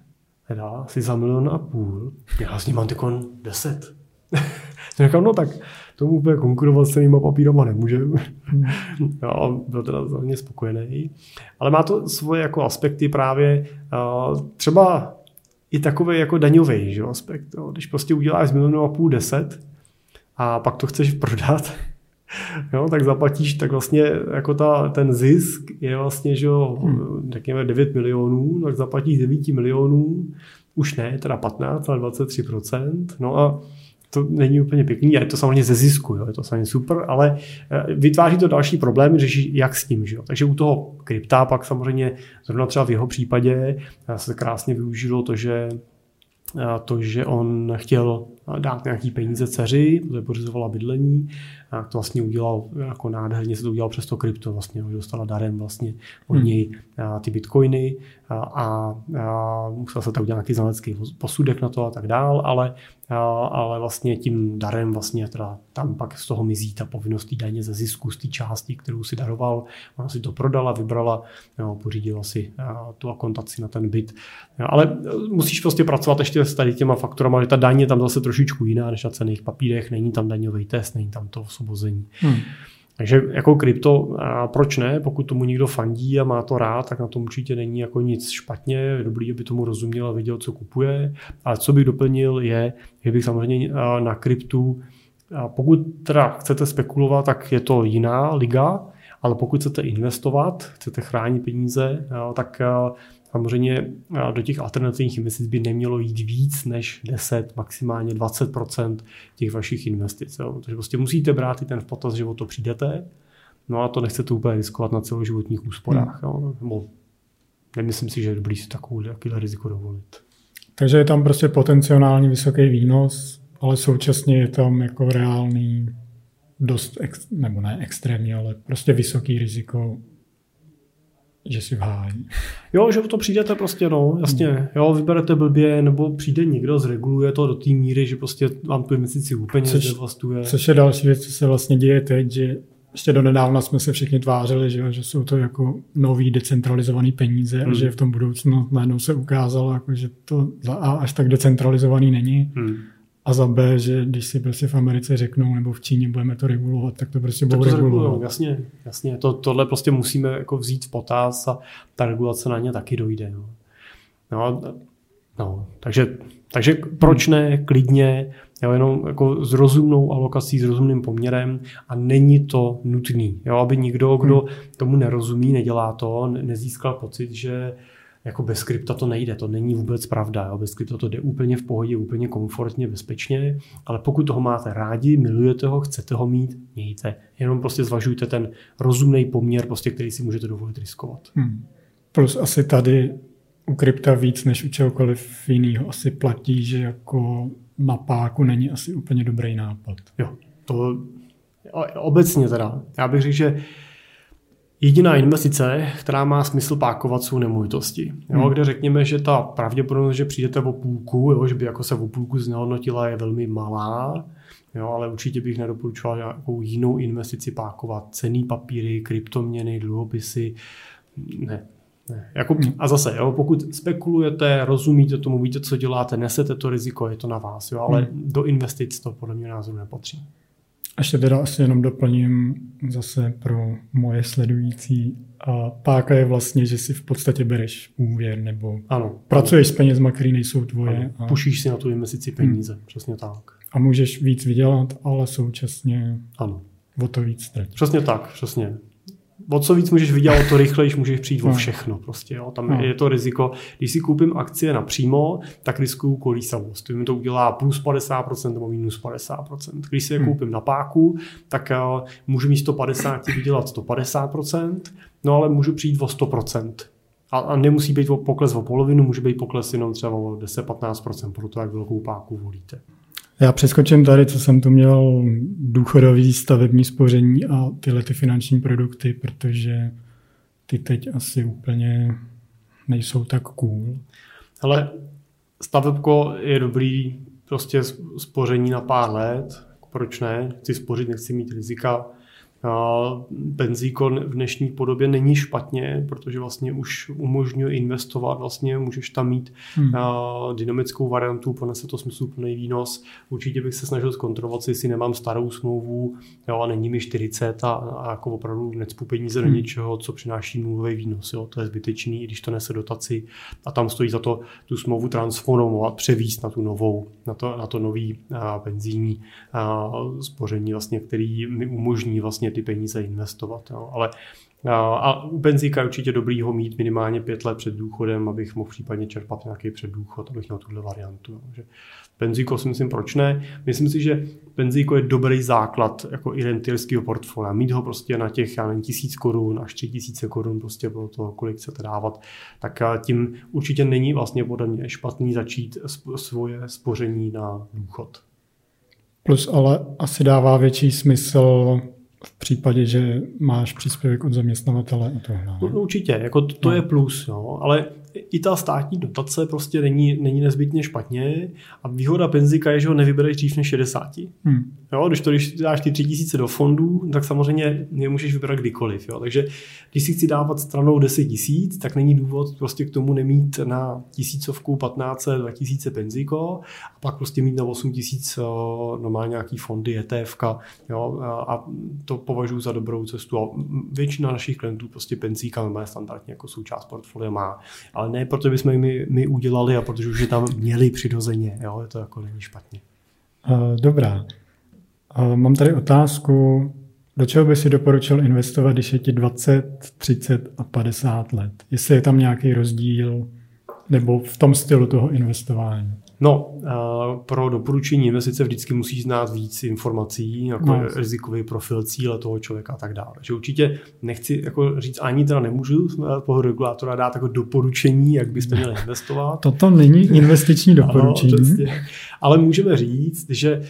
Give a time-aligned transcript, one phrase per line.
[0.48, 3.94] teda asi za milion a půl, já s ním mám tykon 10.
[5.06, 5.50] říkal, no tak
[6.02, 7.98] tomu úplně konkurovat s cenýma papírama nemůže.
[8.44, 8.64] Hmm.
[9.24, 11.12] jo, byl teda hodně spokojený.
[11.60, 15.16] Ale má to svoje jako aspekty právě uh, třeba
[15.72, 17.46] i takový jako daňový že, aspekt.
[17.58, 17.72] Jo.
[17.72, 19.60] Když prostě uděláš z milionu a půl deset
[20.38, 21.74] a pak to chceš prodat,
[22.74, 27.32] jo, tak zaplatíš, tak vlastně jako ta, ten zisk je vlastně, že jo, hmm.
[27.32, 30.26] řekněme 9 milionů, tak zaplatíš 9 milionů,
[30.76, 33.62] už ne, teda 15, ale 23%, no a
[34.14, 37.38] to není úplně pěkný, je to samozřejmě ze zisku, jo, je to samozřejmě super, ale
[37.72, 40.06] eh, vytváří to další problémy, řeší jak s tím.
[40.06, 40.24] Že jo.
[40.28, 42.12] Takže u toho krypta pak samozřejmě,
[42.46, 43.78] zrovna třeba v jeho případě,
[44.08, 45.70] eh, se krásně využilo to, že
[46.60, 48.26] eh, to, že on chtěl
[48.60, 51.30] dát nějaký peníze dceři, protože pořizovala bydlení,
[51.72, 55.26] a to vlastně udělal jako nádherně se to udělal přes to krypto vlastně, že dostala
[55.26, 55.94] darem vlastně
[56.28, 56.46] od hmm.
[56.46, 56.72] něj
[57.22, 57.96] ty bitcoiny
[58.30, 62.42] a, a, a musel se tak udělat nějaký znalecký posudek na to a tak dál,
[62.46, 62.74] ale
[63.18, 67.64] ale vlastně tím darem vlastně teda tam pak z toho mizí ta povinnost té daně
[67.64, 69.64] ze zisku z té části, kterou si daroval.
[69.98, 71.24] Ona si to prodala, vybrala,
[71.60, 72.54] jo, pořídila si
[72.98, 74.14] tu akontaci na ten byt.
[74.60, 77.88] Jo, ale e, musíš prostě pracovat ještě s tady těma faktorama, že ta daň je
[77.88, 81.42] tam zase trošičku jiná než na cených papírech, není tam daňový test, není tam to
[81.42, 82.08] osvobození.
[82.20, 82.36] Hmm.
[83.02, 87.00] Takže jako krypto, a proč ne, pokud tomu někdo fandí a má to rád, tak
[87.00, 90.52] na tom určitě není jako nic špatně, je dobrý, aby tomu rozuměl a viděl, co
[90.52, 91.14] kupuje.
[91.46, 92.74] Ale co bych doplnil je,
[93.04, 93.70] že bych samozřejmě
[94.00, 94.82] na kryptu,
[95.48, 98.86] pokud teda chcete spekulovat, tak je to jiná liga,
[99.22, 102.62] ale pokud chcete investovat, chcete chránit peníze, tak
[103.32, 103.92] Samozřejmě
[104.34, 108.98] do těch alternativních investic by nemělo jít víc než 10, maximálně 20%
[109.36, 110.40] těch vašich investic.
[110.40, 110.54] Jo.
[110.54, 113.06] Takže prostě musíte brát i ten v potaz, že o to přijdete,
[113.70, 116.24] no a to nechcete úplně riskovat na celoživotních úsporách.
[116.24, 116.32] Hmm.
[116.32, 116.56] Jo.
[116.62, 116.86] Nebo
[117.78, 120.16] nemyslím si, že je dobrý si takovou, takovýhle riziko dovolit.
[120.76, 125.90] Takže je tam prostě potenciálně vysoký výnos, ale současně je tam jako reálný
[126.60, 129.98] dost, ex, nebo ne extrémní, ale prostě vysoký riziko
[131.46, 132.26] že si v háji.
[132.74, 134.70] Jo, že to přijdete prostě, no, jasně.
[134.76, 138.96] Jo, vyberete blbě, nebo přijde někdo, zreguluje to do té míry, že prostě vám tu
[138.96, 140.44] investici úplně což, devastuje.
[140.44, 142.58] Což je další věc, co se vlastně děje teď, že
[142.92, 147.60] ještě do nedávna jsme se všichni tvářili, že, že jsou to jako nový decentralizovaný peníze
[147.60, 147.72] hmm.
[147.72, 151.28] a že v tom budoucnu najednou se ukázalo, jako, že to za A až tak
[151.28, 152.52] decentralizovaný není.
[152.56, 152.76] Hmm.
[153.26, 156.48] A za B, že když si prostě v Americe řeknou nebo v Číně budeme to
[156.48, 158.22] regulovat, tak to prostě budou regulovat.
[158.22, 159.18] Jasně, jasně.
[159.18, 161.60] To, tohle prostě musíme jako vzít v potaz a
[161.96, 163.30] ta regulace na ně taky dojde.
[163.30, 163.50] No,
[164.32, 164.62] no,
[165.40, 166.18] no takže,
[166.54, 168.34] takže proč ne, klidně,
[168.64, 173.78] jo, jenom jako s rozumnou alokací, s rozumným poměrem a není to nutný, jo, aby
[173.78, 174.50] nikdo, kdo hmm.
[174.78, 177.74] tomu nerozumí, nedělá to, nezískal pocit, že
[178.26, 180.48] jako bez krypta to nejde, to není vůbec pravda.
[180.48, 180.58] Jo?
[180.58, 185.18] Bez krypta to jde úplně v pohodě, úplně komfortně, bezpečně, ale pokud toho máte rádi,
[185.18, 187.16] milujete ho, chcete ho mít, mějte.
[187.40, 188.50] Jenom prostě zvažujte ten
[188.80, 191.28] rozumný poměr, prostě, který si můžete dovolit riskovat.
[191.36, 191.66] Hmm.
[192.12, 193.14] Plus asi tady
[193.66, 198.94] u krypta víc než u čehokoliv jiného asi platí, že jako na páku není asi
[198.94, 199.98] úplně dobrý nápad.
[200.18, 200.34] Jo,
[200.66, 200.98] to
[201.96, 202.84] obecně teda.
[202.98, 203.62] Já bych řekl, že
[204.84, 208.14] Jediná investice, která má smysl pákovat, jsou nemovitosti.
[208.30, 208.50] Jo, hmm.
[208.50, 212.08] Kde řekněme, že ta pravděpodobnost, že přijdete o půlku, jo, že by jako se o
[212.08, 214.26] půlku znehodnotila, je velmi malá.
[214.76, 218.16] Jo, ale určitě bych nedoporučoval nějakou jinou investici pákovat.
[218.16, 220.56] Cený papíry, kryptoměny, dluhopisy.
[221.40, 221.66] Ne,
[222.10, 222.32] ne.
[222.36, 222.74] Jako, hmm.
[222.80, 227.28] a zase, jo, pokud spekulujete, rozumíte tomu, víte, co děláte, nesete to riziko, je to
[227.28, 228.24] na vás, jo, ale hmm.
[228.26, 230.26] do investic to podle mě názoru nepatří.
[230.98, 232.56] Ještě teda asi jenom doplním
[232.90, 235.18] zase pro moje sledující.
[235.40, 239.74] A páka je vlastně, že si v podstatě bereš úvěr nebo ano, pracuješ ano.
[239.74, 240.98] s penězma, které nejsou tvoje.
[240.98, 241.28] Ano, a...
[241.28, 242.84] Pušíš si na tu investici peníze, hmm.
[242.86, 243.52] přesně tak.
[243.72, 246.62] A můžeš víc vydělat, ale současně ano.
[247.04, 247.74] o to víc ztratit.
[247.76, 248.78] Přesně tak, přesně
[249.52, 251.54] o co víc můžeš vydělat, o to rychleji můžeš přijít o no.
[251.54, 251.98] všechno.
[251.98, 252.52] Prostě, jo.
[252.52, 252.84] Tam no.
[252.84, 253.52] je to riziko.
[253.78, 256.90] Když si koupím akcie napřímo, tak riskuju kolísavost.
[256.90, 259.82] Mi to udělá plus 50% nebo minus 50%.
[259.90, 260.28] Když si je hmm.
[260.28, 261.18] koupím na páku,
[261.50, 264.80] tak uh, můžu místo 50 vydělat 150%,
[265.24, 266.74] no ale můžu přijít o 100%.
[267.32, 271.60] A, a nemusí být pokles o polovinu, může být pokles jenom třeba o 10-15%, proto
[271.60, 272.82] jak velkou páku volíte.
[273.42, 275.24] Já přeskočím tady, co jsem tu měl
[275.58, 279.92] důchodový stavební spoření a tyhle ty finanční produkty, protože
[280.66, 282.16] ty teď asi úplně
[282.88, 283.98] nejsou tak cool.
[284.62, 284.90] Ale
[285.62, 287.82] stavebko je dobrý prostě
[288.18, 290.50] spoření na pár let, proč ne?
[290.60, 292.06] Chci spořit, nechci mít rizika.
[293.56, 299.54] Penzíko v dnešní podobě není špatně, protože vlastně už umožňuje investovat, vlastně můžeš tam mít
[299.76, 299.94] hmm.
[300.56, 303.04] dynamickou variantu, ponese to smysluplný výnos.
[303.30, 306.16] Určitě bych se snažil zkontrolovat, jestli nemám starou smlouvu
[306.48, 309.50] jo, a není mi 40 a, a jako opravdu necpu peníze hmm.
[309.50, 311.34] do něčeho, co přináší nulový výnos.
[311.34, 311.48] Jo.
[311.50, 313.24] To je zbytečný, když to nese dotaci
[313.66, 317.68] a tam stojí za to tu smlouvu transformovat, převíst na tu novou, na to, na
[317.68, 319.22] to nový a, penzijní
[319.54, 323.72] a, spoření, vlastně, který mi umožní vlastně ty peníze investovat.
[323.72, 323.90] Jo.
[323.94, 324.10] Ale
[324.74, 328.70] a u penzíka je určitě dobrý ho mít minimálně pět let před důchodem, abych mohl
[328.70, 331.42] případně čerpat nějaký předdůchod, abych měl tuhle variantu.
[331.46, 331.64] Takže
[332.18, 333.46] penzíko si myslím, proč ne.
[333.66, 337.54] Myslím si, že penzíko je dobrý základ jako i rentierského portfolia.
[337.54, 341.08] Mít ho prostě na těch, já nevím, tisíc korun až tři tisíce korun prostě pro
[341.08, 342.22] to, kolik chcete dávat,
[342.60, 345.78] tak tím určitě není vlastně podle mě špatný začít
[346.16, 348.24] svoje spoření na důchod.
[349.24, 351.82] Plus ale asi dává větší smysl
[352.24, 355.46] v případě, že máš příspěvek od zaměstnavatele a tohle.
[355.46, 356.76] No, určitě, jako to, to no.
[356.76, 361.50] je plus, jo, ale i ta státní dotace prostě není, není nezbytně špatně
[361.84, 364.12] a výhoda penzika je, že ho nevybereš dřív než 60.
[364.44, 364.72] Hmm.
[364.94, 369.10] Jo, když to když dáš ty 3000 do fondů, tak samozřejmě je můžeš vybrat kdykoliv.
[369.10, 369.20] Jo.
[369.20, 369.48] Takže
[369.92, 374.04] když si chci dávat stranou 10 tisíc, tak není důvod prostě k tomu nemít na
[374.12, 376.60] tisícovku 15, 2000 penziko
[376.96, 378.40] a pak prostě mít na 8 tisíc
[379.02, 380.38] normálně nějaký fondy, ETF.
[380.90, 381.70] Jo, a
[382.06, 383.40] to považuji za dobrou cestu.
[383.40, 383.50] A
[383.92, 387.60] většina našich klientů prostě penzíka má standardně jako součást portfolia má.
[388.02, 391.60] Ale ne proto, bychom my, my udělali a protože už je tam měli přirozeně.
[391.64, 392.82] Jo, to jako není špatně.
[393.50, 394.26] Uh, dobrá.
[395.36, 396.74] Mám tady otázku,
[397.18, 401.52] do čeho by si doporučil investovat, když je ti 20, 30 a 50 let?
[401.72, 403.28] Jestli je tam nějaký rozdíl
[403.90, 405.94] nebo v tom stylu toho investování?
[406.22, 406.54] No,
[407.26, 410.88] pro doporučení investice vždycky musíš znát víc informací, jako no.
[410.96, 413.12] rizikový profil cíle toho člověka a tak dále.
[413.16, 415.88] Takže určitě nechci jako říct, ani teda nemůžu
[416.20, 419.38] po regulátora dát jako doporučení, jak byste měli investovat.
[419.38, 421.34] Toto není investiční doporučení.
[421.34, 421.74] Ano,
[422.22, 423.62] Ale můžeme říct, že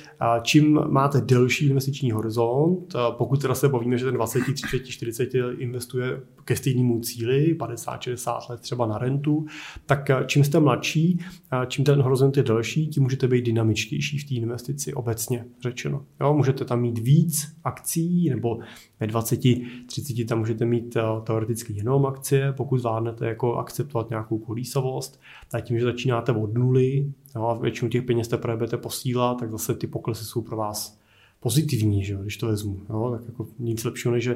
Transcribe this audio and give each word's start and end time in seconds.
čím 0.42 0.80
máte 0.88 1.22
delší 1.22 1.68
investiční 1.68 2.12
horizont, 2.12 2.96
pokud 3.12 3.42
teda 3.42 3.56
se 3.56 3.70
bavíme, 3.70 3.98
že 3.98 4.06
ten 4.06 4.14
20, 4.14 4.40
30, 4.54 4.80
40 4.86 5.30
investuje 5.58 6.22
ke 6.46 6.56
stejnému 6.56 7.00
cíli, 7.00 7.54
50, 7.54 8.02
60 8.02 8.50
let 8.50 8.62
třeba 8.62 8.86
na 8.86 8.98
rentu, 8.98 9.46
tak 9.86 10.12
čím 10.26 10.44
jste 10.44 10.60
mladší, 10.60 11.20
čím 11.68 11.86
ten 11.86 12.02
horizont 12.02 12.38
je 12.38 12.44
delší, 12.44 12.88
tím 12.88 13.04
můžete 13.04 13.28
být 13.28 13.46
dynamičtější 13.46 14.18
v 14.18 14.30
té 14.30 14.36
investici 14.36 14.94
obecně 14.94 15.46
řečeno. 15.62 16.06
Jo, 16.22 16.34
můžete 16.34 16.66
tam 16.66 16.82
mít 16.82 17.00
víc 17.00 17.56
akcí, 17.64 18.30
nebo 18.30 18.60
ve 19.00 19.08
20, 19.08 19.40
30 19.86 20.28
tam 20.28 20.40
můžete 20.40 20.66
mít 20.66 20.98
teoreticky 21.24 21.74
jenom 21.74 22.06
akcie, 22.06 22.54
pokud 22.54 22.78
zvládnete 22.78 23.28
jako 23.28 23.56
akceptovat 23.56 24.10
nějakou 24.10 24.38
kolísavost, 24.38 25.22
tak 25.52 25.64
tím, 25.64 25.80
že 25.80 25.86
začínáte 25.86 26.32
od 26.32 26.54
nuly, 26.54 27.12
jo, 27.36 27.46
a 27.46 27.54
většinu 27.54 27.90
těch 27.90 28.04
peněz 28.04 28.28
teprve 28.28 28.58
budete 28.58 28.78
posílat, 28.78 29.40
tak 29.40 29.52
zase 29.52 29.76
ty 29.76 29.88
poklesy 29.88 30.26
jsou 30.26 30.42
pro 30.42 30.58
vás 30.58 31.02
pozitivní, 31.42 32.04
že 32.04 32.18
když 32.22 32.38
to 32.38 32.48
vezmu. 32.48 32.80
Jo? 32.90 33.10
Tak 33.12 33.28
jako 33.28 33.48
nic 33.60 33.84
lepšího, 33.84 34.14
než 34.14 34.24
že 34.24 34.36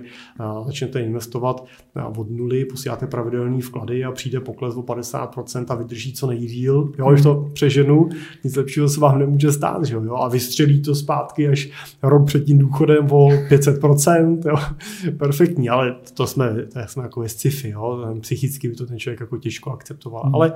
začnete 0.66 1.02
investovat 1.02 1.66
od 2.18 2.30
nuly, 2.30 2.66
posíláte 2.66 3.08
pravidelný 3.08 3.62
vklady 3.62 4.04
a 4.06 4.12
přijde 4.12 4.40
pokles 4.40 4.76
o 4.76 4.82
50% 4.82 5.66
a 5.70 5.76
vydrží 5.76 6.14
co 6.14 6.28
nejdíl. 6.28 6.92
Jo? 7.00 7.12
Když 7.12 7.24
to 7.24 7.50
přeženu, 7.54 8.10
nic 8.44 8.56
lepšího 8.56 8.90
se 8.90 9.00
vám 9.00 9.20
nemůže 9.20 9.52
stát. 9.52 9.86
Že 9.86 9.96
jo? 9.96 10.16
A 10.16 10.28
vystřelí 10.28 10.82
to 10.82 10.96
zpátky 10.96 11.48
až 11.48 11.70
rok 12.04 12.26
před 12.26 12.44
tím 12.44 12.58
důchodem 12.58 13.12
o 13.12 13.28
500%. 13.28 14.42
Jo? 14.50 14.56
Perfektní, 15.18 15.70
ale 15.70 15.96
to 16.14 16.28
jsme, 16.28 16.66
to 16.74 16.80
jsme 16.88 17.04
jako 17.04 17.28
sci-fi. 17.28 17.70
Jo? 17.70 18.16
Psychicky 18.20 18.68
by 18.68 18.76
to 18.76 18.86
ten 18.86 19.00
člověk 19.00 19.20
jako 19.20 19.38
těžko 19.38 19.72
akceptoval. 19.72 20.24
Hmm. 20.24 20.36
Ale, 20.36 20.54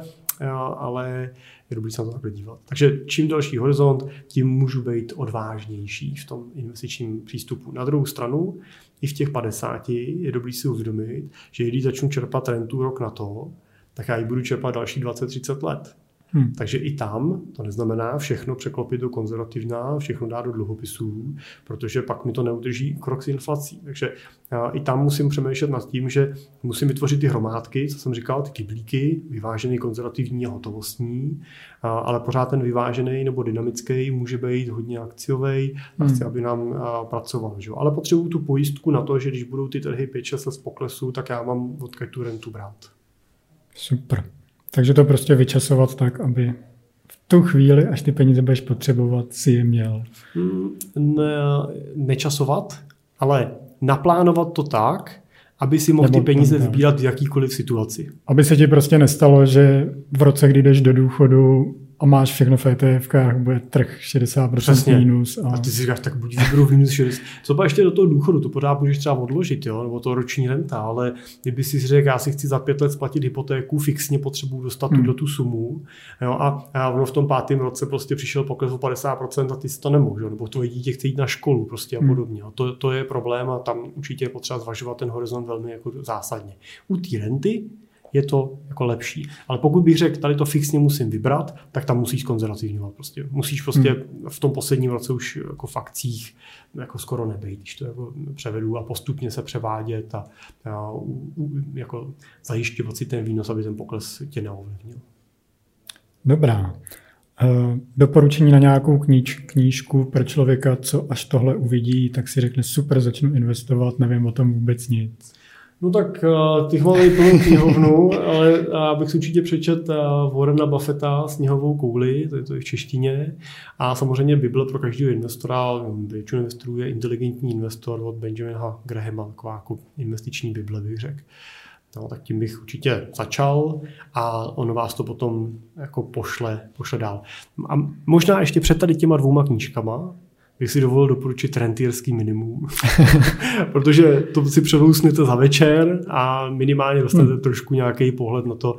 ale 0.78 1.32
je 1.70 1.76
dobrý 1.76 1.92
se 1.92 2.02
na 2.02 2.06
to 2.06 2.12
takhle 2.12 2.32
dívat. 2.32 2.60
Takže 2.66 3.06
čím 3.06 3.28
další 3.28 3.58
horizont, 3.58 4.04
tím 4.28 4.50
můžu 4.50 4.82
být 4.82 5.14
odvážnější 5.16 6.16
v 6.16 6.26
tom 6.26 6.46
investičním 6.56 7.22
přístupu. 7.22 7.72
Na 7.72 7.86
druhou 7.86 8.06
stranu, 8.06 8.60
i 9.02 9.08
v 9.08 9.14
těch 9.14 9.30
50 9.30 9.90
je 9.90 10.32
dobrý 10.32 10.54
si 10.54 10.68
uvědomit, 10.68 11.32
že 11.52 11.68
když 11.68 11.84
začnu 11.84 12.10
čerpat 12.10 12.50
rentu 12.50 12.84
rok 12.84 13.00
na 13.00 13.10
to, 13.10 13.54
tak 13.94 14.08
já 14.08 14.18
ji 14.18 14.26
budu 14.26 14.42
čerpat 14.42 14.76
další 14.76 15.04
20-30 15.04 15.64
let. 15.64 15.98
Hmm. 16.32 16.54
Takže 16.54 16.78
i 16.78 16.94
tam 16.94 17.42
to 17.56 17.64
neznamená 17.64 18.18
všechno 18.18 18.56
překlopit 18.56 19.02
do 19.02 19.10
konzervativna, 19.10 20.00
všechno 20.00 20.28
dát 20.28 20.42
do 20.42 20.52
dluhopisů, 20.52 21.36
protože 21.64 22.02
pak 22.02 22.26
mi 22.26 22.32
to 22.32 22.44
neudrží 22.44 22.98
krok 23.00 23.24
s 23.24 23.28
inflací. 23.28 23.82
Takže 23.84 24.14
i 24.74 24.80
tam 24.80 25.04
musím 25.04 25.30
přemýšlet 25.30 25.72
nad 25.72 25.90
tím, 25.90 26.10
že 26.10 26.34
musím 26.64 26.88
vytvořit 26.88 27.20
ty 27.20 27.28
hromádky, 27.28 27.88
co 27.88 28.00
jsem 28.00 28.14
říkal, 28.14 28.42
ty 28.42 28.52
kyblíky, 28.52 29.22
vyvážený, 29.30 29.78
konzervativní 29.78 30.46
a 30.46 30.50
hotovostní, 30.50 31.42
ale 31.82 32.20
pořád 32.20 32.46
ten 32.46 32.62
vyvážený 32.62 33.24
nebo 33.24 33.44
dynamický 33.44 34.12
může 34.12 34.38
být 34.38 34.70
hodně 34.70 35.00
akciový 35.00 35.78
a 36.00 36.06
chci, 36.06 36.24
hmm. 36.24 36.28
aby 36.28 36.42
nám 36.42 36.84
pracoval. 37.10 37.56
Že? 37.58 37.72
Ale 37.78 37.92
potřebuju 37.92 38.30
tu 38.30 38.40
pojistku 38.40 38.92
na 38.92 39.02
to, 39.02 39.20
že 39.20 39.30
když 39.30 39.44
budou 39.44 39.68
ty 39.68 39.80
trhy 39.80 40.10
5-6 40.14 40.48
let 40.48 40.54
z 40.54 40.58
poklesu, 40.58 41.12
tak 41.12 41.30
já 41.30 41.44
mám 41.44 41.78
odkud 41.82 42.10
tu 42.10 42.24
rentu 42.24 42.52
brát. 42.52 42.76
Super. 43.76 44.39
Takže 44.72 44.94
to 44.94 45.06
prostě 45.06 45.36
vyčasovat 45.36 45.96
tak, 45.96 46.20
aby 46.20 46.54
v 47.08 47.20
tu 47.28 47.42
chvíli, 47.42 47.88
až 47.88 48.02
ty 48.02 48.12
peníze 48.12 48.42
budeš 48.42 48.62
potřebovat, 48.62 49.26
si 49.30 49.52
je 49.52 49.64
měl. 49.64 50.04
Hmm, 50.34 50.70
ne, 50.96 51.34
nečasovat, 51.96 52.80
ale 53.20 53.52
naplánovat 53.82 54.54
to 54.54 54.64
tak, 54.64 55.20
aby 55.60 55.80
si 55.80 55.94
mohl 55.94 56.08
Nebo 56.08 56.20
ty 56.20 56.26
peníze 56.26 56.58
vybírat 56.58 57.00
v 57.00 57.04
jakýkoliv 57.04 57.54
situaci. 57.54 58.10
Aby 58.28 58.44
se 58.44 58.56
ti 58.56 58.68
prostě 58.68 58.98
nestalo, 58.98 59.46
že 59.46 59.94
v 60.18 60.22
roce, 60.22 60.48
kdy 60.48 60.64
jdeš 60.64 60.82
do 60.82 60.94
důchodu, 60.94 61.76
a 62.00 62.06
máš 62.06 62.32
všechno 62.32 62.58
v 62.58 62.66
etf 62.66 63.10
bude 63.38 63.60
trh 63.60 64.00
60% 64.02 64.56
Přesně. 64.56 64.98
minus. 64.98 65.38
A... 65.38 65.50
a 65.50 65.58
ty 65.58 65.70
si 65.70 65.82
říkáš, 65.82 66.00
tak 66.00 66.18
buď 66.18 66.38
vyberu 66.38 66.70
minus 66.70 66.90
60. 66.90 67.24
Co 67.44 67.56
pak 67.56 67.66
ještě 67.66 67.84
do 67.84 67.92
toho 67.92 68.08
důchodu, 68.08 68.40
to 68.40 68.50
pořád 68.50 68.80
můžeš 68.80 68.98
třeba 68.98 69.16
odložit, 69.16 69.66
jo? 69.66 69.84
nebo 69.84 70.00
to 70.00 70.16
roční 70.16 70.48
renta, 70.48 70.80
ale 70.82 71.14
kdyby 71.42 71.64
si 71.64 71.80
řekl, 71.80 72.08
já 72.08 72.18
si 72.18 72.32
chci 72.32 72.48
za 72.48 72.60
pět 72.60 72.82
let 72.82 72.92
splatit 72.92 73.24
hypotéku, 73.24 73.78
fixně 73.78 74.20
potřebuju 74.20 74.62
dostat 74.64 74.92
hmm. 74.92 75.14
tu 75.14 75.28
sumu 75.28 75.82
jo? 76.22 76.32
A, 76.32 76.70
a 76.74 76.90
ono 76.90 77.06
v 77.06 77.12
tom 77.12 77.28
pátém 77.28 77.60
roce 77.60 77.86
prostě 77.86 78.16
přišel 78.16 78.44
pokles 78.44 78.72
o 78.72 78.78
50% 78.78 79.54
a 79.54 79.56
ty 79.56 79.70
si 79.70 79.80
to 79.80 79.94
jo? 79.94 80.30
nebo 80.30 80.48
tvoje 80.48 80.70
dítě 80.70 80.92
chce 80.92 81.08
jít 81.08 81.18
na 81.18 81.28
školu 81.28 81.66
prostě 81.66 81.98
a 81.98 82.00
hmm. 82.00 82.10
podobně. 82.10 82.42
A 82.42 82.52
to, 82.52 82.76
to 82.76 82.92
je 82.92 83.04
problém 83.04 83.50
a 83.50 83.60
tam 83.60 83.78
určitě 83.96 84.26
je 84.26 84.30
potřeba 84.30 84.60
zvažovat 84.60 84.98
ten 84.98 85.10
horizont 85.10 85.46
velmi 85.46 85.72
jako 85.72 85.92
zásadně. 86.02 86.56
U 86.88 86.98
té 86.98 87.18
renty 87.18 87.64
je 88.14 88.24
to 88.24 88.58
jako 88.70 88.86
lepší. 88.86 89.30
Ale 89.48 89.58
pokud 89.58 89.82
bych 89.82 89.98
řekl, 89.98 90.20
tady 90.20 90.36
to 90.36 90.46
fixně 90.46 90.80
musím 90.80 91.10
vybrat, 91.10 91.56
tak 91.72 91.86
tam 91.86 92.00
musíš 92.00 92.24
konzervativňovat. 92.24 92.94
Prostě. 92.94 93.28
Musíš 93.32 93.62
prostě 93.62 93.90
hmm. 93.90 94.30
v 94.30 94.40
tom 94.40 94.52
posledním 94.52 94.92
roce 94.92 95.14
už 95.14 95.36
jako 95.36 95.68
v 95.68 95.78
akcích 95.78 96.36
jako 96.76 96.98
skoro 96.98 97.26
nebejt, 97.26 97.60
když 97.60 97.76
to 97.76 97.86
jako 97.86 98.14
převedu 98.34 98.78
a 98.78 98.84
postupně 98.84 99.32
se 99.32 99.42
převádět 99.42 100.16
a, 100.16 100.26
a 100.66 100.92
u, 100.92 101.32
jako 101.74 102.14
zajišťovat 102.46 102.98
si 102.98 103.06
ten 103.06 103.26
výnos, 103.26 103.50
aby 103.50 103.64
ten 103.64 103.76
pokles 103.76 104.24
tě 104.30 104.42
neovlivnil. 104.42 104.98
Dobrá. 106.26 106.76
doporučení 107.98 108.52
na 108.52 108.60
nějakou 108.60 109.00
kníž, 109.00 109.36
knížku 109.36 110.06
pro 110.06 110.24
člověka, 110.24 110.76
co 110.76 111.12
až 111.12 111.26
tohle 111.26 111.56
uvidí, 111.56 112.10
tak 112.10 112.28
si 112.28 112.42
řekne 112.42 112.64
super, 112.64 113.02
začnu 113.02 113.34
investovat, 113.34 114.00
nevím 114.00 114.26
o 114.26 114.32
tom 114.32 114.54
vůbec 114.54 114.90
nic. 114.90 115.34
No 115.82 115.90
tak 115.90 116.24
uh, 116.24 116.70
ty 116.70 116.82
máme 116.82 117.10
plnou 117.10 117.40
knihovnu, 117.40 118.14
ale 118.14 118.66
já 118.72 118.96
bych 118.96 119.10
si 119.12 119.18
určitě 119.18 119.42
přečet 119.42 119.90
uh, 119.90 119.96
Warrena 120.38 120.66
Buffetta 120.66 121.28
Sněhovou 121.28 121.78
kouli, 121.78 122.28
to 122.30 122.36
je 122.36 122.44
to 122.44 122.56
i 122.56 122.60
v 122.60 122.64
češtině. 122.64 123.36
A 123.80 123.96
samozřejmě 123.96 124.36
Bible 124.36 124.66
pro 124.66 124.80
každého 124.80 125.12
investora, 125.12 125.66
většinu 126.08 126.42
investorů 126.42 126.78
je 126.78 126.90
inteligentní 126.90 127.52
investor 127.52 128.02
od 128.04 128.16
Benjamina 128.16 128.80
Grahama, 128.86 129.28
taková 129.28 129.54
jako 129.54 129.78
investiční 129.98 130.52
Bible 130.52 130.82
bych 130.82 130.98
řekl. 130.98 131.22
No, 131.96 132.08
tak 132.08 132.24
tím 132.24 132.40
bych 132.40 132.62
určitě 132.62 133.08
začal 133.18 133.82
a 134.14 134.58
ono 134.58 134.74
vás 134.74 134.94
to 134.94 135.04
potom 135.04 135.50
jako 135.76 136.04
pošle, 136.04 136.62
pošle 136.78 137.00
dál. 137.00 137.22
A 137.70 137.76
možná 138.06 138.40
ještě 138.40 138.60
před 138.60 138.80
tady 138.80 138.96
těma 138.96 139.18
dvouma 139.18 139.44
knížkama, 139.44 140.16
bych 140.60 140.72
si 140.72 140.82
dovolil 140.82 141.08
doporučit 141.08 141.58
rentierský 141.58 142.14
minimum. 142.14 142.68
Protože 143.72 144.22
to 144.34 144.46
si 144.46 144.62
přelousnete 144.62 145.26
za 145.26 145.36
večer 145.36 146.02
a 146.08 146.50
minimálně 146.50 147.02
dostanete 147.02 147.34
hmm. 147.34 147.42
trošku 147.42 147.74
nějaký 147.74 148.12
pohled 148.12 148.46
na 148.46 148.56
to, 148.56 148.78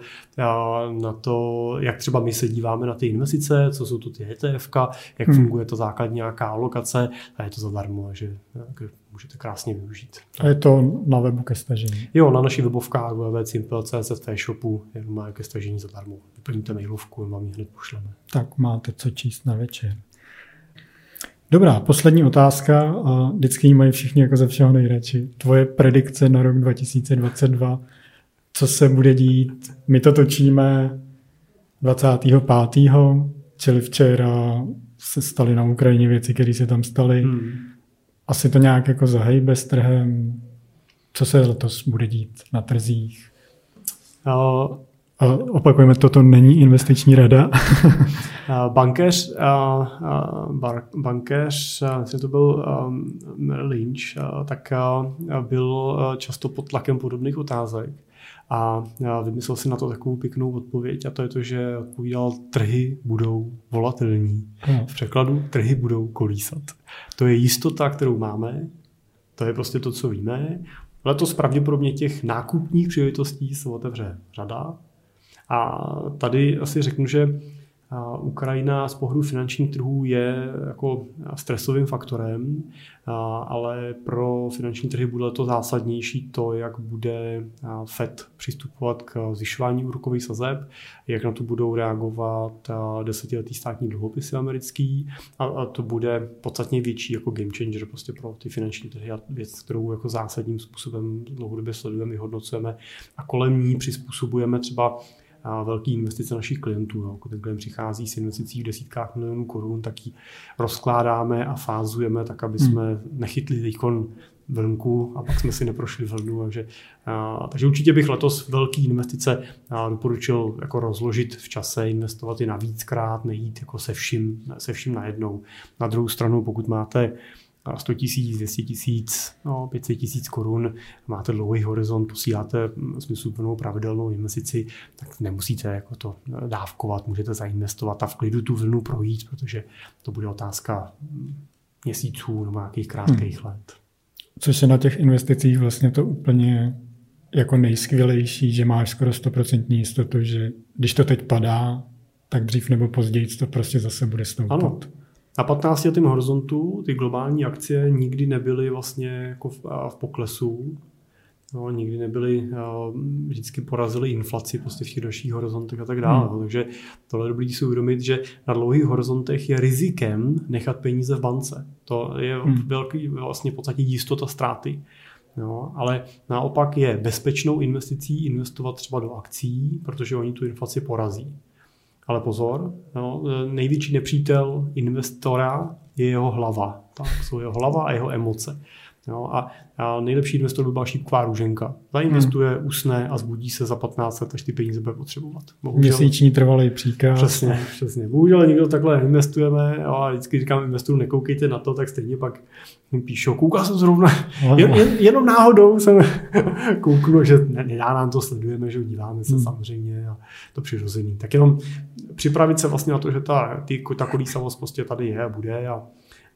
na 1.03 1.13
to, 1.13 1.77
jak 1.81 1.97
třeba 1.97 2.21
my 2.21 2.33
se 2.33 2.49
díváme 2.49 2.87
na 2.87 2.95
ty 2.95 3.07
investice, 3.07 3.69
co 3.73 3.87
jsou 3.87 3.99
to 3.99 4.11
ty 4.11 4.25
ETF, 4.25 4.69
jak 5.19 5.29
hmm. 5.29 5.37
funguje 5.37 5.65
ta 5.65 5.77
základní 5.77 6.15
nějaká 6.15 6.47
alokace 6.47 7.09
a 7.37 7.43
je 7.43 7.51
to 7.51 7.61
zadarmo, 7.61 8.11
že 8.13 8.37
můžete 9.13 9.39
krásně 9.39 9.75
využít. 9.75 10.17
A 10.41 10.47
je 10.47 10.55
to 10.55 11.03
na 11.07 11.21
webu 11.21 11.43
ke 11.43 11.55
stažení? 11.55 12.09
Jo, 12.15 12.31
na 12.31 12.43
našich 12.43 12.65
webovkách 12.65 13.13
www.simple.cz 13.13 14.11
v 14.25 14.29
e-shopu 14.29 14.85
jenom 14.95 15.15
má 15.15 15.33
ke 15.33 15.45
stažení 15.45 15.79
zadarmo. 15.79 16.17
Vyplníte 16.37 16.75
mailovku 16.75 17.25
a 17.25 17.29
vám 17.29 17.47
ji 17.47 17.53
hned 17.53 17.69
pošleme. 17.69 18.15
Tak 18.33 18.59
máte 18.59 18.93
co 18.97 19.11
číst 19.11 19.47
na 19.47 19.55
večer. 19.55 19.97
Dobrá, 21.53 21.81
poslední 21.81 22.25
otázka. 22.25 22.81
A 23.05 23.31
vždycky 23.31 23.67
ji 23.67 23.75
mají 23.75 23.93
všichni 23.93 24.23
jako 24.23 24.37
ze 24.37 24.47
všeho 24.47 24.73
nejradši. 24.73 25.29
Tvoje 25.39 25.67
predikce 25.67 26.29
na 26.29 26.43
rok 26.43 26.59
2022. 26.59 27.81
Co 28.53 28.67
se 28.67 28.89
bude 28.89 29.15
dít? 29.15 29.73
My 29.89 30.01
to 30.01 30.13
točíme 30.13 30.99
25. 31.83 32.45
Čili 33.57 33.81
včera 33.81 34.65
se 34.99 35.23
staly 35.23 35.55
na 35.55 35.65
Ukrajině 35.65 36.09
věci, 36.09 36.35
které 36.35 36.55
se 36.55 36.67
tam 36.67 36.85
staly. 36.85 37.23
Hmm. 37.23 37.51
Asi 38.29 38.49
to 38.49 38.59
nějak 38.59 38.89
jako 38.89 39.07
zahejbe 39.07 39.57
s 39.57 39.65
trhem. 39.65 40.41
Co 41.13 41.25
se 41.25 41.41
letos 41.41 41.89
bude 41.89 42.07
dít 42.07 42.43
na 42.53 42.63
trzích? 42.63 43.33
Uh, 45.23 45.57
Opakujeme, 45.57 45.95
toto 45.95 46.23
není 46.23 46.61
investiční 46.61 47.15
rada. 47.15 47.51
bankéř, 48.69 49.37
bankéř, 50.97 51.83
myslím, 52.01 52.21
to 52.21 52.29
byl 52.29 52.65
Lynch, 53.39 54.01
tak 54.45 54.73
byl 55.49 55.99
často 56.17 56.49
pod 56.49 56.69
tlakem 56.69 56.99
podobných 56.99 57.39
otázek 57.39 57.91
a 58.51 58.85
vymyslel 59.25 59.57
si 59.57 59.69
na 59.69 59.77
to 59.77 59.89
takovou 59.89 60.17
pěknou 60.17 60.53
odpověď 60.53 61.07
a 61.07 61.11
to 61.11 61.23
je 61.23 61.29
to, 61.29 61.43
že 61.43 61.79
odpovídal, 61.79 62.33
trhy 62.53 62.99
budou 63.05 63.53
volatilní. 63.71 64.49
Hmm. 64.59 64.87
V 64.87 64.95
překladu 64.95 65.43
trhy 65.51 65.75
budou 65.75 66.07
kolísat. 66.07 66.63
To 67.17 67.27
je 67.27 67.35
jistota, 67.35 67.91
kterou 67.91 68.19
máme, 68.19 68.67
to 69.35 69.45
je 69.45 69.53
prostě 69.53 69.79
to, 69.79 69.93
co 69.93 70.09
víme. 70.09 70.61
Letos 71.05 71.35
pravděpodobně 71.35 71.93
těch 71.93 72.25
nákupních 72.25 72.89
příležitostí 72.89 73.55
se 73.55 73.69
otevře 73.69 74.19
řada, 74.35 74.75
a 75.51 75.89
tady 76.19 76.59
asi 76.59 76.83
řeknu, 76.83 77.07
že 77.07 77.41
Ukrajina 78.21 78.89
z 78.89 78.95
pohledu 78.95 79.23
finančních 79.23 79.71
trhů 79.71 80.05
je 80.05 80.35
jako 80.67 81.07
stresovým 81.35 81.87
faktorem, 81.87 82.63
ale 83.47 83.95
pro 84.05 84.49
finanční 84.57 84.89
trhy 84.89 85.07
bude 85.07 85.31
to 85.31 85.45
zásadnější 85.45 86.29
to, 86.29 86.53
jak 86.53 86.81
bude 86.81 87.47
Fed 87.85 88.29
přistupovat 88.37 89.03
k 89.03 89.35
zvyšování 89.35 89.85
úrokových 89.85 90.23
sazeb, 90.23 90.69
jak 91.07 91.25
na 91.25 91.33
to 91.33 91.45
budou 91.45 91.75
reagovat 91.75 92.71
desetiletý 93.03 93.55
státní 93.55 93.89
dluhopisy 93.89 94.37
americký 94.37 95.09
a 95.39 95.67
to 95.67 95.83
bude 95.83 96.29
podstatně 96.41 96.81
větší 96.81 97.13
jako 97.13 97.31
game 97.31 97.51
changer 97.57 97.87
prostě 97.87 98.13
pro 98.13 98.37
ty 98.39 98.49
finanční 98.49 98.91
trhy 98.91 99.11
a 99.11 99.21
věc, 99.31 99.63
kterou 99.63 99.93
jako 99.93 100.09
zásadním 100.09 100.59
způsobem 100.59 101.25
dlouhodobě 101.25 101.75
sledujeme, 101.75 102.11
vyhodnocujeme 102.11 102.77
a 103.17 103.23
kolem 103.23 103.61
ní 103.61 103.77
přizpůsobujeme 103.77 104.59
třeba 104.59 104.99
velký 105.65 105.93
investice 105.95 106.35
našich 106.35 106.59
klientů. 106.59 106.99
Jo. 106.99 107.11
Pokud 107.11 107.29
ten 107.29 107.41
klient 107.41 107.57
přichází 107.57 108.07
s 108.07 108.17
investicí 108.17 108.63
v 108.63 108.67
desítkách 108.67 109.17
milionů 109.17 109.45
korun, 109.45 109.83
tak 109.83 110.07
ji 110.07 110.13
rozkládáme 110.59 111.47
a 111.47 111.55
fázujeme 111.55 112.25
tak, 112.25 112.45
aby 112.45 112.59
jsme 112.59 112.95
hmm. 112.95 113.09
nechytli 113.13 113.57
výkon 113.57 114.09
vlnku 114.49 115.13
a 115.17 115.23
pak 115.23 115.41
jsme 115.41 115.53
si 115.53 115.65
neprošli 115.65 116.07
vlnu. 116.07 116.43
Takže, 116.43 116.67
a, 117.07 117.49
takže 117.51 117.67
určitě 117.67 117.93
bych 117.93 118.09
letos 118.09 118.49
velký 118.49 118.85
investice 118.85 119.43
a, 119.71 119.89
doporučil 119.89 120.57
jako 120.61 120.81
rozložit 120.81 121.37
v 121.37 121.49
čase, 121.49 121.91
investovat 121.91 122.41
i 122.41 122.47
na 122.47 122.57
víckrát, 122.57 123.25
nejít 123.25 123.61
jako 123.61 123.79
se 123.79 123.93
vším, 123.93 124.43
se 124.59 124.73
vším 124.73 124.95
najednou. 124.95 125.43
Na 125.81 125.87
druhou 125.87 126.09
stranu, 126.09 126.45
pokud 126.45 126.69
máte 126.69 127.13
100 127.77 127.95
tisíc, 127.95 128.37
200 128.37 128.63
tisíc, 128.63 129.33
no, 129.45 129.69
500 129.71 129.99
tisíc 129.99 130.29
korun, 130.29 130.75
máte 131.07 131.33
dlouhý 131.33 131.63
horizont, 131.63 132.07
posíláte 132.07 132.59
hm, 132.77 133.01
smysluplnou 133.01 133.57
pravidelnou 133.57 134.11
investici, 134.11 134.67
tak 134.97 135.21
nemusíte 135.21 135.69
jako 135.69 135.97
to 135.97 136.17
dávkovat, 136.47 137.09
můžete 137.09 137.35
zainvestovat 137.35 138.03
a 138.03 138.07
v 138.07 138.17
klidu 138.17 138.43
tu 138.43 138.57
vlnu 138.57 138.81
projít, 138.81 139.31
protože 139.31 139.65
to 140.03 140.13
bude 140.13 140.29
otázka 140.29 140.93
hm, 141.03 141.35
měsíců 141.85 142.45
nebo 142.45 142.59
nějakých 142.59 142.89
krátkých 142.89 143.43
hmm. 143.43 143.51
let. 143.53 143.73
Což 144.39 144.63
je 144.63 144.69
na 144.69 144.79
těch 144.79 145.01
investicích 145.01 145.59
vlastně 145.59 145.91
to 145.91 146.07
úplně 146.07 146.81
jako 147.35 147.57
nejskvělejší, 147.57 148.53
že 148.53 148.65
máš 148.65 148.91
skoro 148.91 149.11
100% 149.11 149.65
jistotu, 149.69 150.23
že 150.23 150.51
když 150.77 150.95
to 150.95 151.05
teď 151.05 151.23
padá, 151.23 151.83
tak 152.29 152.45
dřív 152.45 152.71
nebo 152.71 152.89
později 152.89 153.27
to 153.27 153.47
prostě 153.47 153.81
zase 153.81 154.07
bude 154.07 154.25
stoupat. 154.25 154.63
Ano. 154.63 155.00
Na 155.39 155.45
15 155.45 155.85
letém 155.85 156.05
horizontu 156.05 156.83
ty 156.87 156.95
globální 156.95 157.45
akcie 157.45 157.91
nikdy 157.91 158.27
nebyly 158.27 158.71
vlastně 158.71 159.09
jako 159.09 159.49
v, 159.49 159.65
v 159.89 159.97
poklesu, 159.97 160.77
No, 161.55 161.71
nikdy 161.71 161.99
nebyly, 161.99 162.49
vždycky 163.27 163.61
porazili 163.61 164.11
inflaci 164.11 164.59
prostě 164.59 164.85
v 164.85 164.89
těch 164.89 165.03
dalších 165.03 165.33
horizontech 165.33 165.81
a 165.81 165.85
tak 165.85 166.01
dále. 166.01 166.29
Hmm. 166.29 166.39
Takže 166.39 166.67
tohle 167.11 167.27
je 167.27 167.29
dobrý 167.29 167.49
si 167.49 167.65
uvědomit, 167.65 168.01
že 168.01 168.23
na 168.49 168.55
dlouhých 168.55 168.85
horizontech 168.85 169.49
je 169.49 169.61
rizikem 169.61 170.37
nechat 170.49 170.77
peníze 170.77 171.17
v 171.17 171.21
bance. 171.21 171.67
To 171.85 172.15
je 172.19 172.39
hmm. 172.39 172.55
velký 172.67 173.09
vlastně 173.09 173.51
v 173.51 173.55
podstatě 173.55 173.83
jistota 173.83 174.27
ztráty. 174.27 174.83
No, 175.37 175.73
ale 175.77 176.05
naopak 176.29 176.77
je 176.77 176.97
bezpečnou 176.97 177.61
investicí 177.61 178.27
investovat 178.27 178.77
třeba 178.77 179.01
do 179.01 179.13
akcí, 179.13 179.81
protože 179.85 180.17
oni 180.17 180.33
tu 180.33 180.47
inflaci 180.47 180.81
porazí. 180.81 181.37
Ale 182.11 182.21
pozor, 182.21 182.75
no, 182.95 183.23
největší 183.53 183.93
nepřítel 183.93 184.71
investora 184.75 185.77
je 185.97 186.07
jeho 186.07 186.31
hlava. 186.31 186.85
Tak 186.95 187.07
jsou 187.25 187.41
jeho 187.41 187.53
hlava 187.53 187.85
a 187.85 187.93
jeho 187.93 188.11
emoce. 188.11 188.61
No, 189.09 189.37
a, 189.37 189.51
a 189.79 190.01
nejlepší 190.01 190.37
investor 190.37 190.65
by 190.65 190.73
byla 190.73 190.85
šípková 190.85 191.25
růženka. 191.25 191.75
Zainvestuje, 191.93 192.51
hmm. 192.51 192.67
usne 192.67 193.09
a 193.09 193.19
zbudí 193.19 193.51
se 193.51 193.67
za 193.67 193.77
15 193.77 194.21
let, 194.21 194.35
až 194.35 194.43
ty 194.43 194.53
peníze 194.53 194.81
bude 194.81 194.95
potřebovat. 194.95 195.43
Bohužel, 195.63 195.81
Měsíční 195.81 196.31
trvalý 196.31 196.71
příkaz. 196.71 197.19
Přesně, 197.19 197.61
přesně. 197.71 198.09
Bohužel 198.09 198.47
nikdo 198.47 198.69
takhle 198.69 199.01
investujeme 199.01 199.77
a 199.85 200.11
vždycky 200.11 200.41
říkám 200.41 200.65
investorům, 200.65 200.99
nekoukejte 200.99 201.49
na 201.49 201.59
to, 201.59 201.75
tak 201.75 201.89
stejně 201.89 202.17
pak 202.17 202.41
píšou, 203.05 203.35
koukal 203.35 203.65
jsem 203.65 203.77
zrovna, 203.77 204.09
jen, 204.57 204.75
jen, 204.75 204.89
jenom 204.99 205.27
náhodou 205.27 205.79
jsem 205.79 205.99
kouknul, 206.81 207.25
že 207.25 207.39
nedá 207.49 207.95
nám 207.95 208.11
to, 208.11 208.21
sledujeme, 208.21 208.71
že 208.71 208.85
díváme 208.85 209.25
se 209.25 209.33
hmm. 209.35 209.43
samozřejmě 209.43 210.09
a 210.09 210.17
to 210.53 210.61
přirozený. 210.61 211.17
Tak 211.17 211.35
jenom 211.35 211.59
připravit 212.15 212.59
se 212.59 212.69
vlastně 212.69 212.93
na 212.93 212.99
to, 212.99 213.11
že 213.11 213.21
ta, 213.21 213.63
ty, 213.65 213.85
ta 213.99 214.07
kolísavost 214.07 214.59
prostě 214.59 214.85
tady 214.85 215.09
je 215.09 215.23
a 215.23 215.29
bude 215.29 215.69
a 215.69 215.83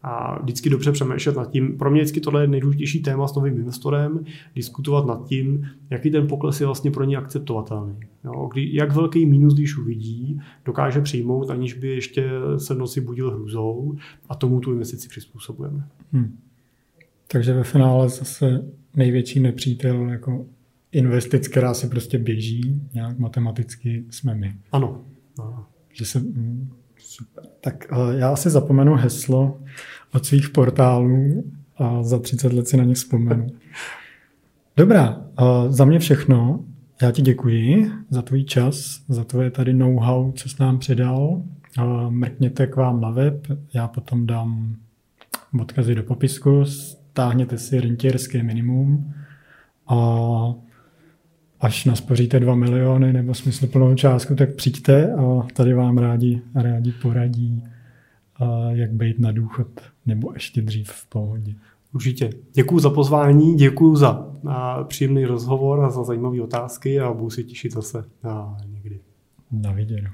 a 0.06 0.43
vždycky 0.43 0.70
dobře 0.70 0.93
přemýšlet 0.93 1.36
nad 1.36 1.51
tím. 1.51 1.78
Pro 1.78 1.90
mě 1.90 2.01
vždycky 2.01 2.20
tohle 2.20 2.43
je 2.43 2.48
nejdůležitější 2.48 3.02
téma 3.02 3.28
s 3.28 3.35
novým 3.35 3.56
investorem, 3.56 4.24
diskutovat 4.55 5.06
nad 5.06 5.28
tím, 5.28 5.66
jaký 5.90 6.10
ten 6.10 6.28
pokles 6.28 6.60
je 6.60 6.66
vlastně 6.66 6.90
pro 6.90 7.05
ně 7.05 7.16
akceptovatelný. 7.16 7.97
Jo, 8.24 8.48
kdy, 8.52 8.74
jak 8.74 8.93
velký 8.93 9.26
mínus, 9.26 9.55
když 9.55 9.76
uvidí, 9.76 10.40
dokáže 10.64 11.01
přijmout, 11.01 11.51
aniž 11.51 11.74
by 11.74 11.89
ještě 11.89 12.31
se 12.56 12.74
v 12.74 12.78
noci 12.78 13.01
budil 13.01 13.31
hrůzou 13.31 13.97
a 14.28 14.35
tomu 14.35 14.60
tu 14.60 14.72
investici 14.72 15.09
přizpůsobujeme. 15.09 15.85
Hmm. 16.12 16.39
Takže 17.28 17.52
ve 17.52 17.64
finále 17.64 18.09
zase 18.09 18.64
největší 18.97 19.40
nepřítel 19.40 20.09
jako 20.09 20.47
investic, 20.93 21.48
která 21.48 21.74
si 21.74 21.89
prostě 21.89 22.18
běží, 22.18 22.82
nějak 22.94 23.18
matematicky 23.18 24.05
jsme 24.10 24.35
my. 24.35 24.55
Ano. 24.72 25.05
ano. 25.39 25.66
Že 25.93 26.05
se, 26.05 26.18
hm, 26.18 26.68
super. 26.98 27.44
Tak 27.60 27.86
eh, 27.93 28.18
já 28.18 28.32
asi 28.32 28.51
zapomenu 28.51 28.94
heslo 28.94 29.60
od 30.15 30.27
svých 30.27 30.49
portálů 30.49 31.45
a 31.77 32.03
za 32.03 32.19
30 32.19 32.53
let 32.53 32.69
si 32.69 32.77
na 32.77 32.85
ně 32.85 32.95
vzpomenu. 32.95 33.47
Dobrá, 34.77 35.20
eh, 35.41 35.45
za 35.69 35.85
mě 35.85 35.99
všechno. 35.99 36.65
Já 37.03 37.11
ti 37.11 37.23
děkuji 37.23 37.91
za 38.11 38.23
tvůj 38.23 38.45
čas, 38.45 39.01
za 39.09 39.24
tvoje 39.24 39.51
tady 39.51 39.74
know-how, 39.74 40.32
co 40.32 40.49
jsi 40.49 40.57
nám 40.61 40.78
předal. 40.78 41.43
mrkněte 42.09 42.66
k 42.66 42.77
vám 42.77 43.01
na 43.01 43.11
web, 43.11 43.47
já 43.74 43.89
potom 43.89 44.27
dám 44.27 44.77
odkazy 45.61 45.95
do 45.95 46.03
popisku, 46.03 46.65
stáhněte 46.65 47.59
si 47.59 47.81
rentierské 47.81 48.43
minimum 48.43 49.15
a 49.89 49.99
až 51.61 51.85
naspoříte 51.85 52.41
2 52.41 52.55
miliony 52.55 53.12
nebo 53.12 53.35
smysluplnou 53.35 53.95
částku, 53.95 54.35
tak 54.35 54.55
přijďte 54.55 55.12
a 55.12 55.47
tady 55.53 55.74
vám 55.74 55.99
rádi, 55.99 56.43
rádi 56.55 56.93
poradí, 56.93 57.62
jak 58.70 58.93
být 58.93 59.19
na 59.19 59.32
důchod 59.32 59.69
nebo 60.06 60.32
ještě 60.35 60.62
dřív 60.62 60.89
v 60.90 61.06
pohodě. 61.06 61.55
Určitě. 61.93 62.31
Děkuji 62.52 62.78
za 62.78 62.90
pozvání, 62.90 63.55
děkuji 63.55 63.97
za 63.97 64.32
příjemný 64.85 65.24
rozhovor 65.24 65.85
a 65.85 65.90
za 65.90 66.05
zajímavé 66.05 66.43
otázky 66.43 67.01
a 67.01 67.12
budu 67.12 67.31
si 67.31 67.44
těšit 67.44 67.73
zase 67.73 68.05
někdy. 68.66 69.01
Na 69.52 69.73
viděnou. 69.73 70.11